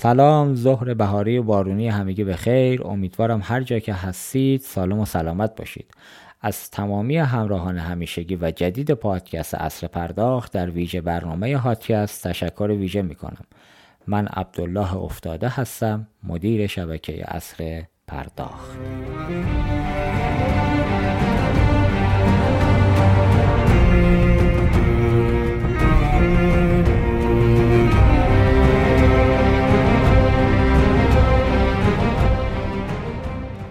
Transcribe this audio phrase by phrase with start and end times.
[0.00, 2.82] سلام ظهر بهاری و بارونی همگی به خیر.
[2.82, 5.90] امیدوارم هر جا که هستید سالم و سلامت باشید.
[6.40, 13.02] از تمامی همراهان همیشگی و جدید پادکست اصر پرداخت در ویژه برنامه هاتکست تشکر ویژه
[13.02, 13.44] می کنم
[14.06, 18.78] من عبدالله افتاده هستم مدیر شبکه اصر پرداخت.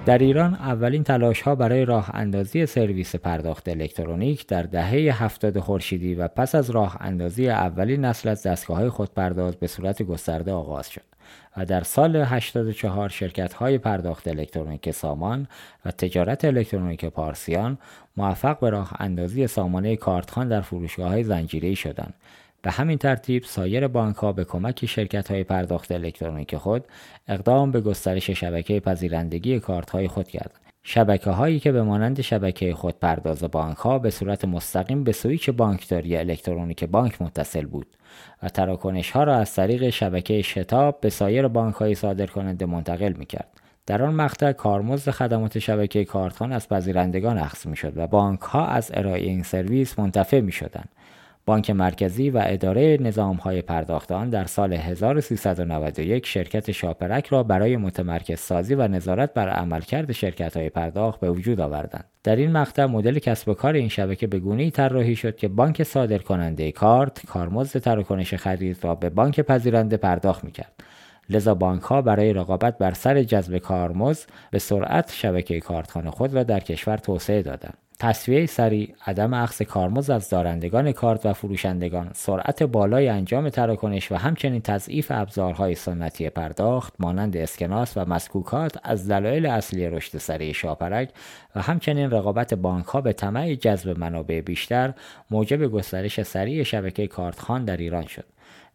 [0.08, 6.16] در ایران اولین تلاش ها برای راه اندازی سرویس پرداخت الکترونیک در دهه هفتاد خورشیدی
[6.16, 10.90] و پس از راه اندازی اولین نسل از دستگاه های خودپرداز به صورت گسترده آغاز
[10.90, 11.02] شد
[11.58, 15.48] و در سال 84 شرکت های پرداخت الکترونیک سامان
[15.86, 17.78] و تجارت الکترونیک پارسیان
[18.18, 22.14] موفق به راه اندازی سامانه کارتخان در فروشگاه های زنجیری شدند.
[22.62, 26.86] به همین ترتیب سایر بانک ها به کمک شرکت های پرداخت الکترونیک خود
[27.28, 30.68] اقدام به گسترش شبکه پذیرندگی کارت های خود کردند.
[30.84, 35.50] شبکه هایی که به مانند شبکه خود پرداز بانک ها به صورت مستقیم به سویچ
[35.50, 37.88] بانکداری الکترونیک بانک متصل بود
[38.44, 43.14] و تراکنش ها را از طریق شبکه شتاب به سایر بانک های صادر کننده منتقل
[43.14, 43.48] می کرد.
[43.86, 48.68] در آن مقطع کارمزد خدمات شبکه کارتخوان از پذیرندگان اخذ می شد و بانک ها
[48.68, 50.90] از ارائه این سرویس منتفع می شدند.
[51.48, 57.78] بانک مرکزی و اداره نظام های پرداخت آن در سال 1391 شرکت شاپرک را برای
[57.78, 62.06] متمرکز سازی و نظارت بر عملکرد شرکت های پرداخت به وجود آوردند.
[62.24, 65.84] در این مقطع مدل کسب و کار این شبکه به گونه‌ای طراحی شد که بانک
[65.84, 70.84] صادر کننده کارت کارمزد تراکنش خرید را به بانک پذیرنده پرداخت می‌کرد.
[71.30, 76.44] لذا بانک ها برای رقابت بر سر جذب کارمزد به سرعت شبکه کارتخانه خود را
[76.44, 77.87] در کشور توسعه دادند.
[78.00, 84.16] تصویه سریع، عدم اخذ کارمزد از دارندگان کارت و فروشندگان، سرعت بالای انجام تراکنش و
[84.16, 91.10] همچنین تضعیف ابزارهای سنتی پرداخت مانند اسکناس و مسکوکات از دلایل اصلی رشد سریع شاپرک
[91.56, 94.94] و همچنین رقابت بانک ها به طمع جذب منابع بیشتر
[95.32, 98.26] موجب گسترش سریع شبکه کارتخان در ایران شد.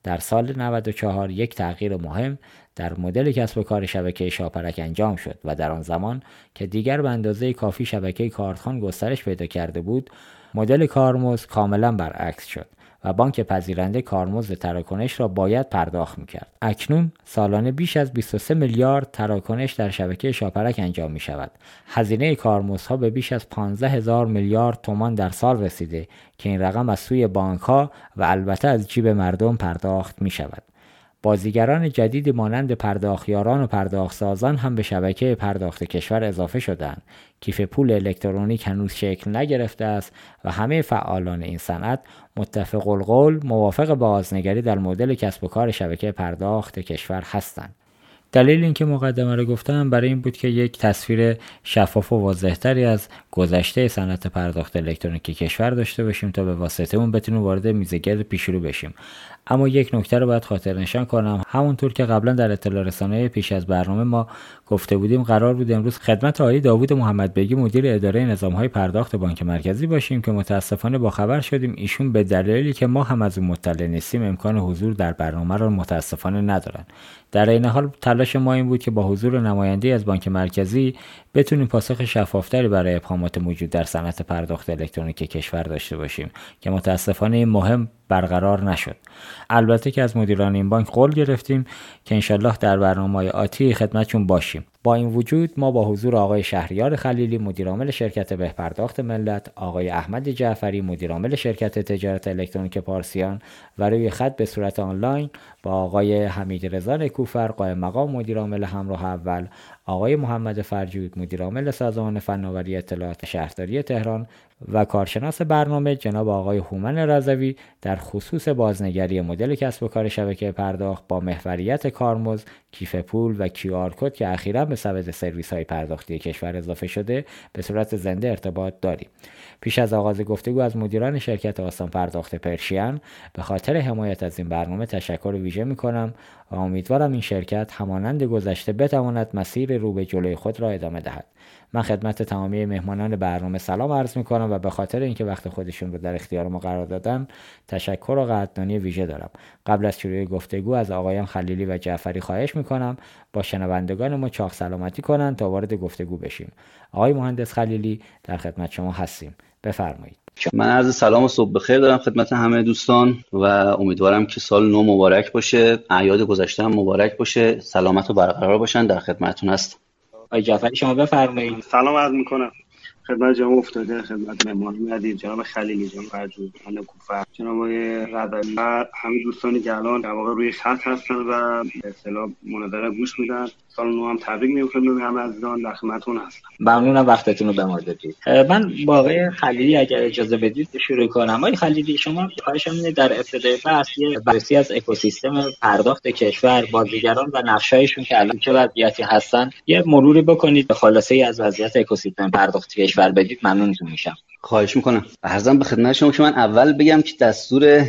[0.03, 2.39] در سال 94 یک تغییر مهم
[2.77, 6.23] در مدل کسب و کار شبکه شاپرک انجام شد و در آن زمان
[6.55, 10.11] که دیگر به اندازه کافی شبکه کارتخان گسترش پیدا کرده بود
[10.55, 12.67] مدل کارمزد کاملا برعکس شد
[13.05, 16.47] و بانک پذیرنده کارمزد تراکنش را باید پرداخت می‌کرد.
[16.63, 21.51] اکنون سالانه بیش از 23 میلیارد تراکنش در شبکه شاپرک انجام می شود.
[21.87, 26.89] هزینه کارمزدها به بیش از 15 هزار میلیارد تومان در سال رسیده که این رقم
[26.89, 30.63] از سوی بانک ها و البته از جیب مردم پرداخت می شود.
[31.23, 37.03] بازیگران جدیدی مانند پرداختیاران و پرداختسازان هم به شبکه پرداخت کشور اضافه شدند.
[37.41, 40.13] کیف پول الکترونیک هنوز شکل نگرفته است
[40.45, 42.01] و همه فعالان این صنعت
[42.37, 47.75] متفق القول موافق بازنگری در مدل کسب و کار شبکه پرداخت کشور هستند.
[48.33, 53.09] دلیل اینکه مقدمه رو گفتم برای این بود که یک تصویر شفاف و واضحتری از
[53.31, 58.61] گذشته صنعت پرداخت الکترونیکی کشور داشته باشیم تا به واسطه اون بتونیم وارد میزگرد پیشرو
[58.61, 58.95] بشیم
[59.47, 61.43] اما یک نکته رو باید خاطر نشان کنم.
[61.49, 64.27] همونطور که قبلا در اطلاع رسانه پیش از برنامه ما
[64.67, 69.17] گفته بودیم قرار بود امروز خدمت آقای داوود محمد بگی مدیر اداره نظام های پرداخت
[69.17, 71.75] بانک مرکزی باشیم که متاسفانه با خبر شدیم.
[71.77, 75.71] ایشون به دلیلی که ما هم از اون مطلع نیستیم امکان حضور در برنامه را
[75.71, 76.85] متاسفانه ندارن.
[77.33, 80.95] در این حال تلاش ما این بود که با حضور نماینده از بانک مرکزی
[81.35, 87.37] بتونیم پاسخ شفافتری برای ابهامات موجود در صنعت پرداخت الکترونیک کشور داشته باشیم که متاسفانه
[87.37, 88.97] این مهم برقرار نشد.
[89.51, 91.65] البته که از مدیران این بانک قول گرفتیم
[92.05, 94.65] که انشالله در برنامه آتی خدمتشون باشیم.
[94.85, 100.29] با این وجود ما با حضور آقای شهریار خلیلی مدیرعامل شرکت بهپرداخت ملت آقای احمد
[100.29, 103.39] جعفری مدیرعامل شرکت تجارت الکترونیک پارسیان
[103.79, 105.31] و روی خط به صورت آنلاین
[105.63, 109.47] با آقای حمید رضا کوفر قائم مقام مدیرعامل همراه اول
[109.87, 114.27] آقای محمد فرجود مدیرعامل سازمان فناوری اطلاعات شهرداری تهران
[114.69, 120.53] و کارشناس برنامه جناب آقای هومن رضوی در خصوص بازنگری مدل کسب و کار شبکه
[120.53, 125.65] پرداخت با محوریت کارمز، کیف پول و کیو کد که اخیرا به سبد سرویس های
[125.65, 129.09] پرداختی کشور اضافه شده به صورت زنده ارتباط داریم.
[129.61, 133.01] پیش از آغاز گفتگو از مدیران شرکت آسان پرداخت پرشیان
[133.33, 136.15] به خاطر حمایت از این برنامه تشکر ویژه می کنم
[136.53, 141.25] و امیدوارم این شرکت همانند گذشته بتواند مسیر رو به جلوی خود را ادامه دهد.
[141.73, 145.93] من خدمت تمامی مهمانان برنامه سلام عرض می کنم و به خاطر اینکه وقت خودشون
[145.93, 147.29] رو در اختیار ما قرار دادن
[147.69, 149.31] تشکر و قدردانی ویژه دارم.
[149.67, 152.97] قبل از شروع گفتگو از آقایان خلیلی و جعفری خواهش می کنم
[153.33, 156.53] با شنوندگان ما چاق سلامتی کنند تا وارد گفتگو بشیم.
[156.93, 159.35] آقای مهندس خلیلی در خدمت شما هستیم.
[159.65, 160.22] بفرمایید.
[160.53, 163.45] من عرض سلام و صبح بخیر دارم خدمت همه دوستان و
[163.79, 168.87] امیدوارم که سال نو مبارک باشه اعیاد گذشته هم مبارک باشه سلامت و برقرار باشن
[168.87, 169.79] در خدمتتون هستم.
[170.13, 171.61] آقای جعفری شما بفرمایید.
[171.61, 172.53] سلام عرض می‌کنم.
[173.07, 177.59] خدمت جناب افتاده خدمت مهمان ندید جناب خلیلی جناب فرجود خانم کوفر جناب
[178.57, 183.19] و همه دوستانی که الان در واقع روی خط هستن و به اصطلاح مناظره گوش
[183.19, 183.47] میدن.
[183.77, 186.49] سال نو هم تبریک میگم خدمت همه عزیزان در خدمتتون هستم.
[186.61, 188.17] ممنونم وقتتون رو به ما دادید.
[188.49, 191.35] من با آقای خلیلی اگر اجازه بدید شروع کنم.
[191.35, 197.31] آقای خلیلی شما خواهشم اینه در ابتدای بحث یه بررسی از اکوسیستم پرداخت کشور بازیگران
[197.33, 201.77] و نقشهایشون که الان چه وضعیتی هستن یه مروری بکنید به خلاصه ای از وضعیت
[201.77, 203.39] اکوسیستم پرداخت کشور بدید.
[203.43, 204.15] ممنونتون میشم.
[204.41, 205.05] خواهش می‌کنم.
[205.23, 207.85] ارزم به خدمت شما که من اول بگم که دستور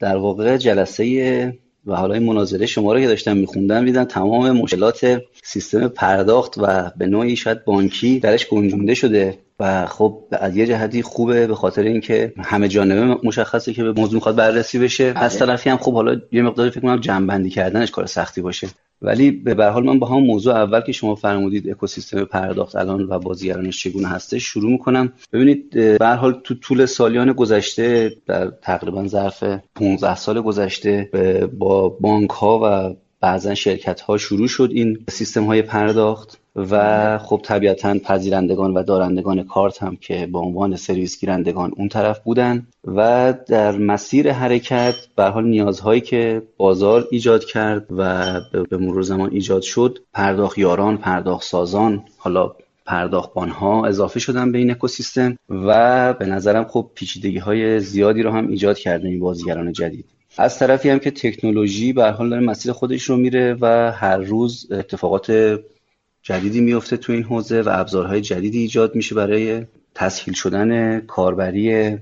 [0.00, 5.20] در واقع جلسه و حالا این مناظره شما رو که داشتم میخوندم دیدم تمام مشکلات
[5.42, 11.02] سیستم پرداخت و به نوعی شاید بانکی درش گنجونده شده و خب از یه جهتی
[11.02, 15.38] خوبه به خاطر اینکه همه جانبه مشخصه که به موضوع می‌خواد بررسی بشه از.
[15.38, 18.68] طرفی هم خب حالا یه مقداری فکر کنم جنبندی کردنش کار سختی باشه
[19.04, 23.18] ولی به حال من با هم موضوع اول که شما فرمودید اکوسیستم پرداخت الان و
[23.18, 25.12] بازیگرانش چگونه هستش شروع می‌کنم.
[25.32, 31.10] ببینید به حال تو طول سالیان گذشته در تقریبا ظرف 15 سال گذشته
[31.58, 36.43] با بانک ها و بعضا شرکت ها شروع شد این سیستم های پرداخت.
[36.56, 42.20] و خب طبیعتا پذیرندگان و دارندگان کارت هم که به عنوان سرویس گیرندگان اون طرف
[42.20, 48.40] بودن و در مسیر حرکت به حال نیازهایی که بازار ایجاد کرد و
[48.70, 52.54] به مرور زمان ایجاد شد پرداخت یاران پرداخت سازان حالا
[52.86, 58.30] پرداختبان ها اضافه شدن به این اکوسیستم و به نظرم خب پیچیدگی های زیادی رو
[58.30, 60.04] هم ایجاد کرده این بازیگران جدید.
[60.38, 64.72] از طرفی هم که تکنولوژی به حال داره مسیر خودش رو میره و هر روز
[64.72, 65.58] اتفاقات
[66.26, 71.98] جدیدی میفته تو این حوزه و ابزارهای جدیدی ایجاد میشه برای تسهیل شدن کاربری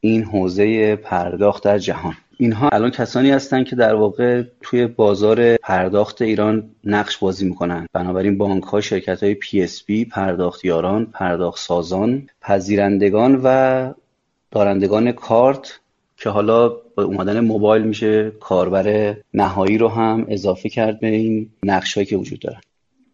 [0.00, 2.14] این حوزه پرداخت در جهان.
[2.38, 7.86] اینها الان کسانی هستند که در واقع توی بازار پرداخت ایران نقش بازی می‌کنن.
[7.92, 13.92] بنابراین بانک ها شرکت های پی اس بی پرداختیاران پرداخت سازان پذیرندگان و
[14.50, 15.80] دارندگان کارت
[16.16, 21.98] که حالا با اومدن موبایل میشه کاربر نهایی رو هم اضافه کرد به این نقش
[21.98, 22.60] که وجود دارن.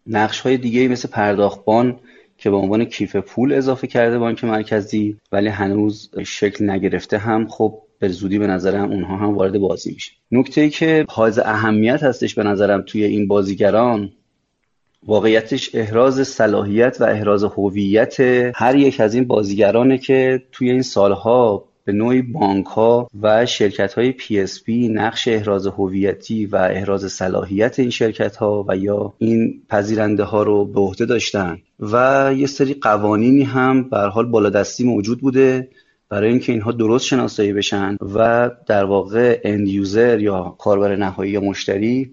[0.09, 1.99] نقش های دیگه مثل پرداختبان
[2.37, 7.81] که به عنوان کیف پول اضافه کرده بانک مرکزی ولی هنوز شکل نگرفته هم خب
[7.99, 10.11] به زودی به نظرم اونها هم وارد بازی میشه.
[10.31, 14.11] نکته ای که حائز اهمیت هستش به نظرم توی این بازیگران
[15.07, 18.19] واقعیتش احراز صلاحیت و احراز هویت
[18.55, 23.93] هر یک از این بازیگرانه که توی این سالها به نوعی بانک ها و شرکت
[23.93, 30.23] های PSP نقش احراز هویتی و احراز صلاحیت این شرکت ها و یا این پذیرنده
[30.23, 31.57] ها رو به عهده داشتن.
[31.79, 35.67] و یه سری قوانینی هم به حال بالادستی موجود بوده
[36.09, 41.41] برای اینکه اینها درست شناسایی بشن و در واقع end user یا کاربر نهایی یا
[41.41, 42.11] مشتری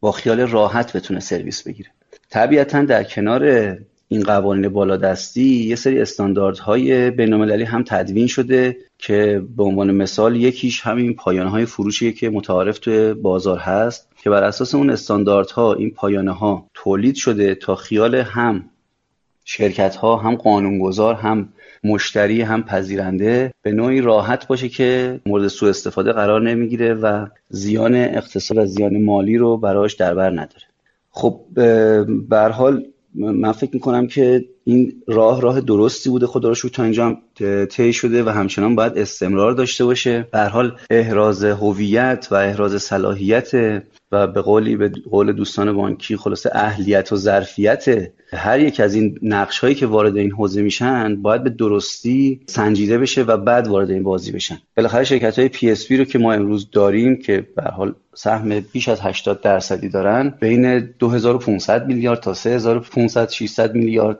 [0.00, 1.90] با خیال راحت بتونه سرویس بگیره.
[2.30, 3.76] طبیعتا در کنار
[4.08, 10.80] این قوانین بالادستی یه سری استانداردهای بینالمللی هم تدوین شده که به عنوان مثال یکیش
[10.80, 15.90] همین پایانه های فروشیه که متعارف توی بازار هست که بر اساس اون استانداردها این
[15.90, 18.64] پایانه ها تولید شده تا خیال هم
[19.44, 21.48] شرکت ها هم قانونگذار هم
[21.84, 27.94] مشتری هم پذیرنده به نوعی راحت باشه که مورد سوء استفاده قرار نمی‌گیره و زیان
[27.94, 30.64] اقتصاد و زیان مالی رو براش در بر نداره.
[31.10, 31.40] خب
[32.28, 32.84] به حال
[33.18, 37.18] من فکر می‌کنم که این راه راه درستی بوده خدا رو تا اینجا
[37.70, 40.28] طی شده و همچنان باید استمرار داشته باشه.
[40.32, 46.50] به حال احراز هویت و احراز صلاحیت و به قولی به قول دوستان بانکی خلاصه
[46.52, 47.84] اهلیت و ظرفیت
[48.32, 52.98] هر یک از این نقش هایی که وارد این حوزه میشن باید به درستی سنجیده
[52.98, 54.58] بشه و بعد وارد این بازی بشن.
[54.76, 58.88] بالاخره شرکت های پی اس رو که ما امروز داریم که به حال سهم بیش
[58.88, 64.18] از 80 درصدی دارن بین 2500 میلیارد تا 3500 600 میلیارد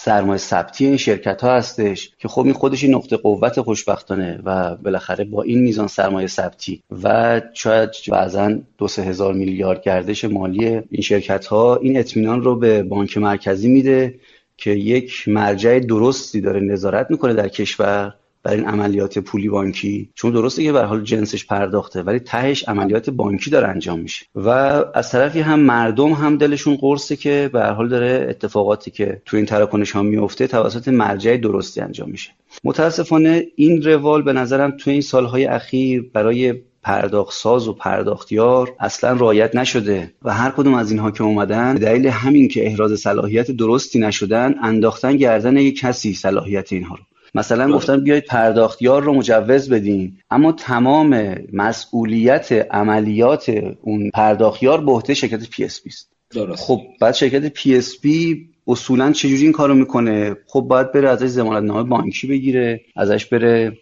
[0.00, 4.76] سرمایه ثبتی این شرکت ها هستش که خب این خودش این نقطه قوت خوشبختانه و
[4.76, 10.66] بالاخره با این میزان سرمایه ثبتی و شاید بعضا دو سه هزار میلیارد گردش مالی
[10.66, 14.14] این شرکت ها این اطمینان رو به بانک مرکزی میده
[14.56, 18.14] که یک مرجع درستی داره نظارت می‌کنه در کشور
[18.48, 20.10] برای این عملیات پولی بانکی.
[20.14, 24.26] چون درسته که به حال جنسش پرداخته ولی تهش عملیات بانکی داره انجام میشه.
[24.34, 24.48] و
[24.94, 29.46] از طرفی هم مردم هم دلشون قرصه که به حال داره اتفاقاتی که تو این
[29.46, 32.30] تراکنش ها میفته توسط مرجع درستی انجام میشه.
[32.64, 39.12] متاسفانه این روال به نظرم تو این سالهای اخیر برای پرداخت ساز و پرداختیار اصلا
[39.12, 43.50] رعایت نشده و هر کدوم از اینها که اومدن به دلیل همین که احراز صلاحیت
[43.50, 47.02] درستی نشدن انداختن گردن یک کسی صلاحیت اینها رو.
[47.34, 50.16] مثلا گفتن بیاید پرداختیار رو مجوز بدین.
[50.30, 53.48] اما تمام مسئولیت عملیات
[53.82, 56.10] اون پرداختیار به عهده شرکت PSP است.
[56.30, 56.64] درست.
[56.64, 61.82] خب بعد شرکت PSP اصولا چجوری این کارو می‌کنه؟ خب باید بره ازش ضمانت نامه
[61.82, 63.72] بانکی بگیره ازش بره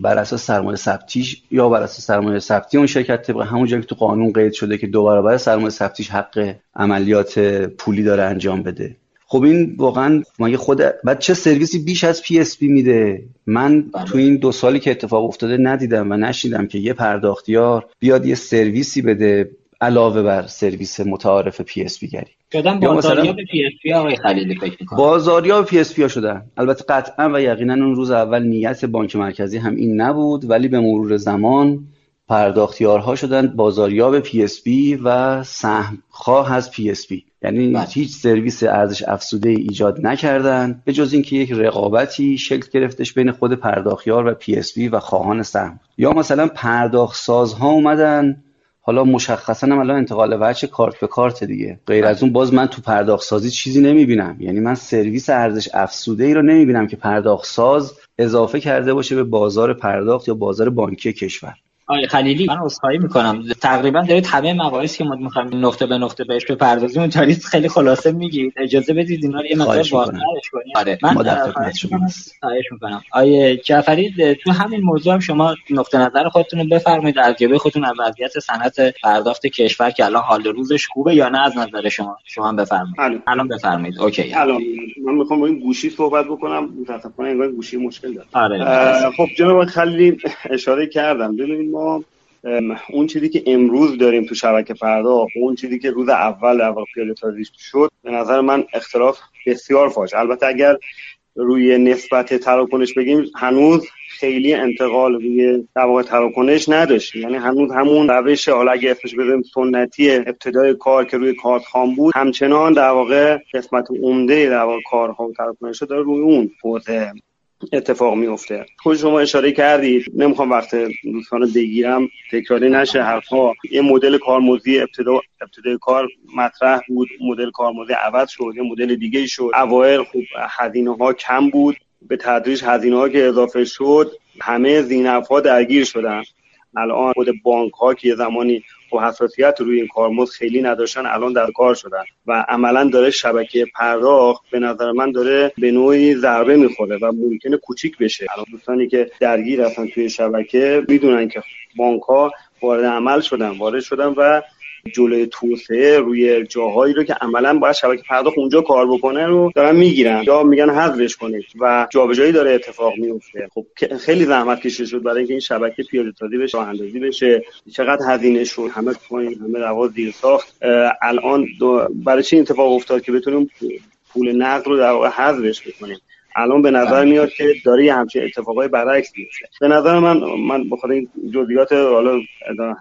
[0.00, 3.94] بر اساس سرمایه ثبتیش یا بر اساس سرمایه ثبتی اون شرکت طبق همون که تو
[3.94, 7.38] قانون قید شده که دو برابر سرمایه ثبتیش حق عملیات
[7.78, 8.96] پولی داره انجام بده.
[9.32, 14.04] خب این واقعا مگه خود بعد چه سرویسی بیش از PSP میده؟ من بله.
[14.04, 18.34] تو این دو سالی که اتفاق افتاده ندیدم و نشیدم که یه پرداختیار بیاد یه
[18.34, 22.30] سرویسی بده علاوه بر سرویس متعارف PSP گری.
[22.52, 26.42] شدن بازاریاب PSP آقای خلیلی فکر می‌کنم بازاریاب PSP ها شدن.
[26.56, 30.80] البته قطعا و یقینا اون روز اول نیت بانک مرکزی هم این نبود ولی به
[30.80, 31.84] مرور زمان
[32.30, 37.86] پرداختیارها شدن بازاریاب PSP و سهم خواه از PSP یعنی بله.
[37.90, 43.52] هیچ سرویس ارزش افزوده ایجاد نکردن به جز اینکه یک رقابتی شکل گرفتش بین خود
[43.52, 48.42] پرداختیار و PSP و خواهان سهم یا مثلا پرداخت سازها اومدن
[48.80, 51.80] حالا مشخصا هم الان انتقال وجه کارت به کارت دیگه.
[51.86, 54.36] غیر از اون باز من تو پرداخت سازی چیزی نمی‌بینم.
[54.40, 59.24] یعنی من سرویس ارزش افزوده ای رو نمی‌بینم که پرداخت ساز اضافه کرده باشه به
[59.24, 61.54] بازار پرداخت یا بازار بانکی کشور.
[61.90, 62.46] آقای خلیلی.
[62.46, 63.42] من عذرخواهی می‌کنم.
[63.60, 67.68] تقریبا دارید همه مباحثی که ما می‌خوایم نقطه به نقطه بهش بپردازیم اون تاریخ خیلی
[67.68, 70.72] خلاصه میگید اجازه بدید اینا رو یه مقدار واضحش کنیم.
[70.76, 71.14] آره من
[71.52, 71.86] خواهش
[72.72, 73.02] می‌کنم.
[73.12, 77.92] آیه جعفری تو همین موضوع هم شما نقطه نظر خودتون رو بفرمایید ارزیابی خودتون از
[77.98, 82.48] وضعیت صنعت پرداخت کشور که الان حال روزش خوبه یا نه از نظر شما؟ شما
[82.48, 83.22] هم بفرمایید.
[83.26, 84.00] الان بفرمایید.
[84.00, 84.34] اوکی.
[84.34, 84.62] الان
[85.04, 86.68] من می‌خوام با این گوشی صحبت بکنم.
[86.80, 88.26] متاسفانه انگار گوشی مشکل داره.
[88.32, 89.10] آره.
[89.16, 90.16] خب جناب خلیلی
[90.50, 91.36] اشاره کردم.
[91.36, 91.70] ببینید
[92.92, 96.84] اون چیزی که امروز داریم تو شبکه پرداخت اون چیزی که روز اول در واقع
[96.94, 97.14] پیاده
[97.58, 100.14] شد به نظر من اختلاف بسیار فاش.
[100.14, 100.76] البته اگر
[101.34, 108.08] روی نسبت تراکنش بگیم هنوز خیلی انتقال روی در واقع تراکنش نداشت یعنی هنوز همون
[108.08, 112.90] روش حالا اگه اسمش بذاریم سنتی ابتدای کار که روی کارت خام بود همچنان در
[112.90, 117.12] واقع قسمت عمده در واقع کارها و تراکنش داره روی اون حوزه
[117.72, 120.74] اتفاق میفته خود شما اشاره کردید نمی‌خوام وقت
[121.04, 123.54] دوستان بگیرم تکراری نشه حرفها.
[123.70, 129.26] یه مدل کارمزدی ابتدا ابتدای کار مطرح بود مدل کارمزدی عوض شد یه مدل دیگه
[129.26, 129.50] شد.
[129.54, 135.28] اوایل خوب هزینه ها کم بود به تدریج هزینه ها که اضافه شد همه زینف
[135.28, 136.22] ها درگیر شدن.
[136.76, 138.62] الان خود بانک ها که یه زمانی
[138.92, 143.66] و حساسیت روی این کارمزد خیلی نداشتن الان در کار شدن و عملا داره شبکه
[143.74, 148.26] پرداخت به نظر من داره به نوعی ضربه می‌خوره و ممکنه کوچیک بشه.
[148.34, 151.42] الان دوستانی که درگیر هستن توی شبکه می‌دونن که
[151.76, 154.42] بانک ها وارد عمل شدن وارد شدن و
[154.94, 159.76] جلوی توسعه روی جاهایی رو که عملا باید شبکه پرداخت اونجا کار بکنه رو دارن
[159.76, 160.22] می‌گیرن.
[160.26, 163.66] یا میگن حذفش کنید و جابجایی داره اتفاق میفته خب
[164.00, 167.42] خیلی زحمت کشیده شد برای اینکه این شبکه پیاده سازی بشه راه اندازی بشه.
[167.72, 170.54] چقدر هزینه شد همه پایین همه رواز زیر ساخت.
[171.02, 171.46] الان
[172.04, 173.50] برای چی اتفاق افتاد که بتونیم
[174.12, 175.98] پول نقد رو در واقع حذفش بکنیم؟
[176.36, 177.10] الان به نظر بله.
[177.10, 180.16] میاد که داره یه همچین اتفاقای برعکس میفته به نظر من
[180.48, 182.20] من بخاطر این جزئیات حالا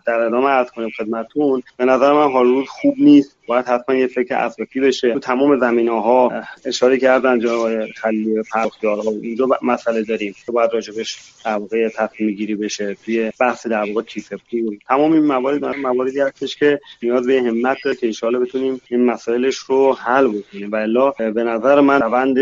[0.05, 4.07] در ادامه عرض کنیم خدمتتون به نظر من حال روز خوب نیست باید حتما یه
[4.07, 5.13] فکر اساسی بشه.
[5.13, 10.35] تو تمام زمینه ها اشاره کردن جناب خلیل پرداختیارها اونجا مسئله داریم.
[10.45, 12.97] که باید راجبش در واقع تصمیم گیری بشه.
[13.05, 14.03] توی بحث در واقع
[14.51, 19.05] پول تمام این موارد مواردی هستش که نیاز به همت داره که ان بتونیم این
[19.05, 20.71] مسائلش رو حل بکنیم.
[20.71, 22.37] و الا به نظر من روند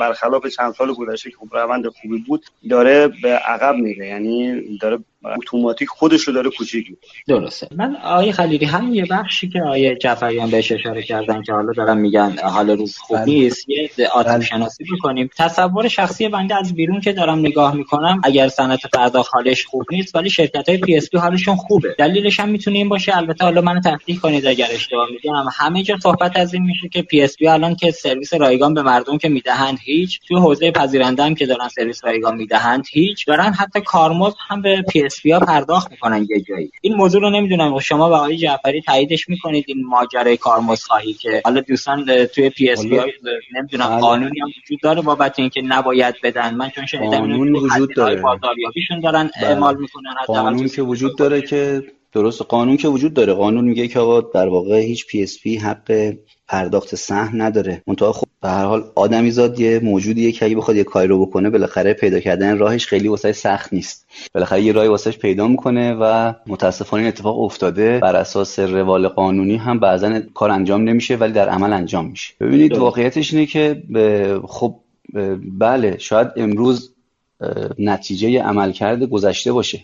[0.00, 4.06] برخلاف چند سال گذشته که خب روند خوبی بود داره به عقب میره.
[4.06, 6.86] یعنی داره اتوماتیک خودش رو داره کوچیک
[7.28, 7.68] درسته.
[7.76, 11.98] من آقای خلیلی هم یه بخشی که آقای جعفریان بهش اشاره کردن که حالا دارن
[11.98, 13.26] میگن حال روز خوب بله.
[13.26, 14.44] نیست یه آسیب بله.
[14.44, 19.64] شناسی بکنیم تصور شخصی بنده از بیرون که دارم نگاه می‌کنم اگر صنعت پرداخت حالش
[19.64, 21.94] خوب نیست ولی شرکت های PSP حالشون خوبه.
[21.98, 23.16] دلیلش هم می‌تونه این باشه.
[23.16, 25.44] البته حالا منو تصدیق کنید اگر اشتباه میگم.
[25.52, 29.28] همه جا صحبت از این میشه که PSP الان که سرویس رایگان به مردم که
[29.28, 34.36] می‌دهند هیچ تو حوزه پذیرنده هم که دارن سرویس رایگان می‌دهند هیچ دارن حتی کارمزد
[34.48, 36.70] هم به PSP پرداخت می‌کنن یه جایی.
[36.80, 37.78] این موضوع رو نمی‌دونم.
[37.78, 43.00] شما و آقای جعفری تاییدش می‌کنید این ماجرای کارمزدخواهی که حالا دوستان توی PSP
[43.54, 44.00] نمی‌دونم بله.
[44.00, 46.54] قانونی هم وجود داره بابت اینکه نباید بدن.
[46.54, 48.20] من چون شنیدم قانون وجود داره.
[48.20, 49.48] بازاریابیشون دارن بله.
[49.48, 52.42] اعمال می‌کنن قانون که وجود داره که درست.
[52.42, 53.32] قانون که وجود داره.
[53.32, 56.14] قانون میگه که آقا در واقع هیچ PSP حق
[56.48, 57.82] پرداخت سهم نداره.
[57.86, 61.26] منتها خب به هر حال آدمی زاد یه موجودیه که اگه بخواد یه کاری رو
[61.26, 64.06] بکنه بالاخره پیدا کردن راهش خیلی واسه سخت نیست.
[64.34, 67.98] بالاخره یه راهی واسش پیدا می‌کنه و متاسفانه این اتفاق افتاده.
[67.98, 72.34] بر اساس روال قانونی هم بعضا کار انجام نمیشه ولی در عمل انجام میشه.
[72.40, 73.82] ببینید واقعیتش اینه که
[74.48, 74.74] خب
[75.58, 76.94] بله شاید امروز
[77.78, 79.80] نتیجه عملکرد گذشته باشه.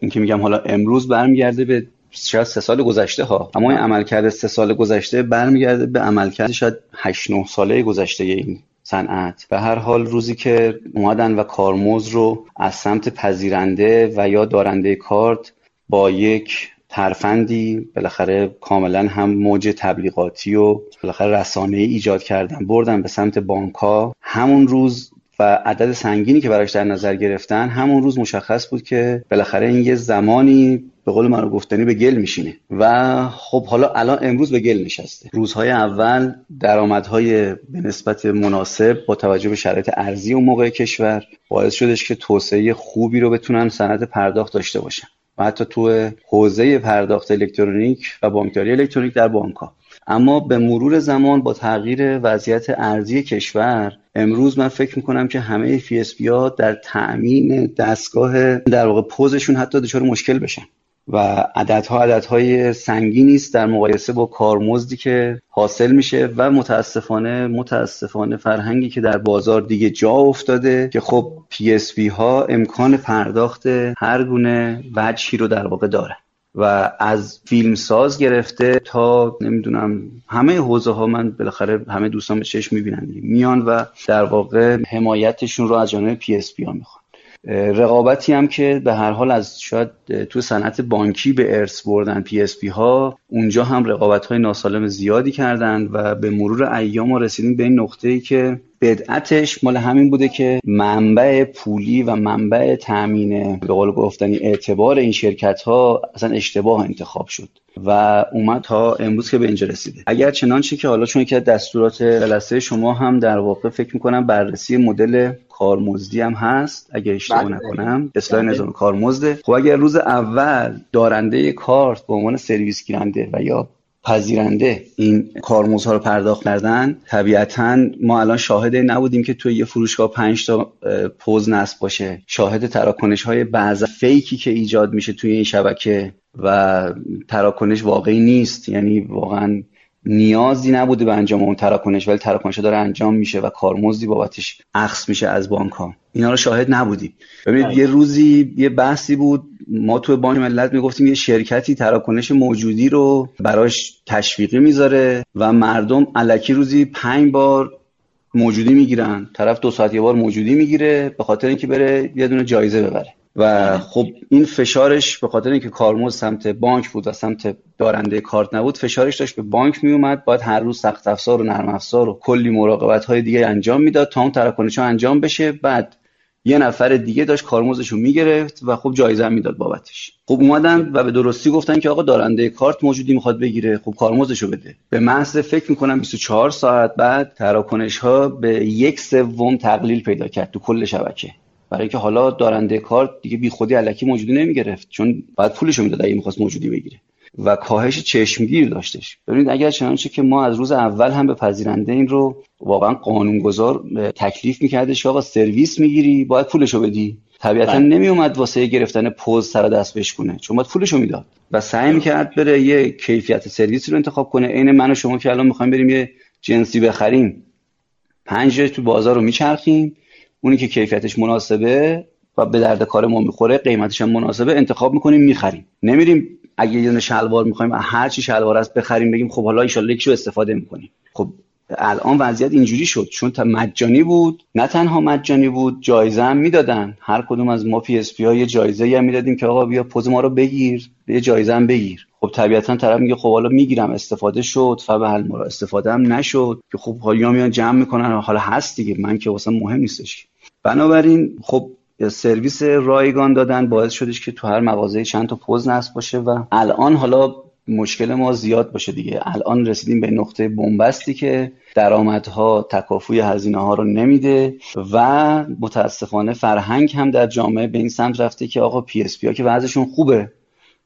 [0.00, 3.50] این که میگم حالا امروز برمیگرده به شاید سه سال گذشته ها.
[3.54, 8.62] اما این عملکرد سه سال گذشته برمیگرده به عملکرد شاید 8 9 ساله گذشته این
[8.82, 9.46] صنعت.
[9.50, 14.94] به هر حال روزی که اومدن و کارمز رو از سمت پذیرنده و یا دارنده
[14.94, 15.52] کارت
[15.88, 23.02] با یک ترفندی بالاخره کاملا هم موج تبلیغاتی و بالاخره رسانه ای ایجاد کردن بردن
[23.02, 28.02] به سمت بانک ها همون روز و عدد سنگینی که براش در نظر گرفتن همون
[28.02, 32.56] روز مشخص بود که بالاخره این یه زمانی به قول من گفتنی به گل میشینه.
[32.70, 35.30] و خب حالا الان امروز به گل نشسته.
[35.32, 41.74] روزهای اول درآمدهای به نسبت مناسب با توجه به شرایط ارزی و موقع کشور باعث
[41.74, 45.08] شدش که توسعه خوبی رو بتونن سند پرداخت داشته باشن.
[45.38, 49.72] و حتی تو حوزه پرداخت الکترونیک و بانکداری الکترونیک در بانک ها.
[50.06, 55.78] اما به مرور زمان با تغییر وضعیت ارزی کشور امروز من فکر می‌کنم که همه
[55.78, 60.62] PSP ها در تأمین دستگاه در واقع پوزشون حتی دچار مشکل بشن.
[61.08, 61.18] و
[61.54, 68.88] عددها عددهای سنگینی است در مقایسه با کارمزدی که حاصل میشه و متاسفانه متاسفانه فرهنگی
[68.88, 73.66] که در بازار دیگه جا افتاده که خب PSP ها امکان پرداخت
[73.98, 76.16] هر گونه وجهی رو در واقع داره
[76.58, 82.44] و از فیلم ساز گرفته تا نمی‌دونم همه حوزه ها من بالاخره همه دوستان به
[82.44, 87.02] چشم می‌بینن میان و در واقع حمایتشون رو از جانب PSP ها می‌خوان.
[87.44, 89.90] رقابتی هم که به هر حال از شاید
[90.24, 95.88] تو صنعت بانکی به ارث بردن PSP ها اونجا هم رقابت های ناسالم زیادی کردن
[95.92, 100.60] و به مرور ایام رسیدیم به این نقطه ای که بدعتش مال همین بوده که
[100.64, 107.26] منبع پولی و منبع تامین به قول گفتنی اعتبار این شرکت ها اصلا اشتباه انتخاب
[107.26, 107.48] شد
[107.84, 110.02] و اومد تا امروز که به اینجا رسیده.
[110.06, 114.76] اگر چنانچه که حالا چون که دستورات جلسه شما هم در واقع فکر می‌کنم بررسی
[114.76, 117.56] مدل کارمزدی هم هست اگر اشتباه بله.
[117.56, 118.50] نکنم اصلاح بله.
[118.50, 123.68] نظام کارمزده خب اگر روز اول دارنده کارت به عنوان سرویس گیرنده و یا
[124.04, 130.10] پذیرنده این کارمزدها رو پرداخت کردن طبیعتا ما الان شاهد نبودیم که توی یه فروشگاه
[130.10, 130.72] پنج تا
[131.18, 136.92] پوز نصب باشه شاهد تراکنش های بعض فیکی که ایجاد میشه توی این شبکه و
[137.28, 139.62] تراکنش واقعی نیست یعنی واقعا
[140.04, 145.08] نیازی نبوده به انجام اون تراکنش ولی تراکنش داره انجام میشه و کارمزدی بابتش اخص
[145.08, 145.94] میشه از بانک ها.
[146.12, 147.14] اینا رو شاهد نبودیم.
[147.46, 147.76] ببینید بله.
[147.76, 149.42] یه روزی یه بحثی بود.
[149.68, 156.06] ما تو بانک ملت می‌گفتیم یه شرکتی تراکنش موجودی رو براش تشویقی می‌ذاره و مردم
[156.14, 157.72] علکی روزی پنج بار
[158.34, 159.30] موجودی می‌گیرن.
[159.34, 163.14] طرف دو ساعت یه بار موجودی می‌گیره به خاطر اینکه بره یه دونه جایزه ببره.
[163.38, 168.54] و خب این فشارش به خاطر اینکه کارمز سمت بانک بود و سمت دارنده کارت
[168.54, 172.08] نبود فشارش داشت به بانک می اومد باید هر روز سخت افزار و نرم افزار
[172.08, 175.52] و کلی مراقبت های دیگه انجام می‌داد تا اون تراکنش انجام بشه.
[175.52, 175.96] بعد
[176.44, 180.12] یه نفر دیگه داشت کارمزدش رو می‌گرفت و خب جایزه می‌داد بابتش.
[180.26, 184.42] خب اومدن و به درستی گفتن که آقا دارنده کارت موجودی می‌خواد بگیره خب کارمزدش
[184.42, 184.74] رو بده.
[184.90, 190.50] به محض فکر می‌کنم 24 ساعت بعد تراکنش ها به یک سوم تقلیل پیدا کرد
[190.50, 191.30] تو کل شبکه.
[191.70, 194.86] برای اینکه حالا دارنده کارت دیگه بی خودی علکی موجودی نمی‌گرفت.
[194.90, 197.00] چون بعد پولش می‌داد اگه می‌خواست موجودی بگیره.
[197.44, 199.18] و کاهش چشمگیر داشتش.
[199.28, 203.84] ببینید اگر چنانچه که ما از روز اول هم به پذیرنده این رو واقعا قانونگذار
[204.16, 207.18] تکلیف میکردش که آقا سرویس می‌گیری باید پولشو بدی.
[207.40, 207.78] طبیعتا بله.
[207.78, 211.24] نمی اومد واسه گرفتن پوز سر دست بش کنه چون باید پولشو می‌داد.
[211.52, 214.46] و سعی می‌کرد بره یه کیفیت سرویس رو انتخاب کنه.
[214.46, 217.42] عین من و شما که الان می‌خوایم بریم یه جنسی بخریم.
[218.24, 219.96] پنج تو بازار رو میچرخیم.
[220.40, 222.04] اونی که کیفیتش مناسبه
[222.38, 225.66] و به درد کار ما می‌خوره قیمتش هم مناسبه انتخاب می‌کنیم می‌خریم.
[225.82, 229.90] نمیریم اگه یه دونه شلوار می‌خوایم هر چی شلوار است بخریم بگیم خب حالا ان
[229.90, 230.90] یکیشو استفاده می‌کنیم.
[231.14, 231.28] خب
[231.78, 236.96] الان وضعیت اینجوری شد چون تا مجانی بود نه تنها مجانی بود جایزه هم می‌دادن.
[237.00, 240.20] هر کدوم از ما PSP ها یه جایزه هم می‌دادیم که آقا بیا پوز ما
[240.20, 242.06] رو بگیر یه جایزه هم بگیر.
[242.20, 246.60] خب طبیعتا طرف میگه خب حالا می‌گیرم استفاده شد فبها المراد استفاده هم نشد.
[246.72, 250.26] که خب حالا میان جمع می‌کنن حالا هست دیگه من که واسه مهم نیستش
[250.62, 251.70] بنابراین خب
[252.08, 256.44] سرویس رایگان دادن باعث شدش که تو هر مغازه چند تا پوز نصب باشه و
[256.52, 257.34] الان حالا
[257.68, 259.20] مشکل ما زیاد باشه دیگه.
[259.22, 264.56] الان رسیدیم به نقطه بنبستی که درآمدها تکافوی هزینه ها رو نمیده
[264.92, 269.44] و متاسفانه فرهنگ هم در جامعه به این سمت رفته که آقا PSP ها که
[269.44, 270.32] وضعشون خوبه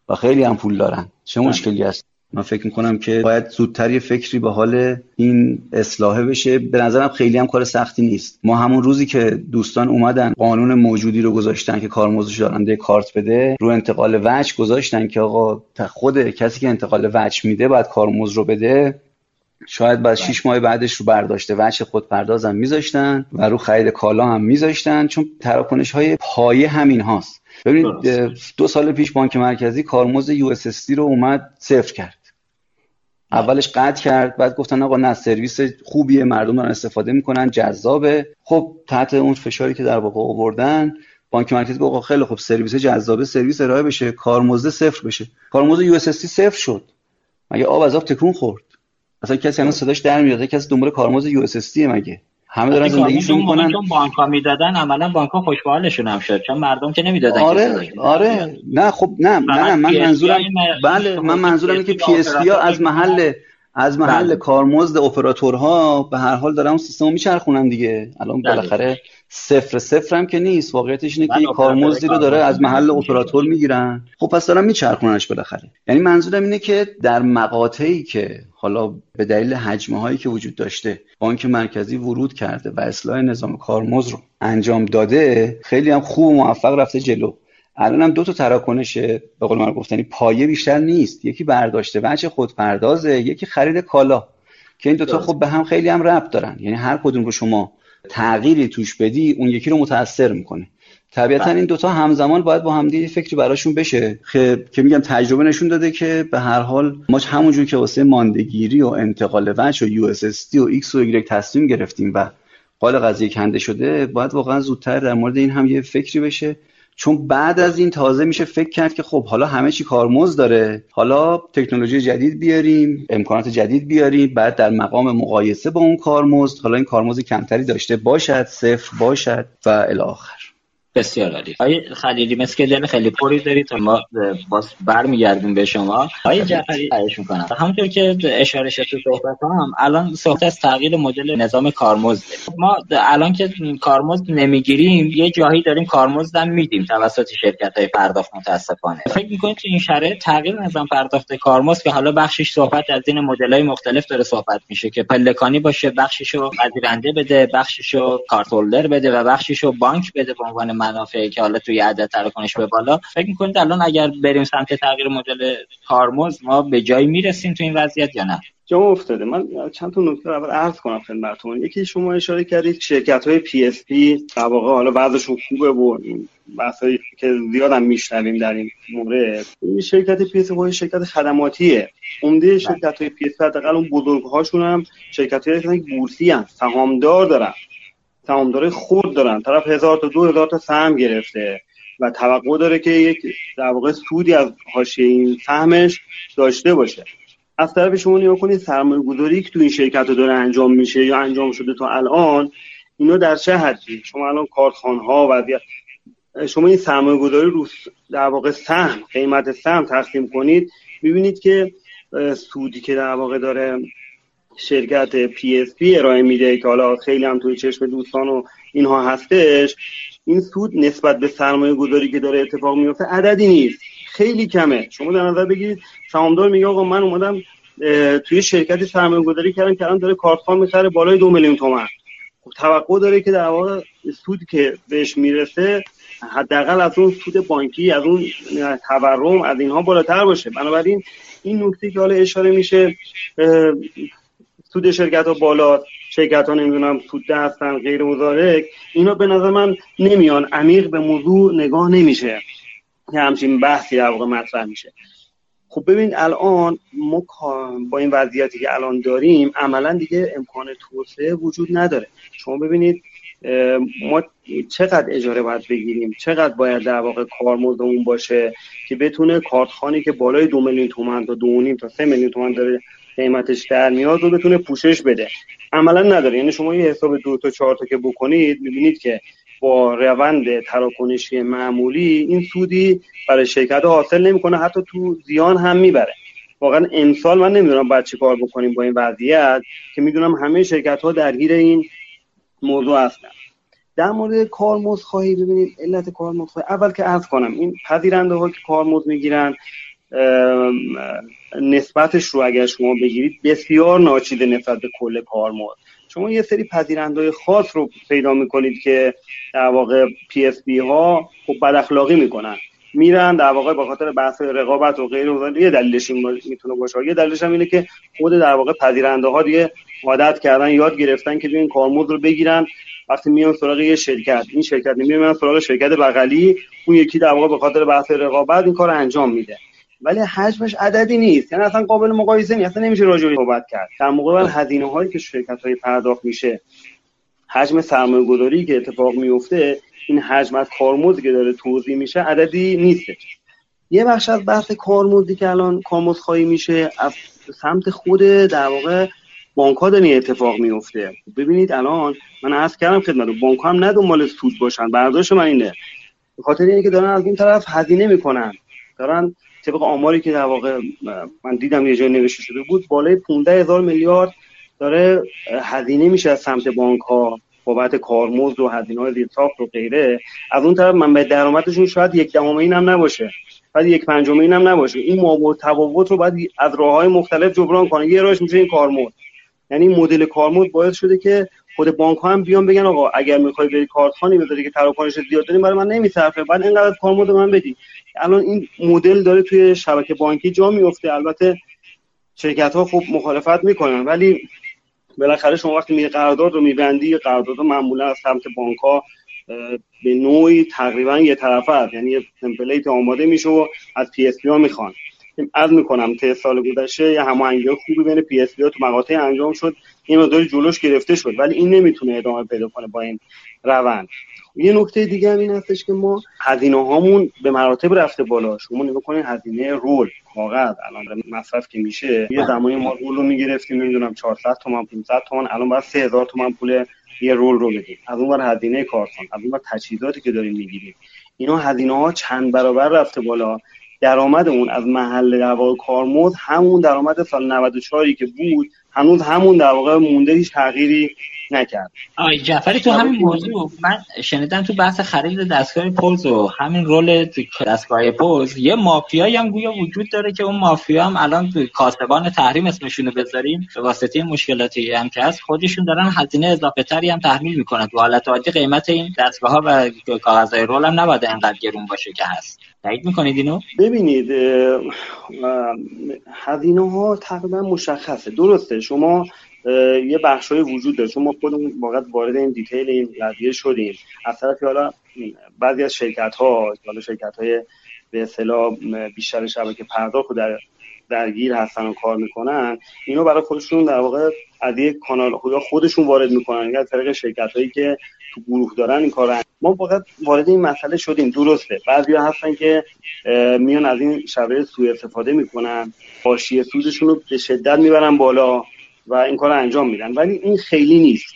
[0.08, 1.06] و خیلی هم پول دارن.
[1.24, 1.48] چه بله.
[1.48, 6.58] مشکلی هست من فکر می‌کنم که باید زودتر یه فکری به حال این اصلاحه بشه.
[6.58, 8.40] به نظرم خیلی هم کار سختی نیست.
[8.44, 13.56] ما همون روزی که دوستان اومدن قانون موجودی رو گذاشتن که کارمزدش دارنده کارت بده
[13.60, 18.44] رو انتقال وجه گذاشتن که آقا خود کسی که انتقال وجه میده باید کارمزد رو
[18.44, 19.00] بده.
[19.66, 24.26] شاید بعد 6 ماه بعدش رو برداشته وجه خود پردازم میذاشتن و رو خرید کالا
[24.26, 25.06] هم میذاشتن.
[25.06, 27.42] چون تراکنش های پایه همین هاست.
[27.64, 27.94] ببینید
[28.56, 30.54] دو سال پیش بانک مرکزی کارمز یو
[30.96, 32.21] رو اومد صفر کرد.
[33.32, 38.26] اولش قطع کرد بعد گفتن آقا نه سرویس خوبیه مردم دارن استفاده می‌کنن جذابه.
[38.42, 40.94] خب تحت اون فشاری که در واقع آوردن
[41.30, 45.26] بانک مرکزی گفت خیلی خوب سرویس جذابه سرویس ارائه بشه کارمزد صفر بشه.
[45.50, 46.84] کارمزد USSD صفر شد.
[47.50, 48.62] مگه آب از آب تکون خورد؟
[49.22, 52.20] اصلا کسی الان صداش در میاد کسی دنبال کارمزد USSD مگه؟
[52.54, 53.72] همه دارن زندگیشون می‌کنن.
[53.72, 57.92] چون بانک ها می‌دادن عملا بانک ها خوشحالشون هم شد چون مردم که نمی‌دادن آره
[57.98, 58.56] آره.
[58.72, 60.40] نه خب نه نه من منظورم
[60.84, 63.32] بله من منظورم اینه که PSP از محل
[63.74, 64.36] از محل بله.
[64.36, 68.10] کارمزد اپراتورها به هر حال دارن اون سیستم میچرخونن دیگه.
[68.20, 68.56] الان بله.
[68.56, 70.74] بالاخره صفر صفر هم که نیست.
[70.74, 74.04] واقعیتش اینه که بله، کارمزدی رو داره از محل اپراتور می‌گیرن.
[74.18, 75.70] خب پس دارن میچرخوننش بالاخره.
[75.88, 81.00] یعنی منظورم اینه که در مقاطعی که حالا به دلیل حجمه هایی که وجود داشته
[81.18, 86.32] بانک مرکزی ورود کرده و اصلاح نظام کارمزد رو انجام داده خیلی هم خوب و
[86.34, 87.32] موفق رفته جلو.
[87.76, 91.24] الان هم دو تا تراکنش به قول من گفتنی پایه بیشتر نیست.
[91.24, 94.24] یکی برداشته وجه خودپردازه یکی خرید کالا.
[94.78, 96.56] که این دوتا خب به هم خیلی هم ربط دارن.
[96.60, 97.72] یعنی هر کدوم رو شما
[98.08, 100.68] تغییری توش بدی اون یکی رو متاثر می‌کنه.
[101.12, 101.54] طبیعتا بله.
[101.54, 104.18] این دوتا همزمان باید با همدیگه فکری براشون بشه.
[104.72, 108.86] که میگم تجربه نشون داده که به هر حال ما همونجور که واسه مانده‌گیری و
[108.86, 110.12] انتقال وجه و USSD
[110.54, 112.30] و ایکس و ایگرگ تصمیم گرفتیم و
[112.80, 116.56] قال قضیه کنده شده باید واقعا زودتر در مورد این هم یه فکری بشه.
[116.96, 120.84] چون بعد از این تازه میشه فکر کرد که خب حالا همه چی کارمزد داره.
[120.90, 126.76] حالا تکنولوژی جدید بیاریم امکانات جدید بیاریم بعد در مقام مقایسه با اون کارمزد حالا
[126.76, 130.41] این کارمزد کمتری داشته باشد صفر باشد و الی آخر.
[130.94, 131.54] بسیار عالی.
[131.60, 134.02] آقای خلیلی مسکلین خیلی پری دارید تا ما
[134.48, 136.08] باز برمیگردیم به شما.
[136.24, 137.46] آقای جعفری خواهش می‌کنم.
[137.58, 142.24] همونطور که اشاره شد تو صحبت هم الان صحبت از تغییر مدل نظام کارمزد.
[142.58, 143.50] ما الان که
[143.80, 149.00] کارمزد نمی‌گیریم یه جاهایی داریم کارمزد هم میدیم توسط شرکت های پرداخت متاسفانه.
[149.10, 153.20] فکر می‌کنید که این شرایط تغییر نظام پرداخت کارمزد که حالا بخشش صحبت از این
[153.20, 158.54] مدل های مختلف داره صحبت میشه که پلکانی باشه بخششو پذیرنده بده بخششو کارت
[158.90, 163.00] بده و بخششو بانک بده به عنوان منافعی که حالا توی عدد تراکنش به بالا
[163.14, 165.54] فکر می‌کنید الان اگر بریم سمت تغییر مدل
[165.88, 169.24] کارمزد ما به جایی می‌رسیم تو این وضعیت یا نه؟ جا افتاده.
[169.24, 171.62] من چند تا نکته اول عرض کنم خدمتتون.
[171.62, 175.98] یکی شما اشاره کردید شرکت های PSP در واقع حالا بعضشون خوبه و
[176.58, 179.46] بحثایی که زیاد هم میشنویم در این مورد.
[179.62, 181.90] این شرکت PSP شرکت خدماتیه.
[182.22, 187.52] عمده شرکت های PSP حداقل اون بزرگ هاشون هم شرکت های بورسی هم سهامدار دارن.
[188.26, 189.42] سهامدارای خود دارن.
[189.42, 191.60] طرف هزار تا دو هزار تا سهم گرفته
[192.00, 193.18] و توقع داره که یک
[193.56, 196.00] در واقع سودی از حاشیه این سهمش
[196.36, 197.04] داشته باشه.
[197.58, 201.06] از طرف شما نگاه کنید سرمایه گذاری که تو این شرکت رو داره انجام میشه
[201.06, 202.50] یا انجام شده تا الان
[202.96, 205.58] اینا در چه حدی؟ شما الان کارخانه ها و
[206.46, 207.66] شما این سرمایه گذاری رو
[208.10, 210.70] در واقع سهم قیمت سهم تقسیم کنید
[211.02, 211.72] می‌بینید که
[212.34, 213.78] سودی که در واقع داره
[214.56, 219.76] شرکت PSP ارائه میده که حالا خیلی هم توی چشم دوستان و اینها هستش.
[220.24, 223.80] این سود نسبت به سرمایه گذاری که داره اتفاق میفته عددی نیست.
[224.06, 224.88] خیلی کمه.
[224.90, 225.78] شما در نظر بگیرید
[226.12, 227.42] سهامدار میگه آقا من اومدم
[228.26, 231.86] توی شرکتی سرمایه گذاری کردم که الان داره کارتخوان می‌خره بالای دو میلیون تومن
[232.44, 233.80] خب توقع داره که در واقع
[234.24, 235.82] سودی که بهش می‌رسه
[236.36, 238.24] حداقل از اون سود بانکی از اون
[238.88, 240.50] تورم از اینها بالاتر باشه.
[240.50, 241.02] بنابراین
[241.42, 242.96] این نکته که حالا اشاره میشه
[244.72, 249.76] سود شرکت ها بالا شرکت ها نمی‌دونم سود هستن غیر مزارک اینا به نظر من
[249.98, 250.48] نمیان.
[250.52, 252.40] عمیق به موضوع نگاه نمیشه.
[253.12, 254.92] که همچین بحثی در واقع مطرح میشه.
[255.68, 257.22] خب ببین الان ما
[257.90, 262.06] با این وضعیتی که الان داریم عملا دیگه امکان توسعه وجود نداره.
[262.32, 263.02] شما ببینید
[264.02, 264.22] ما
[264.68, 268.52] چقدر اجاره باید بگیریم؟ چقدر باید در واقع کارمزدمون باشه
[268.88, 272.80] که بتونه کارتخانی که بالای دو میلیون تومن تا دو تا سه میلیون تومن داره
[273.16, 275.28] قیمتش در میاد رو بتونه پوشش بده.
[275.72, 276.38] عملا نداره.
[276.38, 279.20] یعنی شما یه حساب دو تا چهار تا که بکنید می‌بینید که
[279.60, 284.58] با روند تراکنشی معمولی این سودی برای شرکت حاصل نمی‌کنه.
[284.58, 286.14] حتی تو زیان هم می‌بره.
[286.60, 289.62] واقعا امسال من نمی‌دونم باید چی کار بکنیم با این وضعیت
[289.94, 291.84] که می‌دونم همه شرکت ها درگیر این
[292.62, 293.28] موضوع هستن.
[293.96, 296.66] در مورد کارمزد خواهی ببینید علت کارمزد خواهی.
[296.70, 299.54] اول که عرض کنم این پذیرنده ها که کارمزد می‌گیرن
[301.60, 305.76] نسبتش رو اگر شما بگیرید بسیار ناچیده نسبت به کل کارمزد
[306.14, 309.14] شما یه سری پذیرنده خاص رو پیدا می‌کنید که
[309.54, 312.56] در واقع پی اس بی ها خب بد اخلاقی می‌کنن.
[312.94, 316.98] میرن در واقع به خاطر بحث رقابت و غیر یه دلیلش این می‌تونه باشه.
[317.06, 317.86] یه دلیلش هم اینه که
[318.18, 319.72] خود در واقع پذیرنده ها دیگه
[320.04, 322.66] عادت کردن یاد گرفتن که این کارمزد رو بگیرن.
[323.08, 327.48] وقتی میان سراغ یه شرکت این شرکت نمیان سراغ شرکت بغلی اون یکی در واقع
[327.48, 329.58] به خاطر بحث رقابت این کار انجام میده.
[330.02, 331.52] ولی حجمش عددی نیست.
[331.52, 332.70] یعنی اصلا قابل مقایسه نیست.
[332.70, 333.88] اصلا نمیشه راجع صحبت کرد.
[334.00, 336.60] در مقابل هزینه هایی که شرکت های پرداخت میشه
[337.48, 342.76] حجم سرمایه گذاری که اتفاق میفته این حجم از کارمزدی که داره توضیح میشه عددی
[342.76, 343.04] نیست.
[343.90, 347.12] یه بخش از بحث کارمزدی که الان کارمزد خواهی میشه از
[347.60, 349.08] سمت خود در واقع
[349.54, 351.12] بانک ها داره اتفاق میفته.
[351.36, 355.44] ببینید الان من عرض کردم خدمت بانک ها هم نه دنبال سود باشن برداشت من
[355.44, 355.72] اینه.
[356.36, 358.52] به خاطر اینه که دارن از این طرف هزینه می‌کنن.
[358.98, 360.80] دارن طبق آماری که در واقع
[361.44, 364.34] من دیدم یه جای نوشته شده بود بالای 15 هزار میلیارد
[364.78, 365.22] داره
[365.62, 370.20] هزینه میشه از سمت بانک ها بابت کارمزد و هزینه های زیرساخت و غیره.
[370.52, 373.30] از اون طرف منبع درآمدشون شاید یک دهم این هم نباشه
[373.72, 374.98] بعد یک پنجم این هم نباشه.
[374.98, 378.06] این مابو تفاوت رو باید از راه های مختلف جبران کنه.
[378.06, 379.12] یه راهش میشه این کارمزد.
[379.70, 383.68] یعنی مدل کارمزد باعث شده که خود بانک ها هم بیان بگن آقا اگر می‌خوای
[383.68, 387.76] بری کارتخانی بذاری که تراکنش زیاد داریم برای من نمیصرفه بعد اینقدر کارمزد من بدی
[388.16, 391.56] الان این مدل داره توی شبکه بانکی جا میفته البته
[392.34, 394.48] شرکت ها خوب مخالفت می‌کنن ولی
[395.18, 399.04] بالاخره شما وقتی می قرارداد رو میبندی قرارداد معمولا از سمت بانک ها
[400.04, 404.58] به نوعی تقریبا یه طرفه هست یعنی یه template آماده میشه و از PSP ها
[404.58, 404.94] می‌خوان.
[405.54, 409.76] عرض می‌کنم طی سال گذشته یه هماهنگی خوبی بین PSP ها تو مقاطع انجام شد.
[410.04, 413.20] این مقداری جلوش گرفته شد ولی این نمی‌تونه ادامه پیدا کنه با این
[413.64, 414.08] روند.
[414.56, 418.84] یه نکته دیگه هم این هستش که ما هزینه هامون به مراتب رفته بالا شما
[418.84, 423.82] نگاه کنید هزینه رول کاغذ الان مصرف که میشه یه زمانی ما رول رو می‌گرفتیم
[423.82, 426.84] نمی‌دونم 400 تومن 500 تومن الان باید 3000 تومن پول
[427.20, 427.98] یه رول رو بدیم.
[428.06, 430.94] از اون ور هزینه کارتون از اون ور تجهیزاتی که داریم می‌گیریم.
[431.36, 433.58] اینا هزینه ها چند برابر رفته بالا.
[434.00, 439.72] درآمدمون از محل در واقع کارمزد همون درآمد سال 94 که بود هنوز همون در
[439.72, 441.16] واقع مونده هیچ تغییری
[441.50, 441.90] نکرد.
[442.16, 447.26] آی جعفری تو همین موضوع من شنیدم تو بحث خرید دستگاه پولز و همین رول
[447.66, 452.66] دستگاه پولز یه مافیایی هم گویا وجود داره که اون مافیا هم الان کاسبان تحریم
[452.66, 453.68] اسمشون رو بذاریم.
[453.74, 457.86] به واسطه مشکلاتی هم که هست خودشون دارن هزینه اضافه تری هم تحمیل می‌کنن.
[457.86, 462.12] تو حالت عادی قیمت این دستگاه ها و کاغذهای رول هم نباید انقدر گرون باشه
[462.12, 462.60] که هست.
[462.82, 464.30] تایید می‌کنید اینو؟ ببینید
[466.32, 468.30] هزینه ها تقریبا مشخصه.
[468.30, 469.26] درسته شما
[470.06, 471.10] یه بخشای وجود داره.
[471.10, 473.98] چون ما خودمون واقعا وارد این دیتیل این قضیه شدیم.
[474.26, 474.90] از طرفی حالا
[475.58, 477.62] بعضی از شرکت ها حالا شرکت های
[478.10, 478.76] به اصطلاح
[479.16, 480.58] بیشتر شبکه پرداخت در
[481.10, 485.32] درگیر هستن و کار می‌کنن اینو برای خودشون در واقع از یک کانال
[485.70, 486.70] خودشون وارد می‌کنن.
[486.70, 487.96] یا طریق شرکت هایی که
[488.34, 491.30] تو گروه دارن این کار ما فقط وارد این مسئله شدیم.
[491.30, 491.78] درسته.
[491.86, 492.84] بعضی هستن که
[493.58, 495.92] میان از این شبکه سوء استفاده می‌کنن.
[496.24, 498.62] حاشیه سودشون رو به شدت می‌برن بالا.
[499.06, 500.12] و این کار انجام میدن.
[500.12, 501.34] ولی این خیلی نیست.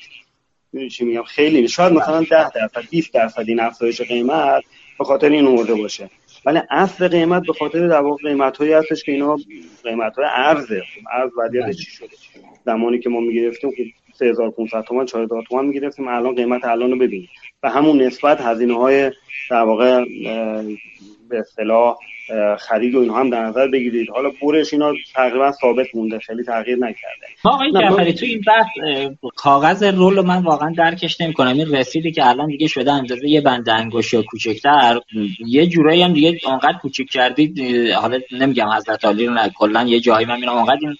[0.72, 1.72] می‌دونی چی میگم؟ خیلی نیست.
[1.72, 4.64] شاید مثلا 10 درصد 20 درصد این افزایش قیمت
[4.98, 6.10] به خاطر این اومده باشه.
[6.46, 9.36] ولی اصل قیمت به خاطر در واقع قیمت هایی هستش که اینا
[9.84, 12.08] قیمت های ارزه ارز وضعیت چی شده؟
[12.66, 16.08] زمانی که ما می‌گرفتیم که 3500 تومان 4000 تومان می‌گرفتیم.
[16.08, 17.28] الان قیمت الان رو ببینید
[17.62, 19.12] و همون نسبت هزینه های
[19.50, 20.04] در واقع
[21.30, 21.96] به اصطلاح
[22.58, 24.10] خرید و اینها هم در نظر بگیرید.
[24.10, 27.26] حالا برش اینا تقریبا ثابت مونده خیلی تغییر نکرده.
[27.44, 28.66] آقای جعفری تو این بحث
[29.36, 31.58] کاغذ رول من واقعا درکش نمی‌کنم.
[31.58, 35.00] این رسیدی که الان دیگه شده اندازه یه بند انگشت یا کوچکتر.
[35.46, 40.26] یه جورایی هم دیگه اونقدر کوچیک کردید حالا نمیگم حضرت علی رو کلا یه جایی
[40.26, 40.52] من می‌بینم.
[40.52, 40.96] اونقدر این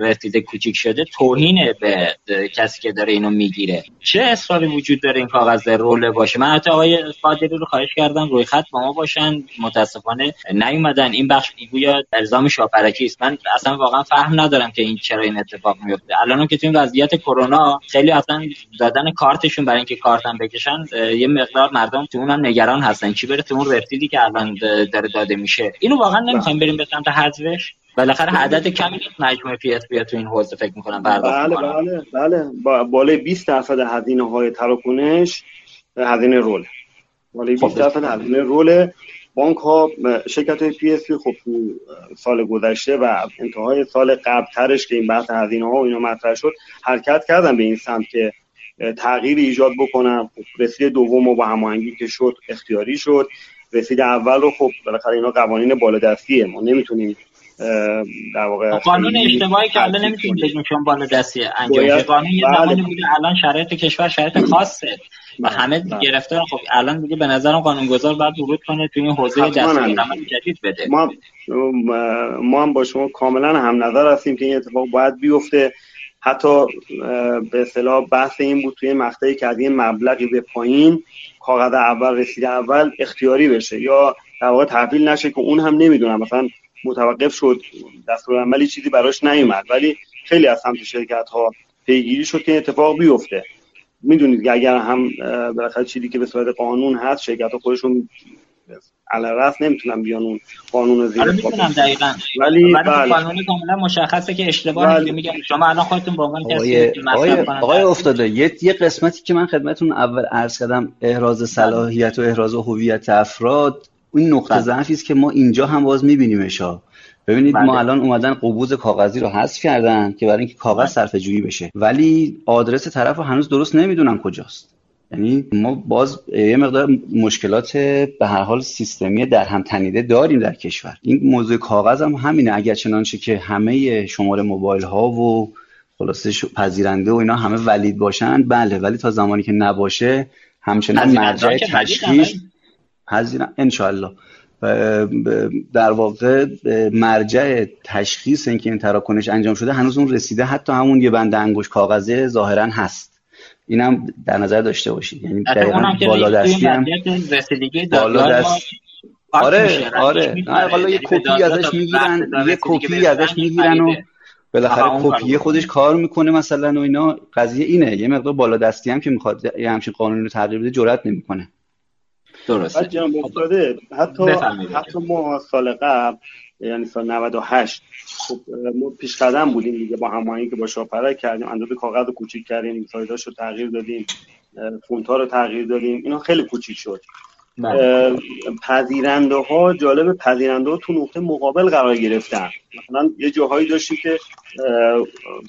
[0.00, 2.16] رسیده کوچیک شده توهینه به
[2.54, 3.84] کسی که داره اینو می‌گیره.
[4.02, 8.28] چه اصراری وجود داره این کاغذ روله باشه؟ من حتی آقای قادری رو خواهش کردم
[8.28, 9.44] روی خط با ما باشن.
[9.60, 11.12] متاسفانه نیومدن.
[11.12, 13.22] این بخش گویا الزام شاپرکی است.
[13.22, 16.20] من اصلا واقعا فهم ندارم که این چرا این اتفاق میفته.
[16.20, 18.48] الان که تو این وضعیت کرونا خیلی اصلا
[18.80, 20.84] دادن کارتشون برای اینکه کارتن بکشن
[21.16, 23.12] یه مقدار مردم تو اونم نگران هستن.
[23.12, 24.54] چی بره تو اون رسیدی که الان
[24.92, 27.74] داره داده میشه؟ اینو واقعا نمی‌خوایم بریم به سمت حذفش.
[27.98, 32.84] بالاخره عدد کمی نیست مجموعه PSP تو این حوزه فکر می‌کنم بله بله بله.
[32.84, 35.44] بالای 20 درصد هزینه های تراکنش
[35.96, 36.64] هزینه رول.
[37.34, 37.78] بالای 20 خب.
[37.78, 38.86] درصد هزینه رول
[39.34, 39.90] بانک ها
[40.26, 41.50] شرکت های PSP خب تو
[42.16, 46.34] سال گذشته و انتهای سال قبل ترش که این بحث هزینه ها و اینا مطرح
[46.34, 48.32] شد حرکت کردن به این سمت که
[48.96, 50.30] تغییر ایجاد بکنم.
[50.34, 53.28] خب رسید دوم و با هماهنگی که شد اختیاری شد.
[53.72, 56.46] رسید اول رو خب بالاخره اینا قوانین بالادستیه.
[56.46, 57.16] ما نمی‌تونیم
[58.34, 62.56] در واقع قانون اشتباهی که الان نمی‌تونیم بگیم چون بالا دستی انجام قانون یه بله.
[62.56, 64.98] زمانی بوده الان شرایط کشور شرایط خاصه.
[65.40, 65.98] و همه بله.
[66.00, 70.86] گرفتار خب الان دیگه به نظرم قانونگذار باید ورود کنه توی این حوزه جدید بده.
[70.88, 71.10] ما
[72.42, 75.72] ما هم با شما کاملا هم نظر هستیم که این اتفاق باید بیفته.
[76.20, 76.66] حتی
[77.50, 81.02] به اصطلاح بحث این بود توی مقطعی که از این مبلغی به پایین
[81.40, 83.80] کاغذ اول رسیده اول اختیاری بشه.
[83.80, 86.48] یا در واقع تحویل نشه که اون هم نمی‌دونم مثلا
[86.84, 87.60] متوقف شد.
[88.08, 89.64] دستور عملی چیزی براش نیومد.
[89.70, 91.50] ولی خیلی از سمت شرکت ها
[91.86, 93.44] پیگیری شد که اتفاق بیفته.
[94.02, 95.10] می‌دونید که اگر هم
[95.56, 98.08] بالاخره چیزی که به صورت قانون هست شرکت ها خودشون
[99.10, 100.40] على نمی‌تونن بیان اون
[100.72, 101.32] قانون زیر آره
[101.76, 102.12] دقیقاً.
[102.40, 103.14] ولی خب بله.
[103.14, 105.12] قانون کاملا مشخصه که اشتباه بله.
[105.12, 109.46] میگم شما الان خودتون به عنوان کسی آقای, آقای افتاده یه یه قسمتی که من
[109.46, 114.62] خدمتتون اول عرض کردم احراز صلاحیت و احراز هویت افراد این نقطه بله.
[114.62, 116.62] ضعفی است که ما اینجا هم باز میبینیمش
[117.26, 117.78] ببینید ما بله.
[117.78, 120.86] الان اومدن قبوز کاغذی رو حذف کردن که برای اینکه کاغذ بله.
[120.86, 121.70] صرفه جویی بشه.
[121.74, 124.74] ولی آدرس طرف رو هنوز درست نمی‌دونن کجاست.
[125.12, 127.76] یعنی ما باز یه مقدار مشکلات
[128.18, 130.94] به هر حال سیستمی در هم تنیده داریم در کشور.
[131.02, 132.52] این موضوع کاغذ هم همینه.
[132.54, 135.52] اگر چنانچه که همه شماره موبایل ها و
[135.98, 138.78] خلاصه پذیرنده و اینا همه ولید باشن بله.
[138.78, 140.26] ولی تا زمانی که نباشه
[140.60, 142.34] همچنان مرجع تشخیص
[143.10, 143.52] پذیرن.
[143.58, 144.10] انشالله
[145.72, 146.46] در واقع
[146.92, 150.44] مرجع تشخیص اینکه این تراکنش انجام شده هنوز اون رسیده.
[150.44, 153.20] حتی همون یه بند انگوش کاغذه ظاهرا هست.
[153.66, 155.22] اینم در نظر داشته باشید.
[155.22, 156.84] یعنی دقیقاً بالا دستی هم
[157.90, 158.62] بالا دست
[159.32, 160.44] آره آره.
[160.70, 163.94] حالا یه کپی ازش می‌گیرن یه کپی ازش می‌گیرن و
[164.54, 167.16] بالاخره کپی خودش کار می‌کنه مثلا و اینا.
[167.34, 167.96] قضیه اینه.
[167.96, 171.48] یه مقدار بالا دستی هم که می‌خواد یه همچین قانونی رو تغییر بده جرئت نمی‌کنه.
[172.48, 174.22] درسته جناب افتاده حتی
[174.74, 176.16] حتی ما سال قبل
[176.60, 177.82] یعنی سال 98
[178.28, 178.40] خب
[178.74, 182.46] ما پیش قدم بودیم دیگه با هماهنگی که با شاپره کردیم اندازه کاغذ رو کوچیک
[182.46, 184.06] کردیم سایداش رو تغییر دادیم
[184.88, 187.00] فونت ها رو تغییر دادیم اینا خیلی کوچیک شد.
[188.62, 192.48] پذیرنده ها جالب پذیرنده ها تو نقطه مقابل قرار گرفتن.
[192.90, 194.18] مثلا یه جاهایی داشتیم که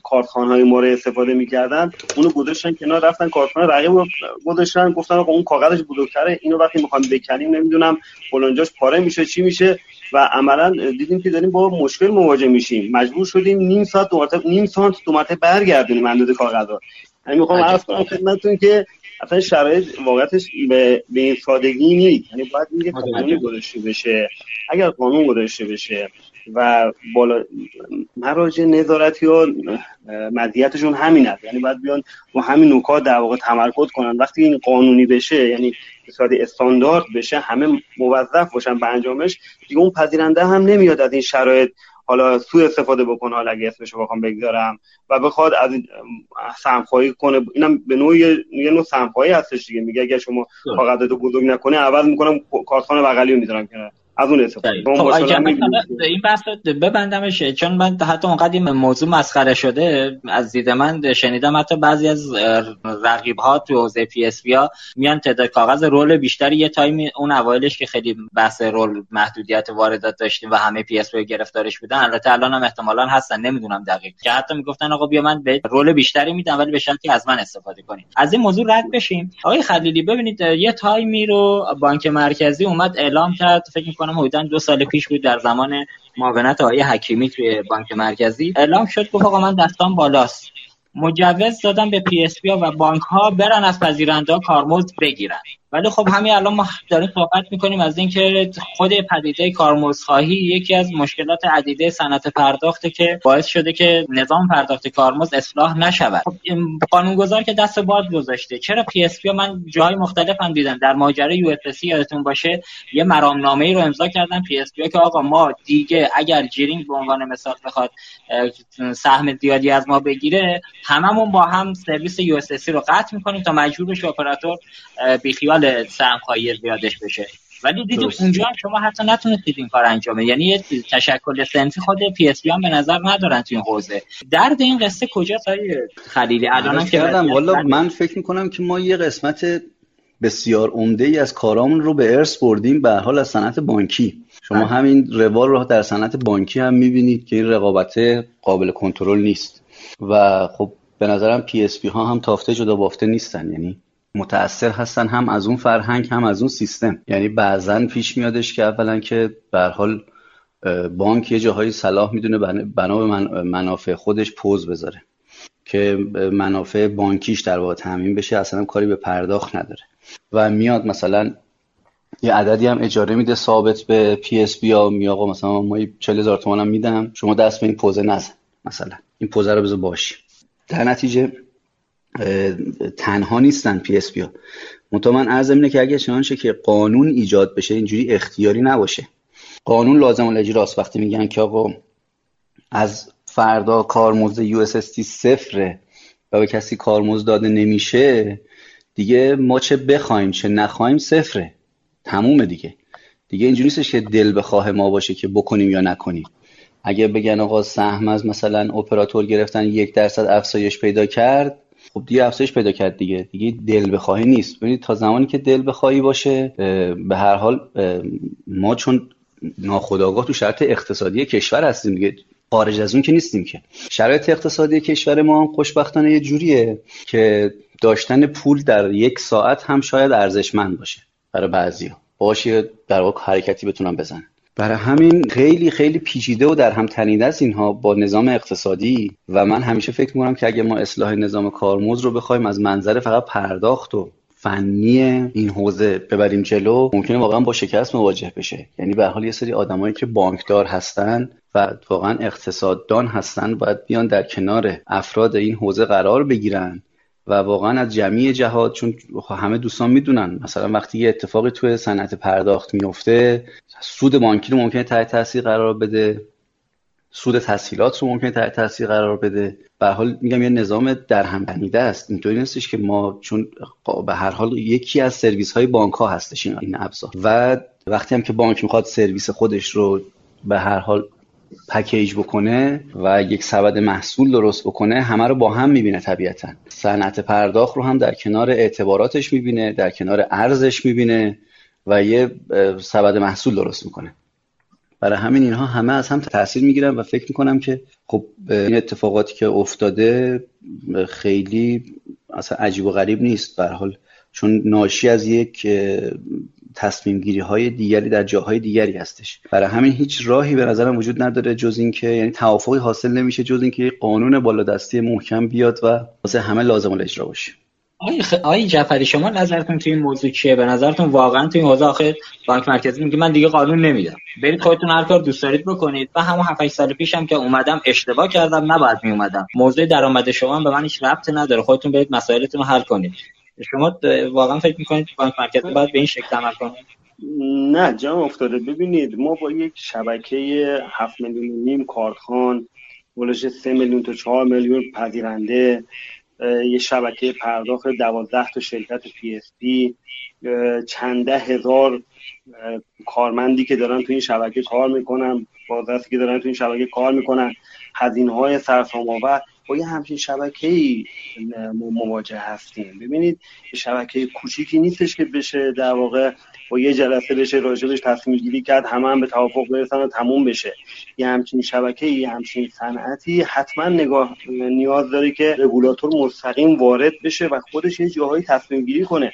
[0.04, 4.06] کارتخان های ما استفاده می‌کردن اونو گذاشتن کنار رفتن کارتخانه رقیب رو
[4.46, 7.98] گذاشتن گفتن آقا اون کاغذش بزرگتره اینو وقتی می‌خوام بکنیم نمی‌دونم
[8.32, 9.80] فلانجاش پاره میشه چی میشه؟
[10.14, 12.92] و عملا دیدیم که داریم با مشکل مواجه میشیم.
[12.92, 16.80] مجبور شدیم نیم ساعت دو نیم ساعت دو مرتبه برگردونیم اندازه کاغذ رو.
[17.28, 18.86] یعنی می‌خوام عرض کنم خدمتتون که
[19.22, 22.32] اصلا شرایط واقعتش به, به این سادگی نیست.
[22.32, 24.30] یعنی باید یه قانونی گذاشته بشه.
[24.70, 26.10] اگر قانون گذاشته بشه
[26.54, 27.44] و بالا
[28.18, 29.48] مراجع نظارتی ها
[30.32, 31.44] مدیتشون همین است.
[31.44, 32.04] یعنی باید بیان
[32.34, 34.18] با همین نکات در واقع تمرکز کنن.
[34.18, 39.92] وقتی این قانونی بشه یعنی اقتصادی استاندارد بشه همه موظف باشن به انجامش دیگه اون
[39.92, 41.72] پذیرنده هم نمیاد از این شرایط
[42.10, 45.72] حالا سوء استفاده بکنه حالا اگه اسمش رو بخوام بگذارم و بخواد از
[46.64, 47.46] سمخواهی کنه.
[47.56, 48.20] اینم به نوعی
[48.52, 49.82] یه نوع سمخواهی هستش دیگه.
[49.82, 53.92] میگه اگه شما کاغذتو بزرگ نکنه عوض می‌کنم کارتخانه بغلی رو می‌ذارم کنار.
[54.20, 55.06] از اون استفاده خب
[56.00, 61.58] این بحث ببندمش چون من حتی اونقدر این موضوع مسخره شده از دید من شنیدم
[61.58, 62.34] حتی بعضی از
[63.04, 67.78] رقیب ها تو حوزه PSP ها میان تعداد کاغذ رول بیشتری یه time اون اوایلش
[67.78, 72.64] که خیلی بحث رول محدودیت واردات داشتیم و همه PSP گرفتارش بودن البته الان هم
[72.64, 74.14] احتمالا هستن نمی‌دونم دقیق.
[74.24, 77.40] که حتی می‌گفتن آقا بیا من بهت رول بیشتری میدم ولی به شرطی از من
[77.40, 78.06] استفاده کنید.
[78.18, 79.32] از این موضوع رد بشیم.
[79.44, 84.44] آقای خلیلی ببینید یه time ی رو بانک مرکزی اومد اعلام کرد فکر کنم حدودا
[84.44, 85.86] دو سال پیش بود در زمان
[86.18, 88.54] معاونت آقای حکیمی توی بانک مرکزی.
[88.56, 90.52] اعلام شد گفت آقا من دستام بالاست.
[90.96, 95.40] مجوز دادن به PSP و بانک ها برن از پذیرنده کارمزد بگیرن.
[95.72, 100.94] ولی خب همین الان ما داریم صحبت می‌کنیم از اینکه خود پدیده کارمزدخواهی یکی از
[100.94, 106.22] مشکلات عدیده صنعت پرداخته که باعث شده که نظام پرداخت کارمزد اصلاح نشود.
[106.26, 106.36] خب
[106.92, 108.60] قانونگذار که دست باز گذاشته.
[108.60, 110.78] چرا PSP من جای مختلف هم دیدم.
[110.78, 112.62] در ماجرای USSD یادتون باشه
[112.94, 117.26] یه مرامنامه ای رو امضا کردن PSP که آقا ما دیگه اگر جیرینگ به عنوان
[117.26, 117.92] مثال بخواد
[118.96, 123.88] سهم زیادی از ما بگیره هممون با هم سرویس USSD رو قطع می‌کنیم تا مجبور
[123.88, 124.58] بشه اپراتور
[125.24, 127.28] بیخیال سهم سهمخواهی زیادش بشه.
[127.64, 132.00] ولی دیدیم اونجا هم شما حتی نتونستید این کار انجامه یعنی یه تشکل صنفی خود
[132.18, 134.02] PSP هم به نظر ندارن تو این حوزه.
[134.32, 138.98] درد این قصه کجاست آقای خلیلی؟ الان کردم والا من فکر می‌کنم که ما یه
[138.98, 139.62] قسمت
[140.22, 142.82] بسیار عمده ای از کارامون رو به ارث بردیم.
[142.82, 144.24] به هر حال از صنعت بانکی.
[144.44, 144.68] شما بله.
[144.68, 147.94] همین روال رو در صنعت بانکی هم می‌بینید که این رقابت
[148.42, 149.62] قابل کنترل نیست.
[150.02, 153.52] و خب به نظرم PSP ها هم تافته جدا بافته نیستن.
[153.52, 153.78] یعنی
[154.16, 157.02] متاثر هستن هم از اون فرهنگ هم از اون سیستم.
[157.08, 160.04] یعنی بعضا پیش میادش که اولا که به هر حال
[160.98, 165.02] بانک یه جاهایی صلاح می‌دونه بنا به منافع خودش پوز بذاره.
[165.66, 165.96] که
[166.32, 169.82] منافع بانکیش در واقع تامین بشه اصلا کاری به پرداخت نداره.
[170.32, 171.34] و میاد مثلا
[172.22, 176.38] یه عددی هم اجاره میده ثابت به PSP ها میگه آقا مثلا ما 40 هزار
[176.38, 178.34] تومان هم میدم شما دست به این پوزه نزن
[178.66, 178.96] مثلا.
[179.18, 180.16] این پوز رو بذار باشه
[180.68, 181.32] در نتیجه
[182.98, 184.32] تنها نیستن PSP ها.
[185.12, 189.08] من عرض اینه که اگه چنانچه که قانون ایجاد بشه اینجوری اختیاری نباشه.
[189.66, 191.74] قانون لازم الاجراست وقتی میگن که آقا
[192.72, 195.80] از فردا کارمزد USSD صفره
[196.32, 198.42] و به کسی کارمزد داده نمیشه
[198.96, 201.54] دیگه ما چه بخوایم چه نخوایم صفره.
[202.04, 202.76] تمومه دیگه.
[203.28, 206.24] دیگه اینجوری که دل بخواه ما باشه که بکنیم یا نکنیم.
[206.84, 211.58] اگه بگن آقا سهم از مثلا اپراتور گرفتن یک درصد افزایش پیدا کرد
[211.94, 213.28] خب دیگه افزایش پیدا کرد دیگه.
[213.32, 214.58] دیگه دل بخواهی نیست.
[214.58, 216.54] ببینید تا زمانی که دل بخواهی باشه
[217.08, 217.70] به هر حال
[218.48, 219.10] ما چون
[219.58, 222.16] ناخودآگاه تو شرط اقتصادی کشور هستیم دیگه
[222.52, 223.62] خارج از اون که نیستیم که.
[223.90, 229.82] شرایط اقتصادی کشور ما هم خوشبختانه یه جوریه که داشتن پول در یک ساعت هم
[229.82, 234.26] شاید ارزشمند باشه برای بعضیا باشه در واقع حرکتی بتونن بزنن.
[234.60, 239.46] برای همین خیلی خیلی پیچیده و در هم تنیده است اینها با نظام اقتصادی و
[239.46, 243.26] من همیشه فکر می‌کنم که اگه ما اصلاح نظام کارمزد رو بخوایم از منظر فقط
[243.26, 245.02] پرداخت و فنی
[245.34, 248.66] این حوزه ببریم جلو ممکنه واقعا با شکست مواجه بشه.
[248.80, 254.08] یعنی به حال یه سری آدمایی که بانکدار هستن و واقعا اقتصاددان هستن باید بیان
[254.08, 256.82] در کنار افراد این حوزه قرار بگیرن.
[257.28, 258.94] و واقعا از جمعی جهات چون
[259.30, 263.46] همه دوستان می‌دونن مثلا وقتی یه اتفاقی توی صنعت پرداخت میفته
[263.80, 266.22] سود بانکی رو ممکنه تحت تاثیر قرار بده
[267.12, 269.58] سود تسهیلات رو ممکنه تحت تاثیر قرار بده.
[269.80, 272.12] به حال میگم یه نظام در هم بنیده است.
[272.12, 273.48] اینطوری نیستش که ما چون
[274.06, 277.12] به هر حال یکی از سرویس های بانک ها هستش این ابزار.
[277.24, 277.58] و
[277.88, 280.02] وقتی هم که بانک می‌خواد سرویس خودش رو
[280.44, 281.08] به هر حال
[281.70, 286.48] پکیج بکنه و یک سبد محصول درست بکنه همه رو با هم می‌بینه طبیعتا.
[286.70, 291.38] صنعت پرداخت رو هم در کنار اعتباراتش می‌بینه در کنار ارزش می‌بینه
[291.88, 292.32] و یه
[292.82, 294.14] سبد محصول درست می‌کنه.
[295.00, 299.36] برای همین اینها همه از هم تاثیر می‌گیرن و فکر می‌کنم که خب این اتفاقاتی
[299.36, 300.44] که افتاده
[301.08, 301.84] خیلی
[302.34, 303.58] اصلا عجیب و غریب نیست.
[303.58, 303.98] به حال
[304.32, 305.68] چون ناشی از یک
[306.80, 309.40] تصمیم گیری های دیگری در جاهای دیگری هستش.
[309.52, 313.62] برای همین هیچ راهی به نظرم وجود نداره جز اینکه یعنی توافقی حاصل نمیشه جز
[313.62, 317.52] اینکه قانون بالادستی محکم بیاد و واسه همه لازم الاجرا باشه.
[318.00, 318.34] آقای, خ...
[318.34, 322.14] آقای جعفری شما نظرتون تو این موضوع چیه؟ به نظرتون واقعا تو این حوزه آخر
[322.48, 324.16] بانک مرکزی میگه من دیگه قانون نمیدم.
[324.44, 326.10] برید خودتون هر کار دوست دارید بکنید.
[326.16, 330.64] و همون 7 سال پیشم که اومدم اشتباه کردم نباید می اومدم موضوع درآمد شما
[330.64, 331.62] به من هیچ ربطی نداره.
[331.62, 333.14] خودتون برید مسائلتون رو حل کنید.
[333.72, 334.00] شما
[334.32, 336.76] واقعا فکر می‌کنید بانک مرکزی باید به این شکل عمل کنه
[337.72, 338.60] نه جام افتاده.
[338.60, 342.68] ببینید ما با یک شبکه 7 میلیون نیم کارتخان
[343.18, 345.84] ولش 3 میلیون تا 4 میلیون پذیرنده
[346.66, 349.96] یه شبکه پرداخت 12 تا شرکت PSP
[350.88, 352.04] چنده هزار
[353.06, 357.14] کارمندی که دارن تو این شبکه کار می‌کنن بازرسی که دارن تو این شبکه کار
[357.14, 357.54] می‌کنن
[357.96, 361.04] هزینه های سرسام آور با یه همچین شبکه ای
[361.92, 363.00] مواجه هستیم.
[363.00, 363.40] ببینید
[363.76, 366.32] شبکه کوچیکی نیستش که بشه در واقع
[366.70, 370.46] با یه جلسه بشه راجبش تصمیم گیری کرد همه هم به توافق برسن و تموم
[370.46, 370.74] بشه.
[371.18, 377.48] یه همچین شبکه یه همچین صنعتی حتما نگاه نیاز داره که رگولاتور مستقیم وارد بشه
[377.48, 379.34] و خودش یه جاهایی تصمیم گیری کنه.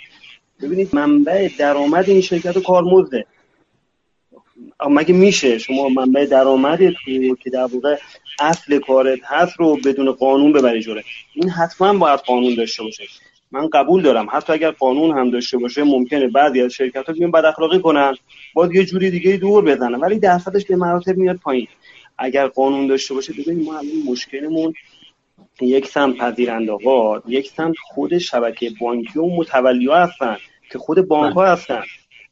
[0.62, 3.26] ببینید منبع درآمد این شرکت کارمزده.
[4.90, 7.98] مگه میشه؟ شما منبع درآمد تو که در واقع
[8.40, 11.04] اصل کارت هست رو بدون قانون ببری جوره
[11.34, 13.04] این حتما باید قانون داشته باشه.
[13.52, 14.28] من قبول دارم.
[14.32, 18.16] حتی اگر قانون هم داشته باشه ممکنه بعضی از شرکت ها بیان بد اخلاقی کنن.
[18.54, 20.00] باید یه جوری دیگه دور بزنن.
[20.00, 21.68] ولی درصدش به مراتب میاد پایین.
[22.18, 24.74] اگر قانون داشته باشه ببینید ما الان مشکلمون
[25.62, 30.38] یک سمت پذیرنده ها یک سمت خود شبکه بانکی و متولی ها هستن
[30.72, 31.84] که خود بانک ها هستن.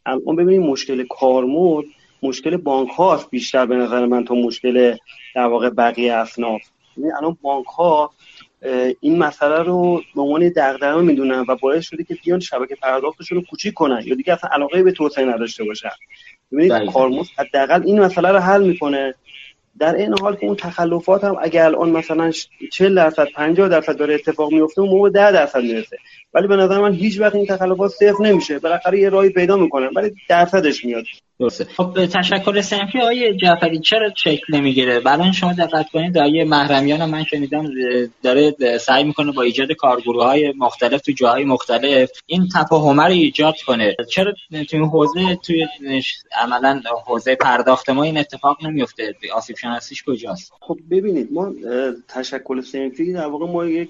[0.05, 1.88] الان ببینید مشکل کارمزد
[2.24, 4.97] مشکل بانک هاست بیشتر به نظر من تا مشکل
[5.36, 6.61] در واقع بقیه اصناف.
[6.97, 8.11] یعنی الان بانک ها
[8.99, 13.43] این مسئله رو به عنوان دغدغه می‌دونن و باعث شده که بیان شبکه پرداختشون رو
[13.49, 15.89] کوچیک کنن یا دیگه اصلا علاقه به توسعه نداشته باشن.
[16.51, 19.15] ببینید کارمز حداقل این مسئله رو حل می‌کنه.
[19.80, 22.32] در این حال که اون تخلفات هم اگر الان مثلا
[22.71, 25.97] 40 درصد 50 درصد داره اتفاق میفته اون موقع 10 درصد می‌رسه.
[26.34, 28.59] ولی به نظر من هیچ وقت این تخلفات صفر نمیشه.
[28.59, 31.03] بالاخره یه راهی پیدا می‌کنن ولی درصدش میاد.
[31.39, 31.63] درسته.
[31.63, 37.23] خب تشکر سنفی آقای جعفری چرا شکل نمی‌گیره؟ برای شما دقت کنید آقای محرمیان من
[37.23, 37.65] شنیدم
[38.23, 43.55] داره سعی می‌کنه با ایجاد کارگروه های مختلف تو جاهای مختلف این تفاهم رو ایجاد
[43.67, 43.95] کنه.
[44.11, 45.67] چرا تو این حوزه توی
[46.41, 51.53] عملا حوزه پرداخت ما این اتفاق نمیفته آسیب شناسیش کجاست؟ خب ببینید ما
[52.07, 53.89] تشکل سنفی در واقع ما یک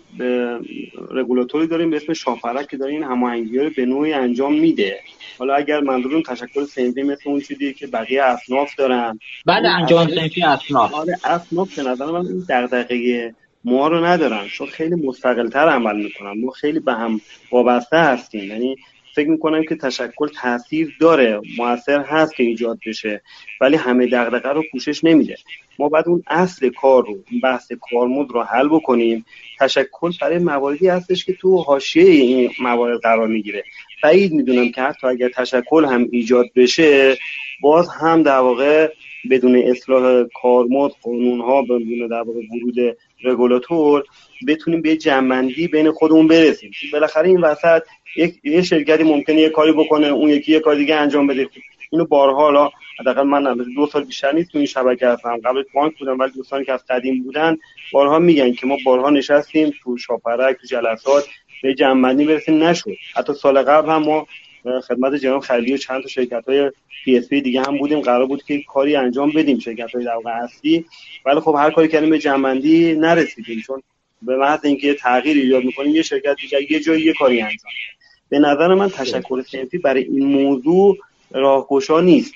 [1.11, 4.99] رگولاتوری داریم به اسم شافرک که داره این هماهنگی رو به نوعی انجام میده.
[5.39, 9.19] حالا اگر منظورم تشکل سنفی مثل اون چیزی که بقیه اصناف دارن.
[9.45, 10.93] بله انجام سنفی اصناف.
[10.93, 14.47] آره اصناف به نظر من این دغدغه ما رو ندارن.
[14.47, 16.41] چون خیلی مستقلتر عمل می‌کنن.
[16.41, 17.21] ما خیلی به هم
[17.51, 18.43] وابسته هستیم.
[18.43, 18.75] یعنی
[19.15, 23.21] فکر می‌کنم که تشکل تاثیر داره موثر هست که ایجاد بشه.
[23.61, 25.37] ولی همه دغدغه رو پوشش نمیده.
[25.79, 29.25] ما بعد اون اصل کار رو بحث کارمود رو حل بکنیم.
[29.59, 33.63] تشکل برای مواردی هستش که تو حاشیه این موارد قرار می‌گیره.
[34.03, 37.17] بعید می‌دونم که حتی اگر تشکل هم ایجاد بشه
[37.61, 38.91] باز هم در واقع
[39.31, 44.03] بدون اصلاح کارمود قانون ها بدون در واقع ورود رگولاتور
[44.47, 46.71] بتونیم به جمع‌بندی بین خودمون برسیم.
[46.93, 47.81] بالاخره این وسط
[48.15, 51.49] یک یه شرکتی ممکنه یه کاری بکنه اون یکی یه کار دیگه انجام بده.
[51.91, 52.69] اینو بارها حالا
[52.99, 55.37] حداقل من دو سال بیشتر نیست تو این شبکه هستم.
[55.37, 57.57] قبل بانک بودم ولی دوستانی که از قدیم بودن
[57.93, 61.27] بارها میگن که ما بارها نشستیم تو شاپرک تو جلسات
[61.63, 62.91] به جمع‌بندی برسیم نشد.
[63.15, 64.27] حتی سال قبل هم ما
[64.87, 66.71] خدمت جناب خلیلی و چند تا شرکت های
[67.05, 68.01] PSP دیگه هم بودیم.
[68.01, 70.85] قرار بود که کاری انجام بدیم شرکت های در اصلی.
[71.25, 73.83] ولی خب هر کاری کردیم به جمعندی نرسیدیم چون
[74.21, 77.71] به محض اینکه یه تغییر ایجاد می‌کنیم یه شرکت دیگه یه جایی یه کاری انجام
[78.29, 80.97] به نظر من تشکر سنفی برای این موضوع
[81.31, 82.33] راهگشا نیست.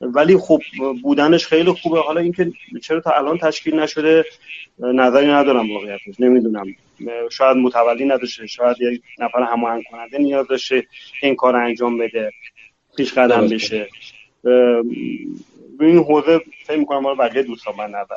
[0.00, 0.60] ولی خب
[1.02, 2.00] بودنش خیلی خوبه.
[2.00, 4.24] حالا اینکه چرا تا الان تشکیل نشده
[4.78, 6.20] نظری ندارم واقعیتش.
[6.20, 6.66] نمی‌دونم.
[7.30, 10.86] شاید متولی نداشته شاید یک نفر هماهنگ کننده نیاز داشته
[11.22, 12.32] این کار انجام بده
[12.96, 13.88] پیش قدم بشه.
[15.80, 18.14] این حوزه فکر می‌کنم ما بقیه دوستان من نظر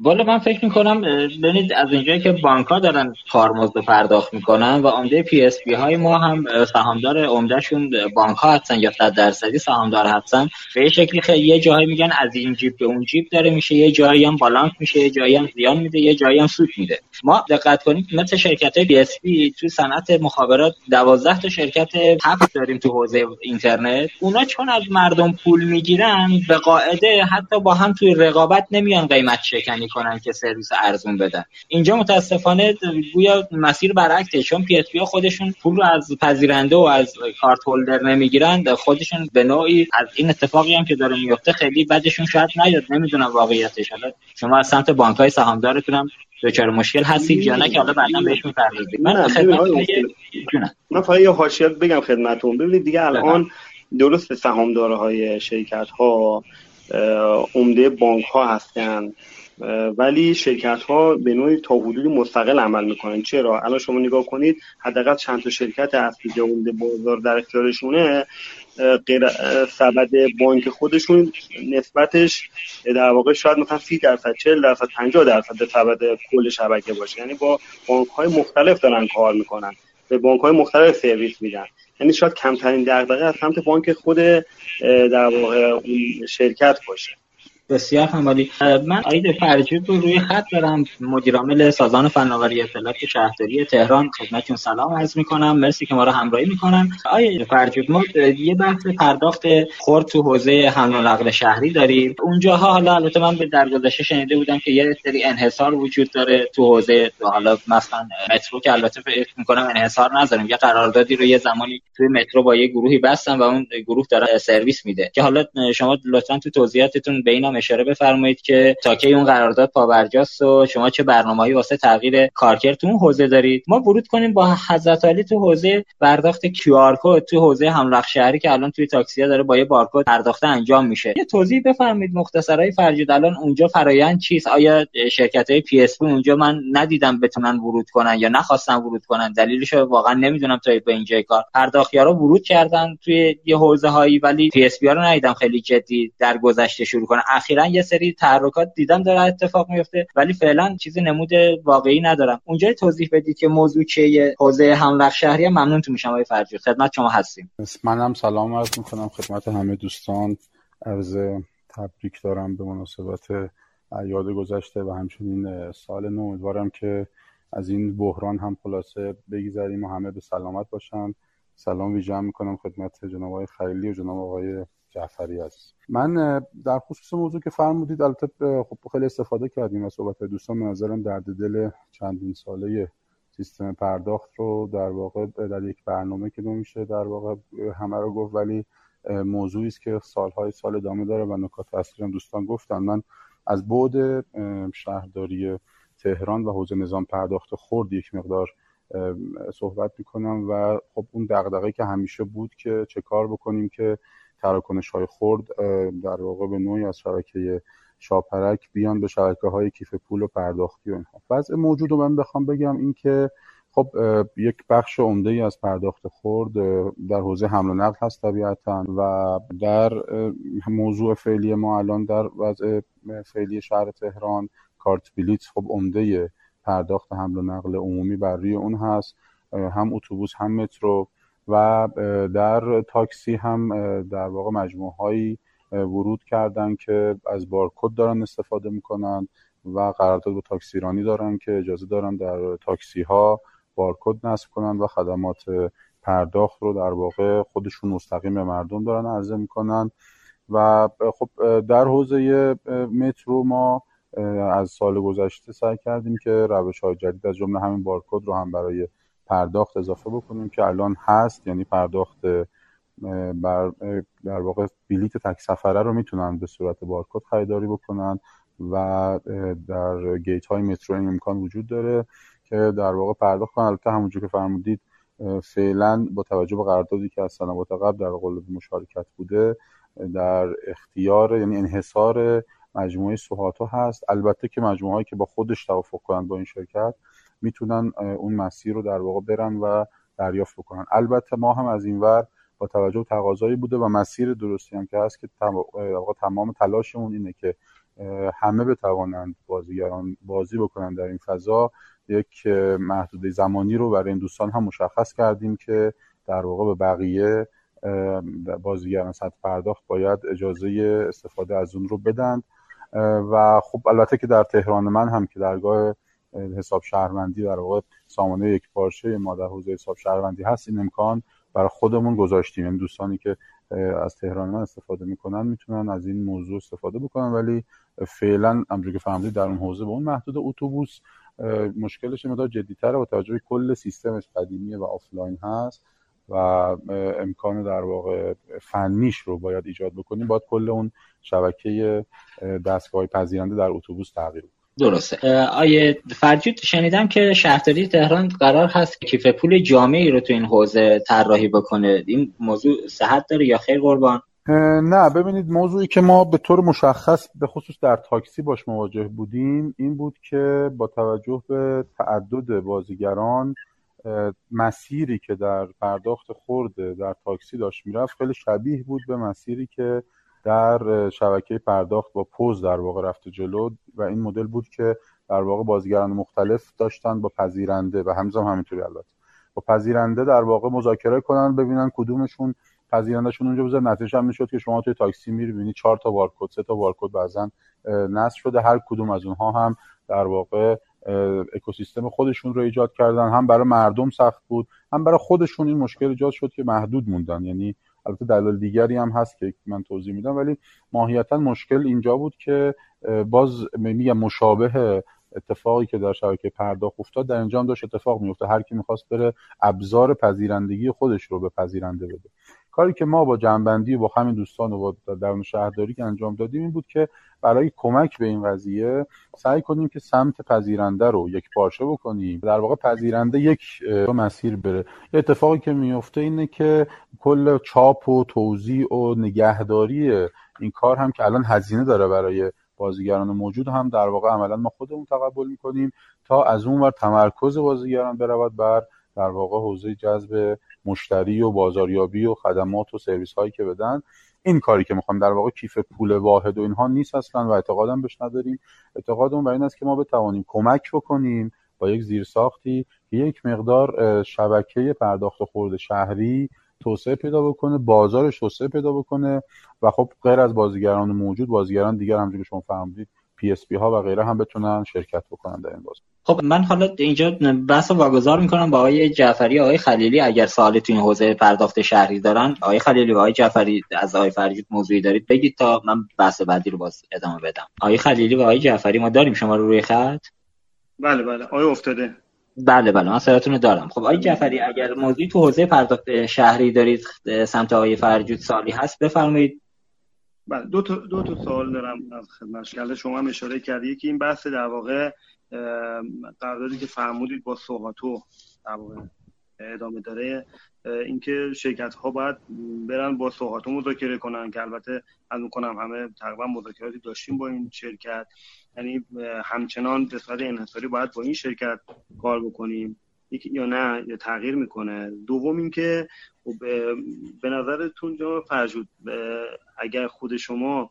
[0.00, 1.00] والا من فکر می‌کنم
[1.42, 6.18] ببینید از اینجایی که بانک ها دارن کارمزد پرداخت می‌کنن و عمده PSP های ما
[6.18, 10.48] هم سهامدار عمدهشون بانک ها هستن یا صد درصدی سهامدار هستن.
[10.74, 13.74] به یه شکلی خیلی یه جایی میگن از این جیب به اون جیب داره میشه
[13.74, 16.98] یه جایی هم بالانس میشه یه جایی هم زیان میده یه جایی هم سود میده.
[17.24, 21.88] ما دقت کنیم مثل شرکت های PSP تو صنعت مخابرات 12 تا شرکت
[22.24, 24.10] هفت داریم تو حوزه اینترنت.
[24.20, 29.38] اونا چون از مردم پول می‌گیرن به قاعده حتی با هم توی رقابت نمیان قیمت
[29.42, 31.44] شکنی کنن که سرویس ارزون بدن.
[31.68, 32.74] اینجا متاسفانه
[33.14, 38.74] گویا مسیر برعکسه چون PSP خودشون پول رو از پذیرنده و از card holder نمی‌گیرن
[38.74, 43.32] خودشون به نوعی از این اتفاقی هم که داره میفته خیلی بدشون شاید نیاد نمی‌دونم
[43.32, 43.90] واقعیتش.
[43.90, 46.10] حالا شما از سمت بانک های سهامدارتون
[46.42, 49.60] دچار مشکل هستید یا نه که حالا بعدا بهش می‌پردازید من خدمت
[50.90, 53.50] من فقط یه حاشیه بگم خدمتتون ببینید دیگه الان
[53.98, 56.44] درست سهامدارهای شرکت ها
[57.54, 59.12] عمده بانک ها هستن
[59.98, 63.22] ولی شرکت ها به نوعی تا حدودی مستقل عمل می‌کنن.
[63.22, 68.26] چرا؟ الان شما نگاه کنید حداقل چند تا شرکت اصلی که بازار در اختیارشونه.
[69.06, 69.28] غیر
[69.66, 71.32] سبد بانک خودشون
[71.70, 72.50] نسبتش
[72.84, 75.98] در واقع شاید مثلا 30 درصد 40 درصد 50 درصد سبد
[76.30, 77.20] کل شبکه باشه.
[77.20, 79.72] یعنی با بانک های مختلف دارن کار می‌کنن.
[80.08, 81.66] به بانک های مختلف سرویس میدن.
[82.00, 84.16] یعنی شاید کمترین دغدغه از سمت بانک خود
[84.80, 87.12] در واقع اون شرکت باشه.
[87.70, 94.10] بسیار همالی من آید فرجود رو روی خط دارم مدیرعامل سازمان فناوری اطلاعات شهرداری تهران
[94.18, 95.58] خدمتتون سلام عرض می‌کنم.
[95.58, 96.88] مرسی که ما رو همراهی می‌کنن.
[97.10, 98.02] آید فرجود ما
[98.38, 99.42] یه بحث پرداخت
[99.78, 102.14] خرد تو حوزه حمل و نقل شهری داریم.
[102.22, 106.64] اونجاها حالا البته من به درگذشته شنیده بودم که یه سری انحصار وجود داره تو
[106.64, 107.10] حوزه.
[107.20, 110.46] حالا مثلا مترو که البته فکر می‌کنم انحصار نذاریم.
[110.50, 114.38] یه قراردادی رو یه زمانی توی مترو با یه گروهی بستن و اون گروه داره
[114.38, 115.10] سرویس میده.
[115.14, 115.44] که حالا
[115.74, 120.90] شما لطفا تو توضیحاتتون به اشاره بفرمایید که تا کی اون قرارداد پابرجاست و شما
[120.90, 125.24] چه برنامه‌ای واسه تغییر کارکرد تو اون حوزه دارید؟ ما ورود کنیم با حضرت علی
[125.24, 129.56] تو حوزه پرداخت QR code تو حوزه حمل شهری که الان توی تاکسیا داره با
[129.56, 131.14] یه بارکد پرداخت انجام میشه.
[131.16, 136.36] یه توضیح بفرمایید مختصر آقای فرجود الان اونجا فرایند چیست؟ آیا شرکت های PSP اونجا
[136.36, 141.22] من ندیدم بتونن ورود کنن یا نخواستن ورود کنن؟ دلیلش واقعا نمی‌دونم تا به اینجای
[141.22, 141.44] کار.
[141.54, 146.84] پرداختیارا ورود کردن توی یه حوزه هایی ولی PSP رو ندیدم خیلی جدی در گذشته
[146.84, 147.22] شروع کنن.
[147.46, 151.30] اخیرا یه سری تحرکات دیدم داره اتفاق میفته ولی فعلا چیزی نمود
[151.64, 152.40] واقعی ندارم.
[152.44, 156.58] اونجا توضیح بدید که موضوع چیه حوزه حمل شهری ممنونتون میشم آقای فرجود.
[156.58, 157.50] خدمت شما هستیم.
[157.84, 160.36] منم سلام عرض می‌کنم خدمت همه دوستان.
[160.86, 161.16] عرض
[161.68, 163.30] تبریک دارم به مناسبت
[164.06, 166.22] یاد گذشته و همچنین سال نو.
[166.22, 167.06] امیدوارم که
[167.52, 171.14] از این بحران هم خلاصه بگذریم و همه به سلامت باشن.
[171.58, 177.14] سلام ویژه می‌کنم خدمت جناب آقای خلیلی و جناب آقای جعفری است من در خصوص
[177.14, 178.28] موضوع که فرمودید البته
[178.62, 180.62] خب خیلی استفاده کردیم از صحبت دوستان.
[180.62, 182.92] نظرم درد دل چندین ساله
[183.36, 187.34] سیستم پرداخت رو در واقع در یک برنامه که نمیشه در واقع
[187.80, 188.34] همه رو گفت.
[188.34, 188.64] ولی
[189.10, 192.78] موضوعی است که سالهای سال ادامه داره و نکات اصلی دوستان گفتن.
[192.78, 193.02] من
[193.46, 194.24] از بعد
[194.74, 195.58] شهرداری
[195.98, 198.48] تهران و حوزه نظام پرداخت خورد یک مقدار
[199.54, 203.98] صحبت می‌کنم و خب اون دغدغه که همیشه بود که چه کار بکنیم که
[204.42, 205.44] تراکنش های خورد
[206.02, 207.62] در واقع به نوعی از شبکه
[207.98, 211.22] شاپرک بیان به شبکه های کیف پول و پرداختی و اینها.
[211.30, 213.30] وضع موجود رو من بخوام بگم این که
[213.70, 213.88] خب
[214.36, 216.52] یک بخش عمده ای از پرداخت خورد
[217.08, 219.92] در حوزه حمل و نقل هست طبیعتا و در
[220.68, 222.80] موضوع فعلی ما الان در وضع
[223.26, 226.30] فعلی شهر تهران کارت بلیت خب عمده
[226.66, 229.16] پرداخت حمل و نقل عمومی بر روی اون هست
[229.52, 231.08] هم اتوبوس هم مترو
[231.48, 231.88] و
[232.34, 233.68] در تاکسی هم
[234.02, 235.38] در واقع مجموعه هایی
[235.72, 239.28] ورود کردن که از بارکد دارن استفاده می‌کنن
[239.64, 243.40] و قرارداد با تاکسیرانی دارن که اجازه دارن در تاکسی ها
[243.74, 245.44] بارکد نصب کنن و خدمات
[246.02, 249.90] پرداخت رو در واقع خودشون مستقیم به مردم دارن عرضه می‌کنن.
[250.48, 252.54] و خب در حوزه
[252.92, 253.82] مترو ما
[254.52, 258.50] از سال گذشته سعی کردیم که روش های جدید از جمله همین بارکد رو هم
[258.50, 258.88] برای
[259.26, 262.18] پرداخت اضافه بکنیم که الان هست یعنی پرداخت
[263.34, 263.72] بر
[264.24, 268.18] در واقع بلیت تک سفره رو می‌تونن به صورت بارکد خریداری بکنن
[268.60, 269.20] و
[269.68, 272.06] در گیت های مترو این امکان وجود داره
[272.44, 273.64] که در واقع پرداخت کنن.
[273.64, 274.80] البته همونجور که فرمودید
[275.42, 279.56] فعلا با توجه به قراردادی که از سنوات قبل در قلب مشارکت بوده
[280.14, 282.44] در اختیار یعنی انحصار
[282.76, 284.04] مجموعه سوهاتو هست.
[284.10, 286.94] البته که مجموعه هایی که با خودش توافق کنند با این شرکت
[287.42, 289.84] می‌تونن اون مسیر رو در واقع برن و
[290.18, 290.84] دریافت بکنن.
[290.92, 292.26] البته ما هم از این ور
[292.58, 295.28] با توجه تقاضایی بوده و مسیر درستی هم که هست که
[296.20, 297.54] تمام تلاشمون اینه که
[298.34, 301.70] همه بتوانند بازیگران بازی بکنن در این فضا.
[302.08, 302.46] یک
[302.80, 305.92] محدوده زمانی رو برای این دوستان هم مشخص کردیم که
[306.26, 307.48] در واقع به بقیه
[308.62, 312.42] بازیگران سطح پرداخت باید اجازه استفاده از اون رو بدن.
[313.32, 315.94] و خب البته که در تهران من هم که درگاه
[316.56, 321.22] حساب شهروندی در واقع سامانه یک پارچه ما در حوزه حساب شهروندی هست این امکان
[321.52, 322.64] برای خودمون گذاشتیم.
[322.64, 323.36] این یعنی دوستانی که
[324.04, 327.64] از تهران من استفاده می‌کنن می‌تونن از این موضوع استفاده بکنن ولی
[328.08, 331.00] فعلا همونجوری که فهمیدید در اون حوزه به اون محدود اتوبوس
[331.76, 335.82] مشکلش مقدار جدیتره با توجه کل سیستمش قدیمی و آفلاین هست.
[336.28, 336.34] و
[337.20, 340.90] امکان در واقع فنیش رو باید ایجاد بکنیم باید کل اون
[341.22, 342.04] شبکه
[342.66, 344.44] دستگاه پذیرنده در اتوبوس تغییر
[344.78, 345.46] درسته.
[345.46, 350.98] آقای فرجود شنیدم که شهرداری تهران قرار هست کیف پول جامعی رو تو این حوزه
[351.08, 352.04] طراحی بکنه.
[352.06, 354.22] این موضوع صحت داره یا خیر قربان؟
[354.82, 359.74] نه ببینید موضوعی که ما به طور مشخص به خصوص در تاکسی باش مواجه بودیم
[359.78, 363.54] این بود که با توجه به تعدد بازیگران
[364.50, 370.02] مسیری که در پرداخت خورده در تاکسی داشت می‌رفت خیلی شبیه بود به مسیری که
[370.44, 374.96] در شبکه پرداخت با پوز در واقع رفته جلو و این مدل بود که
[375.28, 379.06] در واقع بازیگران مختلف داشتن با پذیرنده و همزمان همینطوری البته.
[379.54, 382.54] با پذیرنده در واقع مذاکره کنن ببینن کدومشون
[382.92, 386.46] پذیرندهشون اونجا بذار نتیجه هم می‌شد که شما توی تاکسی میری ببینی چهار تا بارکد
[386.50, 387.50] سه تا بارکد بعضا
[387.88, 389.76] نصب شده هر کدوم از اونها هم
[390.08, 390.76] در واقع
[391.54, 393.30] اکوسیستم خودشون رو ایجاد کردن.
[393.30, 397.44] هم برای مردم سخت بود هم برای خودشون این مشکل ایجاد شد که محدود موندن.
[397.44, 397.74] یعنی
[398.06, 400.56] البته دلایل دیگری هم هست که من توضیح میدم ولی
[400.92, 402.74] ماهیتا مشکل اینجا بود که
[403.26, 405.02] باز میگم مشابه
[405.36, 409.08] اتفاقی که در شبکه پرداخت افتاد در اینجا هم داشت اتفاق میفته هر کی می‌خواست
[409.08, 412.28] بره ابزار پذیرندگی خودش رو به پذیرنده بده.
[412.76, 416.34] کاری که ما با جنبندی و با همین دوستان و با درون شهرداری که انجام
[416.34, 417.08] دادیم این بود که
[417.40, 419.06] برای کمک به این قضیه
[419.36, 422.40] سعی کنیم که سمت پذیرنده رو یک پارچه بکنیم.
[422.42, 423.60] در واقع پذیرنده یک
[424.14, 424.78] مسیر بره.
[425.12, 426.86] یه اتفاقی که میفته اینه که
[427.20, 430.28] کل چاپ و توضیح و نگهداری
[430.60, 434.72] این کار هم که الان هزینه داره برای بازیگران موجود هم در واقع عملا ما
[434.76, 435.92] خودمون تقبل می‌کنیم
[436.24, 438.82] تا از اون ور تمرکز بازیگران برود بر
[439.16, 444.02] در واقع حوزه جذب مشتری و بازاریابی و خدمات و سرویس هایی که بدن.
[444.42, 448.02] این کاری که می‌خوام در واقع کیف پول واحد و اینها نیست اصلا و اعتقادم
[448.02, 448.58] بهش نداریم.
[448.96, 454.22] اعتقادمون بر این است که ما بتوانیم کمک بکنیم با یک زیرساختی که یک مقدار
[454.22, 456.50] شبکه پرداخت خورد شهری
[456.80, 459.42] توسعه پیدا بکنه بازارش توسعه پیدا بکنه
[459.82, 464.02] و خب غیر از بازیگران موجود بازیگران دیگر همونجوری که شما فرمودید PSP ها و
[464.02, 467.30] غیره هم بتونن شرکت بکنن در این بازار خب من حالا اینجا
[467.68, 472.20] بحث واگذار می‌کنم با آقای جعفری آقای خلیلی اگر سوالی تو این حوزه پرداخت شهری
[472.20, 476.42] دارن آقای خلیلی و آقای جعفری از آقای فرجود موضوعی دارید بگید تا من بحث
[476.42, 477.66] بعدی رو باز ادامه بدم.
[477.82, 480.26] آقای خلیلی و آقای جعفری ما داریم شما رو روی خط؟
[480.98, 481.44] بله بله.
[481.44, 482.16] آقای افتاده.
[482.56, 483.10] بله بله.
[483.10, 483.88] من صداتون رو دارم.
[483.88, 487.04] خب آقای جعفری اگر موضوعی تو حوزه پرداخت شهری دارید
[487.44, 489.62] سمت آقای فرجود سوالی هست بفرمایید.
[490.48, 493.18] بله دو تا دو تا سوال دارم از خدمت شما.
[493.18, 495.10] هم اشاره کردید که این بحث در واقع
[496.40, 498.22] قراردادی که فرمودید با سوهاتو
[498.66, 499.00] در واقع
[499.60, 500.46] ادامه داره.
[500.84, 502.36] اینکه شرکت ها باید
[502.88, 507.70] برن با سوهاتو مذاکره کنن که البته از می‌کنم همه تقریبا مذاکراتی داشتیم با این
[507.72, 508.26] شرکت.
[508.76, 509.04] یعنی
[509.44, 511.80] همچنان به صورت انحصاری باید با این شرکت
[512.22, 513.00] کار بکنیم.
[513.30, 515.10] یا نه یا تغییر می‌کنه.
[515.26, 516.08] دوم اینکه
[516.44, 516.52] خب
[517.42, 518.88] به نظرتون جا فرجود
[519.78, 520.90] اگر خود شما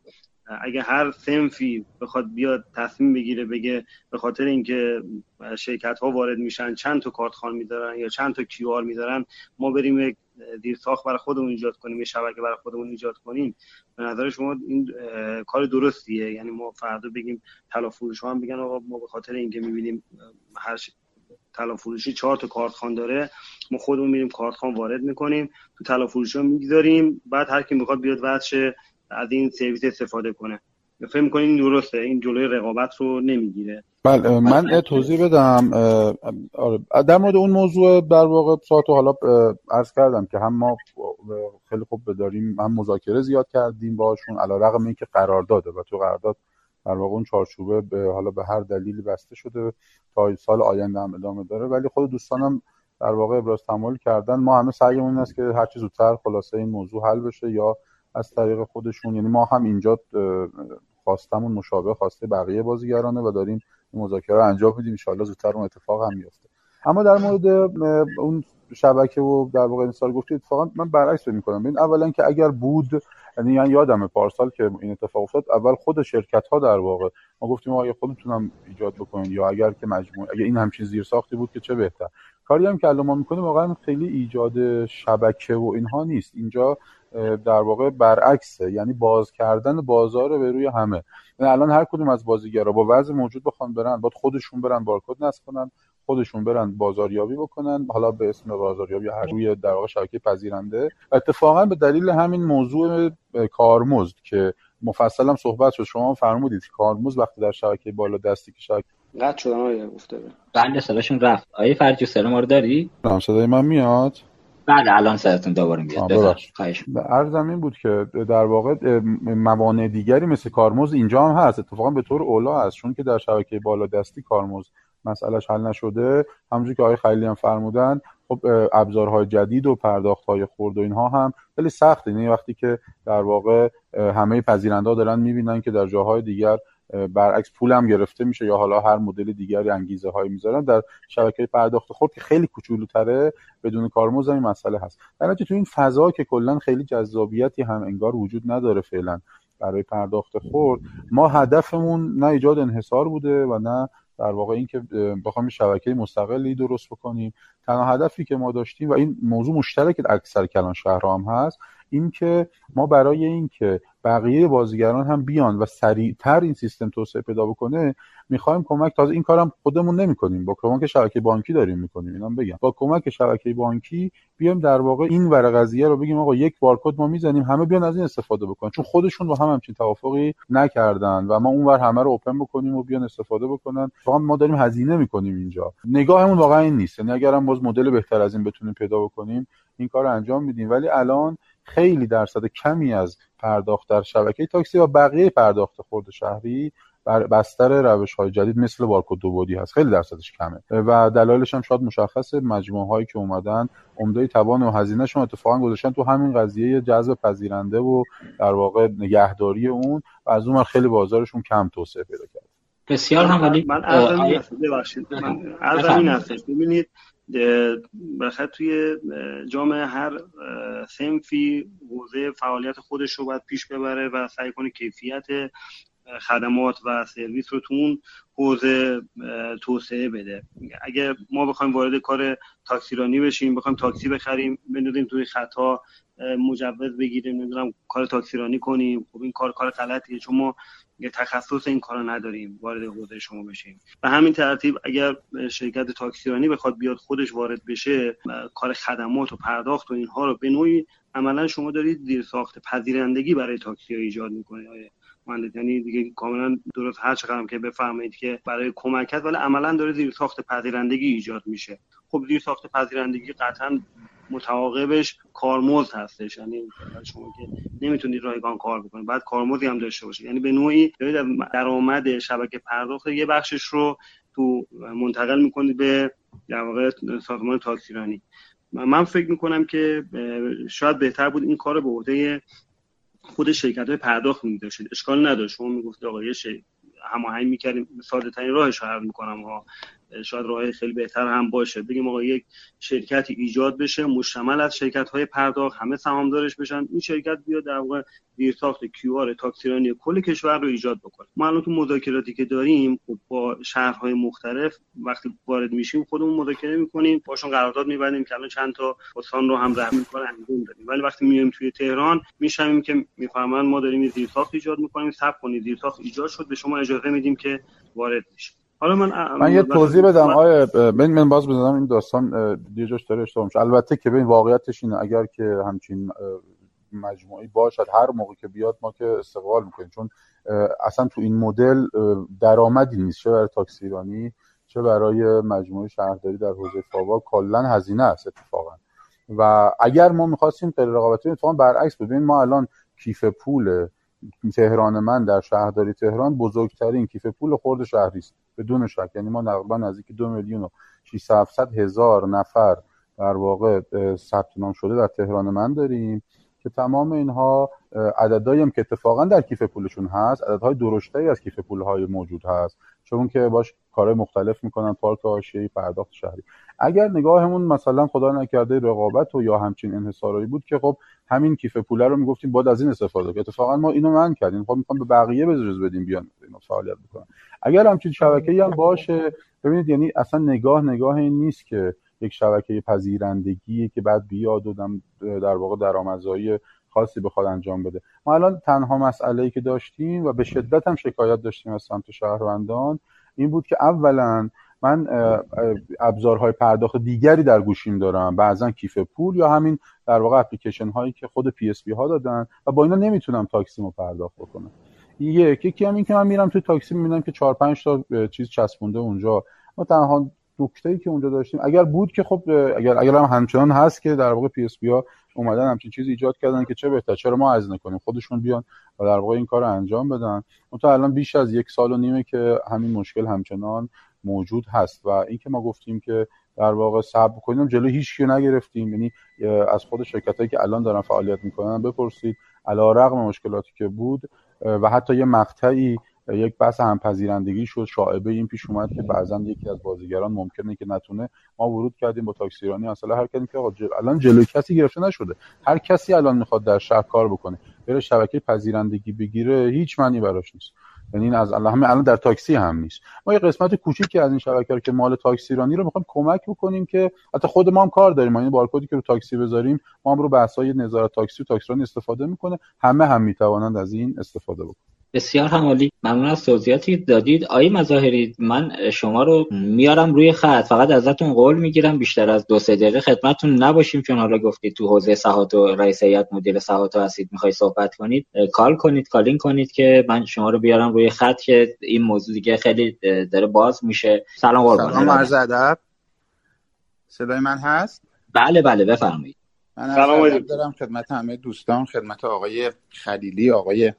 [0.60, 5.02] اگه هر سنفی بخواد بیاد تصمیم بگیره بگه به خاطر اینکه
[5.58, 9.24] شرکت ها وارد میشن چند تا کارت خان میدارن یا چند تا کیو آر میدارن
[9.58, 10.16] ما بریم یک
[10.62, 13.56] دیر ساخت برای خودمون ایجاد کنیم یه شبکه برای خودمون ایجاد کنیم
[13.96, 14.92] به نظر شما این
[15.46, 19.60] کار درستیه؟ یعنی ما فردا بگیم طلا فروش هم بگن آقا ما به خاطر اینکه
[19.60, 20.02] می‌بینیم
[20.56, 20.76] هر
[21.56, 23.30] طلا فروشی چهار تا کارت خان داره.
[23.70, 27.74] ما خودمون میریم کارت خان وارد می‌کنیم تو طلا فروشی ها می‌گذاریم بعد هر کی
[27.74, 28.74] می‌خواد بیاد واسه
[29.10, 30.60] از این سرویس استفاده کنه.
[31.12, 33.84] فکر می‌کنین این درسته؟ این جلوی رقابت رو نمی‌گیره.
[34.04, 35.70] بله من توضیح بدم.
[36.54, 36.78] آره،
[37.08, 39.14] در مورد اون موضوع در واقع ساعت حالا
[39.70, 40.76] عرض کردم که هم ما
[41.68, 45.82] خیلی خوب بداریم هم مذاکره زیاد کردیم باشون علا رقم این که قرار داده و
[45.82, 46.36] تو قرارداد
[46.86, 49.72] در واقع اون چارچوبه به حالا به هر دلیلی بسته شده
[50.14, 51.66] تا سال آینده هم ادامه داره.
[51.66, 52.62] ولی خود دوستانم
[53.00, 54.34] در واقع ابراز تمایل کردن.
[54.34, 57.76] ما همه سعیمون این است که هر چه زودتر خلاصه این موضوع حل بشه یا
[58.14, 59.98] از طریق خودشون یعنی ما هم اینجا
[61.04, 63.60] خواستمون مشابه خواسته بقیه بازیگرانه و داریم
[63.92, 64.96] مذاکره رو انجام میدیم.
[65.08, 66.48] ان زودتر اون اتفاق هم میفته
[66.84, 67.46] اما در مورد
[68.18, 71.62] اون شبکه و در واقع انصار گفتید اتفاقا من برعکس می‌کنم.
[71.62, 73.02] ببین اولا که اگر بود
[73.38, 77.08] یعنی من یادم پارسال که این اتفاق افتاد اول خود شرکت ها در واقع
[77.40, 81.02] ما گفتیم آقا خودتون هم ایجاد بکنید یا اگر که مجموعه اگر این همچین زیر
[81.02, 82.06] ساختی بود که چه بهتر.
[82.44, 86.32] کاری هم که الان ما می‌کنیم واقعا خیلی ایجاد شبکه و اینها نیست.
[86.34, 86.78] اینجا
[87.44, 88.72] در واقع برعکسه.
[88.72, 91.02] یعنی باز کردن بازار به روی همه.
[91.38, 95.24] یعنی الان هر کدوم از بازیگرا با وضع موجود بخوان برن باید خودشون برن بارکد
[95.24, 95.70] نصب کنن.
[96.06, 100.88] خودشون برن بازاریابی بکنن حالا به اسم بازاریابی هر روی در واقع شبکه پذیرنده.
[101.12, 103.10] اتفاقا به دلیل همین موضوع
[103.52, 108.60] کارمزد که مفصل هم صحبت شد شما فرمودید کارمزد وقتی در شبکه بالا دستی که
[108.60, 108.88] شبکه
[109.20, 110.18] قطع شدن آیه گفته
[110.54, 111.48] بله صداشون رفت.
[111.52, 112.90] آیه فرجی ما رو داری؟
[113.22, 114.18] صدای من میاد؟
[114.66, 116.36] بله الان صداتون دوباره میاد.
[117.08, 121.58] عرضم این بود که در واقع موانع دیگری مثل کارمز اینجا هم هست.
[121.58, 122.76] اتفاقا به طور اولا هست.
[122.76, 124.64] چون که در شبکه بالا دستی کارمز
[125.06, 126.26] مسئلهش حل نشده.
[126.52, 128.40] همونجور که آقای خیلی هم فرمودن خب
[128.72, 132.10] ابزارهای جدید و پرداختهای خورد و اینها هم خیلی سخته.
[132.10, 136.58] یعنی وقتی که در واقع همه پذیرنده دارن می‌بینن که در جاهای دیگر
[137.08, 141.46] برعکس پول هم گرفته میشه یا حالا هر مدل دیگری انگیزه هایی می‌ذارن در شبکه
[141.46, 143.32] پرداخت خورد که خیلی کوچولوتره
[143.64, 144.98] بدون کارمزد این مسئله هست.
[145.20, 149.20] در تو این فضا که کلا خیلی جذابیتی هم انگار وجود نداره فعلا
[149.60, 150.80] برای پرداخت خورد
[151.10, 153.88] ما هدفمون نه ایجاد انحصار بوده و نه
[154.18, 154.78] در واقع اینکه
[155.24, 157.34] بخوایم شبکه مستقلی درست بکنیم.
[157.66, 161.58] تنها هدفی که ما داشتیم و این موضوع مشترک اکثر کلان شهرها هم هست
[161.90, 167.94] اینکه ما برای اینکه بقیه بازیگران هم بیان و سریعتر این سیستم توسعه پیدا بکنه
[168.28, 170.44] می‌خوایم کمک تازه این کارم خودمون نمی‌کنیم.
[170.44, 172.56] با کمک شبکه بانکی داریم می‌کنیم اینم بگم.
[172.60, 176.94] با کمک شبکه بانکی بیایم در واقع این ور قضیه رو بگیم آقا یک بارکد
[176.98, 178.70] ما می‌زنیم همه بیان از این استفاده بکنن.
[178.70, 182.82] چون خودشون با هم همچین توافقی نکردن و ما اونور همه رو اوپن بکنیم و
[182.82, 183.90] بیان استفاده بکنن.
[184.04, 185.72] فقط ما داریم هزینه می‌کنیم اینجا.
[185.84, 186.98] نگاهمون واقعا این نیست.
[186.98, 190.70] یعنی اگرم باز مدل بهتر از این بتونیم پیدا بکنیم این کار رو انجام میدیم.
[190.70, 196.72] ولی الان خیلی درصد کمی از پرداخت در شبکه تاکسی و بقیه پرداخت خورد شهری
[197.06, 199.72] بر بستر روش های جدید مثل بارکد دو بودی هست.
[199.72, 200.62] خیلی درصدش کمه.
[200.70, 205.90] و دلایلش هم شاید مشخصه مجموعه هایی که اومدن عمده توان و هزینهشون اتفاقا گذاشتن
[205.90, 208.02] تو همین قضیه جذب پذیرنده و
[208.38, 212.48] در واقع نگهداری اون و از اون خیلی بازارشون کم توسعه پیدا کرد.
[212.88, 213.80] بسیار هم ولی من
[215.10, 216.88] من این هستش ببینید
[218.18, 218.96] بالاخره توی
[219.48, 220.18] جامعه هر
[220.88, 225.26] سنفی حوزه فعالیت خودش رو باید پیش ببره و سعی کنه کیفیت
[226.20, 227.96] خدمات و سرویس رو تو
[228.34, 229.00] حوزه
[229.62, 230.42] توسعه بده.
[230.82, 235.80] اگه ما بخوایم وارد کار تاکسیرانی بشیم بخوایم تاکسی بخریم بندازیم توی خطا
[236.38, 240.18] مجوز بگیریم نمی‌دونم کار تاکسیرانی کنیم خب این کار کار غلطیه.
[240.18, 240.56] چون ما
[240.98, 243.80] یه تخصص این کارو نداریم وارد حوزه شما بشیم.
[244.02, 245.16] و همین ترتیب اگر
[245.50, 248.16] شرکت تاکسیرانی بخواد بیاد خودش وارد بشه
[248.54, 253.34] کار خدمات و پرداخت و اینها رو به نوعی عملا شما دارید زیر ساخت پذیرندگی
[253.34, 254.92] برای تاکسی ها ایجاد می‌کنید
[255.26, 259.92] مهندس یعنی دیگه کاملا درست هر چقدر که بفرمایید که برای کمکت ولی عملا داره
[259.92, 261.78] زیر ساخت پذیرندگی ایجاد میشه.
[262.08, 263.80] خب زیر ساخت پذیرندگی قطعا
[264.30, 266.36] متعاقبش کارمزد هستش.
[266.36, 266.62] یعنی
[267.02, 269.06] شما که نمی‌تونید رایگان کار بکنید.
[269.06, 270.26] بعد کارمزدی هم داشته باشید.
[270.26, 270.92] یعنی به نوعی
[271.52, 273.98] درآمد شبکه پرداخت یه بخشش رو
[274.34, 276.10] تو منتقل می‌کنید به
[276.48, 276.90] در واقع
[277.26, 278.22] سازمان تاکسیرانی
[278.72, 280.04] من فکر می‌کنم که
[280.70, 282.42] شاید بهتر بود این کار به عهده
[283.20, 284.88] خود شرکت های پرداخت میداشتید.
[284.92, 285.56] اشکال نداشت.
[285.56, 286.32] شما می‌گفتید آقا یه
[287.12, 287.88] هماهنگ می‌کردیم.
[288.02, 289.66] ساده ترین راهش رو می‌کنم ها.
[290.24, 291.82] شاید راه خیلی بهتر هم باشه.
[291.82, 292.44] بگیم آقا یک
[292.80, 297.78] شرکتی ایجاد بشه مشتمل از شرکت های پرداخت همه سهامدارش بشن این شرکت بیاد در
[297.78, 298.02] واقع
[298.36, 301.26] زیرساخت کیو آر تاکسیرانی کل کشور رو ایجاد بکنه.
[301.36, 306.76] ما الان تو مذاکراتی که داریم خب با شهرهای مختلف وقتی وارد میشیم خودمون مذاکره
[306.76, 310.86] می‌کنیم باشون قرارداد میبندیم که الان چند تا استان رو هم رحم کار انجام دادیم.
[310.86, 315.62] ولی وقتی میایم توی تهران میشمیم که می‌فهمن ما داریم زیرساخت ایجاد می‌کنیم صبر کنید
[315.62, 317.60] زیرساخت ایجاد شد به شما اجازه میدیم که
[317.96, 318.65] وارد بشید.
[318.80, 320.26] حالا من من یه توضیح بدم.
[320.26, 323.60] آیا من من باز بزنم این داستان یه جاش داره اشتباه میشه.
[323.60, 326.10] البته که ببین واقعیتش اینه اگر که همچین
[326.92, 329.88] مجموعی باشد هر موقع که بیاد ما که استقبال می‌کنیم.
[329.88, 330.08] چون
[330.86, 331.86] اصلا تو این مدل
[332.40, 333.18] درآمدی نیست.
[333.18, 334.32] چه برای تاکسیرانی
[334.66, 338.72] چه برای مجموعه شهرداری در حوزه فاوا کلا هزینه است اتفاقا.
[339.36, 342.68] و اگر ما می‌خواستیم غیر رقابتی اتفاقا برعکس ببین ما الان
[343.04, 343.86] کیف پول
[344.54, 348.34] تهران من در شهرداری تهران بزرگترین کیف پول خورد شهری است.
[348.58, 350.68] بدون شک یعنی ما نقریبا نزدیک دو میلیون و
[351.04, 352.76] 600 هزار نفر
[353.18, 353.80] در واقع
[354.16, 356.22] ثبت نام شده در تهران من داریم
[356.58, 357.70] که تمام اینها
[358.18, 362.76] عددهایی هم که اتفاقا در کیف پولشون هست عددهای درشتری از کیف پولهای موجود هست.
[363.10, 366.42] چون که باش کارهای مختلف می‌کنن پارک حاشیه‌ای پرداخت شهری.
[366.78, 370.96] اگر نگاهمون مثلا خدا نکرده رقابت و یا همچین انحصارایی بود که خب
[371.28, 373.40] همین کیف پوله رو می‌گفتیم باید از این استفاده کنیم.
[373.40, 374.64] اتفاقا ما اینو من کردیم.
[374.64, 377.26] خب می‌خوام به بقیه بجز بدیم بیان اینو فعالیت بکنن.
[377.62, 379.32] اگر همچین شبکه‌ای هم باشه
[379.64, 384.74] ببینید یعنی اصلا نگاه نگاه این نیست که یک شبکه پذیرندگی که بعد بیاد و
[385.20, 386.58] در واقع درآمدزایی
[386.96, 388.00] خاصی بخواد انجام بده.
[388.26, 392.10] ما الان تنها مسئله ای که داشتیم و به شدت هم شکایت داشتیم از سمت
[392.10, 392.98] شهروندان
[393.36, 394.50] این بود که اولا
[394.82, 395.06] من
[396.00, 398.36] ابزارهای پرداخت دیگری در گوشیم دارم.
[398.36, 402.72] بعضا کیف پول یا همین در واقع اپلیکیشن هایی که خود PSP ها دادن و
[402.72, 404.70] با اینا نمی‌تونم تاکسیمو پرداخت بکنم.
[405.20, 408.48] یک یکی هم این که من میرم توی تاکسی می‌بینم که چهار پنج تا چیز
[408.48, 409.44] چسبونده اونجا.
[409.78, 412.42] ما تنها نکته که اونجا داشتیم اگر بود که خب
[412.76, 415.04] اگر اگر هم همچنان هست که در واقع PSP ها
[415.36, 418.64] اومدن همچین چیزی ایجاد کردن که چه بهتر چرا ما از نکنیم خودشون بیان
[418.98, 420.42] و در واقع این کار رو انجام بدن.
[420.70, 423.88] اون تا الان بیش از یک سال و نیمه که همین مشکل همچنان
[424.24, 426.26] موجود هست و اینکه ما گفتیم که
[426.56, 428.88] در واقع صبر کنیم جلو هیچ نگرفتیم.
[428.88, 429.12] یعنی
[429.68, 434.20] از خود شرکتایی که الان دارن فعالیت می‌کنن بپرسید علی رغم مشکلاتی که بود
[434.60, 437.84] و حتی یه مقطعی یک بحث همپذیرندگی شد.
[437.84, 441.28] شاعبه این پیش اومد که بعضا یکی از بازیگران ممکنه که نتونه.
[441.58, 445.34] ما ورود کردیم با تاکسیرانی اصلا هر کردیم که آقا الان جلوی کسی گرفته نشده.
[445.62, 447.58] هر کسی الان می‌خواد در شهر کار بکنه.
[447.86, 450.72] بره شبکه پذیرندگی بگیره هیچ معنی براش نیست.
[451.14, 453.00] یعنی از الله همه الان در تاکسی هم نیست.
[453.26, 457.12] ما یه قسمت کوچیکی از این شبکه که مال تاکسیرانی رو می‌خوایم کمک بکنیم که
[457.34, 458.32] حتی خود ما هم کار داریم.
[458.32, 461.82] ما این بارکدی که رو تاکسی بذاریم ما هم رو بحث‌های نظارت تاکسی و تاکسیرانی
[461.82, 462.58] استفاده می‌کنه.
[462.80, 467.44] همه هم می‌توانند از این استفاده بکنن بسیار همالی ممنون از توضیحاتی دادید.
[467.44, 470.66] آقای مظاهری من شما رو میارم روی خط.
[470.66, 471.98] فقط ازتون قول می‌گیرم.
[471.98, 474.02] بیشتر از دو سه دقیقه خدمتتون نباشیم.
[474.02, 478.26] چون حالا گفتید تو حوزه سهات و رئیس هیئت مدیر سهات هستید می‌خوای صحبت کنید.
[478.52, 482.56] کال کنید کالین کنید که من شما رو بیارم روی خط که این موضوع دیگه
[482.56, 482.98] خیلی
[483.32, 484.24] داره باز میشه.
[484.36, 484.92] سلام قربان.
[484.92, 485.78] سلام عرض ادب.
[487.08, 488.02] صدای من هست؟
[488.34, 488.84] بله بله.
[488.84, 489.36] بفرمایید.
[489.76, 493.92] من سلام دارم خدمت همه دوستان خدمت آقای خلیلی آقای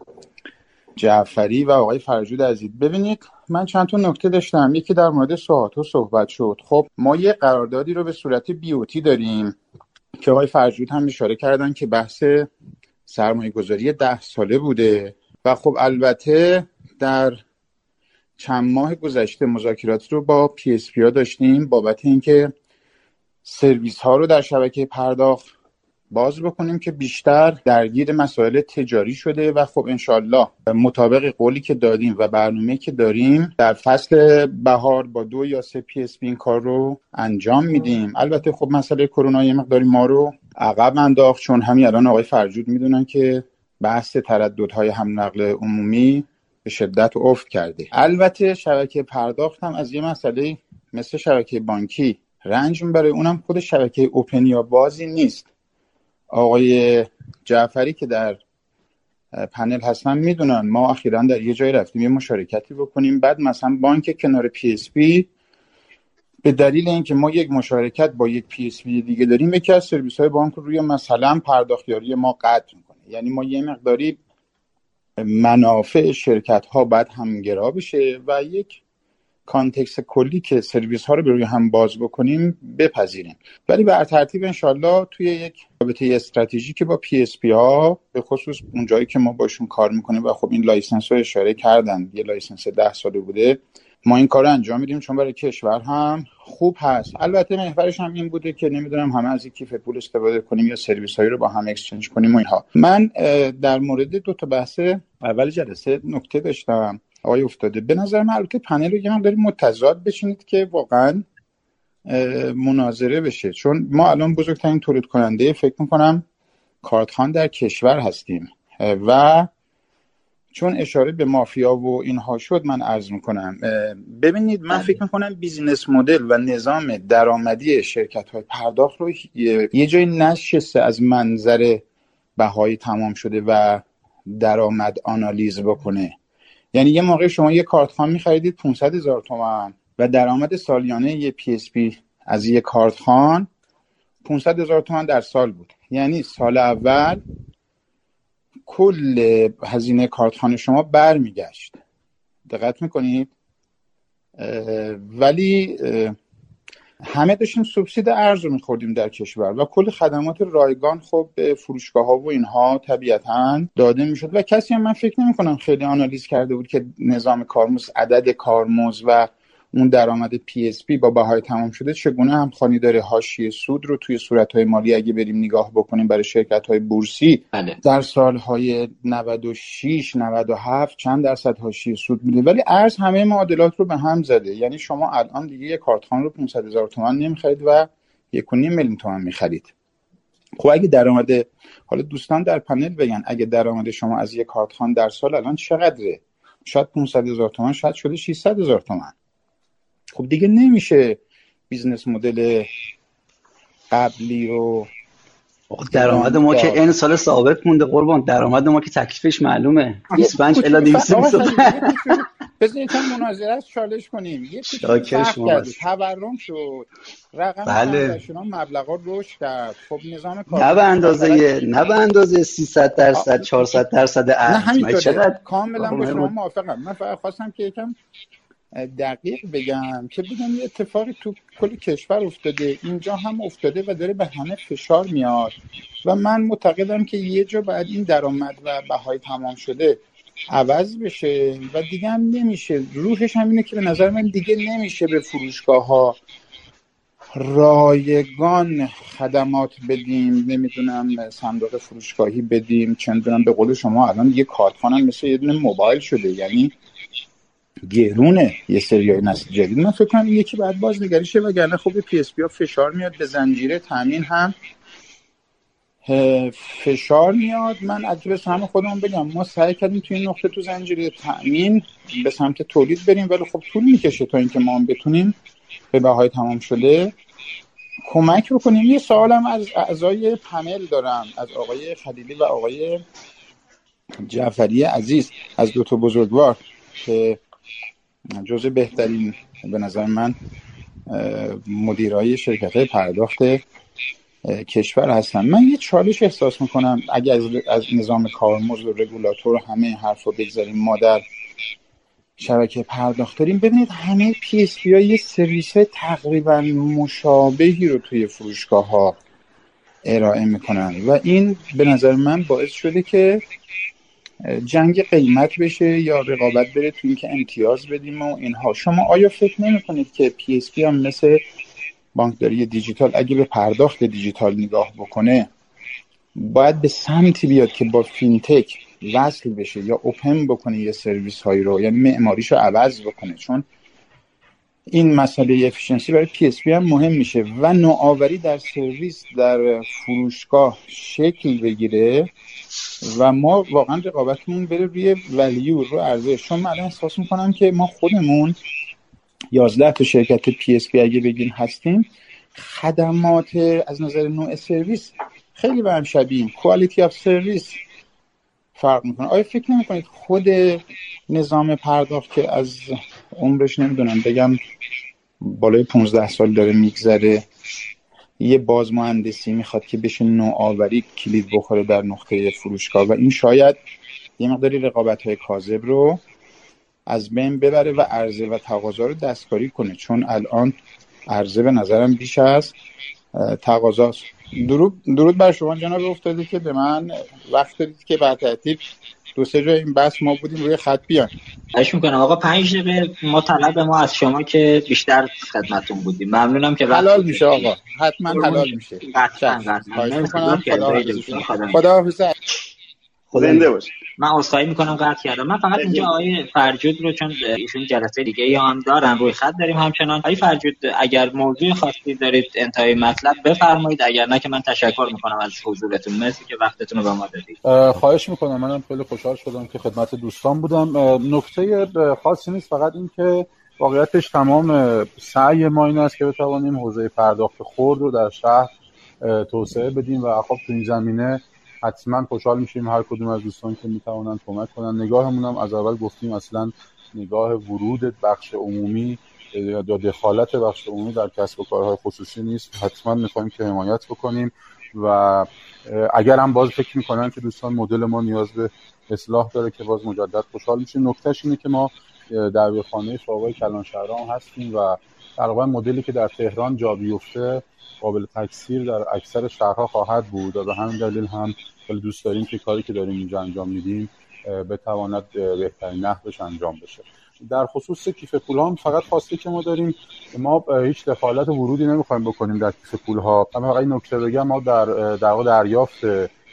[0.98, 2.72] جعفری و آقای فرجود عزیز.
[2.72, 4.76] ببینید من چند تا نکته داشتم.
[4.76, 6.58] یکی در مورد ساعت صحبت شد.
[6.64, 9.56] خب ما یه قراردادی رو به صورت بیوتی داریم
[10.22, 12.24] که آقای فرجود هم اشاره کردن که بحث
[13.06, 15.16] سرمایه گذاری ده ساله بوده.
[15.45, 16.68] و خب البته
[17.00, 17.34] در
[18.38, 22.54] چند ماه گذشته مذاکرات رو با PSP داشتیم بابت اینکه
[23.43, 25.45] سرویس ها رو در شبکه پرداخت
[26.12, 32.16] باز بکنیم که بیشتر درگیر مسائل تجاری شده و خب انشالله مطابق قولی که دادیم
[32.18, 36.99] و برنامه که داریم در فصل بهار با دو یا سه PSP این کار رو
[37.14, 38.14] انجام میدیم.
[38.16, 42.68] البته خب مسئله کرونا یه مقداری ما رو عقب انداخت چون همین الان آقای فرجود
[42.68, 43.43] می‌دونن که
[43.82, 46.24] بحث ترددهای هم نقل عمومی
[46.64, 47.88] به شدت افت کرده.
[47.91, 50.58] البته شبکه پرداخت هم از یه مسئله
[50.93, 53.10] مثل شبکه بانکی رنج می‌بره.
[53.10, 55.57] اونم خود شبکه open یا بازی نیست.
[56.28, 57.05] آقای
[57.45, 58.38] جعفری که در
[59.51, 60.69] پنل هستن می‌دونن.
[60.69, 63.19] ما اخیرا در یه جای رفتیم یه مشارکتی بکنیم.
[63.19, 65.28] بعد مثلا بانک کنار PSP
[66.43, 70.30] به دلیل اینکه ما یک مشارکت با یک PSP دیگه داریم یکی از سرویس های
[70.30, 72.97] بانک رو روی مثلا پرداختیاری ما قطع می‌کنه.
[73.09, 74.17] یعنی ما یه مقداری
[75.17, 78.82] منافع شرکت ها باید همگرا بشه و یک
[79.47, 83.36] context کلی که سرویس ها رو به روی هم باز بکنیم بپذیریم.
[83.70, 88.62] ولی به هر ترتیب انشالله توی یک رابطه استراتژی که با PSP ها به خصوص
[88.74, 92.68] اونجایی که ما باشون کار می‌کنیم و خب این license رو اشاره کردن یه license
[92.68, 93.60] ده ساله بوده
[94.06, 97.14] ما این کار رو انجام میدیم چون برای کشور هم خوب هست.
[97.20, 101.16] البته محورش هم این بوده که نمی‌دونم همه از کیف پول استفاده کنیم یا سرویس
[101.16, 102.66] هایی رو با هم exchange کنیم و اینها.
[102.76, 103.12] من
[103.62, 104.80] در مورد دو تا بحث
[105.22, 107.00] اول جلسه نکته داشتم.
[107.24, 107.82] آقای افتاده.
[107.82, 111.24] به نظر من البته پنل رو هم داریم متضاد بشینید که واقعا
[112.55, 113.51] مناظره بشه.
[113.51, 116.24] چون ما الان بزرگترین تولید کننده فکر می‌کنم
[116.82, 118.49] کارتخان در کشور هستیم.
[118.80, 119.47] و
[120.51, 123.57] چون اشاره به مافیا و اینها شد من عرض می‌کنم
[124.22, 129.11] ببینید من فکر می‌کنم بیزینس مدل و نظام درآمدی شرکت های پرداخت رو
[129.74, 131.78] یه جایی نشسته از منظر
[132.38, 133.80] بهای تمام شده و
[134.39, 136.18] درآمد آنالیز بکنه.
[136.74, 141.97] یعنی یه موقع شما یه کارتخوان میخریدید 500 هزار تومن و درآمد سالیانه یه PSP
[142.26, 143.47] از یه کارتخوان
[144.26, 145.74] 500 هزار تومن در سال بود.
[145.91, 147.22] یعنی سال اول
[148.65, 151.76] کل هزینه کارتخوان شما برمیگشت.
[152.49, 153.30] دقت می‌کنید؟
[155.09, 155.78] ولی
[157.04, 162.06] همه داشتیم سوبسید ارز رو میخوردیم در کشور و کل خدمات رایگان خب به فروشگاه
[162.06, 166.28] ها و اینها طبیعتا داده می‌شد و کسی هم من فکر نمی کنم خیلی آنالیز
[166.28, 169.28] کرده بود که نظام کارمزد عدد کارمزد و
[169.74, 174.55] اون درآمد PSP با بهای تمام شده چگونه همخوانی داره حاشیه سود رو توی صورت
[174.55, 177.78] های مالی اگه بریم نگاه بکنیم برای شرکت های بورسی بله.
[177.84, 183.97] در سالهای 96 97 چند درصد حاشیه سود میده؟ ولی ارز همه معادلات رو به
[183.97, 184.55] هم زده.
[184.55, 187.88] یعنی شما الان دیگه یه کارتخوان رو 500 هزار تومان نمی‌خرید و
[188.32, 189.74] یک میلیون تومان می‌خرید.
[190.57, 191.28] خب اگه درآمد
[191.86, 196.22] حالا دوستان در پنل بگن اگه درآمد شما از یک کارتخوان در سال الان چقدره؟
[196.65, 199.13] شاید 500 هزار تومان شاید شده 600 هزار تومان.
[200.18, 201.18] خب دیگه نمیشه
[201.70, 202.64] business model
[203.91, 204.88] قبلی رو
[205.91, 208.22] درآمد ما که این سال ثابت مونده قربان.
[208.22, 210.01] درآمد ما که تکلیفش معلومه.
[210.15, 211.15] 25 الی 200
[212.61, 214.43] بذار یکم مناظره چالش کنیم.
[214.51, 216.86] یه تورم شد.
[217.34, 218.22] رقم بله.
[218.30, 219.76] مبلغا رشد کرد.
[219.89, 225.39] خب نظام کار نه به اندازه نه به اندازه 300 درصد 400 درصد نه همینطوره.
[225.43, 226.80] کاملا با شما موافقم.
[226.80, 227.95] من فقط خواستم که یکم
[228.76, 232.80] دقیق بگم که بگم یه اتفاقی تو کل کشور افتاده.
[232.84, 235.51] اینجا هم افتاده و داره به همه فشار میاد.
[236.05, 239.99] و من معتقدم که یه جا باید این درآمد و بهای تمام شده
[240.49, 242.84] عوض بشه و دیگه هم نمیشه.
[242.93, 246.15] روحش هم اینه که به نظر من دیگه نمیشه به فروشگاه ها
[247.36, 250.45] رایگان خدمات بدیم.
[250.47, 252.95] نمی‌دونم صندوق فروشگاهی بدیم.
[252.95, 256.30] چندونم به قول شما الان یه کارتخانه مثل یه دونه موبایل شده.
[256.30, 256.72] یعنی
[257.89, 258.55] گرونه.
[258.69, 259.78] یه سری نسل جدید.
[259.78, 263.25] من فکر کنم یکی بعد بازنگری شه وگرنه خب پی اس ها فشار میاد به
[263.25, 264.53] زنجیره تامین هم
[266.84, 267.75] فشار میاد.
[267.82, 271.82] من از همه خودمون بگم ما سعی کردیم توی این نقطه تو زنجیره تامین
[272.23, 275.34] به سمت تولید بریم ولی خب طول می‌کشه تا اینکه ما هم بتونیم
[275.91, 277.13] به بهای تمام شده
[278.09, 278.86] کمک بکنیم.
[278.86, 282.99] یه سوالم از اعضای پنل دارم از آقای خلیلی و آقای
[284.28, 286.57] جعفری عزیز از دو تا بزرگوار
[287.05, 287.39] که
[288.45, 290.36] جز بهترین به نظر من
[291.67, 293.38] مدیرای شرکت های پرداخت
[294.67, 295.45] کشور هستن.
[295.45, 300.34] من یه چالش احساس می‌کنم اگر از, از نظام کارمزد و رگولاتور همه حرف رو
[300.38, 301.21] بگذاریم ما در
[302.36, 309.17] شبکه پرداخت داریم ببینید همه PSP ها یه سرویس تقریبا مشابهی رو توی فروشگاه ها
[310.05, 313.41] ارائه می‌کنن و این به نظر من باعث شده که
[314.66, 318.74] جنگ قیمت بشه یا رقابت بره تو اینکه امتیاز بدیم و اینها.
[318.74, 321.38] شما آیا فکر نمی کنید که PSP هم مثل
[322.16, 325.50] بانکداری دیجیتال اگه به پرداخت دیجیتال نگاه بکنه
[326.36, 328.78] باید به سمتی بیاد که با فین‌تک
[329.14, 333.64] وصل بشه یا open بکنه یه سرویس هایی رو یعنی معماریش رو عوض بکنه؟ چون
[334.92, 341.58] این مسئله efficiency برای PSP هم مهم میشه و نوآوری در سرویس در فروشگاه شکل
[341.58, 342.30] بگیره.
[343.17, 346.43] و ما واقعا رقابتمون بره روی value رو ارزش.
[346.47, 348.55] چون من احساس می‌کنم که ما خودمون
[349.51, 352.05] 11 تا شرکت PSP اگه بگیم هستیم
[352.55, 353.55] خدمات
[353.88, 355.11] از نظر نوع سرویس
[355.53, 357.73] خیلی به هم شبیهیم کوالیتی آف سرویس
[358.73, 359.28] فرق می‌کنه.
[359.28, 360.45] آیا فکر نمی‌کنید خود
[361.30, 362.80] نظام پرداخت که از
[363.36, 364.57] عمرش نمی‌دونم بگم
[365.41, 367.43] بالای 15 سال داره میگذره
[368.40, 373.76] یه باز مهندسی می‌خواد که بشه نوآوری کلید بخوره در نقطه فروشگاه و این شاید
[374.40, 376.20] یه مقداری رقابت های کاذب رو
[377.06, 379.96] از بین ببره و عرضه و تقاضا رو دستکاری کنه.
[379.96, 380.74] چون الان
[381.28, 382.74] عرضه به نظرم بیش از
[383.62, 384.24] تقاضاست.
[384.68, 387.12] درود درود بر شما جناب افتاده که به من
[387.52, 388.80] وقت دادید که بعد ترتیب
[389.38, 391.30] دو سه جای این بحث ما بودیم روی خط بیان.
[391.72, 392.14] خواهش می‌کنم.
[392.14, 396.28] آقا پنج دقیقه ما طلب ما از شما که بیشتر خدمتون بودیم.
[396.28, 397.76] ممنونم که حلال میشه آقا.
[398.00, 399.00] حتما حلال میشه.
[401.72, 402.22] خدا حافظ.
[403.34, 405.47] زنده باشه من اصخایی می‌کنم قطع کردم.
[405.47, 409.53] من فقط اینجا آقای فرجود رو چون ایشون جلسه دیگه ای هم دارن روی خط
[409.59, 410.20] داریم همچنان.
[410.20, 414.01] آقای فرجود اگر موضوع خاصی دارید انتهای مطلب بفرمایید.
[414.01, 416.13] اگر نه که من تشکر می‌کنم از حضورتون.
[416.13, 417.91] مرسی که وقتتون رو به ما دادید.
[417.91, 418.61] خواهش می‌کنم.
[418.61, 420.97] منم خیلی خوشحال شدم که خدمت دوستان بودم.
[421.36, 421.88] نکته
[422.24, 422.70] خاصی نیست.
[422.70, 423.47] فقط این که
[423.80, 428.68] واقعیتش تمام سعی ما این است که بتوانیم حوزه پرداخت خرد رو در شهر
[429.51, 431.41] توسعه بدیم و خب تو این زمینه
[431.84, 435.97] حتما خوشحال میشیم هر کدوم از دوستان که می‌توانند کمک کنن نگاهمون هم از اول
[435.97, 436.71] گفتیم اصلا
[437.15, 439.17] نگاه ورود بخش عمومی
[439.53, 442.84] یا دخالت بخش عمومی در کسب و کارهای خصوصی نیست.
[442.84, 444.51] حتما می‌خوایم که حمایت بکنیم
[444.95, 445.45] و
[446.13, 448.69] اگر هم باز فکر می‌کنن که دوستان مدل ما نیاز به
[449.09, 451.09] اصلاح داره که باز مجدد خوشحال میشیم.
[451.09, 451.91] نکتهش اینه که ما
[452.30, 453.86] در خانه فاوای کلان
[454.30, 454.95] هستیم و
[455.38, 457.64] تقریبا مدلی که در تهران جا بیفته
[458.02, 461.54] قابل تکثیر در اکثر شهرها خواهد بود و به همین دلیل هم
[461.88, 464.10] خیلی دوست داریم که کاری که داریم اینجا انجام میدیم
[464.70, 467.04] بتواند بهترین نحوش انجام بشه.
[467.50, 469.96] در خصوص کیف پول هم فقط خواسته که ما داریم
[470.38, 474.60] ما هیچ دخالت ورودی نمی‌خوایم بکنیم در کیف پول ها اما فقط نکته بگم ما
[474.60, 474.86] در
[475.16, 476.06] در دریافت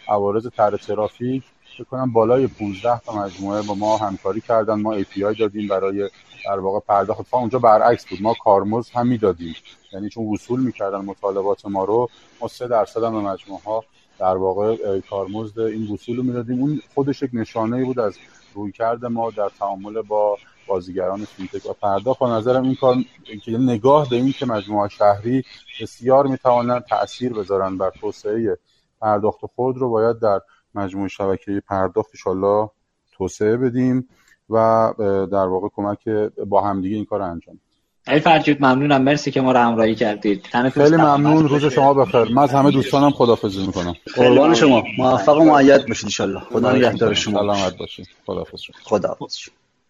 [0.09, 1.43] عوارض طرح ترافیک
[1.91, 4.74] کنم بالای 15 تا مجموعه با ما همکاری کردن.
[4.74, 6.11] ما API دادیم برای
[6.47, 8.22] در واقع پرداخت اونجا برعکس بود.
[8.22, 9.55] ما کارمز هم می‌دادیم.
[9.92, 12.09] یعنی چون وصول می‌کردن مطالبات ما رو
[12.40, 13.84] ما 3 درصد هم مجموعه ها
[14.18, 16.61] در واقع کارمزد این وصول رو می‌دادیم.
[16.61, 18.18] اون خودش یک نشانه بود از
[18.55, 21.66] رویکرد ما در تعامل با بازیگران فینتک.
[21.66, 22.97] و پرداخت و نظرم این کار
[23.45, 25.45] که نگاه به این که مجموعه شهری
[25.80, 28.59] بسیار می‌توانند تاثیر بذارن بر توسعه
[29.01, 30.40] پرداخت خود رو باید در
[30.74, 32.68] مجموعه شبکه پرداخت ان
[33.12, 34.09] توسعه بدیم.
[34.51, 34.92] و
[35.32, 36.09] در واقع کمک
[36.47, 37.61] با همدیگه این کار انجام
[38.09, 39.03] ای فرجود ممنونم.
[39.03, 40.47] مرسی که ما رو همراهی کردید.
[40.74, 41.49] خیلی ممنون.
[41.49, 42.24] روز شما بخیر.
[42.24, 43.95] من از همه دوستانم خدافظی می‌کنم.
[44.14, 44.84] قربان شما.
[44.99, 48.09] موفق و معید باشید ان خدا نگهدار شما سلامت باشید.
[48.26, 49.36] خداحافظ خداحافظ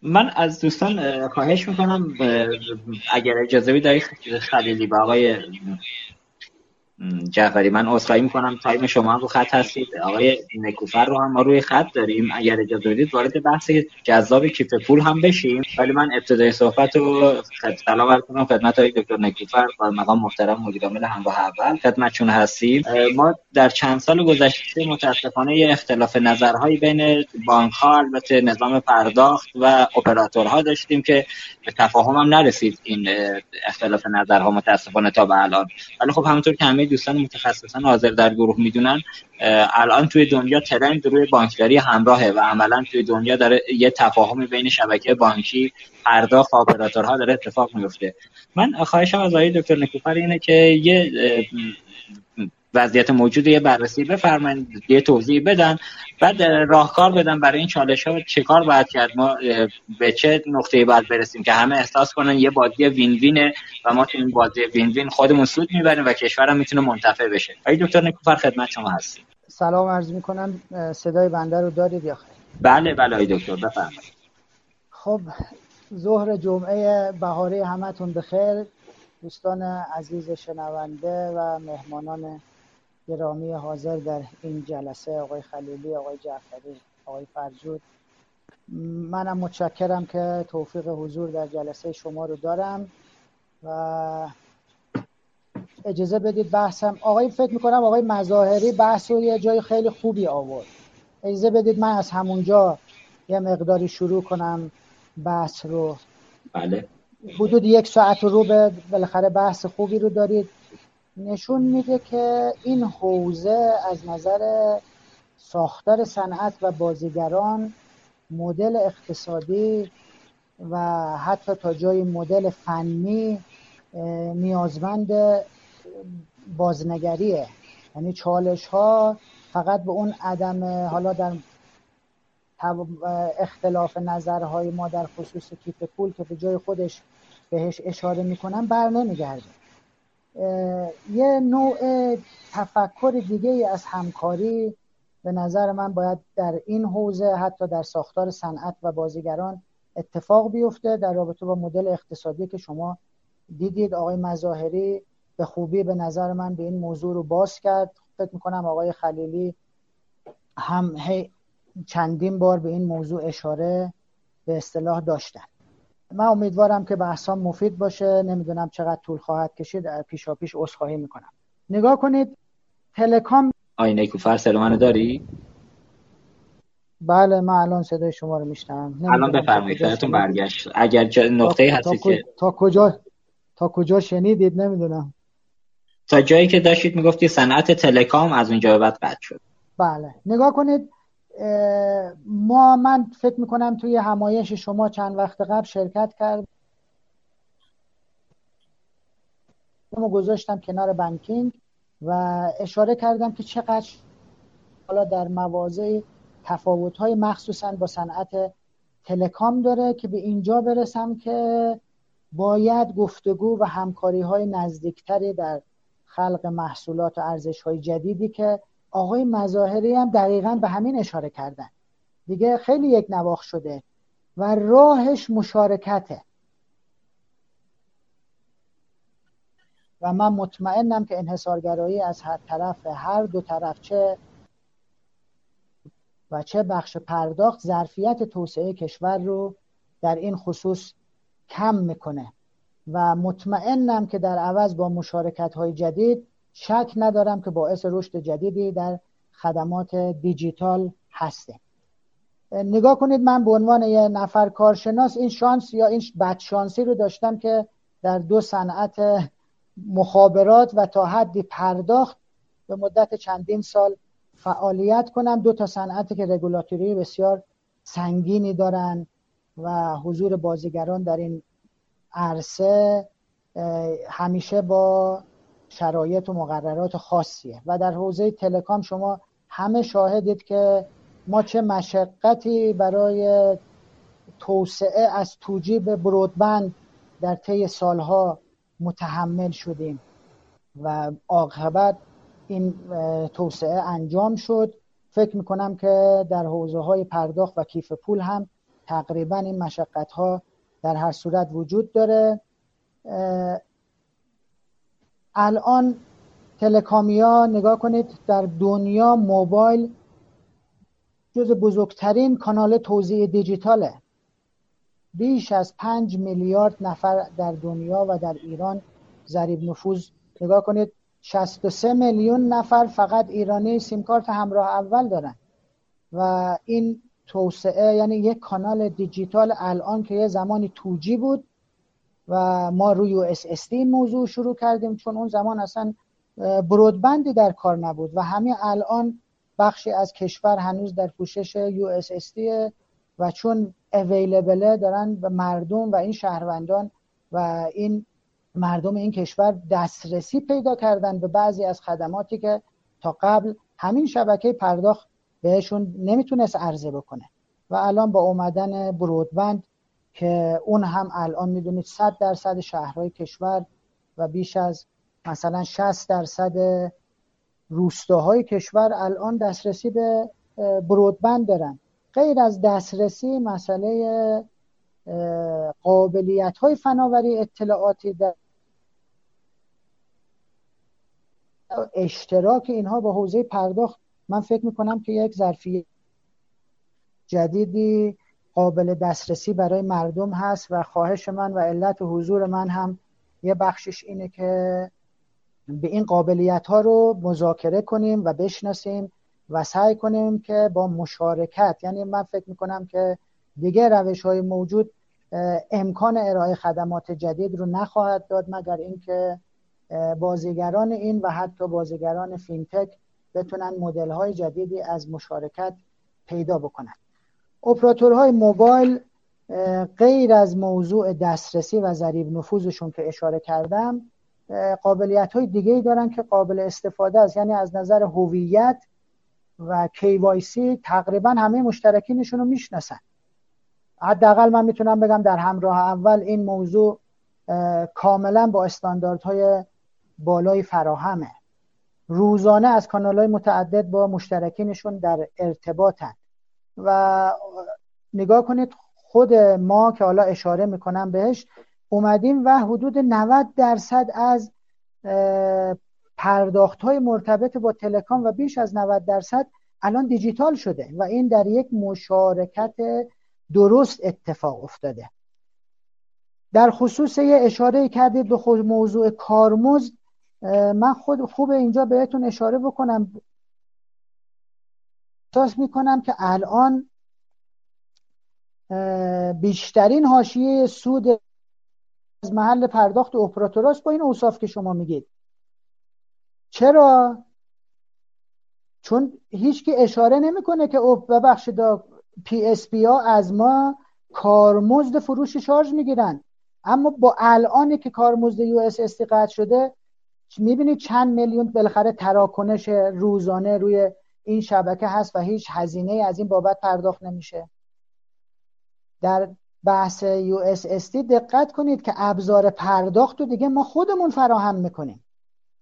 [0.03, 2.15] من از دوستان خواهش می‌کنم
[3.13, 4.05] اگر اجازه بدهید
[4.41, 5.37] خلیلی با آقای
[7.31, 8.59] جعفری من عذرخواهی می‌کنم.
[8.63, 9.89] تایم شما رو خط هستید.
[10.03, 12.29] آقای نکوفر رو هم ما روی خط داریم.
[12.35, 13.71] اگر اجازه بدید وارد بحث
[14.05, 15.63] جذاب کیف پول هم بشیم.
[15.79, 17.35] ولی من ابتدای صحبت رو
[17.85, 22.29] سلام عرض کنم خدمت های دکتر نکوفر و مقام محترم مدیر عامل همراه اول خدمتشون
[22.29, 22.83] هستیم.
[23.15, 29.87] ما در چند سال گذشته متاسفانه اختلاف نظرهایی بین بانک ها البته نظام پرداخت و
[29.97, 31.27] اپراتورها داشتیم که
[31.67, 33.09] به تفاهم هم نرسید این
[33.67, 35.67] اختلاف نظرها متاسفانه تا به الان.
[36.01, 39.03] ولی خب همونطور که همه دوستان متخصصان حاضر در گروه می‌دونن
[39.75, 44.69] الان توی دنیا ترند روی بانکداری همراهه و عملا توی دنیا داره یه تفاهم بین
[44.69, 45.73] شبکه بانکی
[46.05, 48.15] پرداخت اپراتورها داره اتفاق میفته
[48.57, 51.13] من خواهشم از آقای دکتر نکوفر اینه که یه
[52.75, 55.77] وضعیت موجود یه بررسی بفرمایید یه توضیح بدن.
[56.21, 59.11] بعد راهکار بدن برای این چالش ها چه کار باید کرد.
[59.17, 59.37] ما
[59.99, 64.05] به چه نقطه باید برسیم که همه احساس کنن یه بازی وین وینه و ما
[64.05, 67.55] تو این بازی وین وین خودمون سود می‌بریم و کشورم می‌تونه منتفع بشه.
[67.61, 69.25] آقای دکتر نکوفر خدمت شما هستیم.
[69.49, 70.61] سلام عرض می‌کنم
[70.93, 72.29] صدای بنده رو دارید یا خیر؟
[72.61, 74.13] بله بله آقای دکتر بفرمایید.
[74.91, 75.21] خب
[75.97, 78.65] ظهر جمعه بهاری همتون بخیر.
[79.23, 79.63] دوستان
[79.99, 82.41] عزیز شنونده و مهمانان
[83.09, 87.81] گرامی حاضر در این جلسه آقای خلیلی آقای جعفری آقای فرجود.
[89.11, 92.89] منم متشکرم که توفیق حضور در جلسه شما رو دارم
[93.63, 94.29] و
[95.85, 100.67] اجازه بدید بحثم آقای فکر می‌کنم آقای مظاهری بحث رو یه جای خیلی خوبی آورد.
[101.23, 102.79] اجازه بدید من از همونجا
[103.29, 104.71] یه مقداری شروع کنم
[105.25, 105.97] بحث رو.
[106.53, 106.89] بله.
[107.35, 110.49] حدود یک ساعت رو به بالاخره بحث خوبی رو دارید.
[111.17, 114.41] نشون میده که این حوزه از نظر
[115.37, 117.73] ساختار صنعت و بازیگران
[118.31, 119.91] مدل اقتصادی
[120.71, 120.79] و
[121.17, 123.41] حتی تا جای مدل فنی
[124.35, 125.09] نیازمند
[126.57, 127.47] بازنگریه.
[127.97, 129.17] یعنی چالش ها
[129.53, 131.33] فقط به اون عدم حالا در
[133.39, 137.03] اختلاف نظرهای ما در خصوص کیف پول که به جای خودش
[137.51, 139.64] بهش اشاره می‌کنم بر نمیگرده
[141.11, 141.77] یه نوع
[142.53, 144.77] تفکر دیگه از همکاری
[145.25, 149.63] به نظر من باید در این حوزه حتی در ساختار صنعت و بازیگران
[149.97, 152.99] اتفاق بیفته در رابطه با مدل اقتصادی که شما
[153.59, 153.95] دیدید.
[153.95, 155.03] آقای مظاهری
[155.37, 157.91] به خوبی به نظر من به این موضوع رو باز کرد.
[158.17, 159.55] فکر می‌کنم آقای خلیلی
[160.57, 160.95] هم
[161.87, 163.93] چندین بار به این موضوع اشاره
[164.47, 165.54] به اصطلاح داشتن.
[166.15, 168.23] من امیدوارم که بحثان مفید باشه.
[168.23, 170.03] نمی‌دونم چقدر طول خواهد کشید.
[170.03, 171.29] پیشا پیش عذرخواهی می‌کنم.
[171.71, 172.37] نگاه کنید
[172.97, 175.27] تلکام آی نیکوفر سلام منو داری؟
[177.01, 180.69] بله من الان صدای شما رو میشنم الان بفرمایید براتون برگشت.
[180.75, 183.01] اگر نقطه هستی که تا کجا
[183.57, 185.15] تا کجا شنیدید؟ نمی‌دونم.
[186.09, 189.41] تا جایی که داشتید می‌گفتی صنعت تلکام از اونجا به بعد قطع شد.
[189.79, 190.15] بله.
[190.27, 190.91] نگاه کنید
[192.27, 196.49] ما من فکر می‌کنم توی همایش شما چند وقت قبل شرکت کرد
[199.99, 201.53] ما گذاشتم کنار بانکینگ
[202.03, 202.13] و
[202.61, 203.89] اشاره کردم که چقدر
[204.87, 206.01] حالا در مواضع
[206.45, 208.53] تفاوت های مخصوصا با صنعت
[209.05, 211.81] تلکام داره که به اینجا برسم که
[212.33, 215.63] باید گفتگو و همکاری های نزدیکتری در
[216.05, 218.61] خلق محصولات و ارزش های جدیدی که
[218.95, 221.69] آقای مظاهری هم دقیقا به همین اشاره کردن.
[222.27, 223.83] دیگه خیلی یک نواخ شده
[224.37, 226.23] و راهش مشارکته.
[230.01, 234.19] و من مطمئنم که انحصارگرایی از هر طرف هر دو طرف چه
[236.31, 239.55] و چه بخش پرداخت ظرفیت توسعه کشور رو
[240.03, 240.93] در این خصوص
[241.49, 242.33] کم می‌کنه.
[242.93, 248.73] و مطمئنم که در عوض با مشارکت های جدید شک ندارم که باعث رشد جدیدی
[248.73, 248.99] در
[249.33, 251.61] خدمات دیجیتال هسته
[252.53, 257.39] نگاه کنید من به عنوان یه نفر کارشناس این شانس یا این بدشانسی رو داشتم
[257.39, 257.67] که
[258.03, 258.97] در دو صنعت
[259.87, 262.17] مخابرات و تا حدی پرداخت
[262.67, 263.97] به مدت چندین سال
[264.35, 265.41] فعالیت کنم.
[265.41, 267.43] دو تا صنعتی که رگولاتوری بسیار
[267.85, 269.07] سنگینی دارن
[269.59, 271.43] و حضور بازیگران در این
[272.15, 273.09] عرصه
[274.09, 275.23] همیشه با
[275.75, 277.63] شرایط و مقررات خاصیه.
[277.67, 280.87] و در حوزه تلکام شما همه شاهدید که
[281.27, 283.57] ما چه مشقتی برای
[284.39, 286.75] توسعه از توجیب برودبند
[287.21, 288.39] در طی سالها
[288.81, 290.01] متحمل شدیم.
[290.83, 291.97] و عاقبت
[292.49, 292.75] این
[293.29, 294.75] توسعه انجام شد.
[295.11, 298.49] فکر می‌کنم که در حوزه های پرداخت و کیف پول هم
[298.87, 300.43] تقریبا این مشقت ها
[300.83, 302.41] در هر صورت وجود داره.
[305.37, 305.97] الان
[306.61, 309.91] تلکامیا نگاه کنید در دنیا موبایل
[311.35, 313.95] جز بزرگترین کانال توزیع دیجیتاله.
[315.15, 318.83] بیش از پنج میلیارد نفر در دنیا و در ایران
[319.27, 320.07] ضریب نفوذ.
[320.41, 320.93] نگاه کنید
[321.23, 325.35] 63 میلیون نفر فقط ایرانی سیمکارت همراه اول دارن.
[326.13, 331.45] و این توسعه یعنی یک کانال دیجیتال الان که یه زمانی 2G بود
[332.29, 335.95] و ما روی USSD این موضوع شروع کردیم چون اون زمان اصلا
[336.69, 339.21] broadband ی در کار نبود و همین الان
[339.59, 342.33] بخشی از کشور هنوز در پوشش USSD
[343.19, 346.91] و چون اویلیبله دارن به مردم و این شهروندان
[347.33, 348.07] و این
[348.55, 352.63] مردم این کشور دسترسی پیدا کردن به بعضی از خدماتی که
[353.01, 355.09] تا قبل همین شبکه پرداخت
[355.43, 357.25] بهشون نمی‌تونست عرضه بکنه.
[357.71, 359.63] و الان با اومدن برودبند
[360.15, 363.67] که اون هم الان می‌دونید 100 درصد شهرهای کشور
[364.19, 364.87] و بیش از
[365.27, 366.53] مثلا 60 درصد
[367.69, 370.31] روستاهای کشور الان دسترسی به
[370.89, 371.79] برودبند دارن.
[372.15, 374.45] غیر از دسترسی مسئله
[375.83, 378.35] قابلیت های فناوری اطلاعاتی در
[381.95, 385.87] اشتراک اینها با حوزه پرداخت من فکر می‌کنم که یک ظرفیت
[387.27, 388.19] جدیدی
[388.55, 392.99] قابل دسترسی برای مردم هست و خواهش من و علت و حضور من هم
[393.43, 394.91] یه بخشش اینه که
[395.69, 399.13] به این قابلیت ها رو مذاکره کنیم و بشناسیم
[399.51, 403.19] و سعی کنیم که با مشارکت یعنی من فکر می‌کنم که
[403.61, 404.91] دیگه روش های موجود
[405.71, 409.41] امکان ارائه خدمات جدید رو نخواهد داد مگر اینکه
[410.19, 412.99] بازیگران این و حتی بازیگران فینتک
[413.35, 415.75] بتونن مدل های جدیدی از مشارکت
[416.27, 416.95] پیدا بکنن.
[417.67, 419.01] اپراتورهای موبایل
[419.99, 424.01] غیر از موضوع دسترسی و ضریب نفوذشون که اشاره کردم
[424.83, 427.37] قابلیت های دیگه ای دارن که قابل استفاده است.
[427.37, 428.83] یعنی از نظر هویت
[429.59, 432.99] و KYC تقریبا همه مشترکینشون رو می‌شناسن.
[434.01, 437.01] حداقل من می‌تونم بگم در همراه اول این موضوع
[437.95, 439.65] کاملا با استانداردهای
[440.19, 441.31] بالای فراهمه.
[442.09, 446.15] روزانه از کانال های متعدد با مشترکینشون در ارتباطن.
[446.77, 447.33] و
[448.15, 451.47] نگاه کنید خود ما که حالا اشاره می‌کنم بهش
[451.89, 454.53] اومدیم و حدود 90 درصد از
[456.17, 459.47] پرداخت های مرتبط با تلکام و بیش از 90 درصد
[459.83, 462.75] الان دیجیتال شده و این در یک مشارکت
[463.53, 465.11] درست اتفاق افتاده.
[466.53, 469.93] در خصوص یه اشاره کردید به خود موضوع کارمزد
[470.75, 473.13] من خود خوب اینجا بهتون اشاره بکنم.
[475.37, 476.91] احساس می‌کنم که الان
[479.41, 481.21] بیشترین حاشیه سود
[482.23, 485.07] از محل پرداخت اپراتوراست با این اوصاف که شما میگید.
[486.51, 487.19] چرا؟
[488.83, 490.79] چون هیچ کی اشاره نمی‌کنه که
[491.09, 491.61] ببخشید
[492.25, 493.79] PSP ها از ما
[494.13, 496.25] کارمزد فروش شارژ می‌گیرن.
[496.65, 499.73] اما با الانی که کارمزد USSD قطع شده
[500.39, 503.91] می‌بینید چند میلیون بالاخره تراکنش روزانه روی
[504.25, 507.49] این شبکه هست و هیچ هزینه از این بابت پرداخت نمیشه.
[509.03, 509.29] در
[509.65, 510.05] بحث
[510.65, 515.05] استی دقت کنید که ابزار پرداخت رو دیگه ما خودمون فراهم می‌کنیم.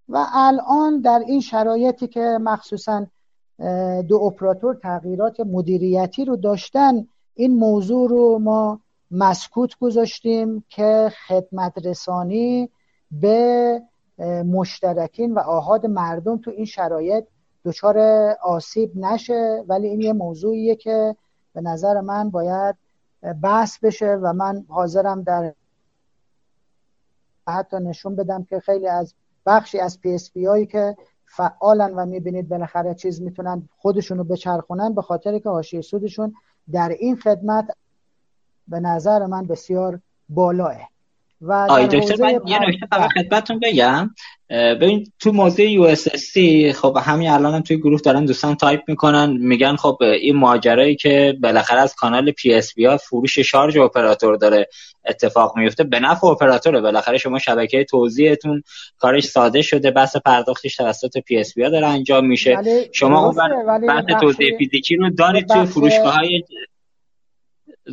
[0.09, 3.07] و الان در این شرایطی که مخصوصا
[4.09, 8.81] دو اپراتور تغییرات مدیریتی رو داشتن این موضوع رو ما
[9.11, 12.69] مسکوت گذاشتیم که خدمت رسانی
[13.11, 13.83] به
[14.47, 17.25] مشترکین و آهاد مردم تو این شرایط
[17.65, 17.99] دچار
[18.43, 21.17] آسیب نشه ولی این یه موضوعیه که
[21.55, 22.77] به نظر من باید
[23.43, 25.55] بحث بشه و من حاضرم در
[27.49, 29.15] حتی نشون بدم که خیلی از
[29.47, 35.39] بخشی از PSP هایی که فعالن و می‌بینید بالاخره چیز می‌تونن خودشونو بچرخونن به خاطر
[35.39, 36.35] که حاشیه سودشون
[36.73, 37.77] در این خدمت
[38.69, 40.77] به نظر من بسیار بالاه.
[41.41, 44.11] و آقای دکتر من یه نکته فقط خدمتتون بگم.
[44.53, 46.09] ببین تو موضوع USSD
[46.75, 51.39] خب همین الان هم توی گروه دارن دوستان تایپ می‌کنن میگن خب این ماجرایی که
[51.43, 54.69] بالاخره از کانال PSP ها فروش شارژ اپراتور داره
[55.07, 56.81] اتفاق میفته به نفع اپراتوره.
[56.81, 58.63] بالاخره شما شبکه توزیعتون
[58.99, 62.59] کارش ساده شده بس پرداختش توسط PSP ها داره انجام میشه.
[62.93, 63.37] شما اون
[63.89, 66.43] بحث توزیع فیزیکی رو دارید توی فروشگاه های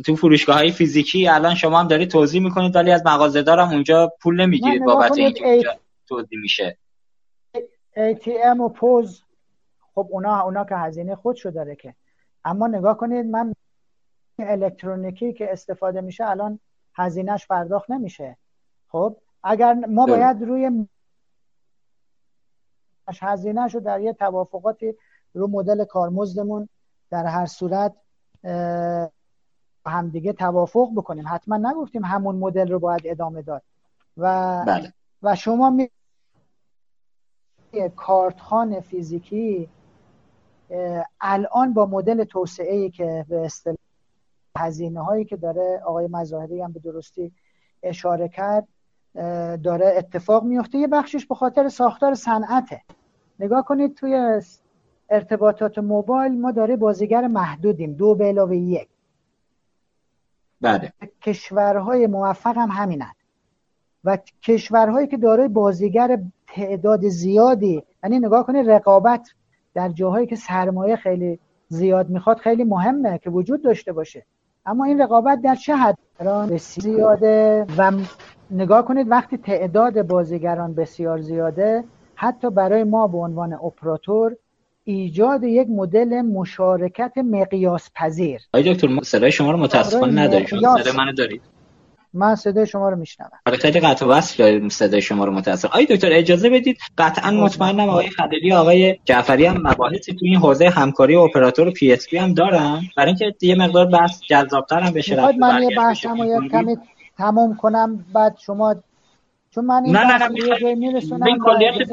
[0.06, 1.28] تو فروشگاه های فیزیکی.
[1.28, 5.79] الان شما هم دارید توزیع می‌کنید ولی از مغازه دارم اونجا پول نمی‌گیرید بابت اونجا
[6.10, 6.78] توضیح میشه.
[7.96, 9.22] ATM و پوز
[9.94, 11.94] خب اونا اونا که هزینه خودشو داره که.
[12.44, 13.54] اما نگاه کنید من
[14.38, 16.60] الکترونیکی که استفاده میشه الان
[16.94, 18.36] هزینهش پرداخت نمیشه.
[18.88, 20.86] خب اگر ما باید روی
[23.20, 24.94] هزینهش رو در یه توافقاتی
[25.34, 26.68] رو مدل کارمزدمون
[27.10, 27.94] در هر صورت
[29.86, 31.24] همدیگه توافق بکنیم.
[31.28, 33.62] حتما نگفتیم همون مدل رو باید ادامه داد.
[34.16, 34.92] و بله.
[35.22, 35.90] و شما می
[37.96, 39.68] کارتخان فیزیکی
[41.20, 43.76] الان با مدل توسعه ای که به اصطلاح
[44.56, 47.32] هزینه هایی که داره آقای مظاهری هم به درستی
[47.82, 48.68] اشاره کرد
[49.62, 52.82] داره اتفاق میفته یه بخشش به خاطر ساختار صنعته.
[53.40, 54.40] نگاه کنید توی
[55.10, 58.88] ارتباطات موبایل ما داره بازیگر محدودیم دو به علاوه یک.
[60.60, 60.92] بله.
[61.22, 63.12] کشورهای موفق هم همینن.
[64.04, 66.22] و کشورهایی که دارای بازیگر
[66.54, 69.28] تعداد زیادی یعنی نگاه کنید رقابت
[69.74, 74.26] در جاهایی که سرمایه خیلی زیاد می‌خواد خیلی مهمه که وجود داشته باشه.
[74.66, 75.98] اما این رقابت در چه حد؟
[76.50, 77.92] بسیار زیاده و
[78.50, 84.36] نگاه کنید وقتی تعداد بازیگران بسیار زیاده حتی برای ما به عنوان اپراتور
[84.84, 91.12] ایجاد یک مدل مشارکت مقیاس پذیر آقای دکتر صدای شما رو متاسفانه ندارید صدای منو
[91.12, 91.42] دارید؟
[92.12, 93.30] من صدای شما رو میشنوم.
[93.46, 97.88] آره خیلی قطع وصل داریم صدای شما رو متاسفم آقای دکتر اجازه بدید قطعا مطمئنم
[97.88, 102.82] آقای خلیلی آقای جعفری هم مباحثی تو این حوزه همکاری اپراتور PSP هم دارن.
[102.96, 106.76] برای اینکه یه مقدار بحث جذابتر هم بشه من یه بحثمو یه کمی
[107.18, 108.74] تموم کنم بعد شما
[109.54, 110.28] چون من این نه نه نه,
[111.18, 111.38] نه.
[111.44, 111.88] کلیت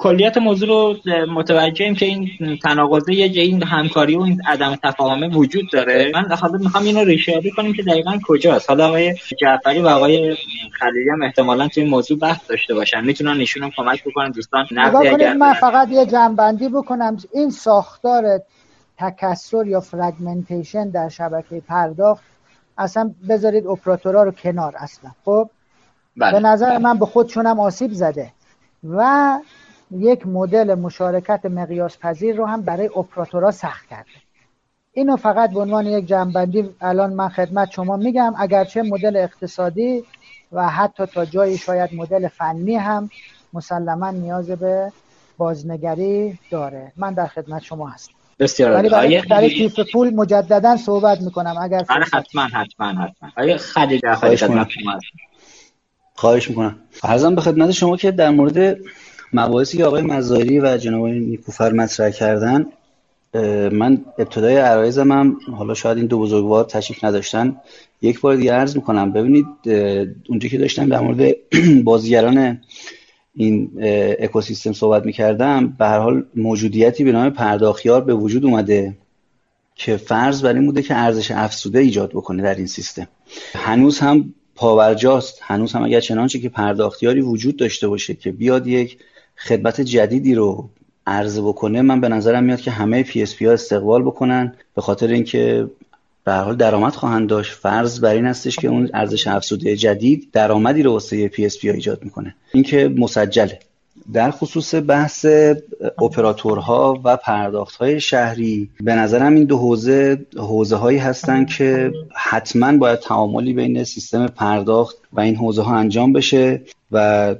[0.00, 0.96] کلیت موضوع رو
[1.32, 6.10] متوجهیم که این تناقضه یه این همکاری و این عدم تفاهمه وجود داره.
[6.14, 8.70] من حالا می‌خوام اینو ریشه کنیم که دقیقا کجاست.
[8.70, 10.36] حالا آقای جعفری و آقای
[10.78, 13.04] خلیلی هم احتمالا توی این موضوع بحث داشته باشن.
[13.04, 14.30] می‌تونن نشون هم کمک بکنن.
[14.30, 17.16] دوستان اگر من فقط یه جنبندی بکنم.
[17.34, 18.42] این ساختار
[18.98, 22.24] تکسر یا فرگمنتیشن در شبکه پرداخت
[22.78, 25.10] اصلا بذارید اپراتورها رو کنار اصلا.
[25.24, 25.50] خب؟
[26.16, 26.32] بله.
[26.32, 28.32] به نظر من به خودشونم آسیب زده.
[28.84, 29.38] و
[29.90, 34.10] یک مدل مشارکت مقیاس پذیر رو هم برای اپراتورها سخت کرده.
[34.92, 40.04] اینو فقط به عنوان یک جنبندی الان من خدمت شما میگم اگرچه مدل اقتصادی
[40.52, 43.10] و حتی تا جایی شاید مدل فنی هم
[43.52, 44.92] مسلما نیاز به
[45.38, 46.92] بازنگری داره.
[46.96, 48.12] من در خدمت شما هستم.
[48.38, 51.56] بسیار ولی برای برای کیف پول مجددا صحبت می‌کنم.
[51.62, 53.30] اگر آره حتما حتما حتما.
[53.36, 54.14] آیا خدیجه
[56.14, 56.76] خواهش می‌کنم.
[57.02, 58.76] عرضم به خدمت شما که در مورد
[59.32, 62.66] مباحثی که آقای مزاری و جناب نیکوفر مطرح کردن
[63.72, 67.56] من ابتدای عرایزم هم حالا شاید این دو بزرگوار تشریف نداشتن
[68.02, 69.12] یک بار دیگه عرض می‌کنم.
[69.12, 69.46] ببینید
[70.28, 71.34] اونجا که داشتم در مورد
[71.84, 72.60] بازیگران
[73.34, 73.70] این
[74.20, 78.96] اکوسیستم صحبت می‌کردم به هر حال موجودیتی به نام پرداخیار به وجود اومده
[79.74, 83.08] که فرض بر این بوده که ارزش افزوده ایجاد بکنه در این سیستم.
[83.54, 85.38] هنوز هم پابرجاست.
[85.42, 88.98] هنوز هم اگر چنانچه که پرداختیاری وجود داشته باشه که بیاد یک
[89.38, 90.68] خدمت جدیدی رو
[91.06, 95.70] عرضه بکنه من به نظرم میاد که همه PSP ها استقبال بکنن به خاطر اینکه
[96.24, 97.52] به حال درآمد خواهند داشت.
[97.52, 102.04] فرض بر این هستش که اون ارزش افزوده جدید درآمدی رو واسه PSP ها ایجاد
[102.04, 102.34] می‌کنه.
[102.52, 103.58] اینکه مسجله.
[104.12, 105.26] در خصوص بحث
[105.98, 112.76] اپراتورها و پرداخت های شهری به نظرم این دو حوزه حوزه هایی هستن که حتما
[112.76, 116.62] باید تعاملی بین سیستم پرداخت و این حوزه ها انجام بشه
[116.92, 117.34] و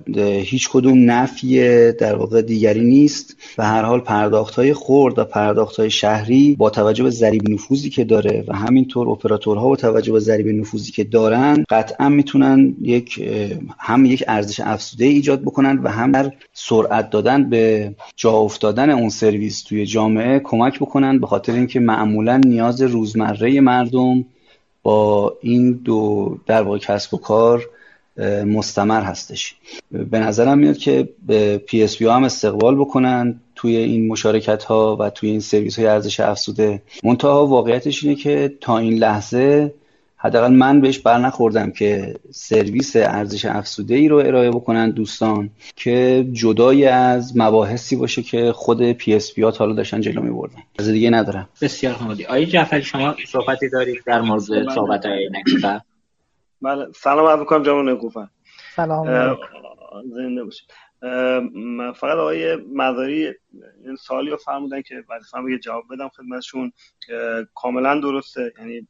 [0.45, 1.59] هیچ کدوم نفی
[1.93, 6.71] در واقع دیگری نیست و هر حال پرداخت های خورد و پرداخت های شهری با
[6.71, 11.05] توجه به ضریب نفوذی که داره و همینطور اپراتورها با توجه به ضریب نفوذی که
[11.05, 13.29] دارن قطعا می‌تونن یک
[13.79, 19.09] هم یک ارزش افزوده ایجاد بکنن و هم در سرعت دادن به جا افتادن اون
[19.09, 24.25] سرویس توی جامعه کمک بکنن به خاطر اینکه معمولا نیاز روزمره مردم
[24.89, 27.71] با این دو در واقع کسب و کار
[28.47, 29.55] مستمر هستش.
[29.91, 31.09] به نظرم میاد که
[31.67, 36.83] PS هم استقبال بکنن توی این مشارکت ها و توی این سرویس های ارزش افزوده.
[37.05, 39.75] منتها واقعیتش اینه که تا این لحظه
[40.21, 46.27] حداقل من بهش بر نخوردم که سرویس ارزش افزوده ای رو ارائه بکنن دوستان که
[46.33, 51.11] جدای از مباحثی باشه که خود PSP ها حالا داشتن جلو می بردن از دیگه
[51.11, 51.49] ندارم.
[51.63, 54.43] بسیار حمادی آقای جعفری شما صحبتی دارید در مورد
[54.75, 55.31] صحبت های
[56.63, 56.87] بله.
[56.95, 58.27] سلام عرض می‌کنم جناب نکوفر
[58.77, 59.37] سلام.
[60.15, 60.69] زنده باشید.
[61.95, 63.27] فقط آقای مداری
[63.85, 66.73] این سوالی رو فرمودن که وظیفه‌م یه جواب بدم خدمتشون.
[67.55, 68.53] کاملا درسته.
[68.59, 68.89] یعنی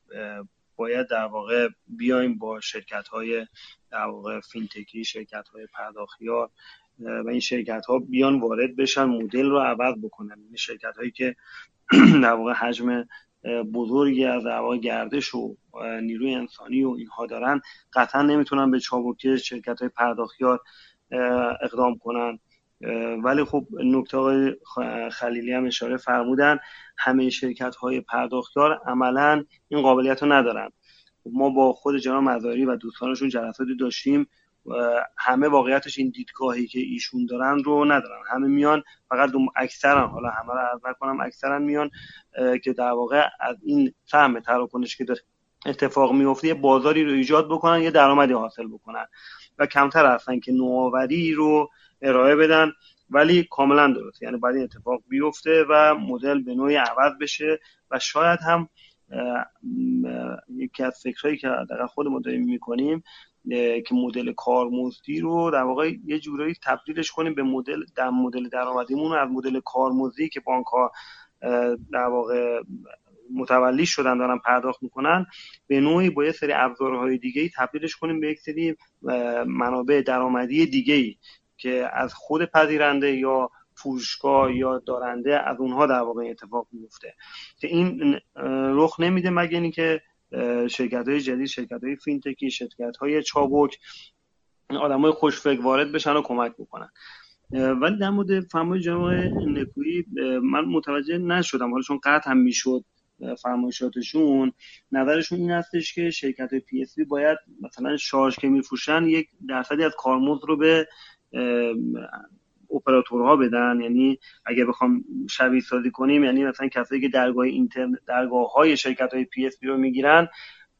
[0.78, 3.46] باید در واقع بیایم با شرکت های
[3.90, 6.50] در واقع فینتکی شرکت های پرداخیار
[6.98, 10.38] و این شرکت ها بیان وارد بشن مدل رو عوض بکنن.
[10.46, 11.36] این شرکت هایی که
[12.22, 13.05] در واقع حجم
[13.74, 15.56] بزرگی از در گردش و
[16.02, 17.60] نیروی انسانی و اینها دارن
[17.92, 20.60] قطعا نمی‌تونن به چابکی شرکت های پرداخیار
[21.62, 22.38] اقدام کنن.
[23.24, 24.56] ولی خب نکته های
[25.10, 26.59] خلیلی هم اشاره فرمودن
[26.98, 30.70] همه شرکت های پرداختار عملا این قابلیت رو ندارن.
[31.26, 34.28] ما با خود جناب مزاری و دوستانشون جلساتی داشتیم
[35.18, 38.22] همه واقعیتش این دیدگاهی که ایشون دارن رو ندارن.
[38.30, 41.90] همه میان فقط اکثرا حالا همه رو عرض نکنم اکثرا میان
[42.64, 45.05] که در واقع از این سهم تراکنش که
[45.66, 49.06] اتفاق میفته یه بازاری رو ایجاد بکنن یه درآمدی حاصل بکنن.
[49.59, 51.70] و کمتر هستن که نوآوری رو
[52.02, 52.72] ارائه بدن
[53.10, 57.60] ولی کاملا درست یعنی باید این اتفاق بیفته و مدل به نوعی عوض بشه
[57.90, 58.68] و شاید هم
[60.48, 63.02] یکی از فکرهایی که در خود ما داریم می‌کنیم
[63.86, 69.18] که مدل کارمزدی رو در واقع یه جورایی تبدیلش کنیم به مدل در مدل درآمدیمون
[69.18, 70.93] از مدل کارمزدی که بانک ها
[71.93, 72.62] در واقع
[73.34, 75.26] متولی شدن دارن پرداخت می‌کنن
[75.66, 78.76] به نوعی با یه سری ابزارهای دیگه ای تبدیلش کنیم به یک سری
[79.46, 81.16] منابع درآمدی دیگه ای
[81.56, 87.14] که از خود پذیرنده یا فروشگاه یا دارنده از اونها در واقع اتفاق میفته
[87.59, 88.16] که این
[88.74, 90.02] رخ نمیده مگه اینکه
[90.70, 93.78] شرکت های جدید شرکت های فینتکی شرکت های چابک
[94.70, 96.88] آدم های خوشفکر وارد بشن و کمک بکنن.
[97.52, 99.10] ولی در مورد فرمایش جناب
[99.46, 100.05] نکویی
[100.42, 101.70] من متوجه نشدم.
[101.70, 102.84] حالا چون قطع هم می‌شد
[103.43, 104.53] فرمایشاتشون
[104.93, 110.45] نظرشون این هستش که شرکت PSP باید مثلا شارژ که میفروشن یک درصدی از کارمزد
[110.49, 110.89] رو به
[112.74, 113.81] اپراتورها بدن.
[113.81, 119.15] یعنی اگه بخوام شبیه سازی کنیم یعنی مثلا کسایی که درگاه اینترنت درگاه های شرکت
[119.15, 120.28] های PSP رو می‌گیرن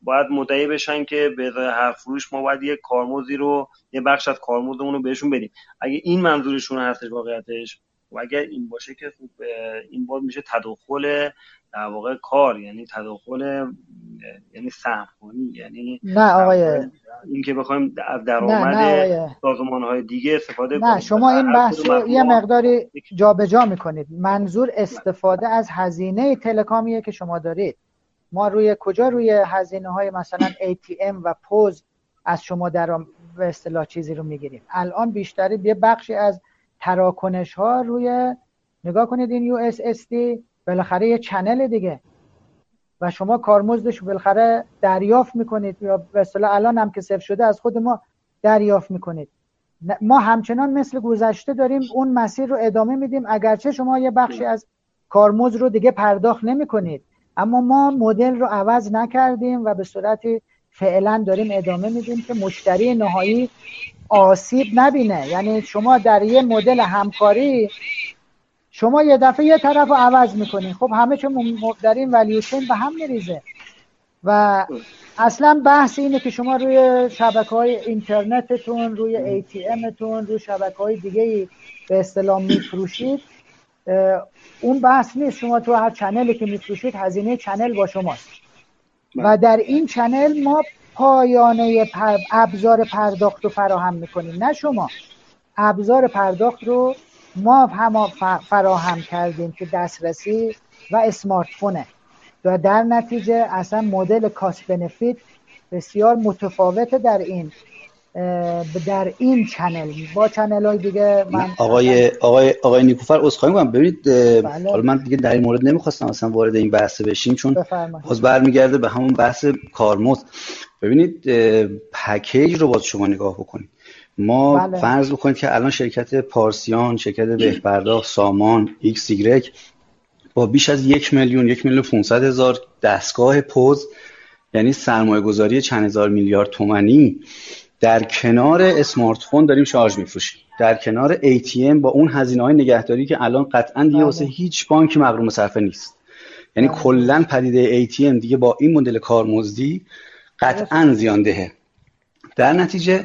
[0.03, 4.39] باید مدعی بشن که به هر فروش ما باید یک کارمزدی رو یه بخش از
[4.43, 5.51] کارمزدمون رو بهشون بدیم.
[5.81, 7.81] اگه این منظورشون هستش واقعیتش
[8.13, 9.31] و اگر این باشه که خوب
[9.91, 11.29] این باید میشه تداخل
[11.73, 13.67] در واقع کار یعنی تداخل
[14.55, 16.63] یعنی سهمخوانی یعنی نه آقای
[17.25, 22.23] این که بخوایم از درآمد سازمان های دیگه استفاده نه شما این بحث رو یه
[22.23, 24.07] مقداری جابجا جا می‌کنید.
[24.11, 27.77] منظور استفاده از هزینه تلکامیه که شما دارید.
[28.33, 31.85] ما روی کجا؟ روی هزینه های مثلا ATM و پوز
[32.25, 32.99] از شما در
[33.37, 34.63] به اصطلاح چیزی رو می‌گیریم.
[34.71, 36.41] الان بیشتری یه بخشی از
[36.81, 38.35] تراکنش ها روی
[38.85, 40.07] نگاه کنید این اس
[40.67, 42.01] بالاخره یه چنل دیگه.
[43.01, 45.77] و شما کارمزدش بالاخره دریافت می‌کنید.
[45.81, 48.01] یا به اصطلاح الان هم که صفر شده از خود ما
[48.43, 49.29] دریافت می‌کنید.
[50.01, 53.23] ما همچنان مثل گذشته داریم اون مسیر رو ادامه میدیم.
[53.29, 54.67] اگرچه شما یه بخشی از
[55.09, 57.05] کارمزد رو دیگه پرداخت نمی‌کنید.
[57.37, 60.21] اما ما مدل رو عوض نکردیم و به صورت
[60.79, 63.51] فعلا داریم ادامه میدیم که مشتری نهایی
[64.09, 65.29] آسیب نبینه.
[65.29, 67.71] یعنی شما در یه مدل همکاری
[68.71, 70.73] شما یه دفعه یه طرف رو عوض می‌کنین.
[70.73, 73.43] خب همه چون در این ولیوشن به هم میریزه.
[74.25, 74.67] و
[75.19, 81.49] اصلا بحث اینه که شما روی شبکه های اینترنتتون روی امتون روی شبکه های دیگه
[81.89, 83.21] به اصطلاح میفروشید.
[84.61, 85.39] اون بحث نیست.
[85.39, 88.29] شما تو هر channel ی که میفروشید هزینه channel با شماست.
[89.17, 90.63] و در این channel ما
[90.95, 91.91] پایانه
[92.33, 94.45] ابزار پرداخت رو فراهم می‌کنیم.
[94.45, 94.89] نه شما.
[95.57, 96.95] ابزار پرداخت رو
[97.37, 98.07] ما هم
[98.49, 100.57] فراهم کردیم که دسترسی
[100.91, 101.87] و smartphone ه
[102.45, 105.17] و در نتیجه اصلا مدل cost benefit
[105.73, 107.53] بسیار متفاوته در این
[108.87, 114.05] در این channel با channel های دیگه من آقای آقای آقای نیکوفر عذرخواهی می‌کنم ببینید
[114.05, 114.71] بله.
[114.71, 117.57] حالا من دیگه در این مورد نمی‌خواستم اصلا وارد این بحث بشیم چون
[118.05, 120.25] باز برمیگرده به همون بحث کارمزد
[120.83, 121.23] ببینید
[121.93, 123.69] package رو باز شما نگاه بکنید
[124.19, 124.79] ما بله.
[124.79, 129.53] فرض بکنید که الان شرکت پارسیان شرکت بهپرداخت سامان ایکس ایگرگ
[130.35, 133.87] با بیش از یک میلیون یک میلیون 500 هزار دستگاه پوز
[134.55, 137.21] یعنی سرمایه گذاری چند هزار میلیارد تومنی
[137.81, 140.41] در کنار اسمارت فون داریم شارژ میفروشیم.
[140.61, 144.35] در کنار ATM با اون هزینه های نگهداری که الان قطعا دیگه واسه بله.
[144.35, 145.97] هیچ بانکی مغروم صرفه نیست.
[146.57, 146.77] یعنی بله.
[146.77, 149.87] کلا پدیده ATM دیگه با این مدل کارمزدی
[150.41, 151.53] قطعا زیاندهه
[152.37, 153.05] در نتیجه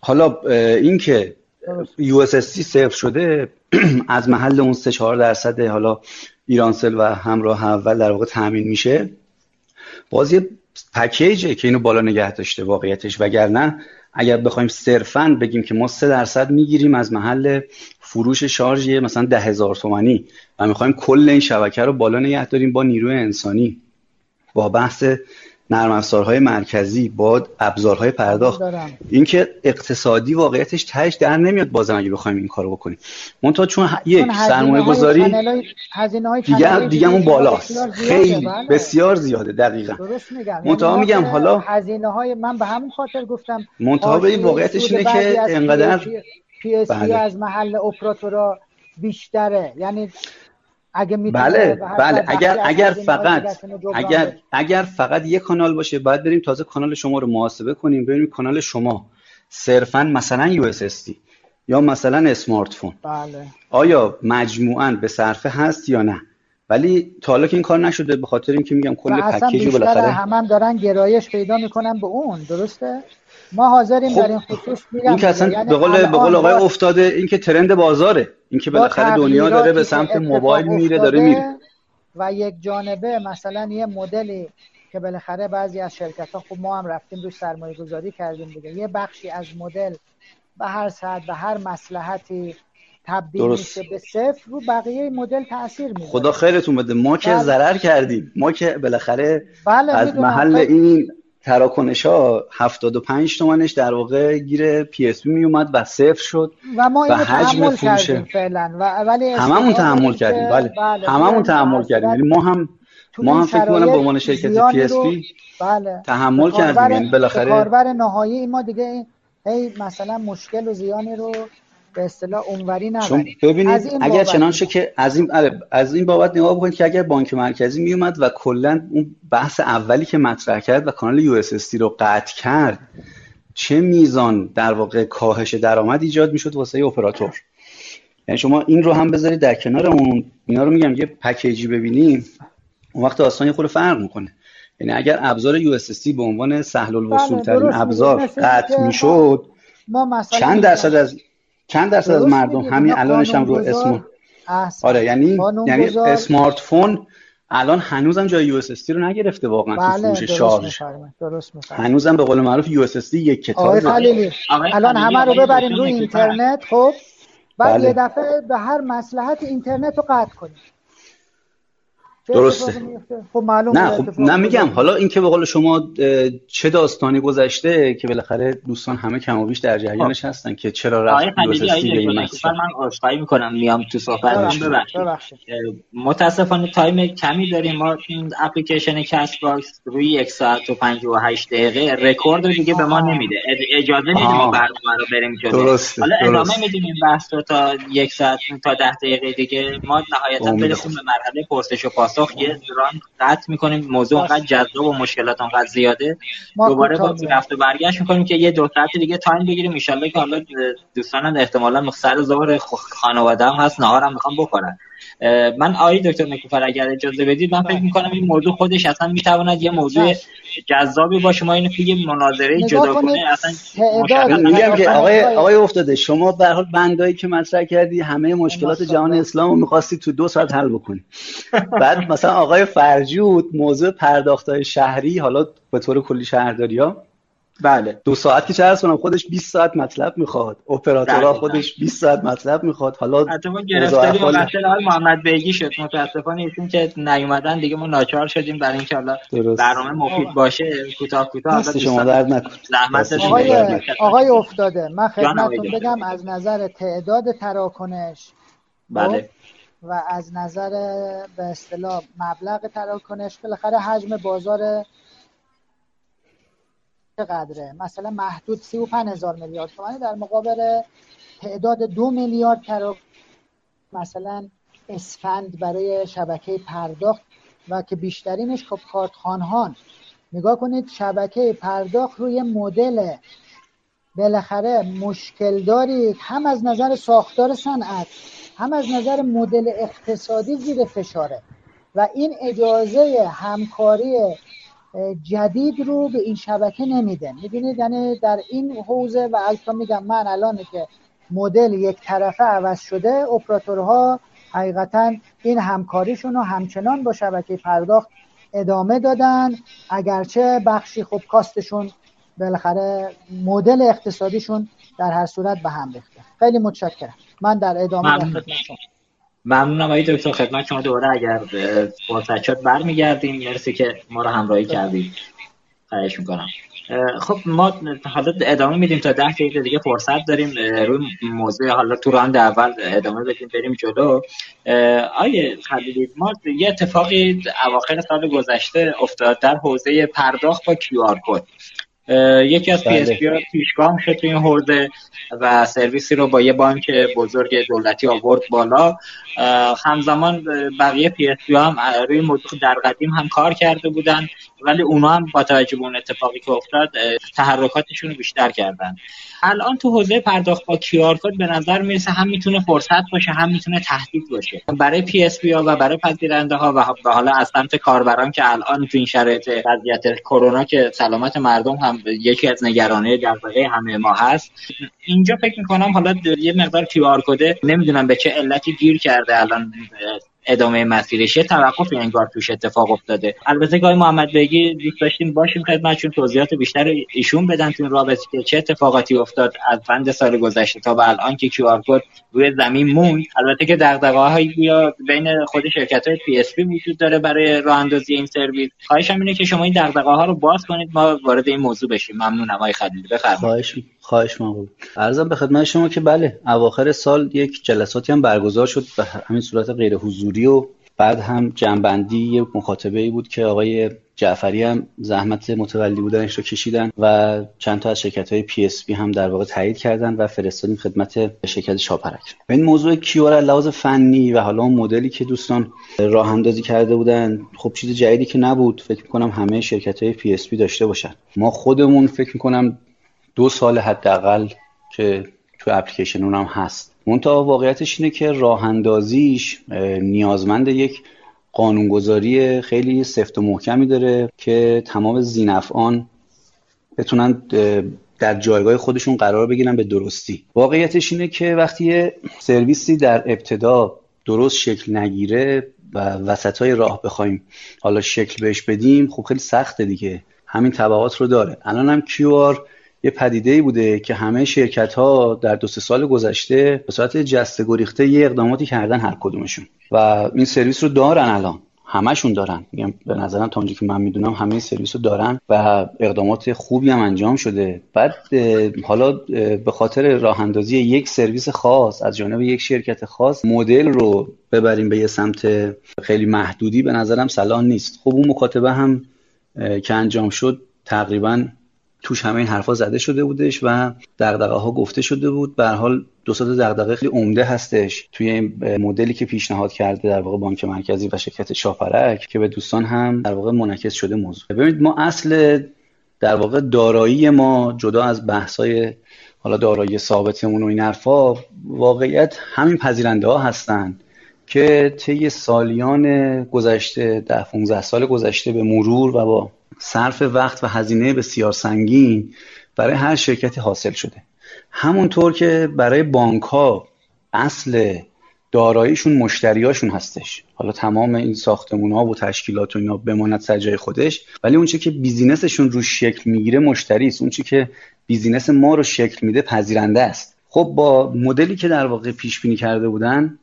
[0.00, 0.40] حالا
[0.76, 1.36] اینکه
[1.98, 3.48] USSC صفر شده
[4.08, 6.00] از محل اون 3 4 درصد حالا
[6.46, 9.10] ایرانسل و همراه اول در واقع تامین میشه.
[10.10, 10.48] باز یه
[10.94, 13.20] پکیجه که اینو بالا نگه داشته واقعیتش.
[13.20, 13.80] وگرنه
[14.12, 17.60] اگر بخوایم صرفا بگیم که ما 3 درصد می‌گیریم از محل
[18.00, 20.24] فروش شارژ مثلا ده هزار تومانی
[20.58, 23.80] و می‌خوایم کل این شبکه رو بالا نگه داریم با نیروی انسانی.
[24.54, 25.04] با بحث
[25.70, 28.62] نرم افزارهای مرکزی با ابزارهای پرداخت.
[29.10, 32.98] اینکه اقتصادی واقعیتش تهش در نمیاد بازم اگه بخوایم این کارو بکنیم.
[33.42, 35.34] منتها چون یک سرمایه گذاری
[36.44, 37.90] دیگه دیگه اون بالاست.
[37.90, 38.68] خیلی بله.
[38.68, 39.96] بسیار زیاده دقیقا.
[40.64, 45.04] منتها یعنی میگم حالا هزینه های من به همون خاطر گفتم منتها به واقعیتش اینه
[45.04, 46.00] که انقدر
[46.62, 47.14] PS بله.
[47.14, 48.60] از محل اپراتورا
[48.96, 49.72] بیشتره.
[49.76, 50.10] یعنی
[50.94, 52.24] اگه بله بله.
[52.26, 53.58] اگر اگر فقط
[53.94, 58.26] اگر اگر فقط یک کانال باشه باید بریم تازه کانال شما رو محاسبه کنیم ببینیم
[58.26, 59.06] کانال شما.
[59.48, 61.08] صرفا مثلا US
[61.68, 63.46] یا مثلا اسمارت فون بله.
[63.70, 66.20] آیا مجموعا به صرفه هست یا نه؟
[66.70, 70.36] ولی تا حالا که این کار نشده به خاطر اینکه میگم کل پکیج بالاخره همه
[70.36, 73.02] هم دارن گرایش پیدا می‌کنن به اون درسته؟
[73.52, 76.36] ما حاضریم خب، در این خصوص میگم این که اصلا یعنی به قول به قول
[76.36, 78.28] آقای افتاده این که ترند بازاره.
[78.52, 81.56] این که بالاخره دنیا داره به سمت موبایل میره داره میره.
[82.16, 84.48] و یک جانبه مثلا یه مدلی
[84.92, 88.70] که بالاخره بعضی از شرکت ها خب ما هم رفتیم روی سرمایه گذاری کردیم دیگه.
[88.70, 89.94] یه بخشی از مدل
[90.58, 92.56] به هر ساعت به هر مصلحتی
[93.04, 96.10] تبدیل میشه به صفر رو بقیه مدل تاثیر می‌ذاره.
[96.10, 96.94] خدا خیرتون بده.
[96.94, 97.42] ما که بله.
[97.42, 98.32] ضرر کردیم.
[98.36, 101.12] ما که بالاخره بله از محل این
[101.44, 107.04] تراکنش ها 75 تومنش در واقع گیر PSP می اومد و صفر شد و ما
[107.04, 108.72] اینو تحمل کردیم فعلا.
[108.78, 110.48] و ولی هممون تحمل کردیم.
[110.48, 112.08] بله, بله هممون تحمل کردیم.
[112.08, 112.68] یعنی ما هم
[113.18, 115.24] ما هم فکر کنم به عنوان شرکت PSP
[115.60, 116.02] بله.
[116.06, 116.92] تحمل کردیم.
[116.92, 119.06] یعنی بالاخره کاربر نهایی ما دیگه
[119.46, 121.32] هی مثلا مشکل و زیانی رو
[121.94, 123.38] به اصطلاح اونوری نبرید.
[123.42, 127.34] ببینید اگر چنانشه که از این آره، از این بابت نگاه بکنید که اگر بانک
[127.34, 131.74] مرکزی می اومد و کلا اون بحث اولی که مطرح کرد و کانال یو اس
[131.74, 132.78] رو قطع کرد
[133.54, 137.34] چه میزان در واقع کاهش درآمد ایجاد می‌شد واسه اپراتور؟
[138.28, 142.24] یعنی شما این رو هم بذارید در کنار اون اینا رو میگم یه پکیجی ببینیم
[142.92, 144.34] اون وقت داستان یه خورده فرق می‌کنه.
[144.80, 149.46] یعنی اگر ابزار US به عنوان سهل الوصول بله، ترین ابزار قطع می‌شد
[150.30, 151.16] چند درصد از
[151.72, 152.60] چند درصد از مردم.
[152.60, 154.04] همین الانش هم رو اسم.
[154.82, 157.06] آره یعنی یعنی smartphone
[157.50, 160.82] الان هنوزم جای US رو نگرفته واقعا تو بله فروش درست شارژ
[161.20, 163.80] درست میفرمایید هنوزم به قول معروف US یک کتاب آقای.
[163.80, 165.92] خلیلی الان همه رو ببریم روی.
[165.92, 166.92] اینترنت خب
[167.58, 167.88] بعد بله.
[167.88, 170.56] یه دفعه به هر مصلحت اینترنت رو قطع کنیم
[172.28, 172.72] درسته.
[173.32, 174.68] خب معلوم نه خب نه میگم.
[174.68, 175.88] حالا اینکه به قول شما
[176.46, 181.04] چه داستانی گذشته که بالاخره دوستان همه کم و بیش در جریانش هستن که چرا
[181.04, 182.26] رفت این من
[182.76, 184.58] عذرخواهی می‌کنم میام تو صحبت
[185.92, 191.94] متاسفانه time کمی داریم ما این اپلیکیشن کست باکس روی یک ساعت و 58 دقیقه
[191.94, 193.00] رکورد رو دیگه به ما.
[193.00, 193.36] نمیده
[193.72, 194.44] اجازه میدیم آها.
[194.44, 196.16] ما برنامه رو بریم جلو درسته، حالا.
[196.22, 200.92] ادامه میدیم این بحث رو تا یک ساعت تا ده دقیقه دیگه ما نهایتا برسیم.
[200.94, 205.66] به مرحله پرسش و پاسخ یه ران قطع می‌کنیم موضوع انقدر جذاب و مشکلات انقدر
[205.66, 206.16] زیاده
[206.56, 207.16] دوباره با.
[207.30, 210.40] رفت و برگشت می‌کنیم که یه دو ساعت دیگه تایم بگیریم ان که حالا
[210.94, 214.78] دوستان احتمالا سر ظهر خ- خانواده هم هست نهار هم می‌خوام بخورن
[215.58, 219.62] من آقای دکتر نکوفر اگر اجازه بدید من فکر می‌کنم این موضوع خودش اصلا می‌تواند
[219.62, 220.14] یه موضوع.
[220.66, 221.44] جذابی باشه.
[221.44, 225.94] ما اینو توی یه مناظره نگاه جدا کنید، کنه اصلا میگم که آقای- آقای افتاده
[225.94, 230.12] شما به هر حال بندایی که مطرح کردی همه مشکلات جهان اسلام رو می‌خواستی تو
[230.12, 231.04] دو ساعت حل بکنی.
[231.80, 237.02] بعد مثلا آقای فرجود موضوع پرداختهای شهری حالا به طور کلی شهرداری ها
[237.62, 238.00] بله.
[238.04, 240.56] دو ساعت که چرا کنم خودش 20 ساعت مطلب می‌خواد.
[240.68, 241.32] اپراتورها دقیقاً.
[241.32, 242.96] خودش 20 ساعت مطلب می‌خواد.
[242.96, 243.24] حالا
[243.68, 245.70] گرفتاری احوال- مقصر آقای محمد بیگی شد.
[245.78, 249.16] متاسفانه ایشون که نیومدن دیگه ما ناچار شدیم برای اینکه حالا.
[249.58, 250.64] برنامه مفید باشه
[250.98, 251.62] کوتاه کوتاه.
[251.78, 253.80] شما درد نکن زحمت آقای.
[254.00, 255.70] آقای افتاده من خدمتتون.
[255.72, 258.28] بگم از نظر تعداد تراکنش
[258.90, 259.28] بله.
[259.82, 260.70] و از نظر
[261.36, 264.84] به اصطلاح مبلغ تراکنش بالاخره حجم بازار
[267.16, 269.70] چقدره؟ مثلا محدود 35 هزار میلیارد.
[269.70, 270.80] تومانی در مقابل
[271.40, 273.02] تعداد دو میلیارد تراکنش
[273.92, 274.48] مثلا
[274.88, 277.22] اسفند برای شبکه پرداخت
[277.68, 279.76] و که بیشترینش خب کارتخانهان
[280.32, 283.16] نگاه کنید شبکه پرداخت روی مدل
[284.16, 288.06] بالاخره مشکل داری هم از نظر ساختار صنعت
[288.56, 291.42] هم از نظر مدل اقتصادی زیر فشاره
[291.94, 294.36] و این اجازه همکاری
[295.22, 300.26] جدید رو به این شبکه نمیده می‌دونید یعنی در این حوزه و البته میگم من
[300.26, 300.86] الان که
[301.30, 304.20] مدل یک طرفه عوض شده اپراتورها
[304.52, 308.08] حقیقتا این همکاریشون رو همچنان با شبکه پرداخت
[308.52, 309.50] ادامه دادن.
[309.90, 311.90] اگرچه بخشی خب کاستشون
[312.38, 313.12] بالاخره
[313.44, 316.20] مدل اقتصادیشون در هر صورت به هم ریخته.
[316.38, 317.14] خیلی متشکرم.
[317.40, 318.42] من در ادامه ممنون.
[319.44, 320.32] ممنونم آقای دکتر.
[320.32, 321.40] خدمت شما دوباره اگر
[322.06, 323.48] فرصت شد برمیگردیم.
[323.48, 325.12] مرسی که ما رو همراهی کردید
[325.88, 326.46] خواهش می‌کنم.
[327.20, 328.98] خب ما حالا ادامه میدیم.
[328.98, 330.54] تا ده دقیقه دیگه فرصت داریم.
[330.86, 333.48] روی موضوع حالا تو round اول ادامه بدیم.
[333.54, 334.20] بریم جلو.
[335.16, 341.42] آقای خلیلی ما یه اتفاقی اواخر سال گذشته افتاد در حوزه پرداخت با QR code.
[342.44, 344.88] یکی از PSP پیشگام شد تو این حوزه
[345.40, 348.96] و سرویسی رو با یه بانک بزرگ دولتی آورد بالا
[349.84, 350.44] همزمان
[350.80, 351.76] بقیه PSP هم
[352.08, 354.28] روی موضوع در قدیم هم کار کرده بودن
[354.64, 356.90] ولی اونا هم با توجه به اون اتفاقی که افتاد
[357.36, 358.96] تحرکاتشون رو بیشتر کردن.
[359.42, 363.52] الان تو حوزه پرداخت با QR code به نظر می‌رسه هم می‌تونه فرصت باشه هم
[363.52, 364.62] می‌تونه تهدید باشه.
[364.78, 368.86] برای PSP ها و برای پذیرنده ها و و حالا از سمت کاربران که الان
[368.86, 374.12] تو این شرایط وضعیت کرونا که سلامت مردم هم یکی از نگرانی دغدغه همه ما
[374.12, 374.52] هست.
[375.04, 379.40] اینجا فکر می‌کنم حالا یه مقدار QR code ه نمی‌دونم به چه علتی گیر کرده
[379.40, 379.72] الان
[380.46, 381.36] ادامه مسیرش.
[381.36, 383.34] یه توقفی انگار توش اتفاق افتاده.
[383.46, 388.42] البته که محمد بگی دوست داشتیم باشیم خدمتشون توضیحات بیشتر ایشون بدن تو رابطه که
[388.42, 392.88] چه اتفاقاتی افتاد از اسفند سال گذشته تا به الان که QR code روی زمین
[392.92, 393.24] موند.
[393.36, 398.26] البته که دغدغه‌هایی بیا بین خود شرکت های PSP وجود داره برای راه اندازی این
[398.26, 398.70] سرویس.
[398.86, 402.16] خواهشم اینه که شما این دغدغه ها رو باز کنید ما وارد این موضوع بشیم.
[402.16, 402.54] ممنونم.
[402.54, 403.84] آقای خلیلی بفرمایید.
[404.02, 404.66] خواهش مقبول
[404.96, 409.40] عرضم به خدمت شما که بله اواخر سال یک جلساتی هم برگزار شد به همین
[409.40, 410.66] صورت غیر حضوری و
[410.96, 416.42] بعد هم جمع‌بندی یک مکاتبه ای بود که آقای جعفری هم زحمت متولی بودنش رو
[416.42, 420.76] کشیدن و چند تا از شرکت های PSP هم در واقع تایید کردن و فرستادیم
[420.76, 422.36] خدمت شرکت شاپرک.
[422.48, 426.96] این موضوع QR از لحاظ فنی و حالا اون مدلی که دوستان راه اندازی کرده
[426.96, 431.14] بودن خب چیز جدیدی که نبود فکر می‌کنم همه شرکت های PSP داشته باشن.
[431.36, 432.78] ما خودمون فکر می‌کنم
[433.34, 434.48] دو سال حداقل
[434.96, 435.24] که
[435.58, 436.92] تو اپلیکیشن اونم هست.
[437.06, 439.62] منتها واقعیتش اینه که راه اندازیش
[440.00, 441.02] نیازمند یک
[441.52, 446.06] قانونگذاری خیلی سفت و محکمی داره که تمام ذینفعان
[446.98, 447.42] بتونن
[448.18, 450.44] در جایگاه خودشون قرار بگیرن به درستی.
[450.54, 457.02] واقعیتش اینه که وقتی یه سرویسی در ابتدا درست شکل نگیره و وسط های راه
[457.02, 457.42] بخوایم
[457.80, 460.22] حالا شکل بهش بدیم خب خیلی سخته دیگه.
[460.46, 461.56] همین طبعات رو داره.
[461.64, 462.58] الان هم QR
[463.02, 467.64] یه پدیده بوده که همه شرکت ها در دو سه سال گذشته به صورت جسته
[467.64, 469.66] گریخته یه اقداماتی کردن هر کدومشون.
[469.90, 469.96] و
[470.34, 471.58] این سرویس رو دارن الان.
[471.86, 472.66] همشون دارن.
[472.72, 476.90] میگم به نظرم تا اونجا که من می‌دونم همه سرویس رو دارن و اقدامات خوبی
[476.90, 477.82] هم انجام شده.
[477.92, 478.14] بعد
[478.84, 479.12] حالا
[479.64, 484.88] به خاطر راه اندازی یک سرویس خاص از جانب یک شرکت خاص مدل رو ببریم
[484.88, 485.46] به یه سمت
[486.02, 488.00] خیلی محدودی به نظرم سلام نیست.
[488.04, 489.04] خب اون مکاتبه هم
[489.82, 491.44] که انجام شد تقریبا
[492.02, 495.56] توش همه این حرفا زده شده بودش و دغدغه ها گفته شده بود.
[495.56, 498.08] به حال دو تا دغدغه خیلی عمده هستش.
[498.12, 502.48] توی این مدلی که پیشنهاد کرده در واقع بانک مرکزی و شرکت شاپرک که به
[502.48, 504.44] دوستان هم در واقع منعکس شده موضوع.
[504.50, 505.62] ببینید ما اصل
[506.20, 508.92] در واقع دارایی ما جدا از بحثای
[509.38, 511.34] حالا دارایی ثابتمون و این حرفا
[511.64, 513.98] واقعیت همین پذیرنده ها هستن
[514.46, 519.50] که طی سالیان گذشته ده 15 سال گذشته به مرور و با
[519.84, 522.34] صرف وقت و هزینه بسیار سنگین
[522.76, 524.22] برای هر شرکتی حاصل شده.
[524.70, 526.88] همونطور که برای بانک ها
[527.32, 527.98] اصل
[528.52, 530.44] داراییشون مشتریاشون هستش.
[530.54, 534.20] حالا تمام این ساختمون ها و تشکیلات و اینا بماند سر جای خودش.
[534.44, 537.20] ولی اونچه که بیزینسشون رو شکل می‌گیره مشتری است.
[537.20, 537.70] اونچه که
[538.06, 540.36] business ما رو شکل میده پذیرنده است.
[540.48, 543.38] خب با مدلی که در واقع پیش بینی کرده بودن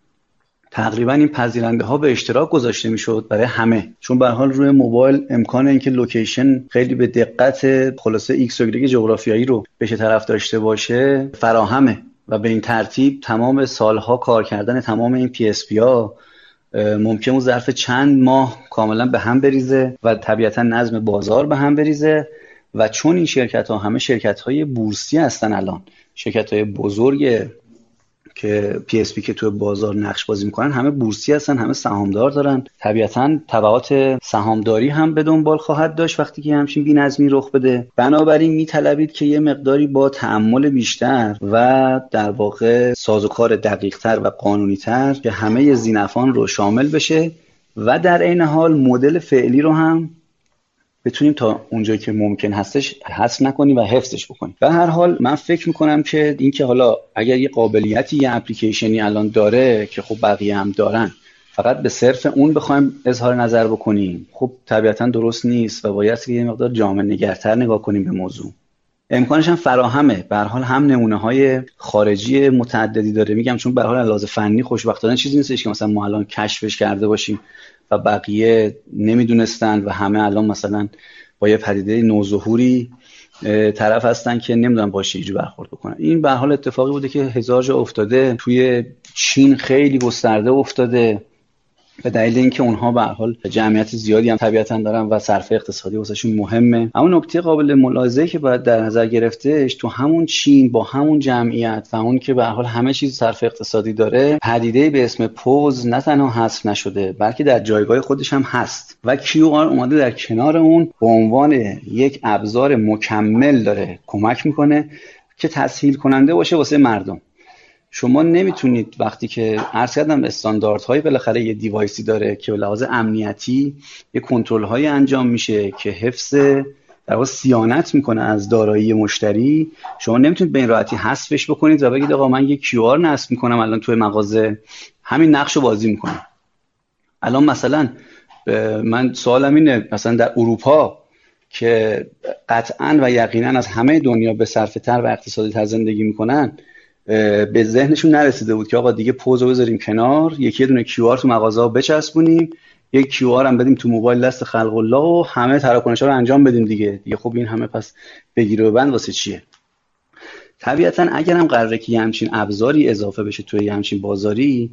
[0.71, 3.93] تقریبا این پذیرنده ها به اشتراک گذاشته می‌شد برای همه.
[3.99, 8.65] چون به حال روی موبایل امکان اینکه location خیلی به دقت خلاصه X و Y
[8.65, 12.01] جغرافیایی رو بشه طرف داشته باشه فراهمه.
[12.27, 16.13] و به این ترتیب تمام سالها کار کردن تمام این PSP ها
[16.73, 21.75] ممکن اون ظرف چند ماه کاملا به هم بریزه و طبیعتا نظم بازار به هم
[21.75, 22.27] بریزه.
[22.75, 25.81] و چون این شرکت ها همه شرکت های بورسی هستن الان
[26.15, 27.47] شرکت های بزرگ
[28.41, 32.64] که PSP که تو بازار نقش بازی می‌کنن همه بورسی هستن همه سهامدار دارن.
[32.80, 37.88] طبیعتا تبعات سهامداری هم به دنبال خواهد داشت وقتی که همچین بی‌نظمی رخ بده.
[37.95, 45.14] بنابراین میطلبید که یه مقداری با تأمل بیشتر و در واقع سازوکار دقیقتر و قانونیتر
[45.14, 47.32] که همه ذینفعان رو شامل بشه
[47.78, 50.10] و در عین حال مدل فعلی رو هم
[51.05, 54.55] بتونیم تا اونجایی که ممکن هستش حذف نکنیم و حفظش بکنیم.
[54.59, 59.27] به هر حال من فکر می‌کنم که اینکه حالا اگر یه قابلیتی یه اپلیکیشنی الان
[59.27, 61.11] داره که خب بقیه هم دارن
[61.51, 64.27] فقط به صرف اون بخوایم اظهار نظر بکنیم.
[64.31, 68.53] خب طبیعتا درست نیست و باید یه مقدار جامع نگرتر نگاه کنیم به موضوع.
[69.09, 70.26] امکانش هم فراهمه.
[70.30, 73.35] به حال هم نمونه های خارجی متعددی داره.
[73.35, 77.07] میگم چون به حال لحاظ فنی خوشبختانه چیزی نیستش که مثلا ما الان کشفش کرده
[77.07, 77.39] باشیم.
[77.91, 80.90] و بقیه نمی‌دونستن و همه الان مثلا
[81.40, 82.90] با یه پدیده نوظهوری
[83.76, 85.95] طرف هستن که نمی‌دونن با چجوری برخورد بکنن.
[85.99, 88.84] این به حال اتفاقی بوده که هزار جا افتاده توی
[89.16, 91.22] چین خیلی گسترده افتاده.
[92.03, 96.35] به دلیل اینکه اونها به حال جمعیت زیادی هم طبیعتا دارن و صرف اقتصادی واسهشون
[96.35, 96.91] مهمه.
[96.95, 101.89] اما نکته قابل ملاحظه که باید در نظر گرفتهش تو همون چین با همون جمعیت
[101.93, 106.01] و اون که به حال همه چیز صرف اقتصادی داره پدیده به اسم پوز نه
[106.01, 108.97] تنها حذف نشده بلکه در جایگاه خودش هم هست.
[109.03, 111.51] و QR اومده در کنار اون به عنوان
[111.91, 114.89] یک ابزار مکمل داره کمک می‌کنه
[115.38, 117.21] که تسهیل کننده باشه واسه مردم.
[117.91, 123.76] شما نمی‌تونید وقتی که عرض کردم استانداردهای بالاخره یه دیوایسی داره که به لحاظ امنیتی
[124.14, 129.72] یه کنترل های انجام میشه که حفظ در واقع سیانت می‌کنه از دارایی مشتری.
[129.99, 133.32] شما نمی‌تونید به این راحتی حذفش بکنید و بگید آقا من یه کیو آر نصب
[133.32, 134.60] می‌کنم الان توی مغازه
[135.03, 136.22] همین نقش رو بازی می‌کنم.
[137.22, 137.90] الان مثلا
[138.84, 140.98] من سوالم اینه مثلا در اروپا
[141.49, 142.06] که
[142.49, 146.57] قطعا و یقینا از همه دنیا به صرفه تر و اقتصادی تر زندگی می‌کنن
[147.53, 151.68] به ذهنشون نرسیده بود که آقا دیگه پوزو بذاریم کنار یکی دونه کیو تو مغازه
[151.68, 152.49] بچسبونیم
[152.94, 156.44] یک کیو هم بدیم تو موبایل دست خلق الله و همه تراکنش ها رو انجام
[156.44, 156.99] بدیم دیگه.
[157.03, 157.94] دیگه خب این همه پس
[158.36, 159.41] بگیره و بند واسه چیه؟
[160.60, 164.72] طبیعتا اگر هم قراره که یه همچین ابزاری اضافه بشه توی یه همچین بازاری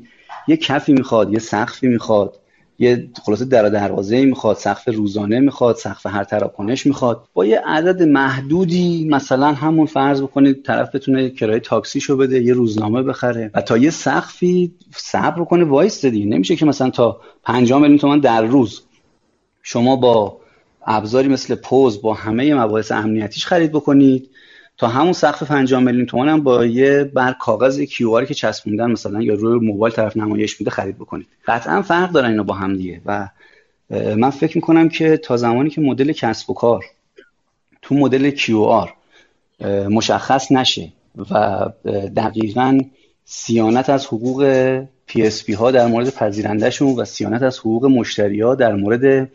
[0.49, 2.41] یه کفی می‌خواد یه سقفی می‌خواد
[2.79, 7.25] یه خلاصه در دروازه می‌خواد سقف روزانه می‌خواد سقف هر تراکنش می‌خواد.
[7.35, 13.03] با یه عدد محدودی مثلا همون فرض بکنید طرف بتونه کرایه تاکسیشو بده یه روزنامه
[13.03, 16.27] بخره و تا یه سقفی صبر کنه وایسه دیگه.
[16.27, 18.83] نمیشه که مثلا تا 5 میلیون تومان در روز
[19.63, 20.37] شما با
[20.87, 24.31] ابزاری مثل پوز با همه مباحث امنیتیش خرید بکنید.
[24.79, 29.23] تا همون سقف 50 میلیون تومان هم با یه برگ کاغذ QR که چسبوندن مثلا
[29.23, 31.27] یا روی موبایل طرف نمایش میده خرید بکنید.
[31.47, 33.29] قطعا فرق دارن اینا با هم دیگه و
[33.91, 36.85] من فکر می‌کنم که تا زمانی که مدل کسب و کار
[37.83, 38.89] تو مدل QR
[39.91, 40.93] مشخص نشه
[41.31, 41.67] و
[42.17, 42.81] دقیقا
[43.25, 44.81] سیانت از حقوق
[45.11, 49.31] PSP ها در مورد پذیرندهشون و سیانت از حقوق مشتری ها در مورد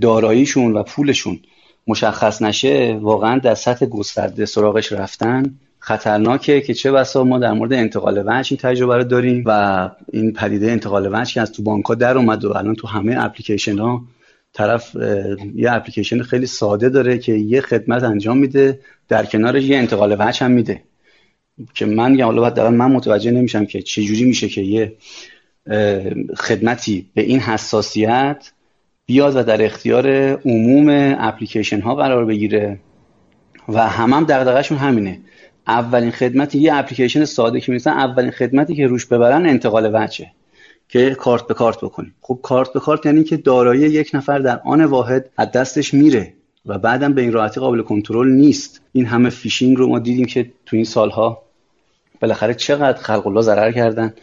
[0.00, 1.40] داراییشون و پولشون
[1.86, 7.72] مشخص نشه واقعا در سطح گسترده سراغش رفتن خطرناکه که چه بسا ما در مورد
[7.72, 11.84] انتقال وجه این تجربه رو داریم و این پدیده انتقال وجه که از تو بانک
[11.84, 14.02] ها در اومد و الان تو همه اپلیکیشن ها
[14.52, 14.96] طرف
[15.54, 20.44] یه اپلیکیشن خیلی ساده داره که یه خدمت انجام میده در کنارش یه انتقال وجه
[20.44, 20.82] هم میده.
[21.74, 24.96] که من میگم حالا بعد من متوجه نمیشم که چه جوری میشه که یه
[26.36, 28.50] خدمتی به این حساسیت
[29.06, 30.08] بیاد و در اختیار
[30.44, 32.78] عموم اپلیکیشن ها قرار بگیره.
[33.68, 35.20] و هم هم دغدغه‌شون همینه.
[35.66, 40.26] اولین خدمتی یه اپلیکیشن ساده که میسن اولین خدمتی که روش ببرن انتقال وجه
[40.88, 42.14] که کارت به کارت بکنیم.
[42.20, 46.32] خب کارت به کارت یعنی که دارایی یک نفر در آن واحد از دستش میره
[46.66, 48.80] و بعدم به این راحتی قابل کنترل نیست.
[48.92, 51.42] این همه فیشینگ رو ما دیدیم که تو این سالها
[52.20, 54.14] بالاخره چقدر خلق الله ضرر کردن.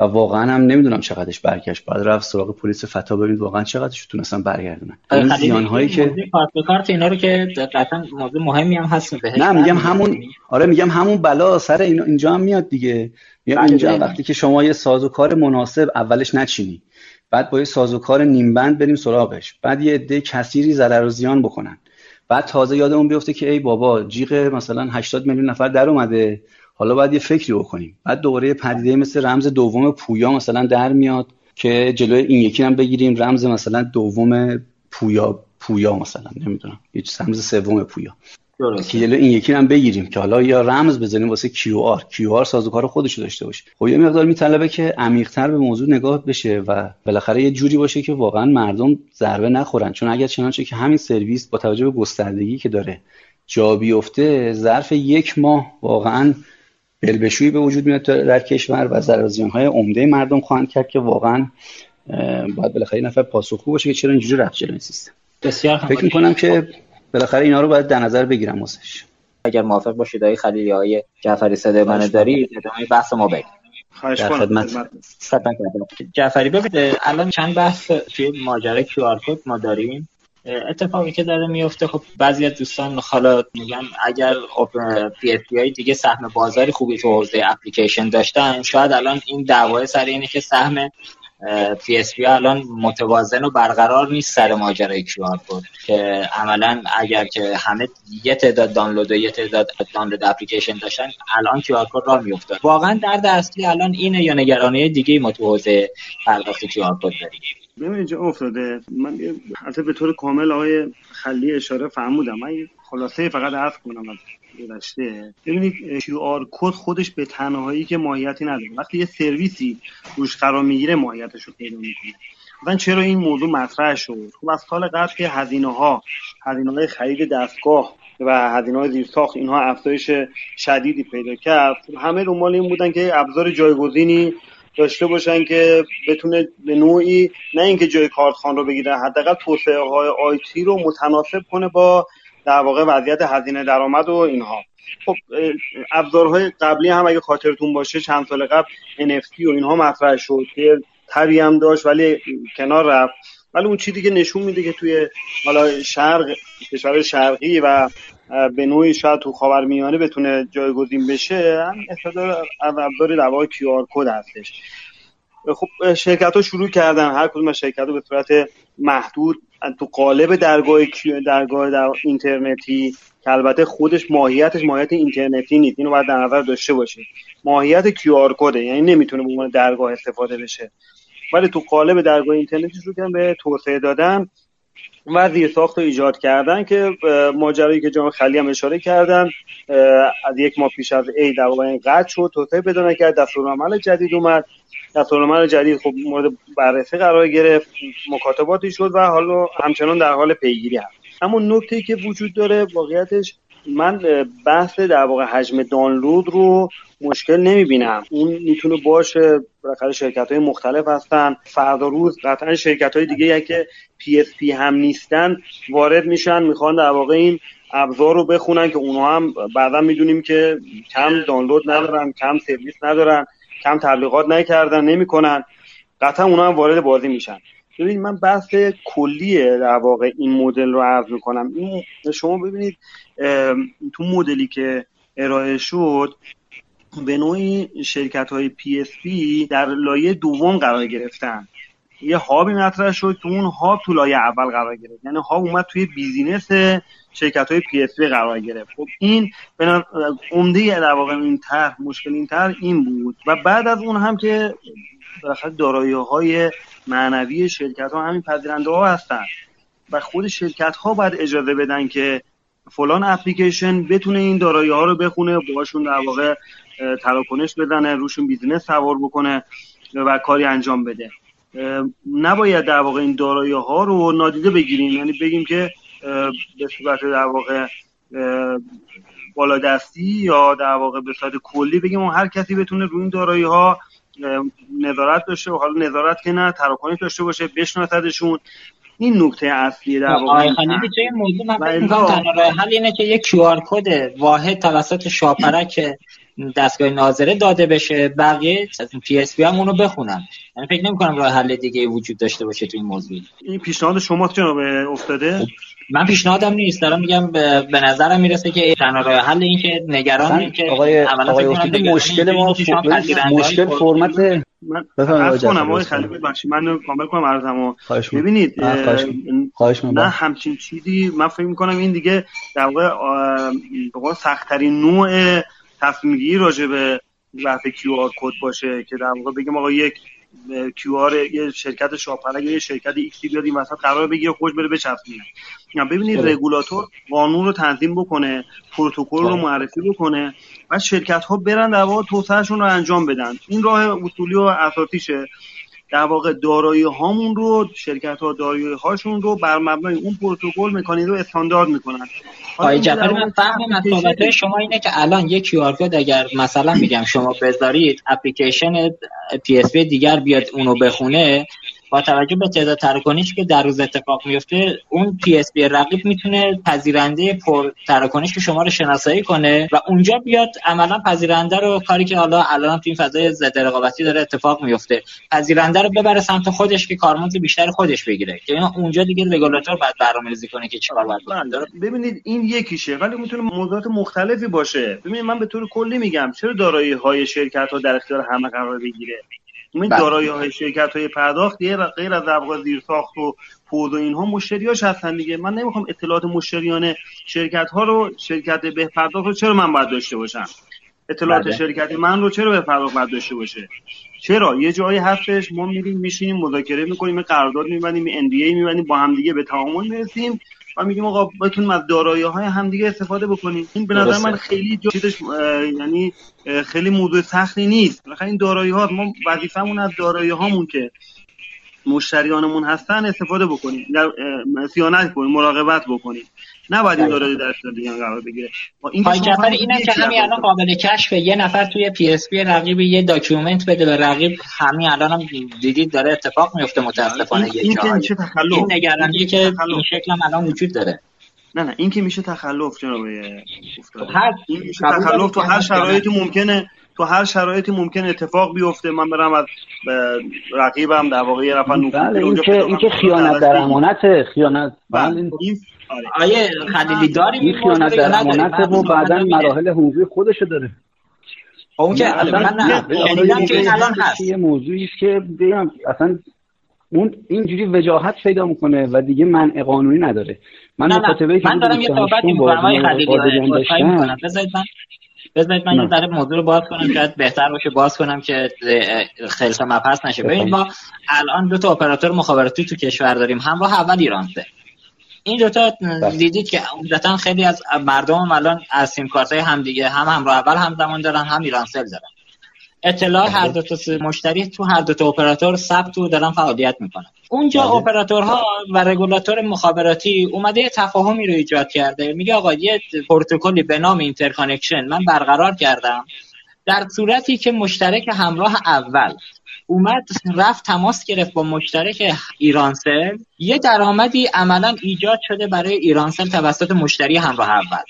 [0.00, 1.84] و واقعا هم نمی‌دونم چقدرش برگشت.
[1.84, 4.98] بعد رفت سراغ پلیس فتا ببینید واقعا چقدرش تونستن برگردونن.
[5.12, 9.14] این زیان هایی که کارت به کارت اینا رو که قطعا موضوع مهمی هم هست
[9.38, 13.12] نه میگم همون آره میگم همون بلا سر اینجا هم میاد دیگه.
[13.46, 13.98] میگم بله، اینجا بله.
[13.98, 16.82] وقتی که شما یه سازوکار مناسب اولش نچینی.
[17.30, 19.54] بعد با یه سازوکار نیمبند بریم سراغش.
[19.62, 21.78] بعد یه عده کثیری ضرر و زیان بکنن.
[22.28, 26.42] بعد تازه یادمون بیفته که ای بابا جیغ مثلا 80 میلیون نفر در اومده.
[26.78, 27.96] حالا باید یه فکری بکنیم.
[28.04, 32.76] بعد دوباره پدیده مثل رمز دوم پویا مثلا در میاد که جلوی این یکی هم
[32.76, 33.16] بگیریم.
[33.16, 36.80] رمز مثلا دوم پویا پویا مثلا نمی‌دونم.
[36.94, 38.16] یه رمز سوم پویا.
[38.88, 42.04] که جلو این یکی هم بگیریم که حالا یا رمز بزنیم واسه QR.
[42.10, 43.64] QR سازوکار خودش داشته باشه.
[43.78, 48.02] خب یه مقدار میطلبه که عمیق‌تر به موضوع نگاه بشه و بالاخره یه جوری باشه
[48.02, 49.92] که واقعا مردم ضربه نخورن.
[49.92, 53.00] چون اگر چنانچه که همین سرویس با توجه به گستردگی که داره
[53.46, 56.34] جا بیفته ظرف یک ماه واقعا
[57.06, 60.88] بلبشویی به وجود میاد در کشور و ضرر و زیان های عمده مردم خواهند کرد
[60.88, 61.46] که واقعا
[62.56, 65.12] باید بالاخره نفر پاسخگو باشه که چرا اینجوری رفت جلوی سیستم.
[65.42, 66.68] بسیار فکر می‌کنم که
[67.14, 69.04] بالاخره اینا رو باید در نظر بگیرم واسش.
[69.44, 73.44] اگر موافق باشید آقای خلیلی آقای جعفری صدای من دارید؟ ادامه بحث ما بریم
[73.90, 74.90] خواهش خدمت.
[76.12, 80.08] جعفری ببینید الان چند بحث توی ماجرای QR code ما داریم؟
[80.46, 84.34] اتفاقی که داره میفته خب بعضی از دوستان حالا میگن اگر
[85.20, 90.26] PSP دیگه سهم بازاری خوبی تو حوزه اپلیکیشن داشتن شاید الان این دعوای سر اینه
[90.26, 90.90] که سهم
[91.84, 95.40] PSP الان متوازن و برقرار نیست سر ماجرای QR
[95.86, 97.88] که عملا اگر که همه
[98.24, 102.58] یه تعداد دانلود و یه تعداد دانلود اپلیکیشن داشتن الان QR code راه میافتاد.
[102.62, 105.90] واقعا درد اصلی الان اینه یا نگرانی دیگه ما تو حوزه
[106.26, 107.40] پرداخت QR code داریم.
[107.80, 108.80] ببین اینجا افتاده.
[108.90, 109.18] من
[109.64, 112.38] البته به طور کامل آقای خلیلی اشاره فرمودن.
[112.38, 114.16] من خلاصه فقط عرض کنم از
[114.60, 118.70] گذشته ببینید QR code خودش به تنهایی که ماهیتی نداره.
[118.76, 119.78] وقتی یه سرویسی
[120.16, 122.12] روش قرار می‌گیره ماهیتش رو پیدا می‌کنه.
[122.62, 126.02] مثلا چرا این موضوع مطرح شد خب از سال قبل که هزینه ها
[126.42, 130.10] هزینه های خرید دستگاه و هزینه های زیرساخت اینها افزایش
[130.56, 134.34] شدیدی پیدا کرد همه دنبال این بودن که ابزار جایگزینی
[134.76, 140.08] داشته باشن که بتونه به نوعی نه اینکه جای کارتخان رو بگیره حداقل توسعه های
[140.08, 142.06] آیتی رو متناسب کنه با
[142.44, 144.62] در واقع وضعیت هزینه درآمد و اینها.
[145.06, 145.14] خب
[145.92, 148.68] ابزارهای قبلی هم اگه خاطرتون باشه چند سال قبل
[149.00, 150.78] NFT و اینها مطرح شد که
[151.08, 152.20] تبی هم داشت ولی
[152.56, 153.35] کنار رفت.
[153.56, 155.08] ولی اون چیزی که نشون میده که توی
[155.44, 156.26] حالا شرق
[156.72, 157.88] کشور شرقی و
[158.56, 161.64] به نوعی شاید تو خاورمیانه بتونه جایگزین بشه
[162.60, 164.62] هم ابزار در واقع کیو آر کد هستش.
[165.54, 168.26] خب شرکت ها شروع کردن هر کدوم از شرکت ها به صورت
[168.78, 169.42] محدود
[169.78, 170.80] تو قالب درگاه
[171.26, 176.74] درگاه در اینترنتی که البته خودش ماهیتش ماهیت اینترنتی نیست اینو باید در نظر داشته
[176.74, 177.06] باشید.
[177.44, 180.70] ماهیت کیو آر کده یعنی نمی‌تونه به درگاه استفاده بشه.
[181.32, 184.28] ولی تو قالب درگاه اینترنتی شروع کردن به توسعه دادن
[185.06, 186.90] و زیر ساخت رو ایجاد کردن که
[187.34, 189.28] ماجرایی که جان خلی هم اشاره کردن
[190.24, 194.14] از یک ماه پیش از ای در واقع قطع شد توسعه پیدا نکرد دستورالعمل جدید
[194.14, 194.44] اومد.
[194.96, 197.70] دستورالعمل جدید خب مورد بررسی قرار گرفت
[198.10, 200.96] مکاتباتی شد و حالا همچنان در حال پیگیری هست.
[201.22, 203.34] اما نکته که وجود داره واقعیتش
[203.68, 204.00] من
[204.46, 206.68] بحث در واقع حجم دانلود رو
[207.00, 208.04] مشکل نمی‌بینم.
[208.10, 211.36] اون می‌تونه باشه بالاخره شرکت های مختلف هستن.
[211.44, 213.66] فردا روز قطعا شرکت های دیگه که
[213.98, 215.36] PSP هم نیستن
[215.70, 217.38] وارد میشن می‌خوان در واقع این
[217.72, 220.58] ابزار رو بخونن که اونها هم بعدا می‌دونیم که
[220.90, 223.26] کم دانلود ندارن کم سرویس ندارن
[223.62, 225.44] کم تبلیغات نکردن نمی‌کنن.
[226.00, 227.38] قطعا اونها هم وارد بازی میشن.
[227.78, 228.54] ببینید من بحث
[228.84, 231.52] کلیه در واقع این مدل رو عرض می‌کنم.
[231.56, 231.82] این
[232.14, 232.76] شما ببینید
[233.92, 234.86] تو مدلی که
[235.16, 236.14] ارائه شد
[237.06, 241.48] به نوعی شرکت های PSP در لایه دوم قرار گرفتن.
[242.02, 245.04] یه hub ی مطرح شد که اون hub تو لایه اول قرار گرفت.
[245.04, 246.48] یعنی hub اومد توی business
[247.12, 248.70] شرکت های PSP قرار گرفت.
[248.76, 249.30] خب این
[250.32, 253.16] عمده در واقع این طرح مشکل این طرح این بود.
[253.26, 254.54] و بعد از اون هم که
[255.22, 256.50] بالاخره دارایی های
[256.86, 259.24] معنوی شرکت ها همین پذیرنده ها هستن.
[259.92, 262.22] و خود شرکت ها باید اجازه بدن که
[262.70, 266.34] فلان اپلیکیشن بتونه این دارایی ها رو بخونه باشون در واقع
[267.02, 269.44] تراکنش بزنه روشون بیزینس سوار بکنه
[269.94, 271.10] و کاری انجام بده.
[272.12, 274.92] نباید در واقع این دارایی ها رو نادیده بگیریم.
[274.92, 275.70] یعنی بگیم که
[276.58, 277.66] به صورت در واقع
[279.34, 283.78] بالادستی یا در واقع به صورت کلی بگیم هر کسی بتونه روی این دارایی ها
[284.80, 288.38] نظارت داشته و حالا نظارت که نه تراکنش داشته باشه بشناسدشون.
[288.98, 293.26] این نکته اصلی در واقع این موضوع من فکر تنها راه حل اینه که یک
[293.26, 295.80] QR کد واحد توسط شاپرک
[296.56, 300.22] دستگاه ناظره داده بشه بقیه از PSP هم اونو بخونن.
[300.56, 303.18] یعنی فکر نمی کنم راه حل دیگه وجود داشته باشه تو این موضوع.
[303.44, 304.56] این پیشنهاد شما جناب
[304.92, 305.46] افتاده؟ خب،
[305.90, 306.82] من پیشنهادم نیست.
[306.82, 307.30] دارم میگم
[307.70, 311.46] به نظرم می‌رسه که تنها راه حل این که نگران که آقای آقای
[311.92, 312.54] مشکل ما
[313.30, 317.74] مشکل فرمت من کنم آقای خلیفه بخشی من کامل کنم عرضمو
[318.12, 318.64] ببینید
[319.84, 322.88] نه همچین چیزی من فکر می‌کنم این دیگه در واقع
[323.94, 325.40] به سختترین نوع
[325.80, 327.00] تصمیم گیری راجع به
[327.44, 329.94] بحث کیو آر کد باشه که در واقع بگیم آقا یک
[330.76, 334.68] QR یه شرکت شاپرک یه شرکت X ی بیاد این وسط قرار بگیره خوش بره
[334.68, 335.22] بچسبونه
[335.90, 336.32] ببینید بله.
[336.32, 338.44] رگولاتور قانون رو تنظیم بکنه
[338.76, 339.42] پروتکل رو بله.
[339.42, 340.34] معرفی بکنه.
[340.70, 343.32] و شرکت ها برن در واقع توسعهشون رو انجام بدن.
[343.48, 345.26] این راه اصولی و اساسیشه
[345.92, 351.10] در واقع دارایی هامون رو شرکت ها دارایی هاشون رو بر مبنای اون پروتکل مکانیزم
[351.10, 352.06] رو استاندارد می‌کنن.
[352.58, 353.32] آقای جعفری من
[353.90, 358.72] صحبت شما اینه که الان یک QR code اگر مثلا میگم شما بذارید اپلیکیشن
[359.44, 361.46] PSP دیگر بیاد اونو بخونه
[361.96, 367.38] با توجه به تعداد تراکنش که در روز اتفاق میفته اون PSP رقیب می‌تونه پذیرنده
[367.46, 372.16] پر تراکنش که شما رو شناسایی کنه و اونجا بیاد عملا پذیرنده رو کاری که
[372.16, 376.86] حالا الان تو این فضای ضد رقابتی داره اتفاق میفته پذیرنده رو ببره سمت خودش
[376.86, 378.40] که کارمزد بیشتر خودش بگیره.
[378.46, 381.22] که اونجا دیگه رگولاتور باید برنامه‌ریزی کنه که چیکار باید
[381.82, 384.98] ببینید این یکیشه ولی می‌تونه موضوعات مختلفی باشه.
[385.04, 388.78] ببینید من به طور کلی میگم چرا دارایی های شرکت ها در اختیار همه قرار
[388.78, 389.22] بگیره؟
[389.82, 390.00] این بله.
[390.00, 391.56] دارایی های شرکت های پرداخت
[391.96, 393.36] غیر از ابقا زیر ساخت و
[393.66, 395.36] پود و اینها مشتریاش هستن دیگه.
[395.36, 396.94] من نمی‌خوام اطلاعات مشتریان
[397.26, 400.44] شرکت ها رو شرکت به پرداخت رو چرا من باید داشته باشم؟
[401.08, 401.56] اطلاعات بله.
[401.56, 403.68] شرکت من رو چرا به پرداخت باید داشته باشه؟
[404.22, 409.14] چرا؟ یه جایی هستش ما میریم میشینیم مذاکره می‌کنیم قرارداد میبندیم ای میبندیم با هم
[409.14, 410.40] دیگه به تعامل می‌رسیم.
[410.76, 413.68] و میگیم آقا بتونیم از دارایی های همدیگه استفاده بکنیم.
[413.72, 415.20] این به نظر من خیلی چیزش
[415.78, 416.12] یعنی
[416.66, 418.04] خیلی موضوع سختی نیست.
[418.04, 420.90] بالاخره این دارایی ها ما وظیفمون از دارایی هامون که
[421.86, 423.86] مشتریانمون هستن استفاده بکنیم.
[424.74, 426.24] صیانت کنیم مراقبت بکنیم.
[426.70, 428.50] نباید این داره در دیگه قرار بگیره.
[428.92, 429.08] این
[429.52, 433.96] اینه که همین الان قابل کشف یه نفر توی PSP رقیب یه document بده به
[433.96, 434.40] رقیب.
[434.58, 435.28] همین الان هم
[435.60, 438.52] دیدید داره اتفاق میفته متاسفانه که میشه تخلف.
[438.52, 441.00] این نگرانی که این شکل هم الان وجود داره.
[441.54, 443.00] نه نه این که میشه تخلف جناب
[443.78, 444.34] افتاده.
[444.48, 449.32] این میشه تخلف تو هر شرایطی ممکنه تو هر شرایطی ممکن اتفاق بیفته من برم
[449.32, 449.44] از
[450.52, 455.16] رقیبم در واقع یه نفر بله این که این که خیانت در امانت خیانت بله.
[455.16, 455.56] این
[456.20, 460.70] آیه خلیلی داریم این خیانت در امانت و بعدا مراحل حقوقی خودشو داره.
[461.78, 464.20] اون که اصلا من شنیدم که این الان هست.
[464.20, 466.18] یه موضوعی است که بگم اصلا
[466.92, 470.38] اون اینجوری وجاهت پیدا می‌کنه و دیگه منع قانونی نداره.
[470.78, 472.58] من مکاتبه من دارم یه صحبت می‌کنم.
[472.58, 473.18] آقای خلیلی
[474.22, 474.64] بذارید من
[475.36, 478.48] بذارید من یه ذره موضوع رو باز کنم شاید بهتر باشه باز کنم که
[479.28, 480.22] خیلی مبحث نشه.
[480.22, 480.68] ببینید ما
[481.08, 484.42] الان دو تا اپراتور مخابراتی تو کشور داریم همراه اول ایرانسل
[485.22, 486.10] این دوتا بله.
[486.10, 490.36] دیدید که عمدتا خیلی از مردم الان از سیم کارت های هم دیگه هم همراه
[490.36, 492.08] اول هم زمان دارن هم ایرانسل دارن.
[492.86, 497.06] اطلاع هر دو تا مشتری تو هر دو تا اپراتور ثبت و دارن فعالیت می‌کنن.
[497.28, 497.74] اونجا بله.
[497.74, 502.12] اپراتورها و رگولاتور مخابراتی اومده یه تفاهمی رو ایجاد کرده.
[502.12, 506.04] میگه آقا یه پروتکلی به نام interconnection من برقرار کردم.
[506.66, 509.14] در صورتی که مشترک همراه اول
[509.66, 510.04] اومد
[510.36, 513.16] رفت تماس گرفت با مشترک ایرانسل.
[513.38, 517.82] یه درآمدی عملا ایجاد شده برای ایرانسل توسط مشتری همراه اول.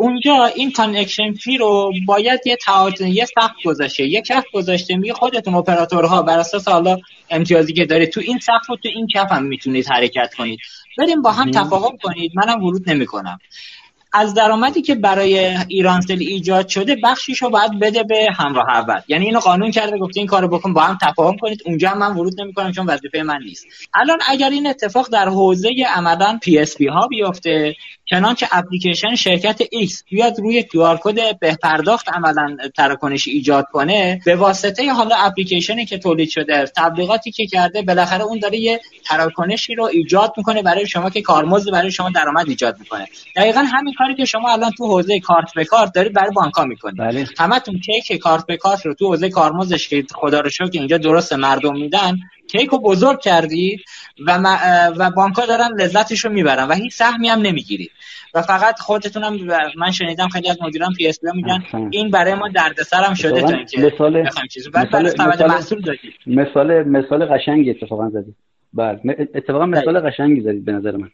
[0.00, 4.06] اونجا interconnection fee رو باید یه تعادل یه سقف گذاشته.
[4.06, 6.98] یه کف گذاشته میگه خودتون اپراتورها بر اساس حالا
[7.30, 10.58] امتیازی که داره تو این سقف و تو این کف هم می‌تونید حرکت کنید.
[10.98, 12.32] بریم با هم تفاهم کنید.
[12.34, 13.38] منم ورود نمی‌کنم.
[14.12, 19.00] از درآمدی که برای ایرانسل ایجاد شده بخشیش رو باید بده به همراه اول.
[19.08, 21.62] یعنی اینو قانون کرده گفته این کارو بکن با هم تفاهم کنید.
[21.66, 23.66] اونجا هم من ورود نمی‌کنم چون وظیفه من نیست.
[23.94, 27.76] الان اگر این اتفاق در حوزه عملا PSP ها بیفته
[28.10, 34.36] چنانچه اپلیکیشن شرکت X بیاد روی QR code به پرداخت عملا تراکنش ایجاد کنه به
[34.36, 39.84] واسطه حالا اپلیکیشنی که تولید شده تبلیغاتی که کرده بالاخره اون داره یه تراکنشی رو
[39.84, 43.08] ایجاد می‌کنه برای شما که کارمزد برای شما درآمد ایجاد می‌کنه.
[43.36, 46.98] دقیقا همین کاری که شما الان تو حوزه کارت به کارت دارید برای بانک‌ها می‌کنید.
[46.98, 47.26] بله.
[47.38, 51.32] همتون کیک کارت به کارت رو تو حوزه کارمزدش که خدا رو شکر اینجا درست
[51.32, 52.18] مردم میدن
[52.52, 53.80] کیک رو بزرگ کردید
[54.26, 54.38] و,
[54.98, 57.90] و بانک ها دارن لذتش رو می‌برن و هیچ سهمی هم نمی‌گیرید.
[58.34, 59.36] و فقط خودتونم
[59.76, 63.80] من شنیدم خیلی از مدیران PSP میگن این برای ما دردسر هم شده تا اینکه
[63.80, 64.22] مثال
[64.74, 68.36] مثال محصول دادید مثال مثال قشنگی اتفاقا زدید
[68.74, 69.00] بله.
[69.34, 71.10] اتفاقا مثال قشنگی زدید به نظر من.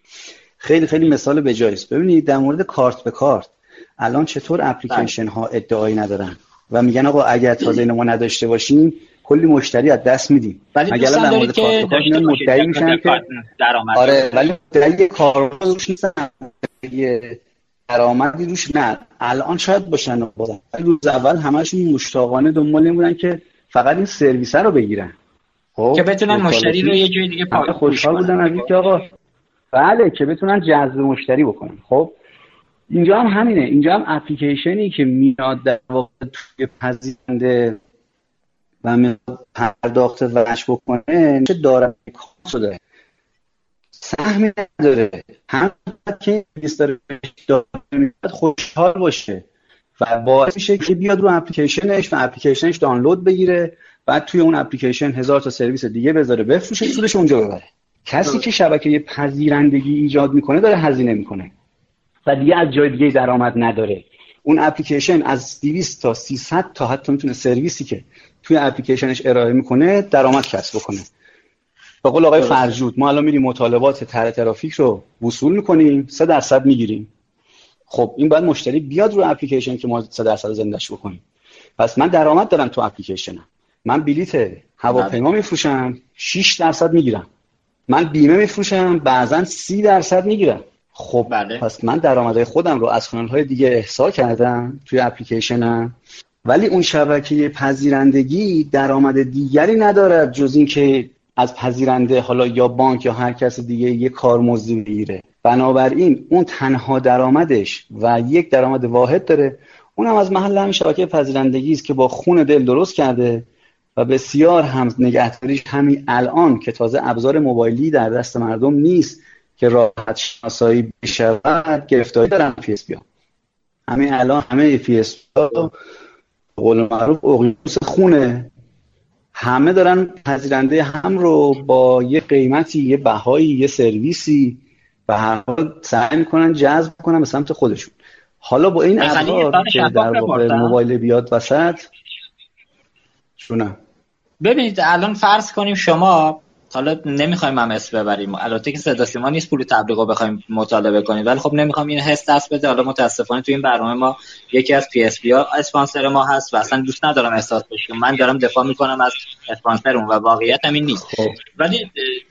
[0.58, 3.48] خیلی خیلی مثال بجایست ببینید در مورد کارت به کارت
[3.98, 6.36] الان چطور اپلیکیشن ها ادعایی ندارن؟
[6.70, 8.94] و میگن آقا اگر تازه ما نداشته باشیم
[9.24, 11.92] کلی مشتری از دست میدیم ولی در مورد کارت
[12.22, 13.22] مشتری میشن که
[13.96, 16.10] آره ولی مشتری کارمز روش نیستن.
[17.88, 18.98] درآمدی روش نه.
[19.20, 24.70] الان شاید باشن بازم روز اول همشون مشتاقانه دنبال بودن که فقط این سرویس رو
[24.70, 25.12] بگیرن.
[25.72, 29.00] خب که بتونن مشتری رو یه جای دیگه پاک خوشحال بودن از اینکه آقا
[29.70, 31.78] بله که بتونن جذب مشتری بکنن.
[31.88, 32.12] خب
[32.90, 33.60] اینجا هم همینه.
[33.60, 37.76] اینجا هم اپلیکیشنی که میاد در واقع توی پذیرنده
[38.84, 39.14] و
[39.54, 41.94] پرداخت وش بکنه چه داره.
[42.52, 42.78] شده
[43.90, 45.10] سهمی نداره.
[45.48, 45.70] هم
[46.20, 47.00] که داره
[48.24, 49.44] خوشحال باشه
[50.00, 55.12] و باعث میشه که بیاد رو اپلیکیشنش و اپلیکیشنش دانلود بگیره بعد توی اون اپلیکیشن
[55.12, 57.64] هزار تا سرویس دیگه بذاره بفروشه سودش اونجا ببره.
[58.04, 61.50] کسی که شبکه پذیرندگی ایجاد می‌کنه داره هزینه می‌کنه
[62.26, 64.04] و دیگه از جای دیگه درآمد نداره.
[64.42, 68.04] اون اپلیکیشن از 200 تا 300 تا حتی می‌تونه سرویسی که
[68.44, 71.00] توی اپلیکیشنش ارائه می‌کنه درآمد کسب بکنه.
[72.02, 76.66] به قول آقای فرجود ما الان میریم مطالبات تر ترافیک رو وصول می‌کنیم 3 درصد
[76.66, 77.08] می‌گیریم.
[77.86, 81.20] خب این باید مشتری بیاد رو اپلیکیشن که ما 3 درصد زندش بکنیم.
[81.78, 83.44] پس من درآمد دارم تو اپلیکیشنم.
[83.84, 85.36] من بلیت هواپیما بله.
[85.36, 87.26] میفروشم 6 درصد می‌گیرم.
[87.88, 90.60] من بیمه میفروشم بعضا 30 درصد می‌گیرم.
[90.92, 91.58] خب بله.
[91.58, 95.94] پس من درآمدهای خودم رو از کانال های دیگه احصا کردم توی اپلیکیشنم.
[96.44, 103.12] ولی اون شبکه پذیرندگی درآمد دیگری ندارد جز اینکه از پذیرنده حالا یا بانک یا
[103.12, 109.58] هر کس دیگه یه کارمزدی بگیره بنابراین اون تنها درآمدش و یک درآمد واحد داره.
[109.94, 113.44] اونم از محل همین شبکه پذیرندگی است که با خون دل درست کرده
[113.96, 119.20] و بسیار هم نگهداریش همین الان که تازه ابزار موبایلی در دست مردم نیست
[119.56, 122.84] که راحت شناسایی بشود گرفتاری دارن پی اس
[123.88, 125.16] همین الان همه پی اس
[126.56, 128.50] قول معروف اقیانوس خونه.
[129.32, 134.58] همه دارن پذیرنده هم رو با یه قیمتی یه بهایی یه سرویسی
[135.08, 135.42] و هر
[135.82, 137.94] سعی می‌کنن جذب کنن به سمت خودشون.
[138.38, 141.80] حالا با این ابزار که در واقع موبایل بیاد وسط
[143.36, 143.76] شونه.
[144.42, 146.40] ببینید الان فرض کنیم شما
[146.74, 148.34] حالا نمی‌خوایم هم اسم ببریم.
[148.34, 151.26] البته که صدا سیما نیست پول تبلیغ بخوایم مطالبه کنیم.
[151.26, 152.68] ولی خب نمی‌خوام این حس دست بده.
[152.68, 154.16] حالا متاسفانه تو این برنامه ما
[154.52, 158.38] یکی از PSP ها اسپانسر ما هست و اصلا دوست ندارم احساس بشه من دارم
[158.38, 159.12] دفاع می‌کنم از
[159.48, 161.06] اسپانسر اون و واقعیت هم این نیست.
[161.16, 161.28] خب.
[161.58, 161.90] ولی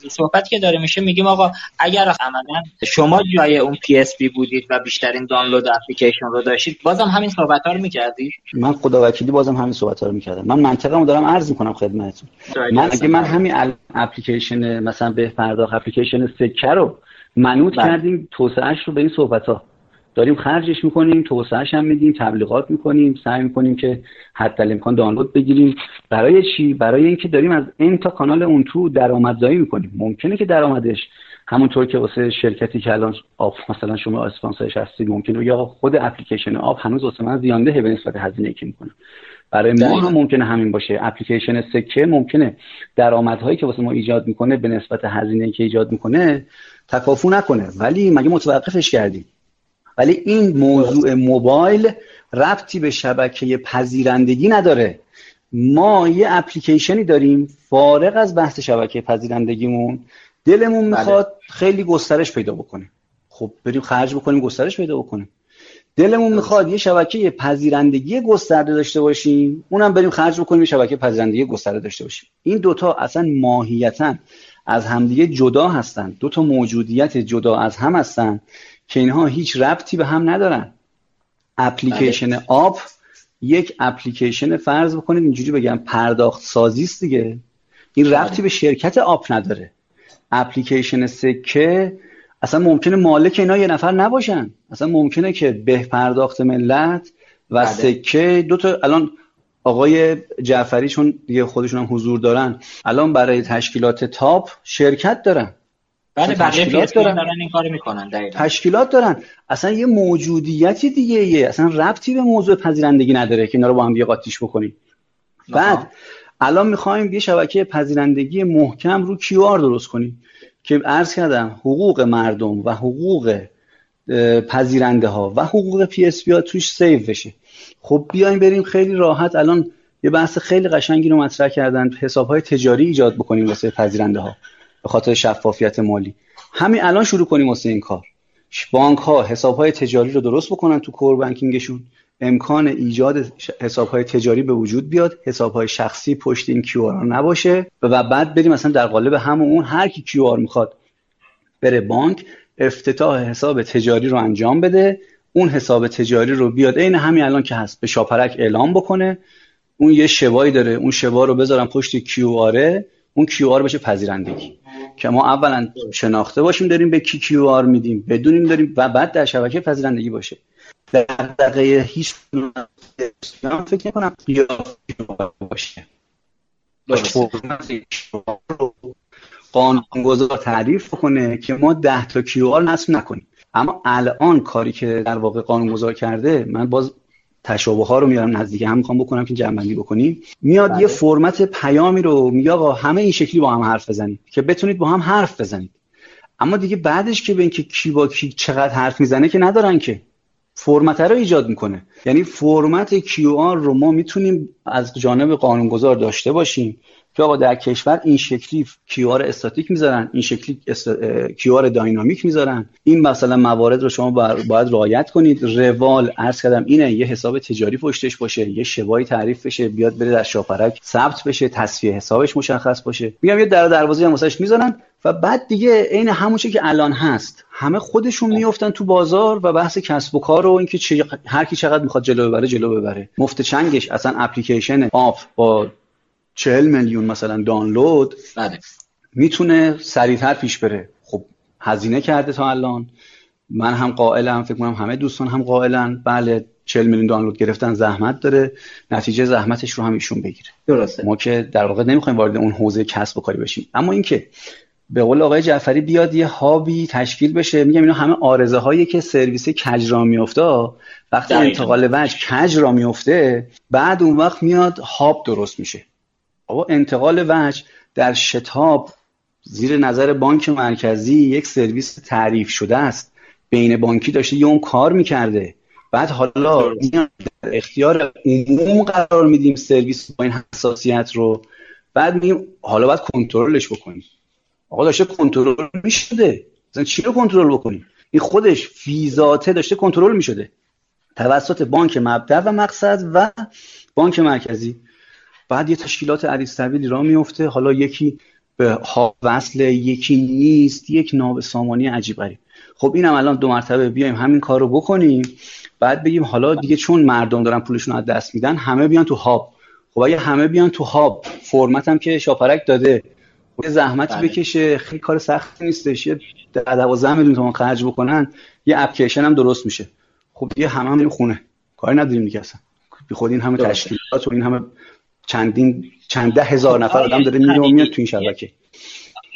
[0.09, 5.25] صحبتی که داره میشه میگیم آقا اگر عملا شما جای اون PSP بودید و بیشترین
[5.25, 9.73] دانلود اپلیکیشن رو داشتید بازم همین صحبت ها رو می‌کردید من خدا وکیلی بازم همین
[9.73, 10.43] صحبت ها رو می‌کردم.
[10.45, 12.29] من منطقه‌مو دارم عرض می‌کنم خدمتتون.
[12.71, 14.32] من اگه من همین اپلیکیشن
[14.79, 16.97] مثلا به پرداخت اپلیکیشن سکه رو
[17.35, 17.85] منوط بله.
[17.85, 19.63] کردیم توسعهش رو به این صحبت ها
[20.15, 24.01] داریم خرجش می‌کنیم توسعهش هم میدیم تبلیغات می‌کنیم سعی می‌کنیم که
[24.33, 25.75] حتی امکان دانلود بگیریم.
[26.09, 29.91] برای چی؟ برای اینکه داریم از این تا کانال اون تو درآمدزایی می‌کنیم.
[29.97, 31.09] ممکنه که درآمدش
[31.47, 36.55] همونطور که واسه شرکتی که الان آب مثلا شما اسپانسرش هستید ممکنه یا خود اپلیکیشن
[36.55, 38.89] آب هنوز واسه من زیانده به نسبت هزینه که می‌کنه.
[39.53, 40.99] برای ما هم ممکنه همین باشه.
[41.01, 42.55] اپلیکیشن سکه ممکنه
[42.95, 46.45] درآمدهایی که واسه ما ایجاد می‌کنه به نسبت هزینه که ایجاد می‌کنه
[46.87, 47.67] تکافو نکنه.
[47.77, 49.25] ولی مگه متوقفش کردیم؟
[49.97, 51.91] ولی این موضوع موبایل
[52.33, 54.99] ربطی به شبکه پذیرندگی نداره.
[55.51, 59.99] ما یه اپلیکیشنی داریم فارغ از بحث شبکه پذیرندگیمون.
[60.45, 60.99] دلمون بله.
[60.99, 62.91] می‌خواد خیلی گسترش پیدا بکنیم
[63.29, 65.29] خب بریم خرج بکنیم گسترش پیدا بکنیم.
[65.95, 69.63] دلمون می‌خواد یه شبکه پذیرندگی گسترده داشته باشیم.
[69.69, 72.29] اونم بریم خرج بکنیم یه شبکه پذیرندگی گسترده داشته باشیم.
[72.43, 74.15] این دوتا اصلا ماهیتا
[74.65, 76.17] از همدیگه جدا هستن.
[76.19, 78.39] دو تا موجودیت جدا از هم هستن
[78.87, 80.73] که اینها هیچ ربطی به هم ندارن.
[81.57, 82.43] اپلیکیشن بله.
[82.47, 82.81] آپ
[83.41, 87.37] یک اپلیکیشن فرض بکنید اینجوری بگم پرداخت سازی است دیگه.
[87.93, 88.19] این بله.
[88.19, 89.71] ربطی به شرکت آپ نداره.
[90.31, 91.97] اپلیکیشن سکه
[92.43, 94.51] اصلا ممکنه مالک اینا یه نفر نباشن.
[94.71, 97.09] اصلا ممکنه که به پرداخت ملت
[97.49, 97.65] و بله.
[97.65, 99.11] سکه دو تا الان
[99.63, 105.53] آقای جعفری چون دیگه خودشون هم حضور دارن الان برای تشکیلات تاپ شرکت دارن.
[106.15, 107.15] بله بقیه دارن.
[107.15, 109.15] دارن این کارو می‌کنن تشکیلات دارن.
[109.49, 113.85] اصلا یه موجودیتی دیگه یه اصلا ربطی به موضوع پذیرندگی نداره که اینا رو با
[113.85, 114.75] هم یه قاطیش بکنیم.
[115.49, 115.91] بعد
[116.41, 120.21] الان می‌خوایم یه شبکه پذیرندگی محکم رو کیو آر درست کنیم؟
[120.63, 123.41] که عرض کردم حقوق مردم و حقوق
[124.49, 127.33] پذیرنده ها و حقوق PSP ها توش save بشه.
[127.81, 129.35] خب بیایم بریم خیلی راحت.
[129.35, 129.71] الان
[130.03, 131.91] یه بحث خیلی قشنگی رو مطرح کردن.
[131.91, 134.35] حساب های تجاری ایجاد بکنیم واسه پذیرنده ها
[134.83, 136.15] به خاطر شفافیت مالی.
[136.53, 138.03] همین الان شروع کنیم واسه این کار.
[138.71, 141.83] بانک ها حساب های تجاری رو درست بکنن تو core banking شون.
[142.21, 145.19] امکان ایجاد حساب های تجاری به وجود بیاد.
[145.23, 149.87] حساب های شخصی پشت این QR نباشه و بعد بریم مثلا در قالب همون هر
[149.87, 150.73] کی QR می‌خواد
[151.61, 152.25] بره بانک
[152.57, 154.99] افتتاح حساب تجاری رو انجام بده.
[155.33, 156.79] اون حساب تجاری رو بیاد.
[156.79, 159.17] عین همین الان که هست به شاپرک اعلام بکنه.
[159.77, 160.71] اون یه شبایی داره.
[160.71, 164.59] اون شبا رو بذارم پشت QR ه اون QR بشه پذیرندگی.
[164.97, 169.25] که ما اولا شناخته باشیم داریم به کی QR میدیم بدونیم داریم و بعد در
[169.25, 170.37] شبکه پذیرندگی باشه.
[170.93, 172.13] در دقیقه هیچ
[173.65, 174.15] فکر کنم
[175.39, 175.87] باشه.
[179.51, 183.27] قانونگذار تعریف کنه که ما ده تا کیو آر نصب نکنیم.
[183.53, 186.91] اما الان کاری که در واقع قانونگذار کرده من باز
[187.43, 190.21] تشابه ها رو میارم نزدیک هم می‌خوام بکنم که جمع بکنیم.
[190.41, 190.87] میاد یه بله.
[190.87, 194.89] فرمت پیامی رو میگه آقا همه این شکلی با هم حرف بزنید که بتونید با
[194.89, 195.71] هم حرف بزنید.
[196.39, 200.01] اما دیگه بعدش که به اینکه کی با کی چقدر حرف می‌زنه که ندارن که.
[200.55, 201.81] فرمت رو ایجاد می‌کنه.
[202.05, 206.79] یعنی فرمت QR رو ما می‌تونیم از جانب قانونگذار داشته باشیم
[207.15, 210.59] که آقا در کشور این شکلی QR static می‌ذارن این شکلی
[211.37, 212.69] QR dynamic می‌ذارن.
[212.83, 214.11] این مثلا موارد رو شما
[214.47, 215.43] باید رعایت کنید.
[215.43, 220.11] روال عرض کردم اینه یه حساب تجاری پشتش باشه یه شبایی تعریف بشه بیاد بره
[220.11, 223.13] در شاپرک ثبت بشه تسویه حسابش مشخص باشه.
[223.21, 224.75] میگم یه در دروازه هم واسش می‌ذارن.
[225.05, 229.77] و بعد دیگه عین همون که الان هست همه خودشون میفتن تو بازار و بحث
[229.77, 233.09] کسب و کار و اینکه چه هر کی چقدر می‌خواد جلو ببره جلو ببره.
[233.17, 235.67] مفت چنگش اصلا اپلیکیشن آف با
[236.35, 238.59] چهل میلیون مثلا دانلود بله.
[239.13, 240.89] می‌تونه سریعتر پیش بره.
[241.03, 241.25] خب
[241.59, 242.89] هزینه کرده تا الان.
[243.49, 246.01] من هم قائلم فکر کنم همه دوستان هم قائلن.
[246.05, 248.51] بله 40 میلیون دانلود گرفتن زحمت داره.
[248.91, 250.49] نتیجه زحمتش رو هم ایشون بگیره.
[250.67, 251.05] درسته.
[251.05, 253.67] ما که در واقع نمی‌خوایم وارد اون حوزه کسب و کاری بشیم.
[253.73, 254.27] اما اینکه
[254.89, 257.63] به قول آقای جعفری بیاد یه هابی تشکیل بشه.
[257.63, 260.69] میگم اینا همه آرزه هایی که سرویس کج را میفته
[261.11, 265.85] وقتی انتقال وجه کج را میفته بعد اون وقت میاد هاب درست میشه.
[266.47, 267.63] آقا انتقال وجه
[267.95, 268.89] در شتاب
[269.43, 273.11] زیر نظر بانک مرکزی یک سرویس تعریف شده است.
[273.49, 275.55] بین بانکی داشته یه اون کار می‌کرده.
[275.91, 276.73] بعد حالا
[277.43, 281.41] اختیار عموم قرار میدیم سرویس با این حساسیت رو.
[281.93, 284.03] بعد میگیم حالا باید کنترلش بکنیم.
[284.73, 286.45] آقا داشته کنترل می‌شده.
[286.71, 290.51] مثلا چی رو کنترل بکنیم این خودش فیزاته داشته کنترل می‌شده.
[291.15, 293.31] توسط بانک مبدع و مقصد و
[293.95, 294.75] بانک مرکزی.
[295.49, 298.17] بعد یه تشکیلات عریض را میفته حالا یکی
[298.57, 298.79] به
[299.23, 300.89] وصل یکی نیست.
[300.89, 302.39] یک ناب سامانی عجیب غریب.
[302.75, 305.21] خب اینم الان دو مرتبه بیایم همین کار رو بکنیم.
[305.79, 309.53] بعد بگیم حالا دیگه چون مردم دارن پولشون از دست میدن همه بیان تو هاب.
[309.93, 313.03] خب اگه همه بیان تو هاب فرمت هم که شاپرک داده.
[313.63, 314.27] یه زحمتی بله.
[314.27, 316.07] بکشه خیلی کار سختی نیستش.
[316.07, 316.19] یه
[316.53, 318.33] 12 میلیون تومان خرج بکنن
[318.65, 319.87] یه اپلیکیشن هم درست میشه.
[320.33, 321.41] خب دیگه همه بریم خونه
[321.77, 322.61] کاری نداریم دیگه اصلا.
[323.07, 324.59] بی خود این همه تشکیلات و این همه
[325.27, 328.51] چندین چند ده هزار نفر آدم داره میره و میاد تو این شبکه.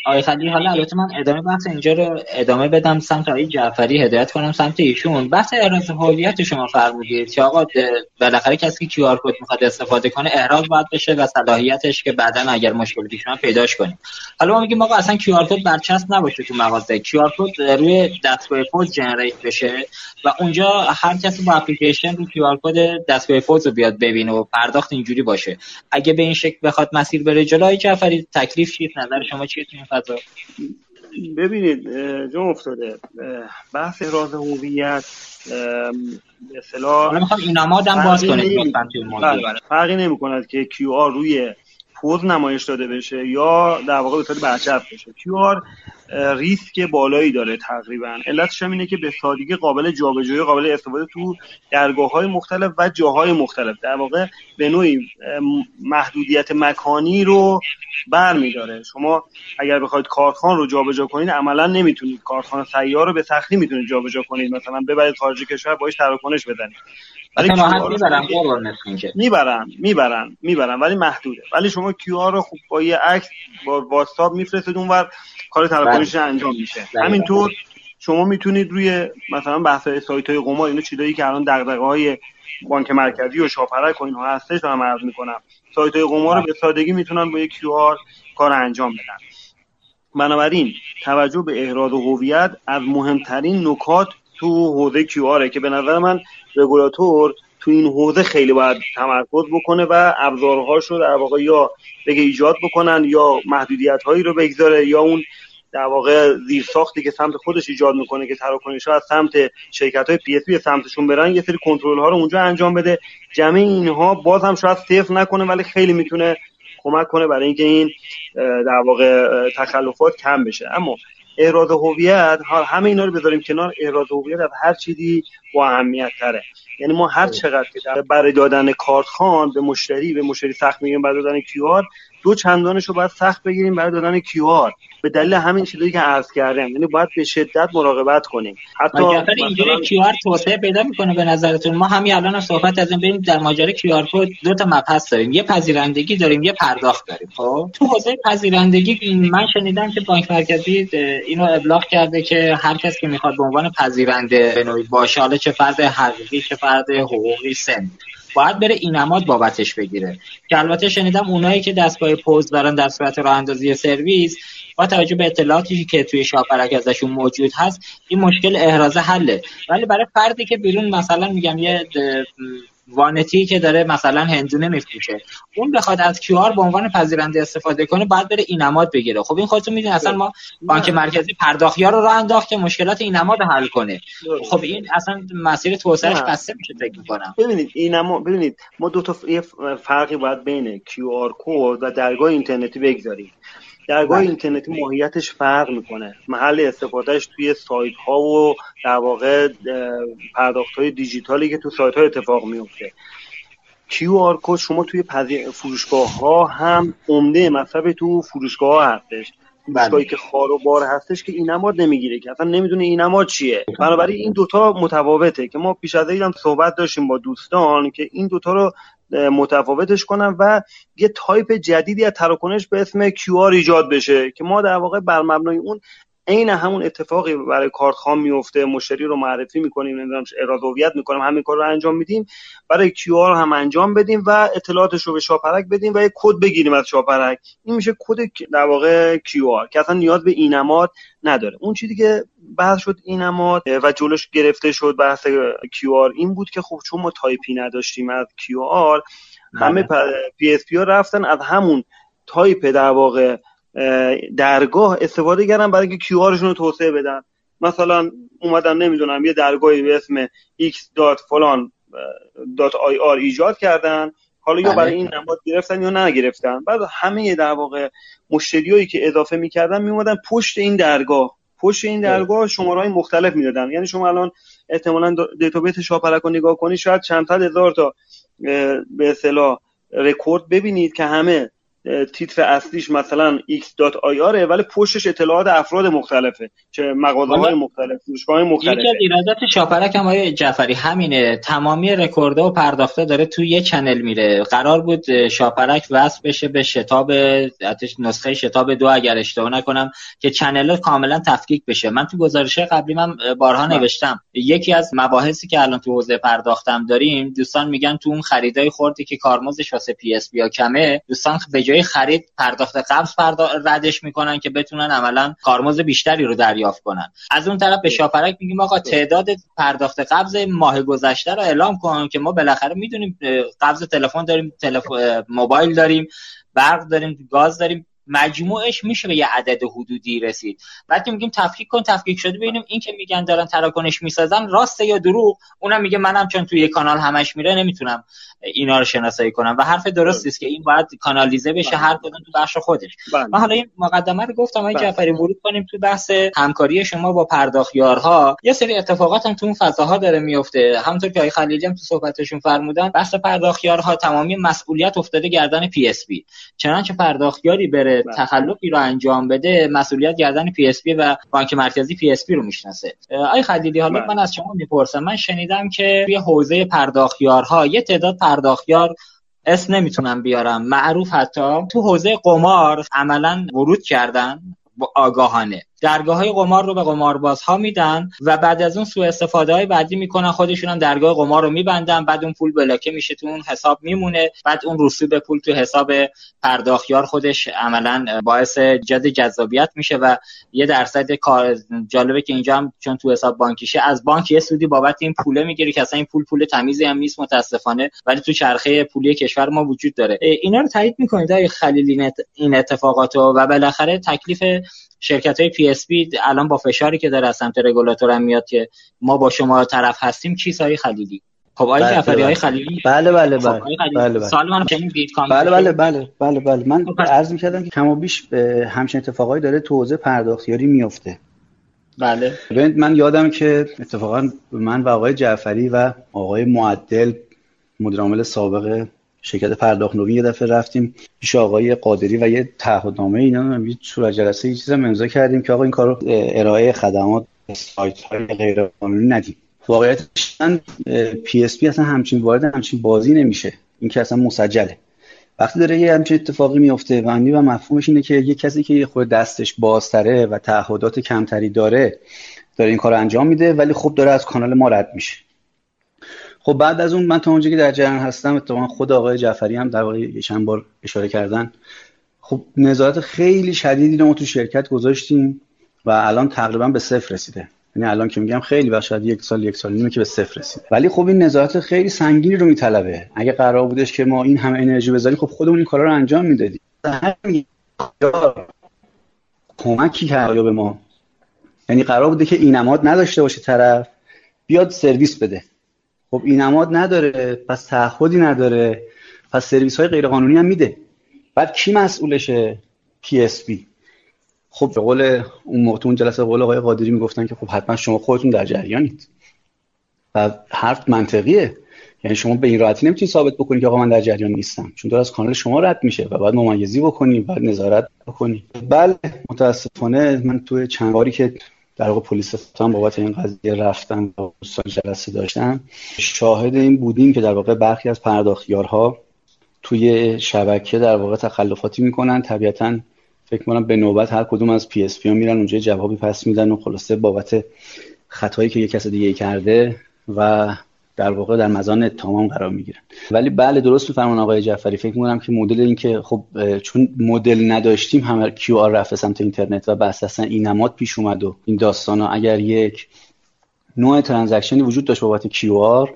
[0.07, 4.31] آقای خلیلی حالا البته من ادامه بحث اینجا رو ادامه بدم سمت آقای جعفری هدایت
[4.31, 5.29] کنم سمت ایشون.
[5.29, 7.65] بحث احراز هویت شما فرمودید که آقا
[8.21, 12.41] بالاخره کسی که QR code می‌خواد استفاده کنه احراز باید بشه و صلاحیتش که بعدا
[12.41, 13.99] اگر مشکلی پیش اومد پیداش کنیم.
[14.39, 16.99] حالا ما میگیم آقا اصلا QR code برچسب نباشه تو مغازه.
[16.99, 19.71] QR code روی دستگاه پوز generate بشه
[20.25, 24.43] و اونجا هر کسی با اپلیکیشن رو QR code دستگاه پوز رو بیاد ببینه و
[24.43, 25.57] پرداخت اینجوری باشه.
[25.91, 29.65] اگه به این شکل بخواد مسیر بره جلو آقای جعفری تکلیف چیه نظر شما چیه
[30.01, 30.15] فضا.
[31.37, 31.89] ببینید
[32.31, 32.99] جو افتاده.
[33.73, 35.05] بحث احراز هویت
[36.49, 38.73] به اصطلاح می‌خوام اینمادم باز کنید
[39.21, 39.59] بله، بله.
[39.69, 41.53] فرقی نمی کند که QR روی
[41.95, 45.13] پوز نمایش داده بشه یا در واقع به صورت برچسب بشه.
[45.13, 45.63] QR
[46.09, 48.19] ریسک بالایی داره تقریبا.
[48.25, 51.35] علتش هم اینه که به سادگی قابل جابجایی قابل استفاده تو
[51.71, 53.75] درگاه های مختلف و جاهای مختلف.
[53.83, 54.25] در واقع
[54.57, 54.99] به نوعی
[55.81, 57.59] محدودیت مکانی رو
[58.07, 58.83] برمیداره.
[58.83, 59.23] شما
[59.59, 62.23] اگر بخواید کارتخان رو جابجا کنید عملا نمی‌تونید.
[62.23, 64.55] کارتخان سیار رو به سختی می‌تونید جابجا کنید.
[64.55, 66.77] مثلا ببرید خارج کشور باش تراکنش بزنید.
[67.37, 67.49] ولی
[69.15, 69.67] می‌برن.
[69.79, 71.41] می‌برن می‌برن ولی محدوده.
[71.53, 73.29] ولی شما کیو رو خوب با یه عکس
[73.65, 75.09] با واتساپ میفرستید اونور.
[75.57, 76.23] کار تراکنش بله.
[76.23, 76.87] انجام میشه.
[77.03, 77.51] همینطور
[77.99, 82.17] شما می‌تونید روی مثلا بحث سایت های قمار اینو چیزایی که الان دغدغه های
[82.61, 85.41] بانک مرکزی و شاپرک و اینها هستش رو عرض می‌کنم.
[85.75, 87.97] سایت های قمار رو به سادگی می‌تونن با یک QR
[88.35, 89.17] کار انجام بدن.
[90.15, 90.73] بنابراین
[91.03, 94.07] توجه به احراز هویت از مهمترین نکات
[94.39, 96.19] تو حوزه QR ه که به نظر من
[96.55, 101.71] رگولاتور تو این حوزه خیلی باید تمرکز بکنه و ابزارهاش رو در واقع یا
[102.07, 105.23] بگه ایجاد بکنن یا محدودیت هایی رو بگذاره یا اون
[105.71, 109.31] در واقع زیر ساختی که سمت خودش ایجاد می‌کنه که تراکنش ها از سمت
[109.71, 112.99] شرکت های PSP سمتشون برن یه سری کنترل ها رو اونجا انجام بده.
[113.33, 116.37] جمع اینها باز هم شاید صفر نکنه ولی خیلی می‌تونه
[116.83, 117.89] کمک کنه برای اینکه این
[118.35, 120.69] در واقع تخلفات کم بشه.
[120.73, 120.95] اما
[121.37, 123.73] احراز هویت همه اینا رو بذاریم کنار.
[123.81, 125.23] احراز هویت از هر چیزی
[125.53, 126.43] با اهمیت تره.
[126.79, 131.23] یعنی ما هر چقدر که برای دادن کارتخوان به مشتری به مشتری سخت میگیریم برای
[131.23, 131.81] دادن QR
[132.23, 134.71] دو چندانش رو باید سخت بگیریم برای دادن QR
[135.03, 138.55] به دلیل همین چیزی که عرض کردم یعنی باید به شدت مراقبت کنیم.
[138.79, 139.03] حتی
[139.37, 141.75] اینجوری Q R توسعه پیدا می‌کنه به نظرتون.
[141.75, 145.13] ما همین الان هم صحبت از این بریم در ماجرا QR code دو تا مبحث
[145.13, 145.31] داریم.
[145.31, 147.29] یه پذیرندگی داریم یه پرداخت داریم.
[147.35, 150.89] خب؟ تو حوزه پذیرندگی من شنیدم که بانک مرکزی
[151.27, 155.37] اینو ابلاغ کرده که هر کس که می‌خواد به عنوان پذیرنده به نوعی باشه حالا
[155.37, 157.91] چه فرد حقیقی چه فرد حقوقی سن.
[158.37, 160.19] باید بره اینماد بابتش بگیره.
[160.49, 164.37] که البته شنیدم اونایی که دستگاه پوز دارن در صورت راه اندازی سرویس
[164.75, 169.41] با توجه به اطلاعاتی که توی شاپرک ازشون موجود هست این مشکل احراز حله.
[169.69, 171.87] ولی برای فردی که بیرون مثلا میگم یه
[172.87, 175.21] وانتی که داره مثلا هندونه میفروشه.
[175.55, 179.23] اون بخواد از کیو به عنوان پذیرنده استفاده کنه باید بره اینماد بگیره.
[179.23, 180.31] خب این خودتون می‌دونید اصلا ما
[180.61, 184.01] بانک مرکزی پرداخیا رو راه انداخت که مشکلات اینماد حل کنه.
[184.49, 187.35] خب این اصلا مسیر توسعهش بسته میشه فکر می‌کنم.
[187.37, 189.15] ببینید اینماد ببینید ما دو تا
[189.83, 193.31] فرقی باید بین QR code و درگاه اینترنتی بگذاریم.
[193.87, 194.27] درگاه بله.
[194.27, 196.15] اینترنتی ماهیتش فرق می‌کنه.
[196.27, 198.55] محل استفادهش توی سایت ها و
[198.85, 199.49] در واقع
[200.35, 202.91] پرداخت های دیجیتالی که تو سایت ها اتفاق میفته
[203.89, 205.03] QR code شما توی
[205.53, 209.33] فروشگاه ها هم عمده مصرف تو فروشگاه ها هستش
[209.65, 210.05] فروشگاهی بله.
[210.05, 213.65] که خواروبار هستش که این نماد نمی‌گیره که اصلا نمی‌دونه این نماد چیه.
[213.79, 218.27] بنابراین این دوتا متفاوته که ما پیش از هم صحبت داشتیم با دوستان که این
[218.27, 218.71] دوتا رو
[219.11, 220.61] متفاوتش کنم و
[220.95, 225.21] یه تایپ جدیدی از تراکنش به اسم QR ایجاد بشه که ما در واقع بر
[225.21, 225.79] مبنای اون
[226.27, 231.43] عین همون اتفاقی برای کارتخوان میفته مشتری رو معرفی می‌کنیم نمی‌دونم احراز هویت می‌کنیم همین
[231.43, 232.25] کار رو انجام میدیم.
[232.69, 236.73] برای QR هم انجام بدیم و اطلاعاتش رو به شاپرک بدیم و یه کد بگیریم
[236.73, 237.39] از شاپرک.
[237.63, 238.17] این میشه کد
[238.53, 240.91] در واقع QR که اصلا نیاز به اینماد
[241.23, 241.57] نداره.
[241.61, 242.23] اون چیزی که
[242.57, 245.27] بحث شد اینماد و جلوش گرفته شد بحث
[245.73, 249.01] QR این بود که خب چون ما تایپی نداشتیم از QR
[249.53, 249.87] همه
[250.37, 251.83] PSP ها رفتن از همون
[252.27, 253.37] تایپ در واقع
[254.37, 257.21] درگاه استفاده کردن برای اینکه QR رو توسعه بدن.
[257.61, 260.25] مثلا اومدن نمی‌دونم یه درگاهی به اسم
[260.61, 260.75] x
[261.29, 261.71] فلان
[262.85, 264.11] ir ایجاد کردن.
[264.39, 264.95] حالا یا برای بله.
[264.95, 266.63] این نماد گرفتن یا نگرفتن.
[266.63, 267.89] بعد همه در واقع
[268.29, 271.37] مشتریایی که اضافه می‌کردن میومدن پشت این درگاه.
[271.59, 272.09] پشت این بله.
[272.09, 273.71] درگاه شماره های مختلف می‌دادن.
[273.71, 274.31] یعنی شما الان
[274.69, 277.93] احتمالا database شاپرک رو نگاه کنید شاید چند هزار تا
[278.89, 279.59] به اصطلاح
[279.91, 281.51] رکورد ببینید که همه
[282.13, 288.77] تیتر اصلیش مثلا x.ir ولی پشتش اطلاعات افراد مختلفه چه مغازه های مختلف فروشگاه مختلف
[288.77, 291.37] یکی از ایرادات شاپرک هم آقای جعفری همینه.
[291.37, 294.43] تمامی رکورده و پرداخته داره تو یه channel میره.
[294.43, 297.11] قرار بود شاپرک وصل بشه به شتاب
[297.99, 301.89] نسخه شتاب دو اگر اشتباه نکنم که channel کاملا تفکیک بشه.
[301.89, 303.67] من تو گزارش قبلی من بارها.
[303.67, 304.19] نوشتم.
[304.33, 308.69] یکی از مباحثی که الان تو حوزه پرداخت هم داریم دوستان میگن تو اون خریدای
[308.69, 313.49] خردی که کارمزدش واسه PSP کمه دوستان به جای خرید پرداخت قبض پردا...
[313.65, 317.11] ردش می‌کنن که بتونن عملا کارمزد بیشتری رو دریافت کنن.
[317.31, 319.27] از اون طرف به شاپرک میگیم آقا تعداد
[319.57, 323.19] پرداخت قبض ماه گذشته رو اعلام کن که ما بالاخره می‌دونیم
[323.61, 324.83] قبض تلفن داریم تلف...
[325.29, 326.07] موبایل داریم
[326.53, 327.85] برق داریم گاز داریم.
[328.07, 330.61] مجموعش میشه به یه عدد حدودی رسید.
[330.87, 334.97] بعد میگیم تفکیک کن تفکیک شده ببینیم این که میگن دارن تراکنش می‌سازن راسته یا
[334.97, 338.03] دروغ اونم میگه منم چون توی کانال همش میره نمی‌تونم
[338.41, 339.55] اینا رو شناسایی کنم.
[339.59, 341.79] و حرف درستی است که این باید کانالیزه بشه بله.
[341.79, 342.95] هر کدوم تو بخش خودش.
[343.13, 343.39] و بله.
[343.39, 344.83] حالا این مقدمه رو گفتم آقای بله.
[344.83, 348.37] جعفری ورود کنیم تو بحث همکاری شما با پرداختیارها.
[348.43, 350.81] یه سری اتفاقات هم تو اون فضاها داره میفته.
[350.85, 356.25] همونطور که آقای خلیلی هم تو صحبتشون فرمودن بحث پرداختیارها تمامی مسئولیت افتاده گردن PSP
[356.57, 362.43] چنانچه پرداختیاری بره تخلفی رو انجام بده مسئولیت گردن PSP و بانک مرکزی PSP رو
[362.43, 362.93] می‌شناسه.
[363.11, 364.99] آقای خلیلی حالا من از شما می‌پرسم.
[364.99, 368.95] من شنیدم که توی حوزه پرداختیارها یه تعداد پرداختیار
[369.45, 370.61] اسم نمی‌تونم بیارم.
[370.61, 374.39] معروف حتی تو حوزه قمار عملا ورود کردن
[374.95, 375.61] آگاهانه.
[375.81, 379.65] درگاه های قمار رو به قمارباز ها میدن و بعد از اون سوء استفاده های
[379.65, 380.31] بعدی می‌کنن.
[380.31, 382.05] خودشون هم درگاه قمار رو میبندن.
[382.05, 384.31] بعد اون پول block میشه تو اون حساب میمونه.
[384.45, 385.91] بعد اون رسوب پول تو حساب
[386.43, 390.15] پرداختیار خودش عملا باعث جد جذابیت میشه و
[390.51, 391.55] یه درصد کار
[391.87, 395.43] جالبه که اینجا هم چون تو حساب بانکیشه از بانک یه سودی بابت این پوله
[395.43, 397.91] می‌گیره که اصلا این پول پول تمیزی هم نیست متاسفانه.
[398.05, 400.19] ولی تو چرخه پولی کشور ما وجود داره.
[400.21, 404.43] اینا رو تایید می‌کنید آقای خلیلی این اتفاقات و بالاخره تکلیف
[404.99, 408.69] شرکت های PSP الان با فشاری که داره از سمت رگولاتور هم میاد که
[409.01, 411.21] ما با شما طرف هستیم چی سایی خلیلی؟
[411.55, 413.61] خب آقای بله، جعفری های خلیلی؟ بله بله بله
[413.95, 414.27] بله بله.
[414.27, 414.65] سوال من
[415.29, 416.63] بله بله بله بله بله.
[416.65, 418.33] من خب، عرض می‌کردم که کم و بیش
[418.67, 421.19] همچین اتفاقایی داره تو حوزه پرداختیاری میفته
[421.97, 422.33] بله.
[422.75, 427.13] من یادم که اتفاقا من و آقای جعفری و آقای معدل
[427.79, 428.87] مدیر عامل سابق
[429.27, 434.13] شرکت پرداخت نوین یه دفعه رفتیم پیش آقای قادری و یه تعهدنامه اینا یه صورت
[434.13, 439.07] جلسه یه چیز امضا کردیم که آقا این کارو ارائه خدمات سایت های غیر قانونی
[439.07, 439.35] ندیم
[439.67, 440.07] واقعیت
[441.25, 443.53] PSP اصلا همچین وارد همچین بازی نمیشه.
[443.79, 444.77] این که اصلا مسجله.
[445.39, 449.09] وقتی داره یه همچین اتفاقی میفته و و مفهومش اینه که یه کسی که خود
[449.09, 451.99] دستش بازتره و تعهدات کمتری داره
[452.57, 455.26] داره این کار انجام میده ولی خب داره از کانال ما رد میشه.
[456.47, 459.55] خب بعد از اون من تا اونجا که در جریان هستم اتفاقا خود آقای جعفری
[459.55, 461.51] هم در واقع چند بار اشاره کردن.
[462.21, 465.41] خب نظارت خیلی شدیدی رو ما تو شرکت گذاشتیم
[465.85, 467.47] و الان تقریبا به صفر رسیده.
[467.75, 470.39] یعنی الان که میگم خیلی و شاید یک سال یک سال نیمه که به صفر
[470.39, 473.07] رسید ولی خب این نظارت خیلی سنگینی رو میطلبه.
[473.15, 476.25] اگه قرار بودش که ما این همه انرژی بذاریم خب خودمون این کارا رو انجام
[476.25, 476.61] می‌دادیم.
[479.57, 480.79] کمکی کرد به ما.
[481.69, 483.87] یعنی قرار بوده که این نداشته باشه طرف
[484.47, 485.43] بیاد سرویس بده.
[486.11, 488.83] خب این نماد نداره پس تعهدی نداره
[489.33, 490.77] پس سرویس های غیرقانونی هم میده.
[491.35, 492.57] بعد کی مسئولشه؟
[493.01, 493.67] PSP
[494.49, 498.29] خب به قول اون موقع جلسه قول آقای قادری می‌گفتن که خب حتما شما خودتون
[498.29, 499.07] در جریانید.
[500.15, 501.57] و حرف منطقیه.
[502.03, 504.71] یعنی شما به این راحتی نمی‌تونید ثابت بکنید که آقا من در جریان نیستم.
[504.75, 508.95] چون داره از کانال شما رد میشه و بعد ممیزی بکنید بعد نظارت بکنید بله
[509.29, 511.33] متاسفانه من توی چند باری که
[511.77, 514.29] در واقع پلیس هم بابت این قضیه رفتن و
[514.65, 515.59] جلسه داشتن.
[515.99, 518.97] شاهد این بودیم که در واقع برخی از پرداختیارها
[519.63, 522.21] توی شبکه در واقع تخلفاتی می‌کنن.
[522.21, 522.79] طبیعتا
[523.25, 526.57] فکر کنم به نوبت هر کدوم از PSP ها میرن اونجا جوابی پس میدن و
[526.57, 527.45] خلاصه بابت
[528.07, 529.75] خطایی که یک کس دیگه کرده
[530.15, 530.55] و
[530.97, 532.79] در واقع در مظان اتهام قرار می‌گیرن.
[533.11, 534.77] ولی بله درست میفرماین آقای جعفری.
[534.77, 536.23] فکر می‌کنم که مدل این که خب
[536.63, 541.23] چون مدل نداشتیم همه QR رفت سمت اینترنت و بس اصلا این نماد پیش اومد
[541.23, 542.87] و این داستان اگر یک
[543.77, 545.93] نوع transaction ی وجود داشت بابت QR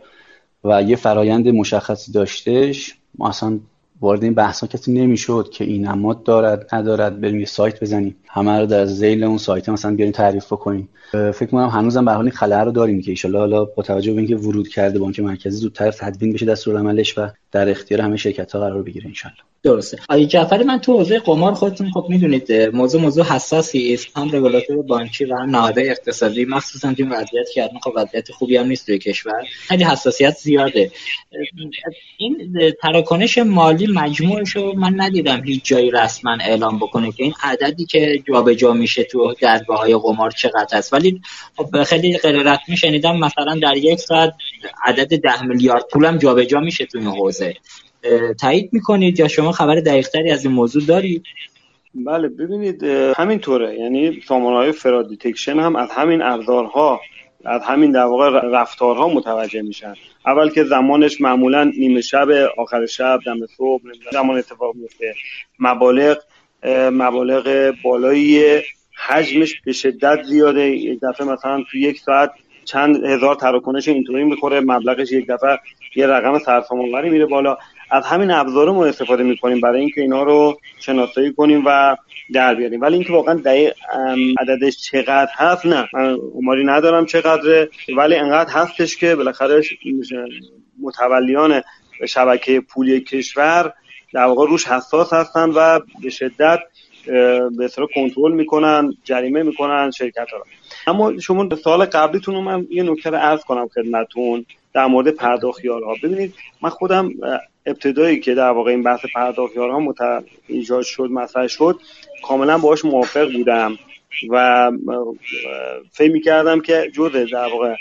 [0.64, 3.60] و یه فرایند مشخصی داشتش ما اصلا
[4.02, 8.16] وارد این بحثا کسی نمی‌شد که این نماد دارد ندارد بریم یه سایت بزنیم.
[8.34, 12.26] همه رو در ذیل اون سایت مثلا بیاریم تعریف بکنیم فکر کنم هنوزم به حال
[12.26, 15.58] این خلأ رو داریم که ان حالا با توجه به اینکه ورود کرده بانک مرکزی
[15.58, 19.98] زودتر تدوین بشه دستورالعملش و در اختیار همه شرکت ها قرار بگیره انشالله درسته.
[20.10, 24.18] آقای جعفری من تو حوزه قمار خودتون خب می‌دونید موضوع موضوع حساسی است.
[24.18, 26.46] هم رگولاتور بانکی و هم نهادهای اقتصادی.
[26.46, 29.44] مخصوصا تو وضعیت که خب وضعیت خوبی هم نیست توی کشور.
[29.68, 30.92] خیلی حساسیت زیاده.
[32.18, 37.86] این تراکنش مالی مجموعش رو من ندیدم هیچ جایی رسما اعلام بکنه که این عددی
[37.86, 40.94] که جابجا میشه تو درگاه های قمار چقدر است.
[40.94, 41.22] ولی
[41.58, 44.34] خب خیلی غیر رسمی شنیدم مثلا در یک ساعت
[44.86, 47.56] عدد ده میلیارد پولم جابجا میشه تو این حوزه.
[48.40, 51.24] تایید می‌کنید یا شما خبر دقیقتری از این موضوع دارید؟
[51.96, 52.84] بله ببینید
[53.18, 53.80] همینطوره.
[53.80, 57.02] یعنی سامانه های fraud detection هم از همین ابزارها
[57.46, 59.94] از همین در واقع رفتارها متوجه میشن.
[60.26, 62.28] اول که زمانش معمولا نیمه شب
[62.58, 63.82] آخر شب دم صبح
[64.12, 65.16] زمان اتفاق میفته
[65.60, 66.18] مبالغ
[66.92, 68.62] مبالغ بالایی
[69.08, 70.70] حجمش به شدت زیاده.
[70.70, 72.32] یک دفعه مثلا تو یک ساعت
[72.66, 74.60] چند هزار تراکنش اینطوری می‌خوره.
[74.60, 75.60] مبلغش یک دفعه
[75.96, 77.58] یه رقم سرسامانوری میره بالا.
[77.92, 81.96] از همین ابزار ما استفاده می‌کنیم برای اینکه اینا رو شناسایی کنیم و
[82.34, 82.82] در بیاریم.
[82.82, 83.74] ولی اینکه واقعا دقیق
[84.40, 85.88] عددش چقدر هست نه.
[85.94, 87.70] من عماری ندارم چقدره.
[87.98, 89.62] ولی انقدر هستش که بالاخره
[90.82, 91.62] متولیان
[92.08, 93.74] شبکه پولی کشور
[94.14, 96.60] در واقع روش حساس هستن و به شدت
[97.58, 100.44] به اصطلاح کنترل می‌کنن جریمه می‌کنن شرکت ها
[100.88, 105.96] اما شما سال قبلیتون رو من یه نکته رو عرض کنم خدمتتون در مورد پرداختیارها
[106.04, 107.10] ببینید من خودم
[107.66, 109.98] ابتدایی که در واقع این بحث پرداختیارها مت...
[110.48, 111.80] ایجاد شد مطرح شد
[112.24, 113.78] کاملا باهاش موافق بودم
[114.30, 114.72] و
[115.92, 117.76] فکر می‌کردم که جز در واقع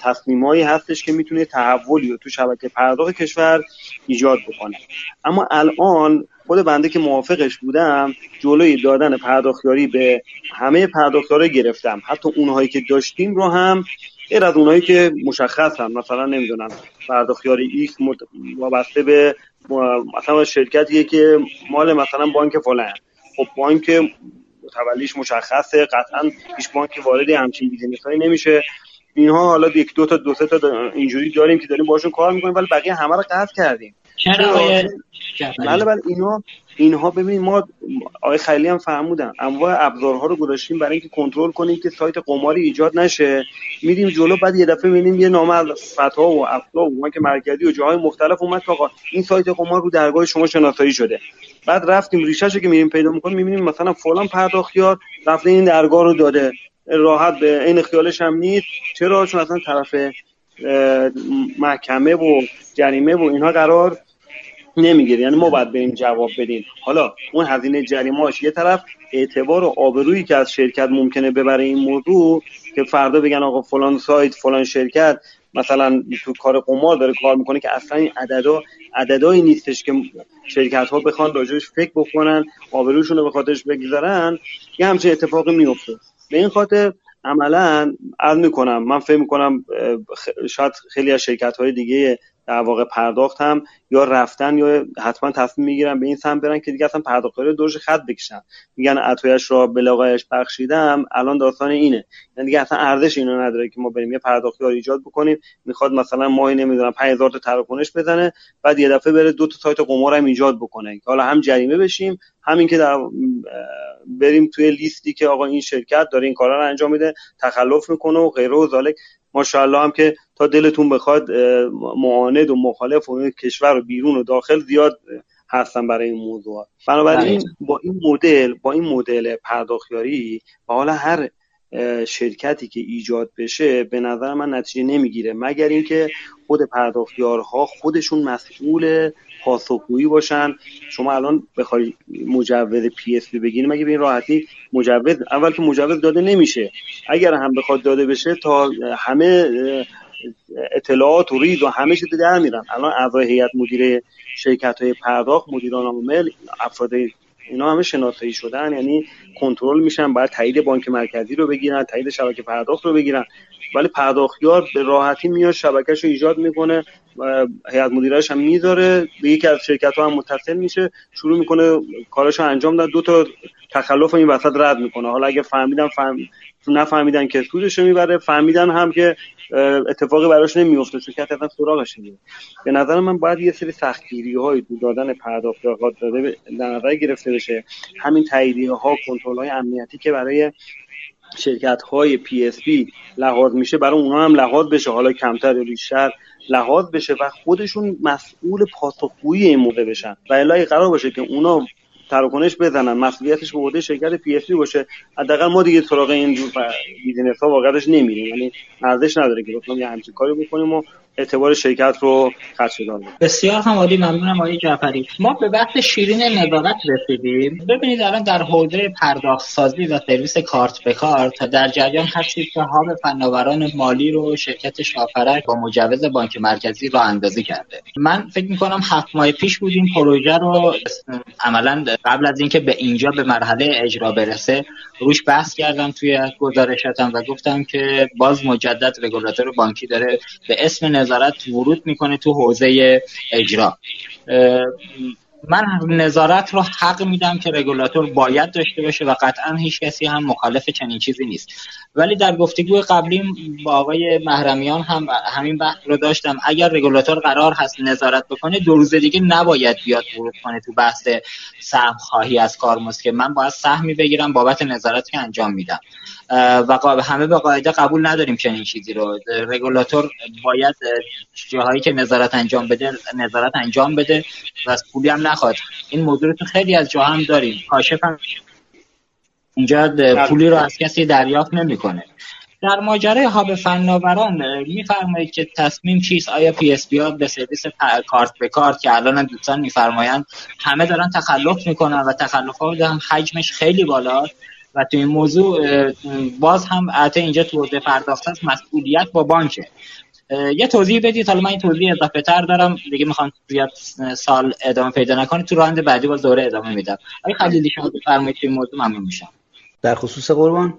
[0.00, 3.64] تصمیمایی هستش که می‌تونه تحولی رو تو شبکه پرداخت کشور
[4.08, 4.76] ایجاد بکنه
[5.24, 10.22] اما الان خود بنده که موافقش بودم جلوی دادن پرداختیاری به
[10.52, 12.02] همه پرداختیارا گرفتم.
[12.04, 13.84] حتی اونهایی که داشتیم رو هم
[14.30, 16.68] غیر از اونایی که مشخص هم مثلا نمی‌دونم
[17.08, 17.96] پرداختیار X
[18.58, 19.36] وابسته به
[20.18, 21.38] مثلا شرکتیه که
[21.70, 22.92] مال مثلا بانک فلان.
[23.36, 23.90] خب بانک
[24.62, 28.62] متولیش مشخصه قطعا هیچ بانکی وارد همچین business هایی نمیشه.
[29.14, 32.54] اینها حالا یک دو تا دو سه تا اینجوری داریم که داریم باشون کار می‌کنیم
[32.54, 33.94] ولی بقیه همه رو قطع کردیم.
[35.58, 36.42] بله بله اینا
[36.76, 37.68] اینها ببینید ما
[38.22, 42.62] آقای خلیلی هم فرمودن انواع ابزارها رو گذاشتیم برای اینکه کنترل کنیم که سایت قماری
[42.62, 43.44] ایجاد نشه.
[43.82, 47.64] میریم جلو بعد یه دفعه می‌بینیم یه نامه از فتا و افلا و بانک مرکزی
[47.64, 51.20] و جاهای مختلف اومد که آقا این سایت قمار رو درگاه شما شناسایی شده.
[51.66, 56.14] بعد رفتیم ریشهش که میریم پیدا می‌کنیم می‌بینیم مثلا فلان پرداختیار رفته این درگاه رو
[56.14, 56.52] داده.
[56.86, 58.66] راحت به این خیالش هم نیست.
[58.96, 59.94] چرا؟ چون اصلا طرف
[61.58, 62.40] محکمه و
[62.74, 63.98] جریمه و اینها قرار
[64.78, 68.82] نمی‌گیره یعنی ما باید بریم جواب بدیم حالا اون هزینه جریمهاش یه طرف
[69.12, 72.42] اعتبار و آبرویی که از شرکت ممکنه ببره این موضوع
[72.74, 75.20] که فردا بگن آقا فلان سایت فلان شرکت
[75.54, 78.62] مثلا تو کار قمار داره کار می‌کنه که اصلا این عددا
[78.94, 79.92] عددایی نیستش که
[80.46, 84.38] شرکت ها بخوان راجعش فکر بکنن آبروشون رو به خاطرش بگذارن.
[84.78, 85.92] یه همچین اتفاقی میفته
[86.30, 86.92] به این خاطر
[87.24, 89.64] عملا عرض می‌کنم من فکر می‌کنم
[90.50, 92.18] شاید خیلی از شرکت های دیگه
[92.48, 96.72] در واقع پرداخت هم یا رفتن یا حتما تصمیم می‌گیرن به این سمت برن که
[96.72, 98.40] دیگه اصلا پرداخت رو دورش خط بکشن
[98.76, 102.04] میگن عطایش را به لقایش بخشیدم الان داستان اینه.
[102.36, 105.92] یعنی دیگه اصلا ارزش اینو نداره که ما بریم یه پرداختی رو ایجاد بکنیم می‌خواد
[105.92, 110.14] مثلا ماهی نمی‌دونم 5000 تا تراکنش بزنه بعد یه دفعه بره دو تا سایت قمار
[110.14, 110.98] هم ایجاد بکنه.
[110.98, 112.98] که حالا هم جریمه بشیم همین که در
[114.06, 118.18] بریم توی لیستی که آقا این شرکت داره این کارا رو انجام میده تخلف می‌کنه
[118.18, 118.94] و غیره و ذالک.
[119.38, 121.30] ماشاءالله هم که تا دلتون بخواد
[121.96, 125.00] معاند و مخالف و کشور و بیرون و داخل زیاد
[125.50, 127.48] هستن برای این موضوع بنابراین بله.
[127.60, 131.28] با این مدل با این مدل پرداختیاری و حالا هر
[132.06, 136.08] شرکتی که ایجاد بشه به نظر من نتیجه نمی‌گیره مگر اینکه
[136.46, 139.10] خود پرداختیارها خودشون مسئول
[139.44, 140.54] پاسخگویی باشن.
[140.90, 141.94] شما الان بخوای
[142.26, 146.72] مجوز پی اس بی بگیری مگه به این راحتی مجوز اول که مجوز داده نمیشه.
[147.08, 149.50] اگر هم بخواد داده بشه تا همه
[150.72, 152.62] اطلاعات و ریز و همه چیز در میرن.
[152.74, 154.02] الان اعضای هیئت مدیره
[154.36, 156.28] شرکت های پرداخت مدیران عامل
[156.60, 156.90] افراد
[157.50, 159.06] اینا همه شناسایی شدن یعنی
[159.40, 163.24] کنترل میشن باید تایید بانک مرکزی رو بگیرن تایید شبکه پرداخت رو بگیرن.
[163.74, 166.84] ولی پرداختیار به راحتی میاد شبکهش رو ایجاد می‌کنه
[167.72, 171.80] هیئت مدیرش هم می‌ذاره به یکی از شرکت ها هم متصل میشه شروع می‌کنه
[172.10, 173.24] کارش رو انجام داد دو تا
[173.70, 175.10] تخلف این وسط رد می‌کنه.
[175.10, 176.16] حالا اگه فهمیدن فهم...
[176.68, 179.16] نفهمیدن که سودش رو می‌بره فهمیدن هم که
[179.88, 182.16] اتفاقی براش نمیفته شرکت اصلا سراغش نمیره
[182.64, 187.64] به نظر من باید یه سری سختگیری های تو دادن پرداختیار در نظر گرفته بشه.
[188.00, 190.52] همین تاییدیه ها کنترل های امنیتی که برای
[191.36, 192.86] شرکت های PSP
[193.18, 194.90] لحاظ میشه برای اونها هم لحاظ بشه.
[194.90, 196.10] حالا کمتر یا بیشتر
[196.48, 200.16] لحاظ بشه و خودشون مسئول پاسخگویی این موقع بشن.
[200.30, 201.66] و الا قرار باشه که اونا
[202.10, 204.86] تراکنش بزنن مسئولیتش به عهده شرکت PSP باشه.
[205.18, 206.38] حداقل ما دیگه سراغ این
[207.04, 208.26] business ها واقعش نمیریم.
[208.26, 208.52] یعنی
[208.82, 210.82] ارزش نداره که بخوام یه همچین کاری بکنیم و
[211.18, 215.08] اعتبار شرکت رو خدشه‌دار بسیار هم عالی ممنونم آقای جعفری.
[215.18, 217.66] ما به وقت شیرین نظارت رسیدیم.
[217.68, 222.86] ببینید الان در حوزه پرداخت‌سازی و سرویس کارت به کارت در جریان هستید که hub
[223.02, 227.82] فناوران مالی رو شرکت شاپرک با مجوز بانک مرکزی راه اندازی کرده.
[227.96, 230.74] من فکر می‌کنم هفت ماه پیش بود این پروژه رو
[231.44, 234.64] عملا قبل از اینکه به اینجا به مرحله اجرا برسه
[235.00, 240.18] روش بحث کردم توی گزارشاتم و گفتم که باز مجدد رگولاتور بانکی داره
[240.48, 243.02] به اسم نظارت ورود می‌کنه تو حوزه
[243.32, 243.78] اجرا.
[245.48, 250.24] من نظارت رو حق میدم که رگولاتور باید داشته باشه و قطعا هیچ کسی هم
[250.24, 251.48] مخالف چنین چیزی نیست.
[251.94, 253.22] ولی در گفتگو قبلی
[253.64, 256.36] با آقای محرمیان هم همین بحث رو داشتم.
[256.44, 261.08] اگر رگولاتور قرار هست نظارت بکنه دو روز دیگه نباید بیاد ورود کنه تو بحث
[261.60, 265.78] سهم خواهی از کارمزد که من باید سهمی بگیرم بابت نظارت که انجام میدم.
[266.30, 269.18] و همه به قاعده قبول نداریم چنین چیزی رو.
[269.48, 270.10] رگولاتور
[270.44, 270.74] باید
[271.50, 274.24] جاهایی که نظارت انجام بده نظارت انجام بده
[274.66, 275.54] و از پولی هم نخواد.
[275.88, 277.64] این موضوع تو خیلی از جاها هم داریم.
[277.68, 278.18] کاشف هم
[279.54, 279.94] اینجا
[280.28, 282.04] پولی رو از کسی دریافت نمی‌کنه.
[282.62, 287.62] در ماجرای hub فناوران میفرمایید که تصمیم چیست؟ آیا PSP به سرویس
[288.06, 290.26] کارت به کارت که الان دوستان میفرمایند
[290.60, 294.34] همه دارن تخلف می‌کنن و تخلف ها هم حجمش خیلی بالاست؟
[294.74, 295.60] و تو این موضوع
[296.40, 299.62] باز هم حتی اینجا تو حوزه پرداخت هست مسئولیت با بانکه
[300.56, 302.76] یه توضیح بدید حالا من این توضیح اضافه تر دارم.
[302.90, 303.70] دیگه می‌خوام زیاد
[304.14, 306.96] سوال ادامه پیدا نکنه تو راند بعدی باز دوره ادامه میدم.
[307.24, 309.28] آقای خلیلی شما بفرمایید این موضوع ممنون میشم.
[309.82, 310.74] در خصوص قربان.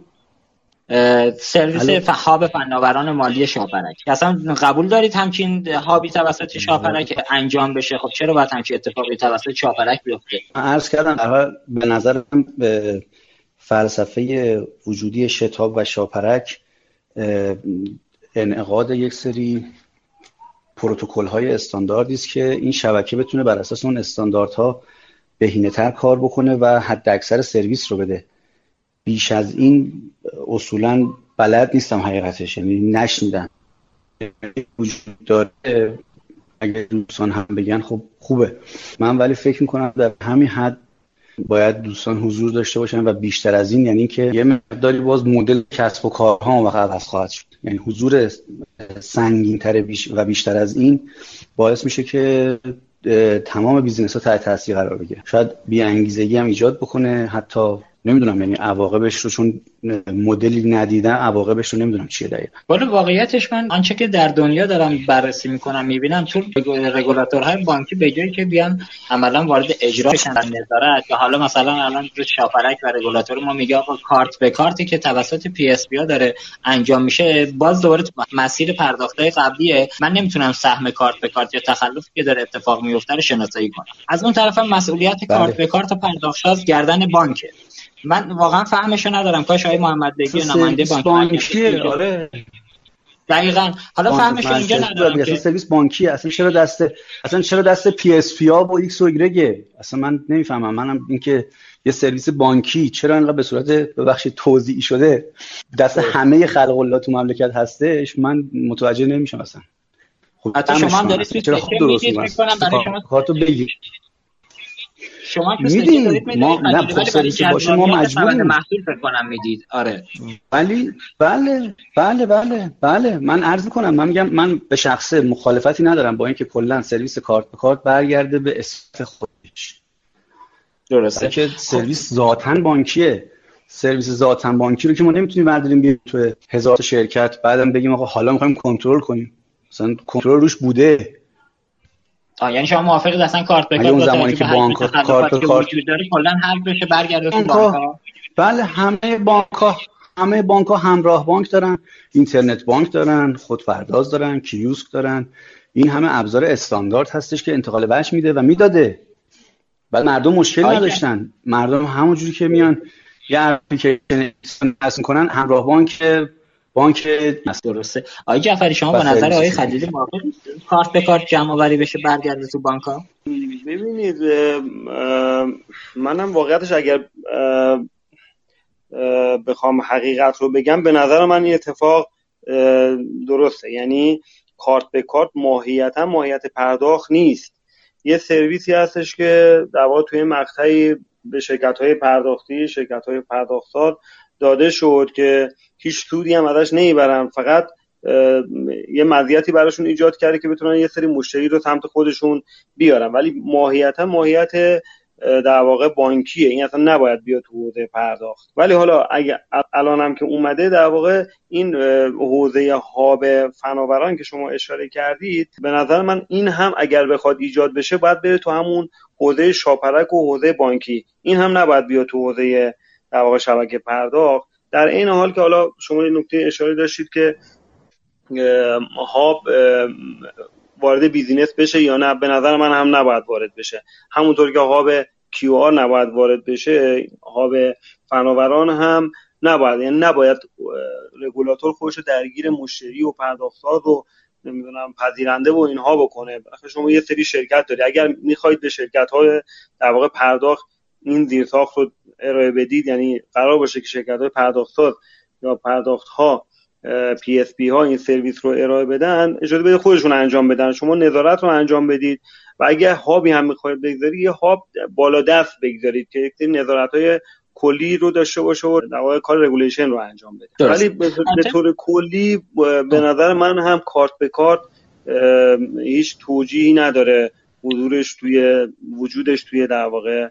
[1.40, 3.98] سرویس هاب فناوران مالی شاپرک.
[4.08, 9.52] اصلا قبول دارید همچین هابی توسط شاپرک انجام بشه؟ خب چرا باید همچین اتفاقی توسط
[9.52, 12.26] شاپرک بیفته؟ عرض کردم به نظرم
[12.58, 13.02] به
[13.60, 16.60] فلسفه وجودی شتاب و شاپرک
[18.36, 19.66] انعقاد یک سری
[20.76, 24.82] پروتکل های استانداردی است که این شبکه بتونه بر اساس اون استانداردها
[25.38, 28.26] بهینه تر کار بکنه و حد اکثر سرویس رو بده.
[29.04, 30.02] بیش از این
[30.48, 33.50] اصولا بلد نیستم حقیقتش یعنی نشنیدم.
[34.80, 35.50] وجود داره
[36.62, 38.58] اگر دوستان هم بگن خب خوبه.
[39.00, 40.78] من ولی فکر می‌کنم در همین حد
[41.48, 45.62] باید دوستان حضور داشته باشن و بیشتر از این یعنی که یه مقداری باز مدل
[45.72, 47.46] کسب و کارها وقت عوض خواهد شد.
[47.64, 48.32] یعنی حضور
[49.00, 49.84] سنگین تر
[50.14, 51.00] و بیشتر از این
[51.56, 52.60] باعث میشه که
[53.46, 55.22] تمام بیزینس ها تحت تاثیر قرار بگیره.
[55.26, 57.76] شاید بی انگیزگی هم ایجاد بکنه حتی
[58.06, 59.62] نمی‌دونم یعنی عواقبش رو چون
[60.08, 62.58] مدلی ندیدن عواقبش رو نمی‌دونم چیه دقیقا.
[62.70, 66.46] ولی واقعیتش من آنچه که در دنیا دارم بررسی می‌کنم می‌بینم چون
[66.94, 72.10] رگولاتورهای بانکی به جای اینکه بیان عملا وارد اجرا بشن نظارت و حالا مثلا الان
[72.28, 76.36] شاپرک و رگولاتور ما میگه آقا کارت به کارتی که توسط PSP داره
[76.66, 78.04] انجام میشه باز دوباره
[78.34, 79.90] مسیر پرداختای قبلیه.
[80.02, 83.86] من نمی‌تونم سهم کارت به کارت یا تخلفی که داره اتفاق میفته رو شناسایی کنم.
[84.10, 85.38] از اون طرف مسئولیت بله.
[85.38, 87.50] کارت به کارت پرداخت گردن بانکه.
[88.04, 89.44] من واقعا فهمشو ندارم.
[89.44, 91.04] کاش آقای محمد بگی نماینده بانک.
[91.04, 92.30] بانکی آره.
[93.30, 93.72] دقیقا.
[93.96, 95.36] حالا فهمش اینجا ندارم که.
[95.36, 96.08] سرویس بانکی.
[96.08, 96.84] اصلا چرا دست
[97.24, 100.76] اصلا چرا دست PSP ها و ایکس و ایگرگه اصلا من نمی‌فهمم.
[100.76, 101.48] منم اینکه
[101.86, 105.26] یه سرویس بانکی چرا انقدر به صورت ببخشید توزیعی شده؟
[105.80, 108.20] دست همه خلق الله تو مملکت هستش.
[108.20, 109.62] من متوجه نمیشم اصلا.
[110.42, 113.70] خب حتی شما هم دارید چرا خوب درست می‌کنم برای شما کارتو بگیر
[115.30, 118.42] شما می‌دید ما نه خب باشه ما مجبوریم.
[118.42, 119.66] محصول فکر کنم می‌دید.
[119.72, 120.04] آره.
[120.52, 123.18] ولی بله بله بله بله.
[123.18, 127.52] من عرض کنم من میگم من به شخصه مخالفتی ندارم با اینکه کلا سرویس کارت
[127.52, 129.82] به کارت برگرده به اسم خودش.
[130.90, 131.30] درسته.
[131.30, 133.32] که سرویس ذاتا بانکیه.
[133.68, 138.06] سرویس ذاتا بانکی رو که ما نمی‌تونیم برداریم بیاریم تو هزار شرکت بعدم بگیم آقا
[138.06, 139.34] حالا می‌خوایم کنترل کنیم.
[139.72, 141.16] مثلا کنترل روش بوده.
[142.40, 145.70] آه یعنی شما موافقید اصلا کارت به اون زمانی که بانک کارت کارت
[146.12, 147.76] کلا حل بشه برگرده تو بانک
[148.36, 149.78] بله همه بانک ها
[150.18, 151.78] همه بانک ها همراه بانک دارن
[152.12, 155.28] اینترنت بانک دارن خودپرداز دارن کیوسک دارن.
[155.74, 159.00] این همه ابزار استاندارد هستش که انتقال وجه میده و می‌داده.
[159.92, 161.34] بعد مردم مشکل نداشتن.
[161.46, 162.82] مردم همونجوری که میان
[163.30, 164.34] یه اپلیکیشن
[164.82, 166.04] نصب کنن همراه بانک
[166.80, 167.08] بانک
[167.64, 168.04] درسته.
[168.28, 170.18] آقای جعفری شما با نظر آقای خلیلی موافق
[170.68, 173.04] کارت به کارت جمع آوری بشه برگرده تو بانک ها
[173.68, 174.16] ببینید
[175.96, 177.06] منم واقعیتش اگر
[179.48, 182.10] بخوام حقیقت رو بگم به نظر من این اتفاق
[183.28, 183.72] درسته.
[183.72, 184.22] یعنی
[184.58, 187.54] کارت به کارت ماهیتا ماهیت پرداخت نیست.
[188.04, 193.98] یه سرویسی هستش که در واقع توی مقطعی به شرکت های پرداختی شرکت های پرداختار
[194.40, 197.28] داده شد که هیچ سودی هم ازش نمی‌برن.
[197.28, 197.68] فقط
[198.94, 202.42] یه مزیتی براشون ایجاد کرده که بتونن یه سری مشتری رو سمت خودشون
[202.78, 203.12] بیارن.
[203.12, 204.82] ولی ماهیتا ماهیت
[205.22, 206.50] در واقع بانکیه.
[206.50, 208.50] این اصلا نباید بیاد تو حوزه پرداخت.
[208.58, 209.40] ولی حالا اگه
[209.74, 211.76] الان هم که اومده در واقع این
[212.20, 217.74] حوزه هاب فناوران که شما اشاره کردید به نظر من این هم اگر بخواد ایجاد
[217.74, 221.06] بشه باید بره تو همون حوزه شاپرک و حوزه بانکی.
[221.22, 222.76] این هم نباید بیاد تو حوزه
[223.12, 224.50] در واقع شبکه پرداخت.
[224.72, 227.36] در این حال که حالا شما این نکته اشاره داشتید که
[229.08, 229.42] هاب
[230.82, 233.84] وارد بیزینس بشه یا نه به نظر من هم نباید وارد بشه.
[234.12, 234.92] همونطور که هاب
[235.32, 237.54] QR نباید وارد بشه هاب
[238.10, 239.82] فناوران هم نباید.
[239.82, 240.38] یعنی نباید
[241.22, 244.06] رگولاتور خودش درگیر مشتری و پرداختار و
[244.44, 246.42] نمی‌دونم پذیرنده و اینها بکنه.
[246.70, 247.84] شما یه سری شرکت داری.
[247.84, 249.42] اگر می‌خواید به شرکت های
[249.80, 254.96] در واقع پرداخت این زیرساخت رو ارائه بدید یعنی قرار باشه که شرکت های پرداختار
[255.44, 256.46] یا پرداخت ها
[257.22, 260.72] PSP ها این سرویس رو ارائه بدن اجازه بده خودشون انجام بدن.
[260.72, 262.22] شما نظارت رو انجام بدید
[262.60, 267.20] و اگر هابی هم می‌خواید بگذارید یه هاب بالا دست بگذارید که یک نظارت های
[267.54, 270.70] کلی رو داشته باشه و در کار regulation رو انجام بده.
[270.72, 271.10] ولی به
[271.52, 272.42] طور کلی
[272.90, 274.60] به نظر من هم کارت به کارت
[275.84, 277.32] هیچ توجیهی نداره
[277.64, 280.30] حضورش توی وجودش توی در واقع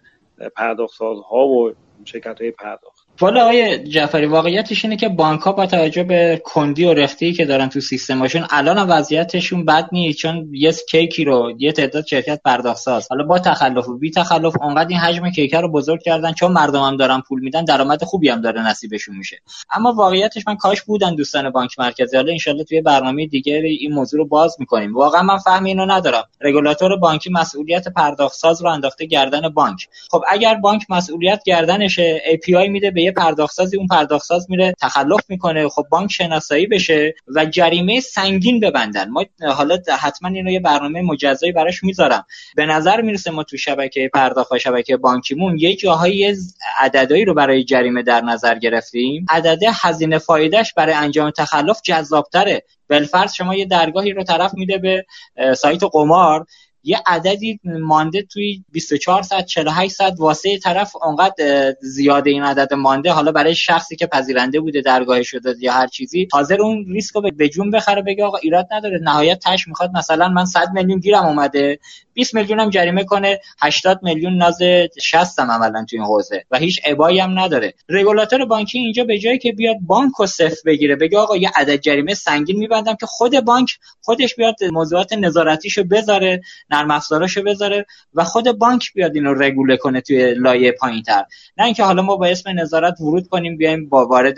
[0.56, 1.72] پرداخت ها و
[2.04, 2.97] شرکت های پرداخت.
[3.20, 7.44] والا آقای جعفری واقعیتش اینه که بانک ها با توجه به کندی و رختی که
[7.44, 12.78] دارن تو سیستمشون الان وضعیتشون بد نیست چون یه کیکی رو یه تعداد شرکت پرداخت
[12.78, 16.52] ساز حالا با تخلف و بی تخلف اونقدر این حجم کیک رو بزرگ کردن چون
[16.52, 19.38] مردم هم دارن پول میدن درآمد خوبی هم داره نصیبشون میشه.
[19.70, 22.16] اما واقعیتش من کاش بودن دوستان بانک مرکزی.
[22.16, 24.94] حالا ان توی برنامه دیگه این موضوع رو باز می‌کنیم.
[24.94, 26.24] واقعا من فهم اینو ندارم.
[26.40, 29.88] رگولاتور بانکی مسئولیت پرداخت ساز رو انداخته گردن بانک.
[30.10, 35.68] خب اگر بانک مسئولیت گردنشه API میده به یه پرداختسازی اون پرداختساز میره تخلف می‌کنه
[35.68, 39.08] خب بانک شناسایی بشه و جریمه سنگین ببندن.
[39.08, 42.26] ما حالا حتما اینو یه برنامه مجزایی براش می‌ذارم.
[42.56, 46.36] به نظر می‌رسه ما تو شبکه پرداخت شبکه بانکیمون یه جاهایی
[46.80, 49.26] عددهایی رو برای جریمه در نظر گرفتیم.
[49.28, 52.62] عدد هزینه فایدهش برای انجام تخلف جذابتره.
[52.90, 55.06] بالفرض شما یه درگاهی رو طرف میده به
[55.54, 56.46] سایت قمار.
[56.88, 63.12] یه عددی مانده توی 24 ساعت 48 ساعت واسه طرف اونقدر زیاده این عدد مانده.
[63.12, 67.30] حالا برای شخصی که پذیرنده بوده درگاه شده یا هر چیزی حاضر اون ریسک رو
[67.36, 68.98] به جون بخره بگه آقا ایراد نداره.
[69.02, 71.78] نهایت تش می‌خواد مثلا من 100 میلیون گیرم اومده
[72.14, 74.58] 20 میلیون هم جریمه کنه 80 میلیون ناز
[75.02, 77.74] 60 هم عملا تو این حوزه و هیچ ابایی هم نداره.
[77.88, 81.80] رگولاتور بانکی اینجا به جایی که بیاد بانک رو صفر بگیره بگه آقا یه عدد
[81.80, 86.40] جریمه سنگین میبندم که خود بانک خودش بیاد موضوعات نظارتیشو بذاره.
[86.78, 91.24] نرم افزاراشو بذاره و خود بانک بیاد اینو رگوله کنه توی لایه پایینتر.
[91.58, 94.36] نه اینکه حالا ما با اسم نظارت ورود کنیم بیایم با وارد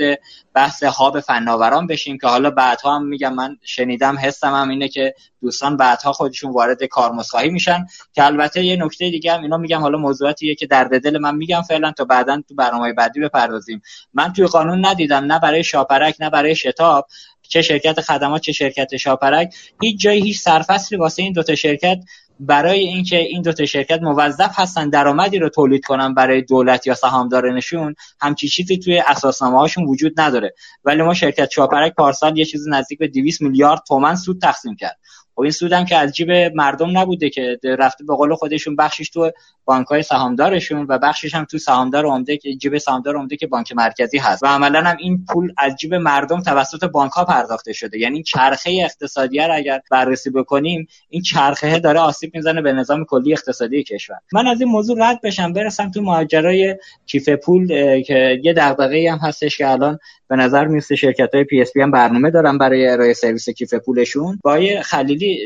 [0.54, 5.14] بحث هاب فناوران بشیم که حالا بعدها هم میگم من شنیدم حسم هم اینه که
[5.42, 9.98] دوستان بعدها خودشون وارد کارمسخایی میشن که البته یه نکته دیگه هم اینا میگم حالا
[9.98, 13.82] موضوعاتیه که در دل من میگم فعلا تا بعدا تو برنامه بعدی بپردازیم.
[14.14, 17.06] من توی قانون ندیدم نه برای شاپرک نه برای شتاب
[17.50, 19.54] چه شرکت خدمات چه شرکت شاپرک.
[19.82, 21.98] هیچ جایی هیچ سرفصلی واسه این دوتا شرکت
[22.40, 26.94] برای اینکه این دو تا شرکت موظف هستن درآمدی رو تولید کنن برای دولت یا
[26.94, 30.54] سهامدارانشون همچی چیزی توی اساسنامه هاشون وجود نداره.
[30.84, 34.98] ولی ما شرکت شاپرک پارسال یه چیزی نزدیک به 200 میلیارد تومن سود تقسیم کرد.
[35.40, 39.30] خب این سودم که از جیب مردم نبوده که رفته به قول خودشون بخشش تو
[39.64, 43.72] بانک های سهامدارشون و بخشش هم تو سهامدار عمده که جیب سهامدار عمده که بانک
[43.72, 44.42] مرکزی هست.
[44.42, 47.98] و عملا هم این پول از جیب مردم توسط بانک ها پرداخته شده.
[47.98, 53.32] یعنی چرخه اقتصادی را اگر بررسی بکنیم این چرخه داره آسیب می‌زنه به نظام کلی
[53.32, 54.18] اقتصادی کشور.
[54.32, 57.66] من از این موضوع رد بشم برسم تو ماجرای کیف پول
[58.02, 59.98] که یه دغدغه‌ای هم هستش که الان
[60.30, 64.38] به نظر می‌رسه شرکت های PSP هم برنامه دارن برای ارائه سرویس کیف پولشون.
[64.42, 65.38] با یه خلیلی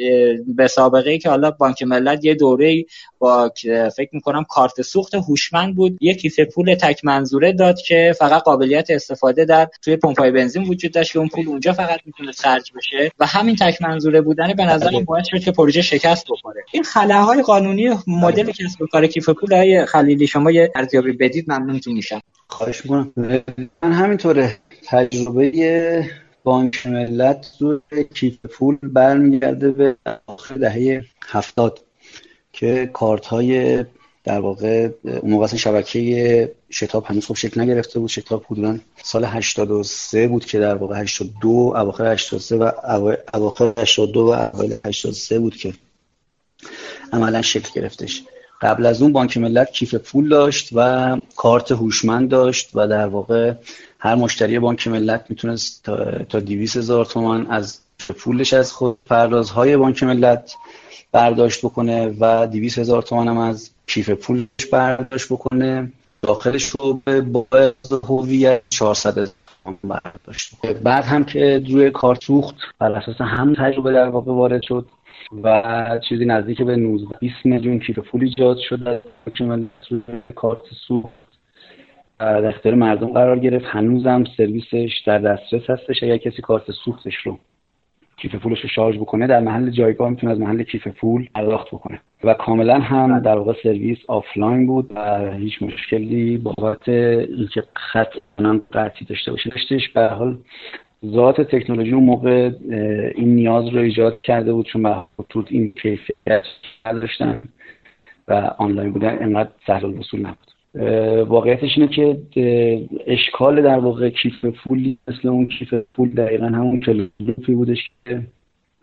[0.47, 2.85] به سابقه ای که حالا بانک ملت یه دوره
[3.19, 3.51] با
[3.97, 8.91] فکر می‌کنم کارت سوخت هوشمند بود یه کیف پول تک منظوره داد که فقط قابلیت
[8.91, 13.11] استفاده در توی پمپای بنزین وجود داشت که اون پول اونجا فقط می‌تونه خرج بشه
[13.19, 16.65] و همین تک منظوره بودن به نظر من باعث شد که پروژه شکست بخوره.
[16.73, 21.53] این خلاهای قانونی مدل کسب و کار کیف پول های خلیلی شما یه ارزیابی بدید
[21.53, 22.21] ممنونتون میشم.
[22.47, 23.13] خواهش می‌کنم.
[23.83, 24.57] من همینطوره.
[24.87, 26.11] تجربه
[26.45, 27.81] بانک ملت رو
[28.15, 29.97] کیف پول برمیگرده به
[30.27, 31.81] آخر دهه هفتاد
[32.53, 33.85] که کارت های
[34.25, 38.11] در واقع اون موقع شبکه شتاب هنوز خوب شکل نگرفته بود.
[38.11, 42.71] شتاب حدودا سال 83 بود که در واقع 82 اواخر 83 و
[43.35, 45.75] اواخر 82 و اوایل 83 بود که
[47.13, 48.23] عملا شکل گرفتش.
[48.61, 53.53] قبل از اون بانک ملت کیف پول داشت و کارت هوشمند داشت و در واقع
[53.99, 55.85] هر مشتری بانک ملت می‌تونست
[56.29, 57.81] تا 200 هزار تومان از
[58.19, 60.55] پولش از خود پردازهای بانک ملت
[61.13, 65.93] برداشت بکنه و 200 هزار تومان هم از کیف پولش برداشت بکنه.
[66.23, 67.73] داخلش رو به باز
[68.09, 69.31] هویت 400
[69.85, 70.57] برداشت.
[70.83, 74.87] بعد هم که روی کارت سوخت بر اساس هم تجربه در واقع وارد شد.
[75.43, 79.03] و چیزی نزدیک به 19 20 میلیون کیف پول ایجاد شد
[80.35, 81.25] کارت سوخت
[82.19, 83.65] در اختیار مردم قرار گرفت.
[83.69, 86.03] هنوزم سرویسش در دسترس هستش.
[86.03, 87.39] اگر کسی کارت سوختش رو
[88.17, 92.01] کیف پولش رو شارژ بکنه در محل جایگاه می‌تونه از محل کیف پول پرداخت بکنه.
[92.25, 98.15] و کاملا هم در واقع سرویس آفلاین بود و هیچ مشکلی بابت اینکه خط
[98.73, 99.89] قطعی داشته باشه داشتش.
[99.89, 100.39] به حال
[101.11, 102.51] ذات تکنولوژی اون موقع
[103.15, 106.45] این نیاز رو ایجاد کرده بود چون خطوط این کیفیت
[106.87, 107.43] نداشتن
[108.29, 110.55] و آنلاین بودن انقدر سهل الوصول نبود.
[111.29, 111.89] واقعیتش اینه
[112.31, 118.21] که اشکال در واقع کیف پولی مثل اون کیف پول دقیقا همون کلوفی بودش که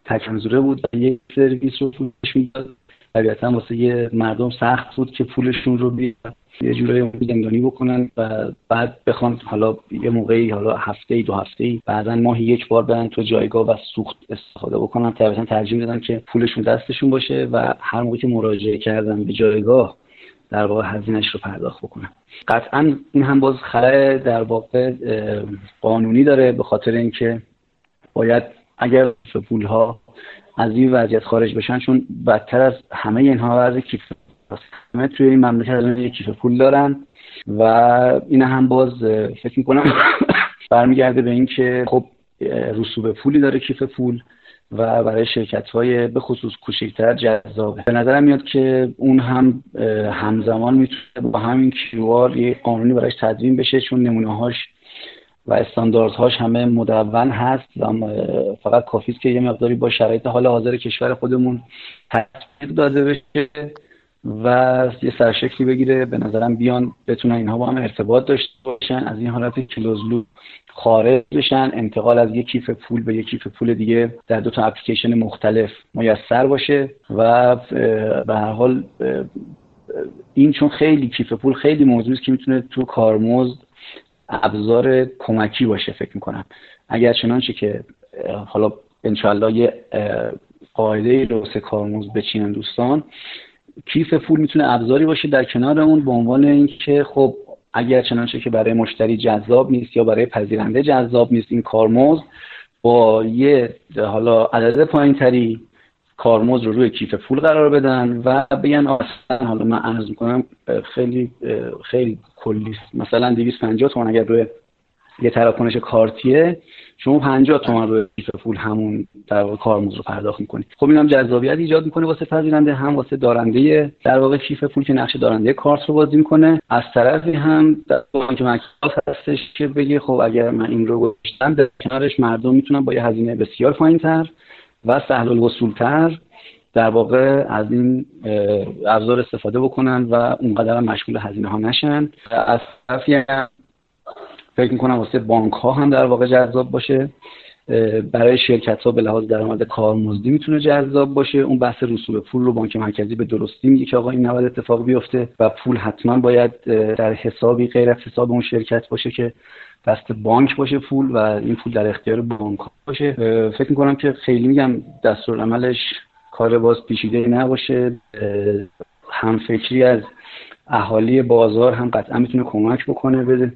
[0.06, 2.75] تکنزوره بود و یک سرویس رو پولش می‌داد.
[3.14, 8.98] طبیعتا واسه مردم سخت بود که پولشون رو بیاد یه جورایی زندانی بکنن و بعد
[9.07, 13.07] بخوان حالا یه موقعی حالا هفته ای دو هفته ای بعدا ماهی یک بار برن
[13.07, 15.11] تو جایگاه و سوخت استفاده بکنن.
[15.11, 19.98] طبیعتا ترجیح می‌دادن که پولشون دستشون باشه و هر موقعی که مراجعه کردن به جایگاه
[20.49, 22.09] در واقع هزینهش رو پرداخت بکنن.
[22.48, 24.93] قطعا این هم باز خلای در واقع
[25.81, 27.41] قانونی داره به خاطر اینکه
[28.14, 28.43] باید
[28.77, 29.11] اگر
[29.49, 29.99] پول ها
[30.57, 34.01] از این وضعیت خارج بشن چون بدتر از همه اینها وضع کیف
[34.95, 36.95] همه توی این مملکت یک کیف پول دارن
[37.47, 37.61] و
[38.30, 38.93] این هم باز
[39.43, 39.93] فکر می‌کنم
[40.71, 42.05] برمیگرده به اینکه خب
[42.75, 44.21] رسوب پولی داره کیف پول
[44.71, 47.83] و برای شرکت های به خصوص کوچکتر جذابه.
[47.85, 49.63] به نظرم میاد که اون هم
[50.13, 54.55] همزمان می‌تونه با همین کیوار یه قانونی براش تدوین بشه چون نمونه هاش
[55.47, 57.87] و استانداردهاش همه مدون هست و
[58.63, 61.61] فقط کافی که یه مقداری با شرایط حال حاضر کشور خودمون
[62.11, 63.49] تطبیق داده بشه
[64.43, 66.05] و یه سرشکلی بگیره.
[66.05, 70.23] به نظرم بیان بتونن اینها با هم ارتباط داشته باشن از این حالت کلوزلو
[70.67, 71.71] خارج بشن.
[71.73, 75.69] انتقال از یک کیف پول به یک کیف پول دیگه در دو تا اپلیکیشن مختلف
[75.93, 77.55] میسر باشه و
[78.27, 78.83] به هر حال
[80.33, 83.57] این چون خیلی کیف پول خیلی موضوعی که می‌تونه تو کارمزد
[84.31, 86.45] ابزار کمکی باشه فکر می‌کنم.
[86.89, 87.83] اگر چنانچه که
[88.47, 89.73] حالا انشالله یه
[90.73, 93.03] قاعده راسته کارمزد بچینن دوستان
[93.85, 97.35] کیف پول می‌تونه ابزاری باشه در کنار اون به عنوان اینکه خب
[97.73, 102.23] اگر چنانچه که برای مشتری جذاب نیست یا برای پذیرنده جذاب نیست این کارمزد
[102.81, 105.59] با یه حالا عدد پایین تری
[106.17, 110.43] کارمزد رو روی کیف پول قرار بدن و بگن اصلا حالا من عرض می‌کنم
[110.83, 111.31] خیلی
[111.83, 114.45] خیلی کلی مثلا 250 تومن اگر روی
[115.21, 116.57] یه تراکنش کارتیه
[116.97, 121.07] شما 50 تومن رو کیف پول همون در واقع کارمزد رو پرداخت می‌کنید خب اینم
[121.07, 125.53] جذابیت ایجاد می‌کنه واسه پذیرنده هم واسه دارنده در واقع کیف پول که نقش دارنده
[125.53, 126.61] کارت رو بازی می‌کنه.
[126.69, 128.63] از طرفی هم در بانک مرکز
[129.07, 133.05] هستش که بگه خب اگر من این رو گذاشتم در کنارش مردم می‌تونن با یه
[133.05, 134.29] هزینه بسیار پایینتر
[134.85, 136.19] و سهل الوصولتر
[136.74, 138.06] در واقع از این
[138.88, 142.09] ابزار استفاده بکنن و اونقدر مشغول هزینه ها نشن.
[142.32, 143.24] از طرفی
[144.56, 147.09] فکر می‌کنم واسه بانک ها هم در واقع جذاب باشه.
[148.11, 151.38] برای شرکت ها به لحاظ درآمد کارمزدی می‌تونه جذاب باشه.
[151.38, 154.85] اون بحث رسوب پول رو بانک مرکزی به درستی میگه که آقا این نباید اتفاق
[154.85, 156.51] بیفته و پول حتما باید
[156.95, 159.33] در حسابی غیر از حساب اون شرکت باشه که
[159.88, 163.14] دست بانک باشه پول و این پول در اختیار بانک باشه.
[163.58, 165.77] فکر می‌کنم که خیلی میگم دستورالعملش
[166.41, 168.01] کار باز پیچیده نباشه.
[169.11, 170.01] هم فکری از
[170.67, 173.53] اهالی بازار هم قطعا می‌تونه کمک بکنه بده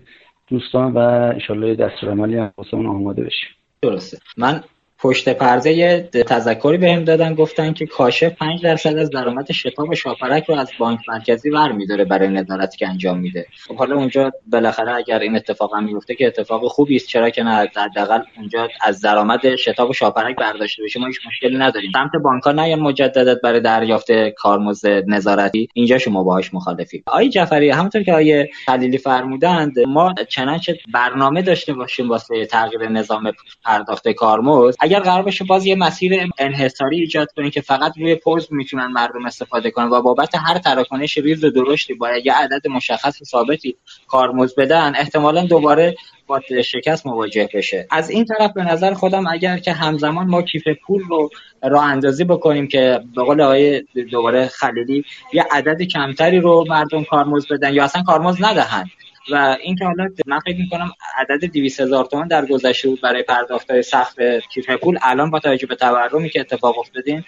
[0.48, 3.50] دوستان و انشالله دستورالعملی هم آماده بشیم
[3.82, 4.18] درسته.
[4.38, 4.64] من
[5.00, 10.56] پشت پرده تذکری بهم دادن گفتن که کاشه 5 درصد از درآمد شتاب شاپرک رو
[10.56, 13.46] از بانک مرکزی ور میداره برای نظارتی که انجام میده.
[13.68, 17.44] خب حالا اونجا بالاخره اگر این اتفاق هم میفته که اتفاق خوبی است چرا که
[17.44, 21.92] نه حداقل اونجا از درآمد شتاب شاپرک برداشته بشه ما هیچ مشکلی نداریم.
[21.94, 25.70] سمت بانک ها یا مجددت برای دریافت کارمزد نظارتی.
[25.74, 31.74] اینجا شما باهاش مخالفی آقای جعفری همونطور که آقای خلیلی فرمودند ما چنانچه برنامه داشته
[31.74, 33.32] باشیم واسه تغییر نظام
[33.64, 38.48] پرداخت کارمزد اگر قرار باشه باز یه مسیر انحصاری ایجاد کنیم که فقط روی پوز
[38.52, 43.78] می‌تونن مردم استفاده کنن و بابت هر تراکنش ریز درشتی با یه عدد مشخص ثابتی
[44.08, 45.96] کارمز بدن احتمالا دوباره
[46.28, 47.88] با شکست مواجه بشه.
[47.92, 51.30] از این طرف به نظر خودم اگر که همزمان ما کیف پول رو
[51.64, 53.82] راه اندازی بکنیم که به قول آقای
[54.12, 58.90] دوباره خلیلی یه عدد کمتری رو مردم کارمز بدن یا اصلا کارمز ندهند
[59.32, 63.24] و این که حالا من فکر می‌کنم عدد 200 هزار تومان در گذشته بود برای
[63.24, 64.20] پرداخت های سخت
[64.54, 67.24] کیف پول الان با توجه به تورمی که اتفاق افتادین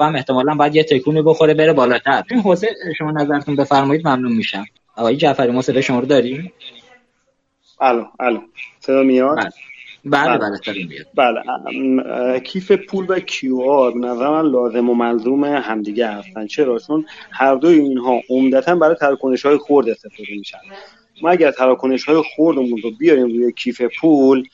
[0.00, 2.22] هم احتمالا باید یه تکونی بخوره بره بالاتر.
[2.30, 2.68] این حوزه
[2.98, 4.64] شما نظرتون بفرمایید ممنون میشم.
[4.96, 6.52] آقای جعفری ما صدا شما رو داریم؟
[7.80, 8.40] الو الو.
[8.80, 9.50] صدا میاد؟ بله.
[10.04, 10.38] بله
[11.14, 11.42] بله.
[11.44, 16.46] بله کیف پول و کیو آر نظر من لازم و ملزوم همدیگه هستن.
[16.46, 20.58] چرا؟ چون هر دوی اینها عمدتا برای تراکنش های خورد استفاده میشن.
[21.22, 24.48] ما اگر تراکنش های خوردمون رو بیاریم روی کیف پول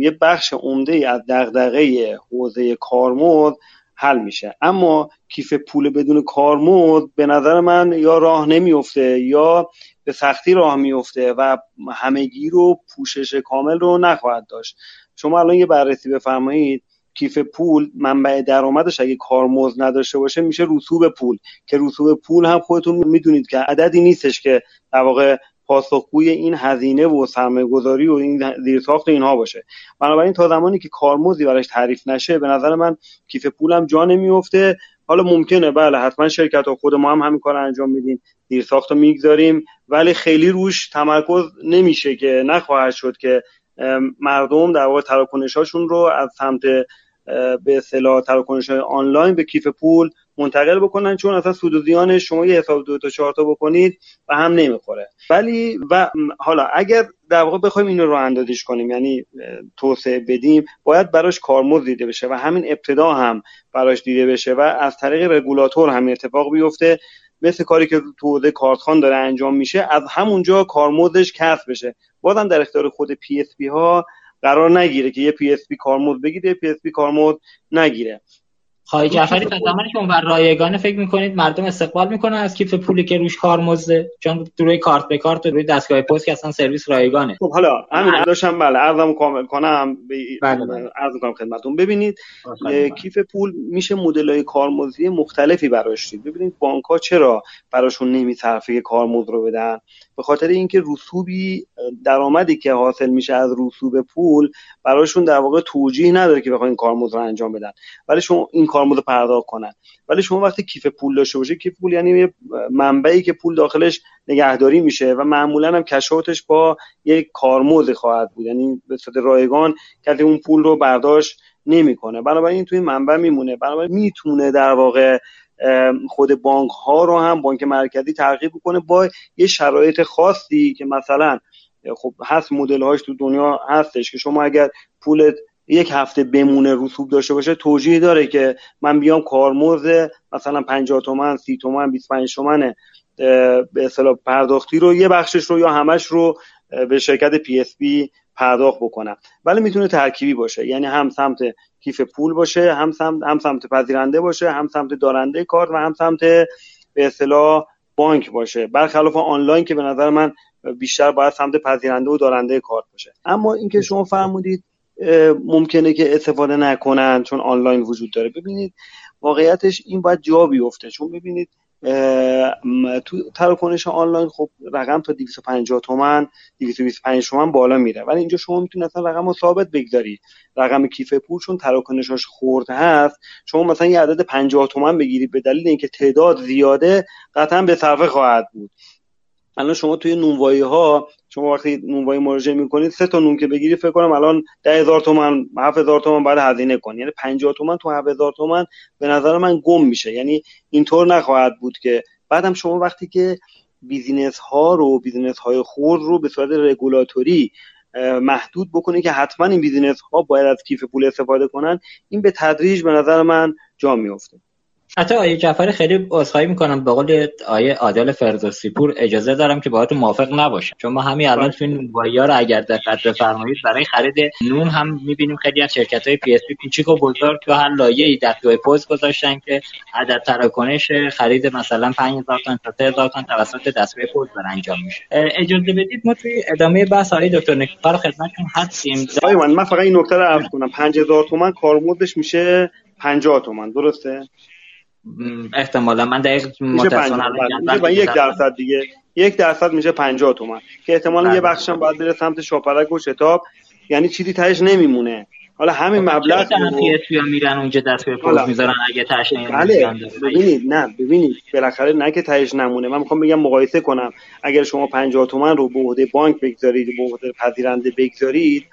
[0.00, 3.56] یه بخش عمده ای از دغدغه حوزه کارمزد
[3.94, 4.56] حل میشه.
[4.62, 9.70] اما کیف پول بدون کارمزد به نظر من یا راه نمیفته یا
[10.04, 11.56] به سختی راه میفته و
[11.92, 14.76] همگی رو پوشش کامل رو نخواهد داشت.
[15.16, 16.82] شما الان یه بررسی بفرمایید.
[17.18, 21.38] کیف پول منبع درآمدش اگه کارمزد نداشته باشه میشه رسوب پول.
[21.66, 27.06] که رسوب پول هم خودتون می‌دونید که عددی نیستش که در واقع پاسخگوی این هزینه
[27.06, 29.64] و سرمایه گذاری و این زیرساخت اینها باشه.
[30.00, 32.96] بنابراین تا زمانی که کارمزدی براش تعریف نشه به نظر من
[33.28, 37.56] کیف پولم جا نمیفته حالا ممکنه بله حتما شرکت ها خود ما هم همین کار
[37.56, 38.22] انجام میدیم.
[38.48, 39.64] زیرساخت رو می‌گذاریم.
[39.88, 43.42] ولی خیلی روش تمرکز نمیشه که نخواهد شد که
[44.20, 46.60] مردم در واقع تراکنش هاشون رو از سمت
[47.64, 52.18] به اصطلاح تراکنش های آنلاین به کیف پول منتقل بکنن چون اصلا سود و زیان
[52.18, 53.98] شما یه حساب دو تا چهار تا بکنید
[54.28, 55.08] و هم نمی‌خوره.
[55.30, 59.24] ولی و حالا اگر در واقع بخوایم اینو رو اندازش کنیم یعنی
[59.76, 63.42] توسعه بدیم باید براش کارمزد دیده بشه و همین ابتدا هم
[63.74, 66.98] براش دیده بشه و از طریق رگولاتور همین اتفاق بیفته.
[67.42, 71.94] مثل کاری که تو حوزه کارتخوان داره انجام میشه از همونجا کارمزدش کسب بشه.
[72.20, 74.06] بازم در اختیار خود PSP ها
[74.42, 77.36] قرار نگیره که یه پی اس پی کارمزد بگیره پی اس پی کارمزد
[77.72, 78.20] نگیره.
[78.84, 82.74] آقای جعفری تا زمانی که اون بر رایگانه فکر می‌کنید مردم استقبال می‌کنن از کیف
[82.74, 86.52] پولی که روش کارمزده چون روی کارت به کارت و روی دستگاه پوز که اصلا
[86.52, 87.36] سرویس رایگانه.
[87.40, 89.96] خب حالا همین داشتم بله عرضم کامل کنم.
[90.42, 90.90] بله بله.
[90.96, 91.76] عرض کنم خدمتتون.
[91.76, 92.18] ببینید
[92.96, 96.24] کیف پول میشه مدل های کارمزدی مختلفی براش دید.
[96.24, 99.78] ببینید بانک ها چرا براشون نمیصرفه کارمزد رو بدن؟
[100.18, 101.66] به خاطر اینکه رسوبی
[102.04, 104.50] درآمدی که حاصل میشه از رسوب پول
[104.84, 107.70] براشون در واقع توجیه نداره که بخواین کارمزد رو انجام بدن.
[108.08, 109.72] ولی شما این کارمزد پرداخت کنن.
[110.08, 112.34] ولی شما وقتی کیف پول داشته باشه کیف پول یعنی یه
[112.70, 118.46] منبعی که پول داخلش نگهداری میشه و معمولا هم کشاتش با یک کارمزد خواهد بود.
[118.46, 119.74] یعنی به صورت رایگان
[120.06, 122.22] کسی اون پول رو برداشت نمی‌کنه.
[122.22, 123.56] بنابراین توی منبع میمونه.
[123.56, 125.18] بنابراین می‌تونه در واقع
[126.08, 131.38] خود بانک ها رو هم بانک مرکزی ترغیب کنه با یه شرایط خاصی که مثلا
[131.96, 134.70] خب هست مدل هاش تو دنیا هستش که شما اگر
[135.00, 135.34] پولت
[135.66, 141.36] یک هفته بمونه رسوب داشته باشه توجیه داره که من بیام کارمزد مثلا 50 تومن
[141.36, 142.74] 30 تومن 25 تومن
[143.16, 146.34] به اصطلاح پرداختی رو یه بخشش رو یا همش رو
[146.88, 149.16] به شرکت PSP پرداخت بکنم.
[149.44, 150.66] ولی می‌تونه ترکیبی باشه.
[150.66, 151.38] یعنی هم سمت
[151.80, 155.94] کیف پول باشه هم سمت هم سمت پذیرنده باشه هم سمت دارنده کارت و هم
[155.94, 157.66] سمت به اصطلاح
[157.96, 158.66] بانک باشه.
[158.66, 160.32] برخلاف آنلاین که به نظر من
[160.78, 163.12] بیشتر باید سمت پذیرنده و دارنده کارت باشه.
[163.24, 164.64] اما اینکه شما فرمودید
[165.44, 168.28] ممکنه که استفاده نکنن چون آنلاین وجود داره.
[168.28, 168.74] ببینید
[169.20, 170.90] واقعیتش این باید جا بیفته.
[170.90, 171.48] چون ببینید
[173.04, 178.02] تو تراکنش آنلاین خب رقم تا 250 تومن 225 تومن بالا میره.
[178.02, 180.18] ولی اینجا شما می‌تونید اصلا رقم رو ثابت بگذاری.
[180.56, 185.40] رقم کیف پول چون تراکنشاش خورده هست شما مثلا یه عدد 50 تومن بگیرید به
[185.40, 188.70] دلیل اینکه تعداد زیاده قطعا به صرفه خواهد بود.
[189.56, 193.76] الان شما توی نونوایی ها شما وقتی نونوایی مراجعه می‌کنید سه تا نون که بگیری
[193.76, 196.98] فکر کنم الان ده هزار تومن هفت هزار تومن بعد هزینه کنی.
[196.98, 198.64] یعنی 50 تومن تو هفت هزار تومن
[198.98, 200.12] به نظر من گم میشه.
[200.12, 203.38] یعنی اینطور نخواهد بود که بعدم شما وقتی که
[203.82, 207.52] بیزینس ها رو بیزینس های خرد رو به صورت رگولاتوری
[208.22, 212.32] محدود بکنه که حتما این بیزینس ها باید از کیف پول استفاده کنن این به
[212.36, 214.40] تدریج به نظر من جا میفته
[214.96, 216.84] حتی آقای جعفری خیلی عذرخواهی می‌کنم.
[216.84, 220.76] به قول آقای عادل فردوسی پور اجازه دارم که باهاتون موافق نباشم.
[220.78, 224.14] چون ما همین الان تو این رو اگر دقت بفرمایید برای خرید
[224.48, 228.56] نون هم می‌بینیم خیلی از شرکت های PSP کوچیک و بزرگ تو هر لایه‌ای دستگاه
[228.56, 229.60] پوز گذاشتن که
[229.94, 235.04] عدد تراکنش خرید مثلا 5000 تا 3000 تا توسط دستگاه پوز بر انجام میشه.
[235.10, 239.06] اجازه بدید ما توی ادامه بحث آقای دکتر نکفر خدمتتون هستیم.
[239.22, 240.70] من من فقط این نکته رو عرض کنم.
[240.70, 244.28] 5000 تومان کارمزدش میشه 50 تومان درسته؟
[245.54, 246.04] احتمالا.
[246.04, 247.92] من دقیق متاسفانه.
[247.92, 248.82] یک درصد دیگه.
[249.16, 250.60] یک درصد میشه 50 تومن.
[250.86, 251.50] که احتمالا یه بله.
[251.50, 253.42] بخشم باید بره سمت شاپرک و شتاب.
[253.88, 255.26] یعنی چیزی تهش نمیمونه.
[255.54, 256.48] حالا همین خب، مبلغ
[257.08, 259.94] پی میرن اونجا دست به پوز می‌ذارن اگه تهش بله.
[260.22, 261.36] ببینید نه ببینید.
[261.54, 262.88] بالاخره نه که تهش نمونه.
[262.88, 264.10] من می‌خوام بگم مقایسه کنم.
[264.42, 268.64] اگر شما 50 تومن رو به عهده بانک بگذارید به عهده پذیرنده بگذارید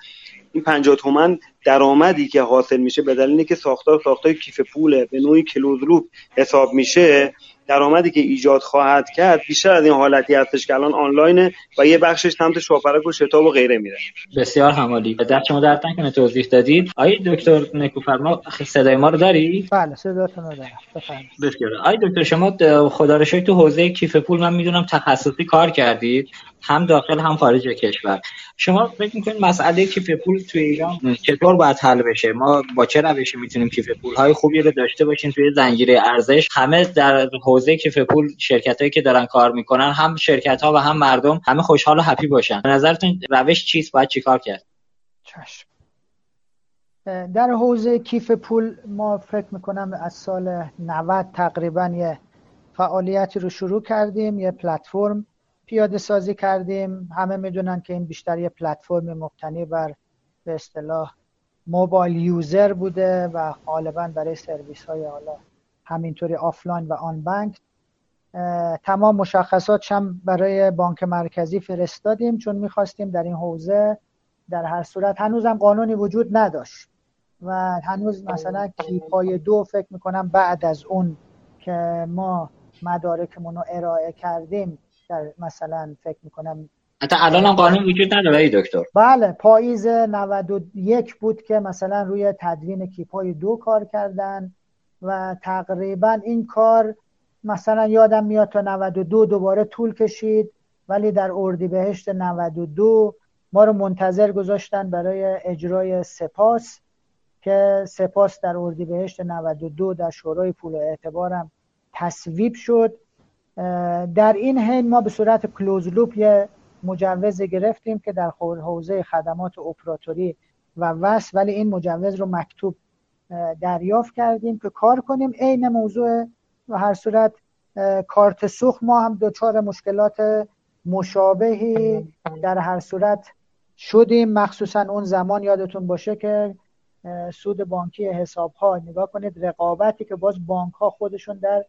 [0.56, 5.20] این 50 تومن درآمدی که حاصل میشه به دلیل اینکه ساختار ساختار کیف پوله به
[5.20, 6.04] نوعی closed loop
[6.38, 7.34] حساب میشه
[7.68, 11.98] درآمدی که ایجاد خواهد کرد بیشتر از این حالتی هستش که الان آنلاینه و یه
[11.98, 13.98] بخشش سمت شاپرک و شتاب و غیره میره.
[14.38, 15.14] بسیار همالی.
[15.14, 16.92] در شما در کنه توضیح دادید.
[16.98, 20.72] آقای دکتر نکوفرما صدای ما رو داری؟ بله صداتون رو دارم.
[21.42, 21.72] بسیار.
[21.80, 22.58] آقای دکتر شما
[22.90, 26.30] خدا رو تو حوزه کیف پول من می‌دونم تخصصی کار کردید.
[26.66, 28.22] هم داخل هم خارج کشور.
[28.58, 33.02] شما فکر می‌کنید مسئله کیف پول توی ایران چطور باید حل بشه؟ ما با چه
[33.02, 37.78] روشی می‌تونیم کیف پول های خوبی رو داشته باشیم توی زنجیره ارزش؟ همه در حوزه
[37.78, 41.62] کیف پول شرکت هایی که دارن کار می‌کنن هم شرکت ها و هم مردم همه
[41.62, 42.62] خوشحال و هپی باشن.
[42.62, 44.66] به نظرتون روش چیست؟ باید چیکار کرد؟
[47.06, 52.20] در حوزه کیف پول ما فکر می‌کنم از سال 90 تقریبا یه
[52.74, 55.26] فعالیتی رو شروع کردیم یه پلتفرم.
[55.66, 57.10] پیاده سازی کردیم.
[57.18, 59.94] همه می‌دونن که این بیشتر یه پلتفرم مبتنی بر
[60.44, 61.14] به اصطلاح
[61.68, 65.36] mobile user بوده و غالبا برای سرویس های حالا
[65.84, 67.62] همینطوری آفلاین و آن بانک.
[68.84, 73.98] تمام مشخصات هم برای بانک مرکزی فرستادیم چون می‌خواستیم در این حوزه
[74.50, 75.22] در هر صورت.
[75.22, 76.90] هنوزم قانونی وجود نداشت
[77.42, 81.18] و هنوز مثلا کیپای دو فکر می‌کنم بعد از اون
[81.60, 82.50] که ما
[82.84, 84.78] مدارکمون رو ارائه کردیم
[85.10, 86.70] در مثلا فکر می‌کنم
[87.02, 88.84] حتی الان هم قانون وجود نداره ای دکتر.
[88.96, 94.54] بله پاییز 91 بود که مثلا روی تدوین کیپای دو کار کردن
[95.02, 96.96] و تقریبا این کار
[97.44, 100.52] مثلا یادم میاد تا 92 دوباره طول کشید
[100.90, 103.16] ولی در اردیبهشت 92
[103.54, 106.80] ما رو منتظر گذاشتن برای اجرای سپاس
[107.42, 111.52] که سپاس در اردیبهشت 92 در شورای پول و اعتبارم
[111.94, 112.94] تصویب شد.
[114.16, 116.50] در این حین ما به صورت کلوز لوپ یه
[116.84, 120.36] مجوز گرفتیم که در حوزه خدمات اپراتوری
[120.78, 122.76] و وصل ولی این مجوز رو مکتوب
[123.62, 125.32] دریافت کردیم که کار کنیم.
[125.40, 126.26] عین موضوع
[126.70, 127.34] و هر صورت
[128.08, 130.48] کارت سوخت ما هم دچار مشکلات
[130.86, 132.08] مشابهی
[132.42, 133.28] در هر صورت
[133.78, 134.34] شدیم.
[134.34, 136.56] مخصوصا اون زمان یادتون باشه که
[137.34, 141.66] سود بانکی حساب ها نگاه کنید رقابتی که باز بانک ها خودشون در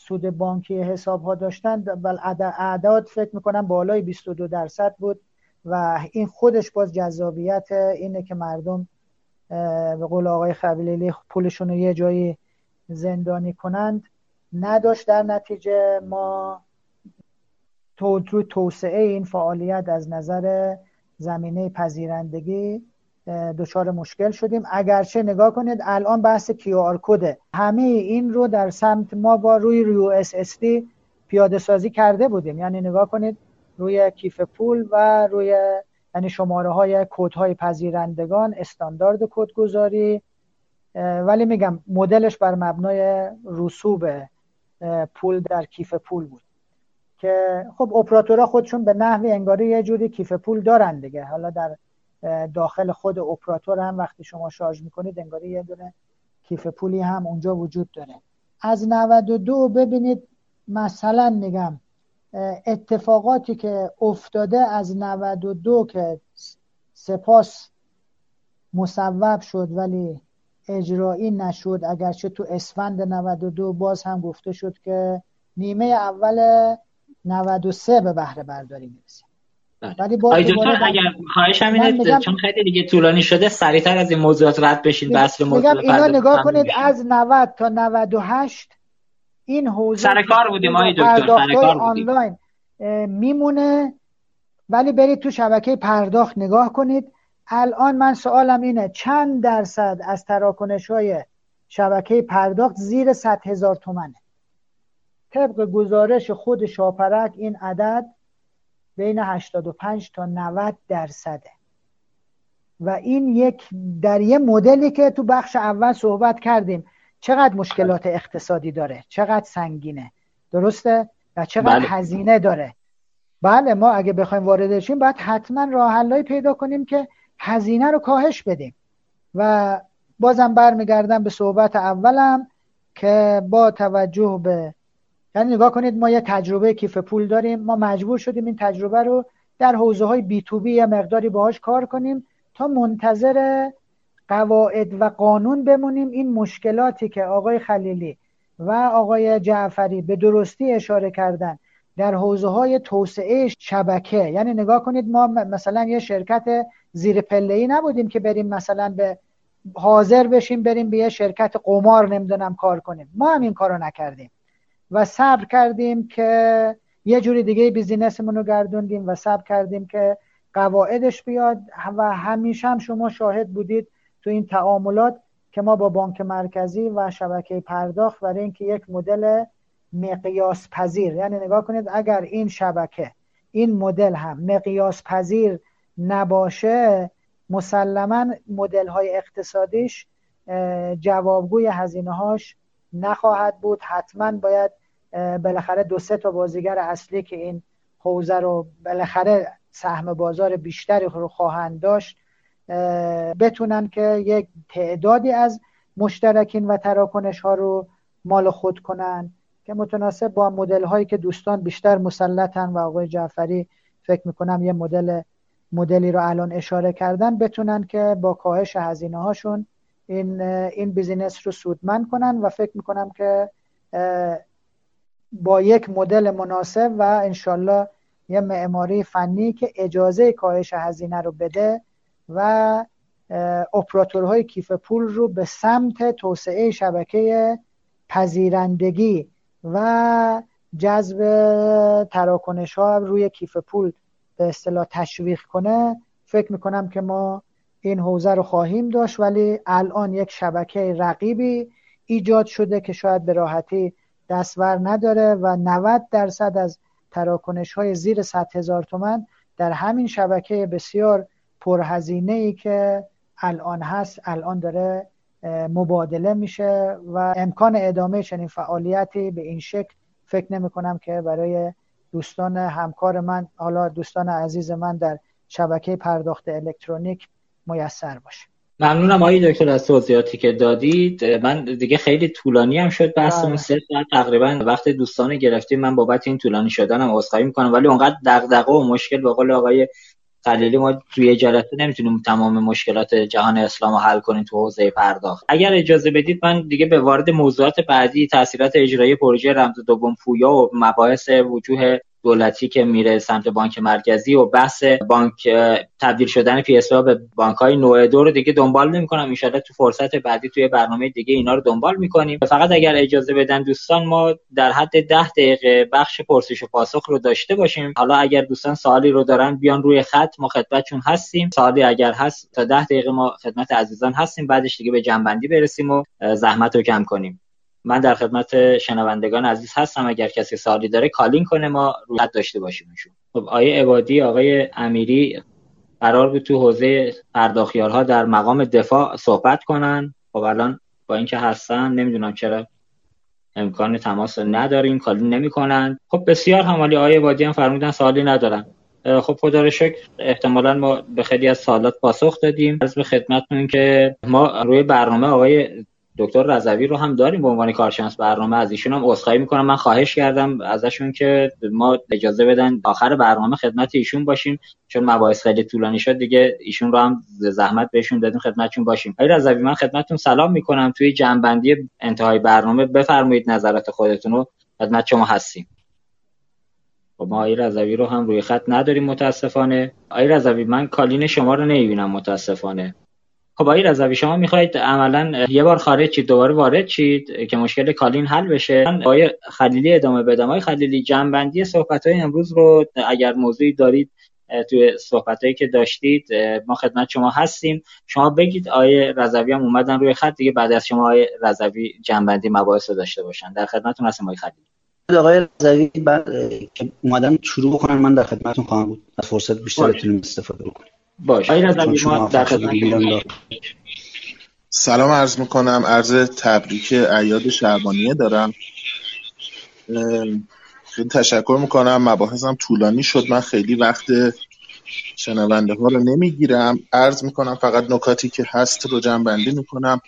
[0.00, 2.18] سود بانکی حساب ها داشتن بل
[2.58, 5.20] اعداد فکر می‌کنم بالای 22 درصد بود
[5.64, 8.88] و این خودش باز جذابیت اینه که مردم
[9.98, 12.38] به قول آقای خبیلیلی پولشون رو یه جایی
[12.88, 14.02] زندانی کنند.
[14.52, 16.60] نداشت در نتیجه ما
[17.96, 20.76] تو توسعه این فعالیت از نظر
[21.18, 22.82] زمینه پذیرندگی
[23.58, 24.62] دچار مشکل شدیم.
[24.70, 29.56] اگرچه نگاه کنید الان بحث کیو آر کده همه این رو در سمت ما با
[29.56, 30.88] روی اس دی
[31.28, 32.58] پیاده سازی کرده بودیم.
[32.58, 33.38] یعنی نگاه کنید
[33.78, 35.56] روی کیف پول و روی
[36.14, 40.22] یعنی شماره های کد های پذیرندگان استاندارد کدگذاری
[40.94, 44.06] ولی میگم مدلش بر مبنای رسوب
[45.14, 46.42] پول در کیف پول بود.
[47.18, 51.24] که خب اپراتورها خودشون به نحو انگاری یه جوری کیف پول دارن دیگه.
[51.24, 51.76] حالا در
[52.54, 55.94] داخل خود اپراتور هم وقتی شما شارژ می‌کنید انگاری یه دونه
[56.42, 58.14] کیف پولی هم اونجا وجود داره
[58.60, 60.28] از 92 ببینید
[60.68, 61.80] مثلا میگم
[62.66, 66.20] اتفاقاتی که افتاده از 92 که
[66.94, 67.68] سپاس
[68.74, 70.20] مصوب شد ولی
[70.68, 75.22] اجرایی نشد اگرچه تو اسفند 92 باز هم گفته شد که
[75.56, 76.76] نیمه اول
[77.24, 79.29] 93 به بهره برداری می‌رسیم بله.
[79.82, 81.02] ولی با اگر
[81.34, 85.78] خواهش اینه چون خیلی دیگه طولانی شده سریعتر از این موضوعات رد بشین بس موضوع
[85.78, 88.72] اینا نگاه کنید از 90 تا 98
[89.44, 92.08] این حوزه سر کار بودیم آقای دکتر سر کار بودیم.
[92.08, 92.36] آنلاین
[93.08, 93.94] میمونه.
[94.68, 97.12] ولی برید تو شبکه پرداخت نگاه کنید.
[97.48, 101.24] الان من سوالم اینه چند درصد از تراکنش های
[101.68, 104.14] شبکه پرداخت زیر 100 هزار تومنه؟
[105.30, 108.06] طبق گزارش خود شاپرک این عدد
[109.00, 111.50] بین 85 تا 90 درصده.
[112.80, 113.68] و این یک
[114.02, 116.84] در یه مدلی که تو بخش اول صحبت کردیم
[117.20, 120.12] چقدر مشکلات اقتصادی داره؟ چقدر سنگینه؟
[120.52, 121.88] درسته؟ و چقدر بله.
[121.88, 122.74] هزینه داره؟
[123.42, 128.42] بله ما اگه بخوایم وارد شیم باید حتما راه پیدا کنیم که هزینه رو کاهش
[128.42, 128.74] بدیم.
[129.34, 129.80] و
[130.18, 132.46] بازم برمیگردم به صحبت اولم
[132.94, 134.74] که با توجه به
[135.34, 137.60] یعنی نگاه کنید ما یه تجربه کیف پول داریم.
[137.60, 139.24] ما مجبور شدیم این تجربه رو
[139.58, 143.70] در حوزه های بی تو بی یه مقداری باهاش کار کنیم تا منتظر
[144.28, 148.16] قواعد و قانون بمونیم این مشکلاتی که آقای خلیلی
[148.58, 151.58] و آقای جعفری به درستی اشاره کردن
[151.96, 154.30] در حوزه های توسعه شبکه.
[154.30, 159.18] یعنی نگاه کنید ما مثلا یه شرکت زیر پله ای نبودیم که بریم مثلا به
[159.74, 163.08] حاضر بشیم بریم به یه شرکت قمار نمی‌دونم کار کنیم.
[163.14, 164.30] ما هم این کارو نکردیم.
[164.90, 170.18] و صبر کردیم که یه جوری دیگه بیزینسمون رو گردوندیم و صبر کردیم که
[170.54, 171.58] قواعدش بیاد
[171.96, 173.88] و همیشه هم شما شاهد بودید
[174.22, 175.20] تو این تعاملات
[175.52, 179.44] که ما با بانک مرکزی و شبکه پرداخت برای اینکه یک مدل
[179.92, 183.12] مقیاس پذیر یعنی نگاه کنید اگر این شبکه
[183.50, 185.58] این مدل هم مقیاس پذیر
[185.98, 187.10] نباشه
[187.50, 190.06] مسلما مدل های اقتصادیش
[191.00, 192.56] جوابگوی هزینه هاش
[192.92, 193.82] نخواهد بود.
[193.82, 194.70] حتما باید
[195.12, 197.62] بالاخره دو سه تا بازیگر اصلی که این
[197.98, 202.16] حوزه رو بالاخره سهم بازار بیشتری رو خواهند داشت
[203.40, 205.60] بتونن که یک تعدادی از
[205.96, 207.86] مشترکین و تراکنش ها رو
[208.24, 209.32] مال خود کنن
[209.64, 213.68] که متناسب با مدل هایی که دوستان بیشتر مسلطن و آقای جعفری
[214.02, 215.20] فکر می‌کنم یه مدل
[215.72, 219.66] مدلی رو الان اشاره کردن بتونن که با کاهش هزینه هاشون
[220.06, 223.50] این این بیزینس رو سودمند کنن و فکر می‌کنم که
[225.32, 227.88] با یک مدل مناسب و انشالله
[228.28, 231.80] یه معماری فنی که اجازه کاهش هزینه رو بده
[232.28, 232.84] و
[233.74, 237.58] اپراتورهای کیف پول رو به سمت توسعه شبکه
[238.08, 239.28] پذیرندگی
[239.64, 240.42] و
[240.78, 241.18] جذب
[242.04, 243.92] تراکنش ها روی کیف پول
[244.36, 246.00] به اصطلاح تشویق کنه.
[246.24, 247.42] فکر می‌کنم که ما
[247.80, 251.70] این حوزه رو خواهیم داشت ولی الان یک شبکه رقیبی
[252.06, 253.94] ایجاد شده که شاید به راحتی
[254.30, 256.78] دستور نداره و 90 درصد از
[257.10, 259.26] تراکنش های زیر 100 هزار تومن
[259.56, 261.26] در همین شبکه بسیار
[261.60, 263.04] پرهزینه ای که
[263.38, 265.06] الان هست الان داره
[265.68, 269.94] مبادله میشه و امکان ادامه چنین فعالیتی به این شکل
[270.26, 271.72] فکر نمی کنم که برای
[272.12, 275.18] دوستان همکار من حالا دوستان عزیز من در
[275.48, 277.28] شبکه پرداخت الکترونیک
[277.66, 278.49] میسر باشه.
[278.82, 281.24] ممنونم آقای دکتر از توضیحاتی که دادید.
[281.24, 283.48] من دیگه خیلی طولانی هم شد بحثمون.
[283.48, 283.56] بله.
[283.56, 285.80] سه ساعت تقریبا وقت دوستان گرفتیم.
[285.80, 287.72] من بابت این طولانی شدنم عذرخواهی می‌کنم.
[287.72, 289.88] ولی اونقدر دغدغه و مشکل به قول آقای
[290.44, 295.44] خلیلی ما توی جلسه نمی‌تونیم تمام مشکلات جهان اسلام رو حل کنیم تو حوزه پرداخت.
[295.48, 300.50] اگر اجازه بدید من دیگه به وارد موضوعات بعدی تاثیرات اجرایی پروژه رمز دوم پویا
[300.50, 305.48] و مباحث وجوه دولتی که میره سمت بانک مرکزی و بحث بانک
[306.00, 309.34] تبدیل شدن پی به بانک های نوع دو رو دیگه دنبال نمی‌کنم.
[309.42, 312.38] ان تو فرصت بعدی توی برنامه دیگه اینا رو دنبال می‌کنیم.
[312.48, 317.18] فقط اگر اجازه بدن دوستان ما در حد ده دقیقه بخش پرسش و پاسخ رو
[317.18, 317.94] داشته باشیم.
[317.96, 320.34] حالا اگر دوستان سوالی رو دارن بیان روی خط.
[320.38, 321.50] ما خدمتشون هستیم.
[321.54, 324.46] سوالی اگر هست تا ده دقیقه ما خدمت عزیزان هستیم.
[324.46, 327.40] بعدش دیگه به جنبندی برسیم و زحمت رو کم کنیم.
[327.84, 330.06] من در خدمت شنوندگان عزیز هستم.
[330.06, 333.12] اگر کسی سوالی داره کالین کنه ما روی داشته باشیمشون.
[333.32, 335.42] خب آیه عبادی آقای امیری
[336.00, 340.14] قرار بود تو حوزه پرداخیارها در مقام دفاع صحبت کنن.
[340.32, 342.66] خب الان با اینکه هستن نمی‌دونم چرا
[343.56, 345.98] امکان تماس نداریم کالین نمی‌کنن.
[346.08, 346.96] خب بسیار همالی.
[346.96, 348.66] آیه عبادی هم فرمودن سوالی ندارن.
[349.04, 352.78] خب خدا رو شکر احتمالا ما به خیلی از سوالات پاسخ دادیم.
[352.80, 355.84] از به خدمتتون که ما روی برنامه آقای
[356.20, 358.56] دکتر رضوی رو هم داریم به عنوان کارشناس برنامه.
[358.56, 359.66] از ایشون هم عذرخواهی می‌کنم.
[359.66, 364.60] من خواهش کردم ازشون که ما اجازه بدن آخر برنامه خدمت ایشون باشیم.
[364.88, 369.14] چون مباحث خیلی طولانی شد دیگه ایشون رو هم زحمت بهشون دادیم خدمتشون باشیم.
[369.18, 370.92] آقای رضوی من خدمتتون سلام می‌کنم.
[370.96, 374.48] توی جنبندی انتهای برنامه بفرمایید نظرات خودتون رو.
[374.78, 375.68] خدمت شما هستیم.
[377.18, 379.92] خب ما آقای رضوی رو هم روی خط نداریم متاسفانه.
[380.10, 382.94] آقای رضوی من کالین شما رو نمی‌بینم متاسفانه.
[383.60, 387.92] خب آقای رضوی شما می‌خواید عملا یه بار خارج چید دوباره وارد چید که مشکل
[387.92, 388.84] کالین حل بشه.
[389.00, 390.44] آقای خلیلی ادامه بدم.
[390.44, 394.10] آقای خلیلی جنبندی صحبت های امروز رو اگر موضوعی دارید
[394.70, 396.28] توی صحبتایی که داشتید
[396.66, 397.82] ما خدمت شما هستیم.
[398.06, 402.48] شما بگید آیه رضوی هم اومدن روی خط دیگه بعد از شما آیه رضوی جنبندی
[402.48, 403.52] مباحث داشته باشن.
[403.52, 405.18] در خدمتتون هستم آقای خلیلی.
[405.18, 406.24] آقای رضوی بعد
[406.74, 409.02] که اومدن شروع بکنن من در خدمتتون خواهم بود.
[409.18, 410.92] از فرصت بیشتر بتونیم استفاده بکنیم.
[411.24, 411.50] باش.
[411.50, 412.74] آقای رضوی ما در خدمت
[414.70, 415.84] سلام عرض می‌کنم.
[415.86, 418.52] عرض تبریک عیاد شعبانیه دارم.
[420.84, 422.08] خیلی تشکر می‌کنم.
[422.08, 423.24] مباحثم طولانی شد.
[423.28, 424.04] من خیلی وقت
[425.16, 426.78] شنونده ها رو نمی‌گیرم.
[426.92, 430.00] عرض می‌کنم فقط نکاتی که هست رو جنبندی می‌کنم.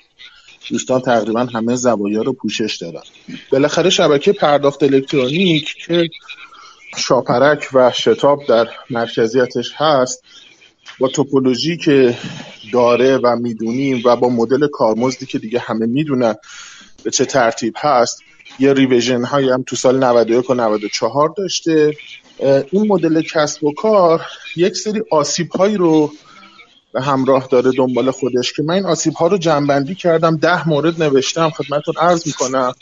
[0.70, 3.02] دوستان تقریبا همه زوایا رو پوشش دارن
[3.52, 6.08] بالاخره شبکه پرداخت الکترونیک که
[6.96, 10.24] شاپرک و شتاب در مرکزیتش هست
[11.02, 12.16] با توپولوژی که
[12.72, 16.34] داره و می‌دونیم و با مدل کارمزدی که دیگه همه می‌دونن
[17.04, 18.22] به چه ترتیب هست
[18.58, 21.94] یه ریویژن هایی هم تو سال 91 و 94 داشته.
[22.70, 24.22] این مدل کسب و کار
[24.56, 26.12] یک سری آسیب هایی رو
[26.92, 31.02] به همراه داره دنبال خودش که من این آسیب ها رو جنبندی کردم ده مورد
[31.02, 32.72] نوشتم خدمتون عرض می‌کنم.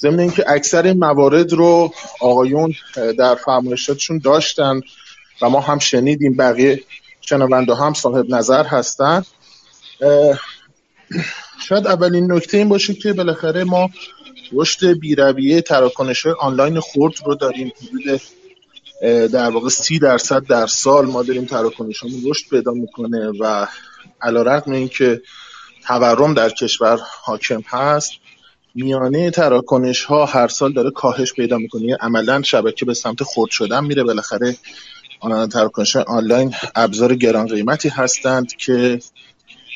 [0.00, 2.74] ضمن اینکه اکثر این موارد رو آقایون
[3.18, 4.80] در فرمایشاتشون داشتن
[5.42, 6.82] و ما هم شنیدیم بقیه
[7.28, 9.24] شنونده هم صاحب نظر هستن.
[11.68, 13.90] شاید اولین نکته این باشه که بالاخره ما
[14.52, 17.72] رشد بیرویه تراکنش آنلاین خورد رو داریم.
[17.76, 18.20] حدود
[19.32, 23.66] در واقع سی درصد در سال ما داریم تراکنش رشد پیدا می‌کنه و
[24.22, 25.22] علا رقم این که
[25.86, 28.12] تورم در کشور حاکم هست
[28.74, 31.82] میانه تراکنش ها هر سال داره کاهش پیدا می‌کنه.
[31.82, 34.04] یعنی عملا شبکه به سمت خورد شدن میره.
[34.04, 34.56] بالاخره
[35.52, 38.98] تراکنش آنلاین ابزار گران قیمتی هستند که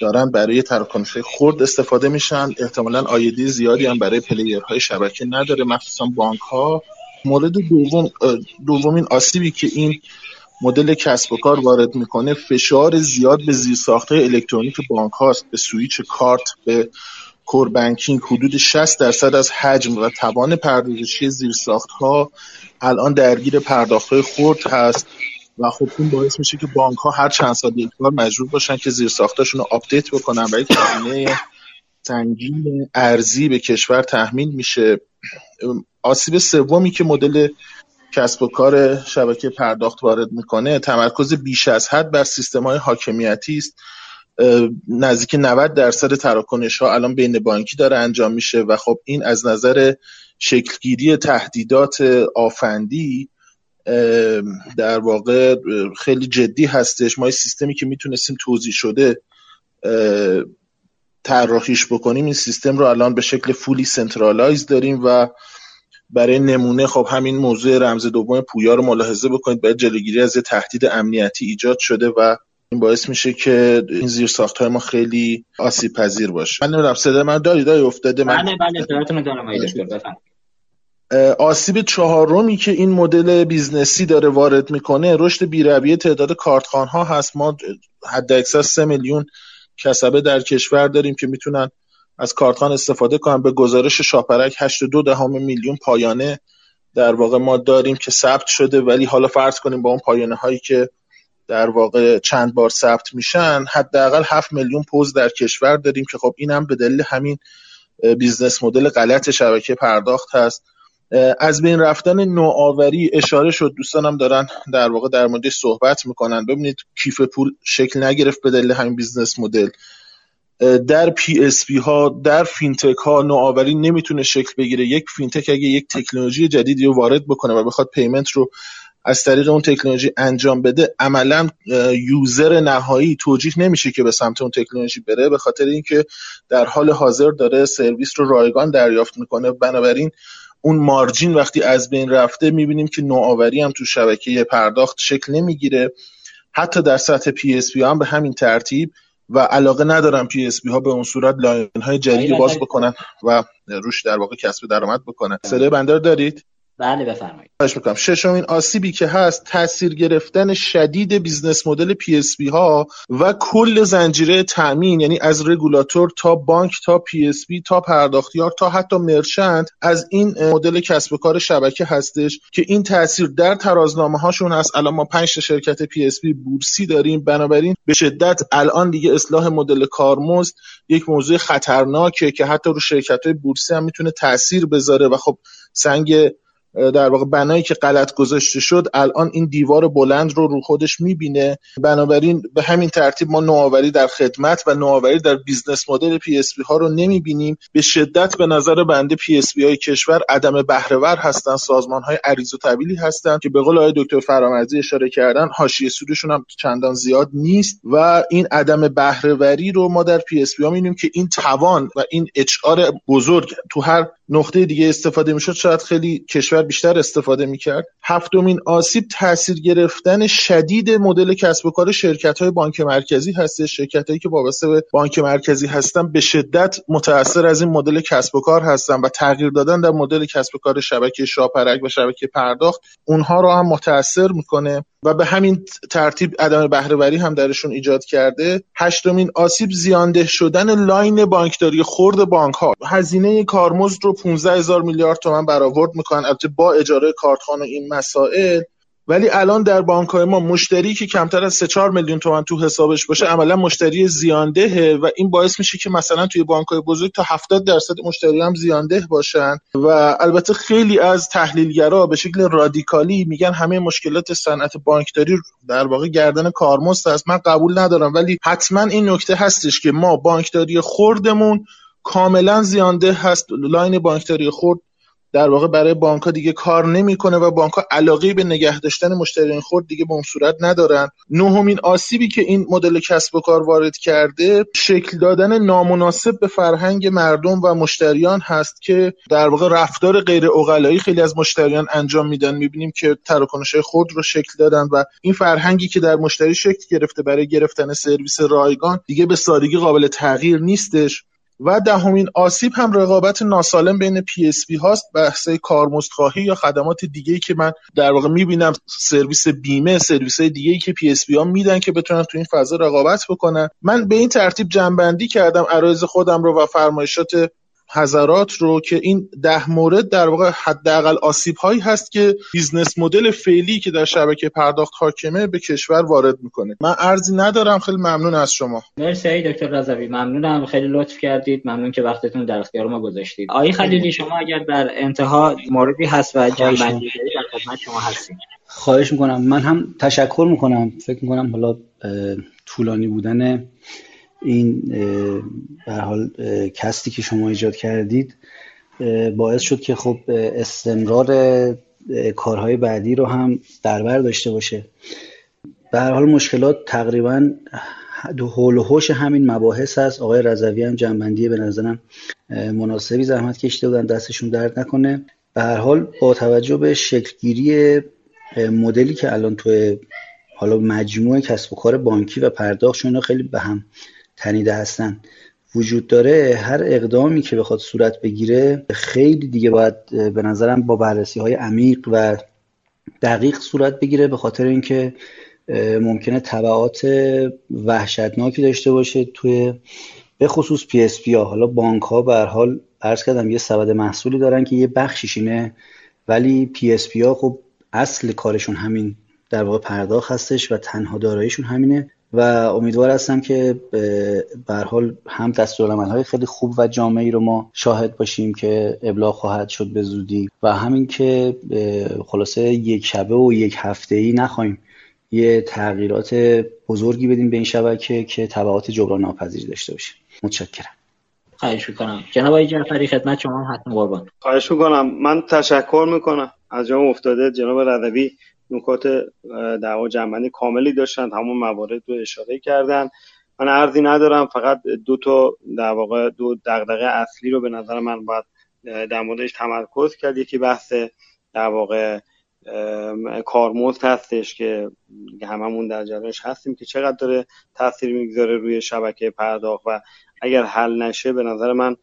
[0.00, 2.54] دارن برای تراکنش خرد استفاده میشن.
[2.58, 6.82] احتمالا عایدی زیادی هم برای player های شبکه نداره مخصوصا بانک ها
[7.24, 8.10] مورد دوم
[8.66, 10.00] دومین آسیبی که این
[10.62, 15.44] مدل کسب و کار وارد می‌کنه فشار زیاد به زیرساختهای الکترونیک بانک هاست.
[15.50, 16.88] به سویچ کارت به
[17.46, 22.30] core banking حدود 60 درصد از حجم و توان پردازشی زیرساخت ها
[22.80, 25.06] الان درگیر پرداخت های خرد هست.
[25.60, 28.76] و خب این باعث میشه که بانک ها هر چند سال یک بار مجبور باشن
[28.76, 30.68] که زیر ساختاشون رو update بکنن و یک
[32.02, 35.00] سنگین ارزی به کشور تحمیل میشه.
[36.02, 37.48] آسیب سومی که مدل
[38.14, 43.58] کسب و کار شبکه پرداخت وارد می‌کنه تمرکز بیش از حد بر سیستم های حاکمیتی
[43.58, 43.74] است.
[44.88, 49.46] نزدیک 90 درصد تراکنش ها الان بین بانکی داره انجام میشه و خب این از
[49.46, 49.94] نظر
[50.38, 52.00] شکلگیری تهدیدات
[52.34, 53.29] آفندی
[54.76, 55.56] در واقع
[55.98, 57.18] خیلی جدی هستش.
[57.18, 59.20] ما سیستمی که می‌تونستیم توزیع شده
[61.22, 65.26] طراحیش بکنیم این سیستم رو الان به شکل fully centralized داریم و
[66.10, 69.60] برای نمونه خب همین موضوع رمز دوم پویا رو ملاحظه بکنید.
[69.60, 72.36] برای جلوگیری از یه تهدید امنیتی ایجاد شده و
[72.68, 76.66] این باعث میشه که این زیر ساخت های ما خیلی آسیب پذیر باشه.
[76.66, 80.16] من نمی‌دونم صدای من داری؟ داری افتاده؟ من بله بله دارم
[81.38, 87.04] آسیب چهارمی که این مدل business ی داره وارد می‌کنه رشد بیرویه تعداد کارتخوان ها
[87.04, 87.36] هست.
[87.36, 87.56] ما
[88.10, 89.26] حد اکثر سه میلیون
[89.76, 91.70] کسبه در کشور داریم که می‌تونن
[92.18, 93.42] از کارتخوان استفاده کنن.
[93.42, 96.40] به گزارش شاپرک 8.2 دهم میلیون پایانه
[96.94, 100.58] در واقع ما داریم که ثبت شده ولی حالا فرض کنیم با اون پایانه هایی
[100.58, 100.88] که
[101.48, 106.34] در واقع چند بار ثبت میشن حداقل 7 میلیون پوز در کشور داریم که خب
[106.38, 107.38] این هم به دلیل همین
[108.18, 110.62] business model غلط شبکه پرداخت هست.
[111.40, 113.72] از بین رفتن نوآوری اشاره شد.
[113.76, 116.46] دوستانم دارن در واقع در مورد صحبت می‌کنن.
[116.46, 119.68] ببینید کیف پول شکل نگرفت به دلیل همین business model.
[120.88, 124.86] در PSP ها در فینتک ها نوآوری نمی‌تونه شکل بگیره.
[124.86, 128.50] یک فینتک اگه یک تکنولوژی جدیدی رو وارد بکنه و بخواد payment رو
[129.04, 131.48] از طریق اون تکنولوژی انجام بده عملا
[132.08, 136.04] user نهایی توجیه نمیشه که به سمت اون تکنولوژی بره به خاطر اینکه
[136.48, 139.52] در حال حاضر داره سرویس رو رایگان دریافت می‌کنه.
[139.52, 140.10] بنابراین
[140.60, 145.92] اون margin وقتی از بین رفته می‌بینیم که نوآوری هم تو شبکه پرداخت شکل نمی‌گیره.
[146.52, 148.92] حتی در سطح PSP هم به همین ترتیب
[149.28, 154.02] و علاقه ندارن PSP ها به اون صورت line های جدیدی باز بکنن و روش
[154.02, 155.38] در واقع کسب درآمد بکنن.
[155.44, 156.44] صدای بنده رو دارید؟
[156.80, 157.50] بله بفرمایید.
[157.60, 157.94] خواهش می‌کنم.
[157.94, 165.00] ششمین آسیبی که هست تاثیر گرفتن شدید business model PSP ها و کل زنجیره تامین
[165.00, 170.80] یعنی از رگولاتور تا بانک تا PSP تا پرداختیار تا حتی merchant از این مدل
[170.80, 174.76] کسب و کار شبکه هستش که این تاثیر در ترازنامه هاشون هست.
[174.76, 177.24] الان ما 5 شرکت PSP بورسی داریم.
[177.24, 180.54] بنابراین به شدت الان دیگه اصلاح مدل کارمزد
[180.88, 185.38] یک موضوع خطرناکه که حتی رو شرکت های بورسی هم می‌تونه تاثیر بذاره و خب
[185.72, 186.30] سنگ
[186.74, 191.58] در واقع بنایی که غلط گذاشته شد الان این دیوار بلند رو رو خودش می‌بینه.
[191.80, 196.76] بنابراین به همین ترتیب ما نوآوری در خدمت و نوآوری در business model PSP ها
[196.76, 197.56] رو نمی‌بینیم.
[197.72, 202.58] به شدت به نظر بنده PSP های کشور عدم بهرهور هستن سازمان های عریض و
[202.58, 207.28] طویلی هستن که به قول آقای دکتر فرامرزی اشاره کردن حاشیه سودشون هم چندان زیاد
[207.32, 212.02] نیست و این عدم بهرهوری رو ما در PSP ها می‌بینیم که این توان و
[212.10, 212.54] این HR
[213.08, 217.84] بزرگ تو هر نقطه دیگه استفاده می‌شد شاید خیلی کشور بیشتر استفاده می‌کرد.
[218.02, 223.76] هفتمین آسیب تاثیر گرفتن شدید مدل کسب و کار شرکت های بانک مرکزی هستش.
[223.76, 228.34] شرکت هایی که وابسته به بانک مرکزی هستن به شدت متاثر از این مدل کسب
[228.34, 232.26] و کار هستن و تغییر دادن در مدل کسب و کار شبکه شاپرک و شبکه
[232.26, 232.80] پرداخت.
[233.04, 234.84] اونها رو هم متاثر می‌کنه.
[235.04, 238.62] و به همین ترتیب عدم بهرهوری هم درشون ایجاد کرده.
[238.76, 245.18] هشتمین آسیب زیانده شدن line بانکداری خرد بانک ها هزینه کارمزد رو 15 هزار میلیارد
[245.18, 246.24] تومن برآورد می‌کنن.
[246.24, 248.62] البته با اجاره کارتخوان‌ها این مسائل
[249.10, 252.64] ولی الان در بانک های ما مشتری که کمتر از 3 4 میلیون تومن تو
[252.64, 257.12] حسابش باشه عملا مشتری زیانده و این باعث میشه که مثلا توی بانک های بزرگ
[257.12, 259.56] تا 70 درصد مشتری هم زیانده باشن.
[259.74, 259.86] و
[260.20, 265.36] البته خیلی از تحلیلگرا به شکل رادیکالی میگن همه مشکلات صنعت بانکداری
[265.68, 267.28] در واقع گردن کارمزد است.
[267.28, 271.64] من قبول ندارم ولی حتما این نکته هستش که ما بانکداری خوردمون
[272.02, 273.46] کاملا زیانده هست.
[273.50, 274.80] لاین بانکداری خورد
[275.32, 279.14] در واقع برای بانک ها دیگه کار نمی‌کنه و بانک ها علاقه به نگه داشتن
[279.14, 281.08] مشتریان خود دیگه به اون صورت ندارن.
[281.30, 287.06] نهمین آسیبی که این مدل کسب و کار وارد کرده شکل دادن نامناسب به فرهنگ
[287.06, 292.54] مردم و مشتریان هست که در واقع رفتار غیر اوغلایی خیلی از مشتریان انجام میدن.
[292.54, 297.22] می‌بینیم که تراکنش خود رو شکل دادن و این فرهنگی که در مشتری شکل گرفته
[297.22, 301.24] برای گرفتن سرویس رایگان دیگه به سادگی قابل تغییر نیستش.
[301.60, 307.54] و دهمین آسیب هم رقابت ناسالم بین PSP هاست بحث کارمزدخواهی یا خدمات دیگه که
[307.54, 312.38] من در واقع می‌بینم سرویس بیمه سرویس دیگه که PSP ها میدن که بتونن تو
[312.38, 313.68] این فضا رقابت بکنن.
[313.82, 317.50] من به این ترتیب جمع‌بندی کردم عرایض خودم رو و فرمایشات
[317.92, 323.30] حضرات رو که این ده مورد در واقع حداقل آسیب هایی هست که business model
[323.30, 326.76] فعلی که در شبکه پرداخت حاکمه به کشور وارد می‌کنه.
[326.80, 328.82] من عرضی ندارم خیلی ممنون از شما.
[328.96, 330.66] مرسی دکتر رضوی ممنونم.
[330.66, 331.62] خیلی لطف کردید.
[331.64, 333.50] ممنون که وقتتون در اختیار ما گذاشتید.
[333.50, 338.36] آقای خلیلی شما اگر در انتها موردی هست و جنبندی در خدمت شما هستید
[338.66, 339.42] خواهش می‌کنم.
[339.42, 340.92] من هم تشکر می‌کنم.
[341.06, 341.76] فکر می‌کنم حالا
[342.66, 343.68] طولانی بودن
[344.42, 344.80] این
[345.86, 346.30] به حال
[346.74, 348.36] کستی که شما ایجاد کردید
[349.36, 351.28] باعث شد که خب استمرار
[352.36, 354.84] کارهای بعدی رو هم در بر داشته باشه.
[355.92, 357.50] به هر حال مشکلات تقریبا
[358.36, 360.22] دو حول و حوش همین مباحث هست.
[360.22, 362.00] آقای رضوی هم جنبندی به نظرم
[362.50, 365.24] مناسبی زحمت کشیده بودن دستشون درد نکنه.
[365.54, 368.00] به هر حال با توجه به شکلگیری
[368.56, 369.98] مدلی که الان توی
[370.56, 373.84] حالا مجموعه کسب و کار بانکی و پرداختشون خیلی به هم
[374.40, 375.20] تنیده هستن.
[375.74, 379.94] وجود داره هر اقدامی که بخواد صورت بگیره خیلی دیگه باید
[380.34, 382.36] به نظرم با بررسی های عمیق و
[383.22, 385.14] دقیق صورت بگیره به خاطر اینکه
[386.00, 387.06] ممکنه تبعات
[387.70, 389.74] وحشتناکی داشته باشه توی
[390.38, 391.44] به خصوص PSP ها.
[391.44, 395.74] حالا بانک ها به حال عرض کردم یه سبد محصولی دارن که یه بخشیش اینه
[396.28, 397.58] ولی PSP ها خب
[397.92, 399.16] اصل کارشون همین
[399.50, 402.10] در واقع پرداخت هستش و تنها داراییشون همینه.
[402.32, 403.80] و امیدوار هستم که
[404.66, 405.52] به حال هم
[405.90, 410.48] های خیلی خوب و جامعی رو ما شاهد باشیم که ابلاغ خواهد شد به زودی
[410.62, 411.56] و همین که
[412.26, 414.78] خلاصه یک شبه و یک هفته ای نخواهیم
[415.30, 416.34] یه تغییرات
[416.88, 420.14] بزرگی بدیم به این شبکه که تبعات جبران ناپذیر داشته باشه.
[420.42, 420.90] متشکرم.
[421.56, 422.24] خواهش می‌کنم.
[422.32, 424.26] جناب آقای جعفری خدمت شما حتما قربان.
[424.38, 425.22] خواهش می‌کنم.
[425.22, 426.50] من تشکر می‌کنم.
[426.70, 428.30] از جام افتاده جناب رضوی.
[428.70, 429.06] نکات
[429.82, 433.08] دعوا جنبندی کاملی داشتن تمام موارد رو اشاره کردن.
[433.58, 438.24] من عرضی ندارم فقط دو تا در واقع دو دغدغه اصلی رو به نظر من
[438.24, 438.44] باید
[438.84, 440.38] در موردش تمرکز کرد.
[440.38, 440.92] یکی بحث
[441.52, 442.18] در واقع
[443.46, 444.90] کارمزد هستش که
[445.42, 450.00] هممون در جریانش هستیم که چقدر داره تاثیر می‌گذاره روی شبکه پرداخت و
[450.42, 451.96] اگر حل نشه به نظر من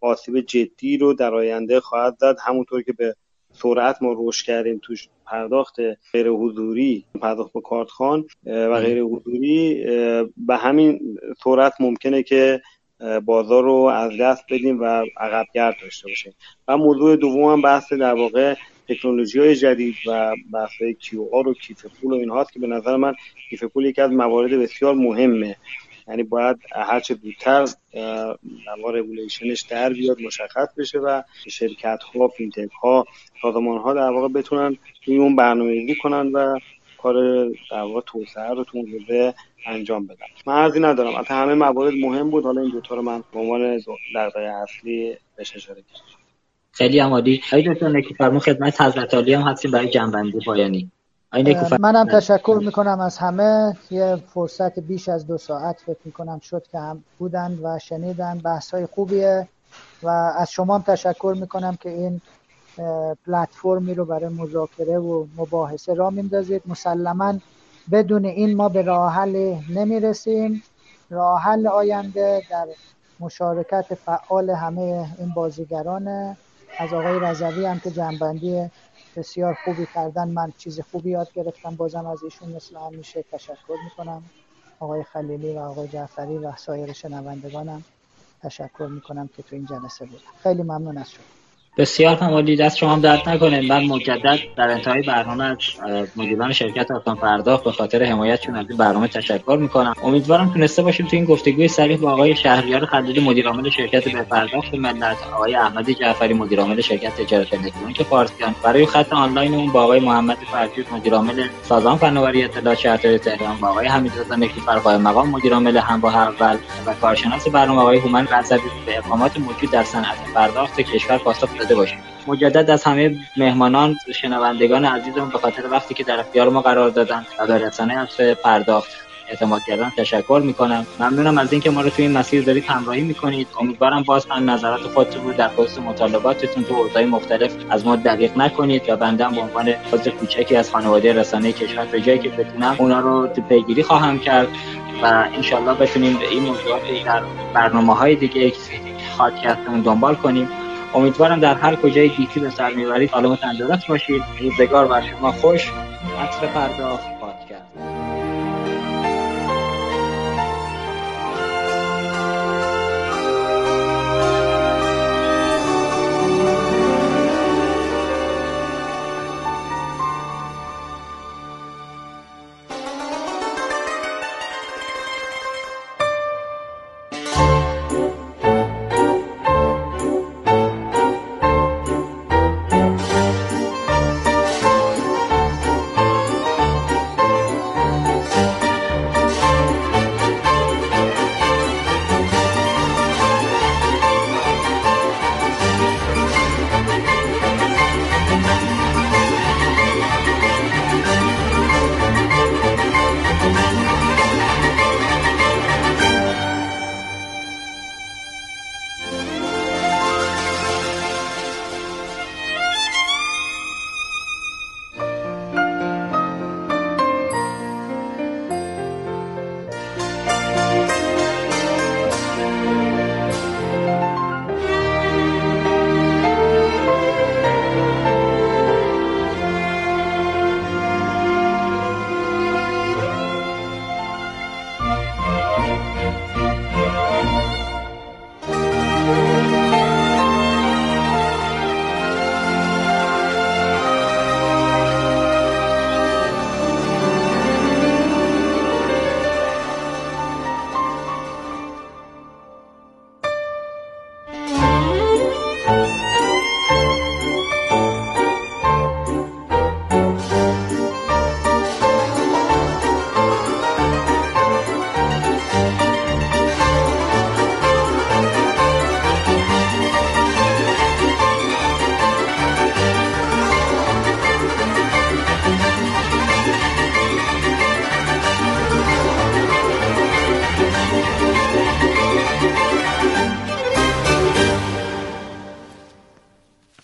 [0.00, 2.36] آسیب جدی رو در آینده خواهد زد.
[2.46, 3.14] همونطور که به
[3.62, 5.76] سرعت ما روش کردیم توش پرداخت
[6.12, 9.84] غیر حضوری پرداخت به کارتخان و غیر حضوری
[10.36, 12.62] به همین سرعت ممکنه که
[13.24, 16.32] بازار رو از دست بدیم و عقبگرد داشته باشیم.
[16.68, 18.54] و موضوع دوم هم بحث در واقع
[18.88, 23.14] تکنولوژی های جدید و بحث QR و کیف پول و اینهاست که به نظر من
[23.50, 25.56] کیف پول یکی از موارد بسیار مهمه.
[26.08, 32.70] یعنی باید هرچه زودتر در regulation ش در بیاد مشخص بشه و شرکت ها فینتک
[32.82, 33.04] ها
[33.42, 36.58] سازمان ها در واقع بتونن توی اون برنامه‌ریزی کنن و
[36.98, 39.34] کار در واقع توسعه رو تو حوزه
[39.66, 40.26] انجام بدن.
[40.46, 41.14] من عرضی ندارم.
[41.14, 42.44] البته همه موارد مهم بود.
[42.44, 43.80] حالا این دوتا رو من به عنوان
[44.14, 46.04] دغدغه اصلی بهش اشاره کردم.
[46.72, 47.42] خیلی هم عالی.
[47.52, 50.90] آقای دکتر نکی فرمون خدمت حضرت عالی هم هستیم برای جنبندی پایانی.
[51.80, 53.76] منم تشکر می‌کنم از همه.
[53.90, 58.38] یه فرصت بیش از دو ساعت فکر می‌کنم شد که هم بودند و شنیدن.
[58.38, 59.48] بحث های خوبیه
[60.02, 62.20] و از شما هم تشکر می‌کنم که این
[63.26, 67.34] پلتفرمی رو برای مذاکره و مباحثه را میندازید مسلما
[67.92, 70.62] بدون این ما به راه حل نمی‌رسیم.
[71.10, 72.66] راه حل آینده در
[73.20, 76.36] مشارکت فعال همه این بازیگران.
[76.78, 78.70] از آقای رضوی هم که جنبندی
[79.16, 80.28] بسیار خوبی کردن.
[80.28, 81.76] من چیز خوبی یاد گرفتم.
[81.76, 84.30] بازم از ایشون مثل همیشه تشکر می‌کنم.
[84.80, 87.86] آقای خلیلی و آقای جعفری و سایر شنوندگانم
[88.42, 91.43] تشکر می‌کنم که تو این جلسه بودم خیلی ممنون از شما.
[91.76, 93.60] بسیار عالی دست شما هم درد نکنه.
[93.60, 95.56] من مجدد در انتهای برنامه از
[96.16, 99.94] مدیران شرکت آسان پرداخت به خاطر حمایتشون از این برنامه تشکر می‌کنم.
[100.04, 104.22] امیدوارم تونسته باشیم تو این گفتگوی صریح با آقای شهریار خلیلی مدیر عامل شرکت به
[104.22, 108.54] پرداخت ملت آقای احمد جعفری مدیر عامل شرکت تجارت الکترونیک فارسیان.
[108.62, 113.56] برای خط آنلاین اون با آقای محمد فرجی مدیر عامل سازمان فناوری اطلاعات شهرداری تهران
[113.60, 118.26] با آقای حمیدرضا نکیفر قائم مقام مدیر عامل همراه اول و کارشناس برنامه آقای هومن
[118.26, 118.60] رضوی.
[118.86, 124.84] به اقامات موجود در صنعت پرداخت کشور پاسخ داده باشیم مجدد از همه مهمانان شنوندگان
[124.84, 128.90] عزیزم به خاطر وقتی که در اختیار ما قرار دادن و به رسانه از پرداخت
[129.28, 130.86] اعتماد کردن تشکر می‌کنم.
[131.00, 133.48] ممنونم از اینکه ما رو توی این مسیر دارید همراهی می‌کنید.
[133.60, 138.38] امیدوارم باز هم نظرات خودتون رو در خصوص مطالباتتون تو حوزه‌های مختلف از ما دقیق
[138.38, 142.76] نکنید و بنده به عنوان عضو کوچکی از خانواده رسانه کشور به جایی که بتونم
[142.78, 144.48] اونا رو تو پیگیری خواهم کرد
[145.02, 147.22] و انشالله بتونیم این موضوعات در
[147.54, 148.52] برنامه های دیگه
[149.18, 150.48] خاطیتمون دنبال کنیم.
[150.94, 154.22] امیدوارم در هر کجای گیتی به سر می‌برید و تندرست باشید.
[154.40, 155.70] روزگار بر شما خوش.
[156.20, 157.13] عطر پرداخت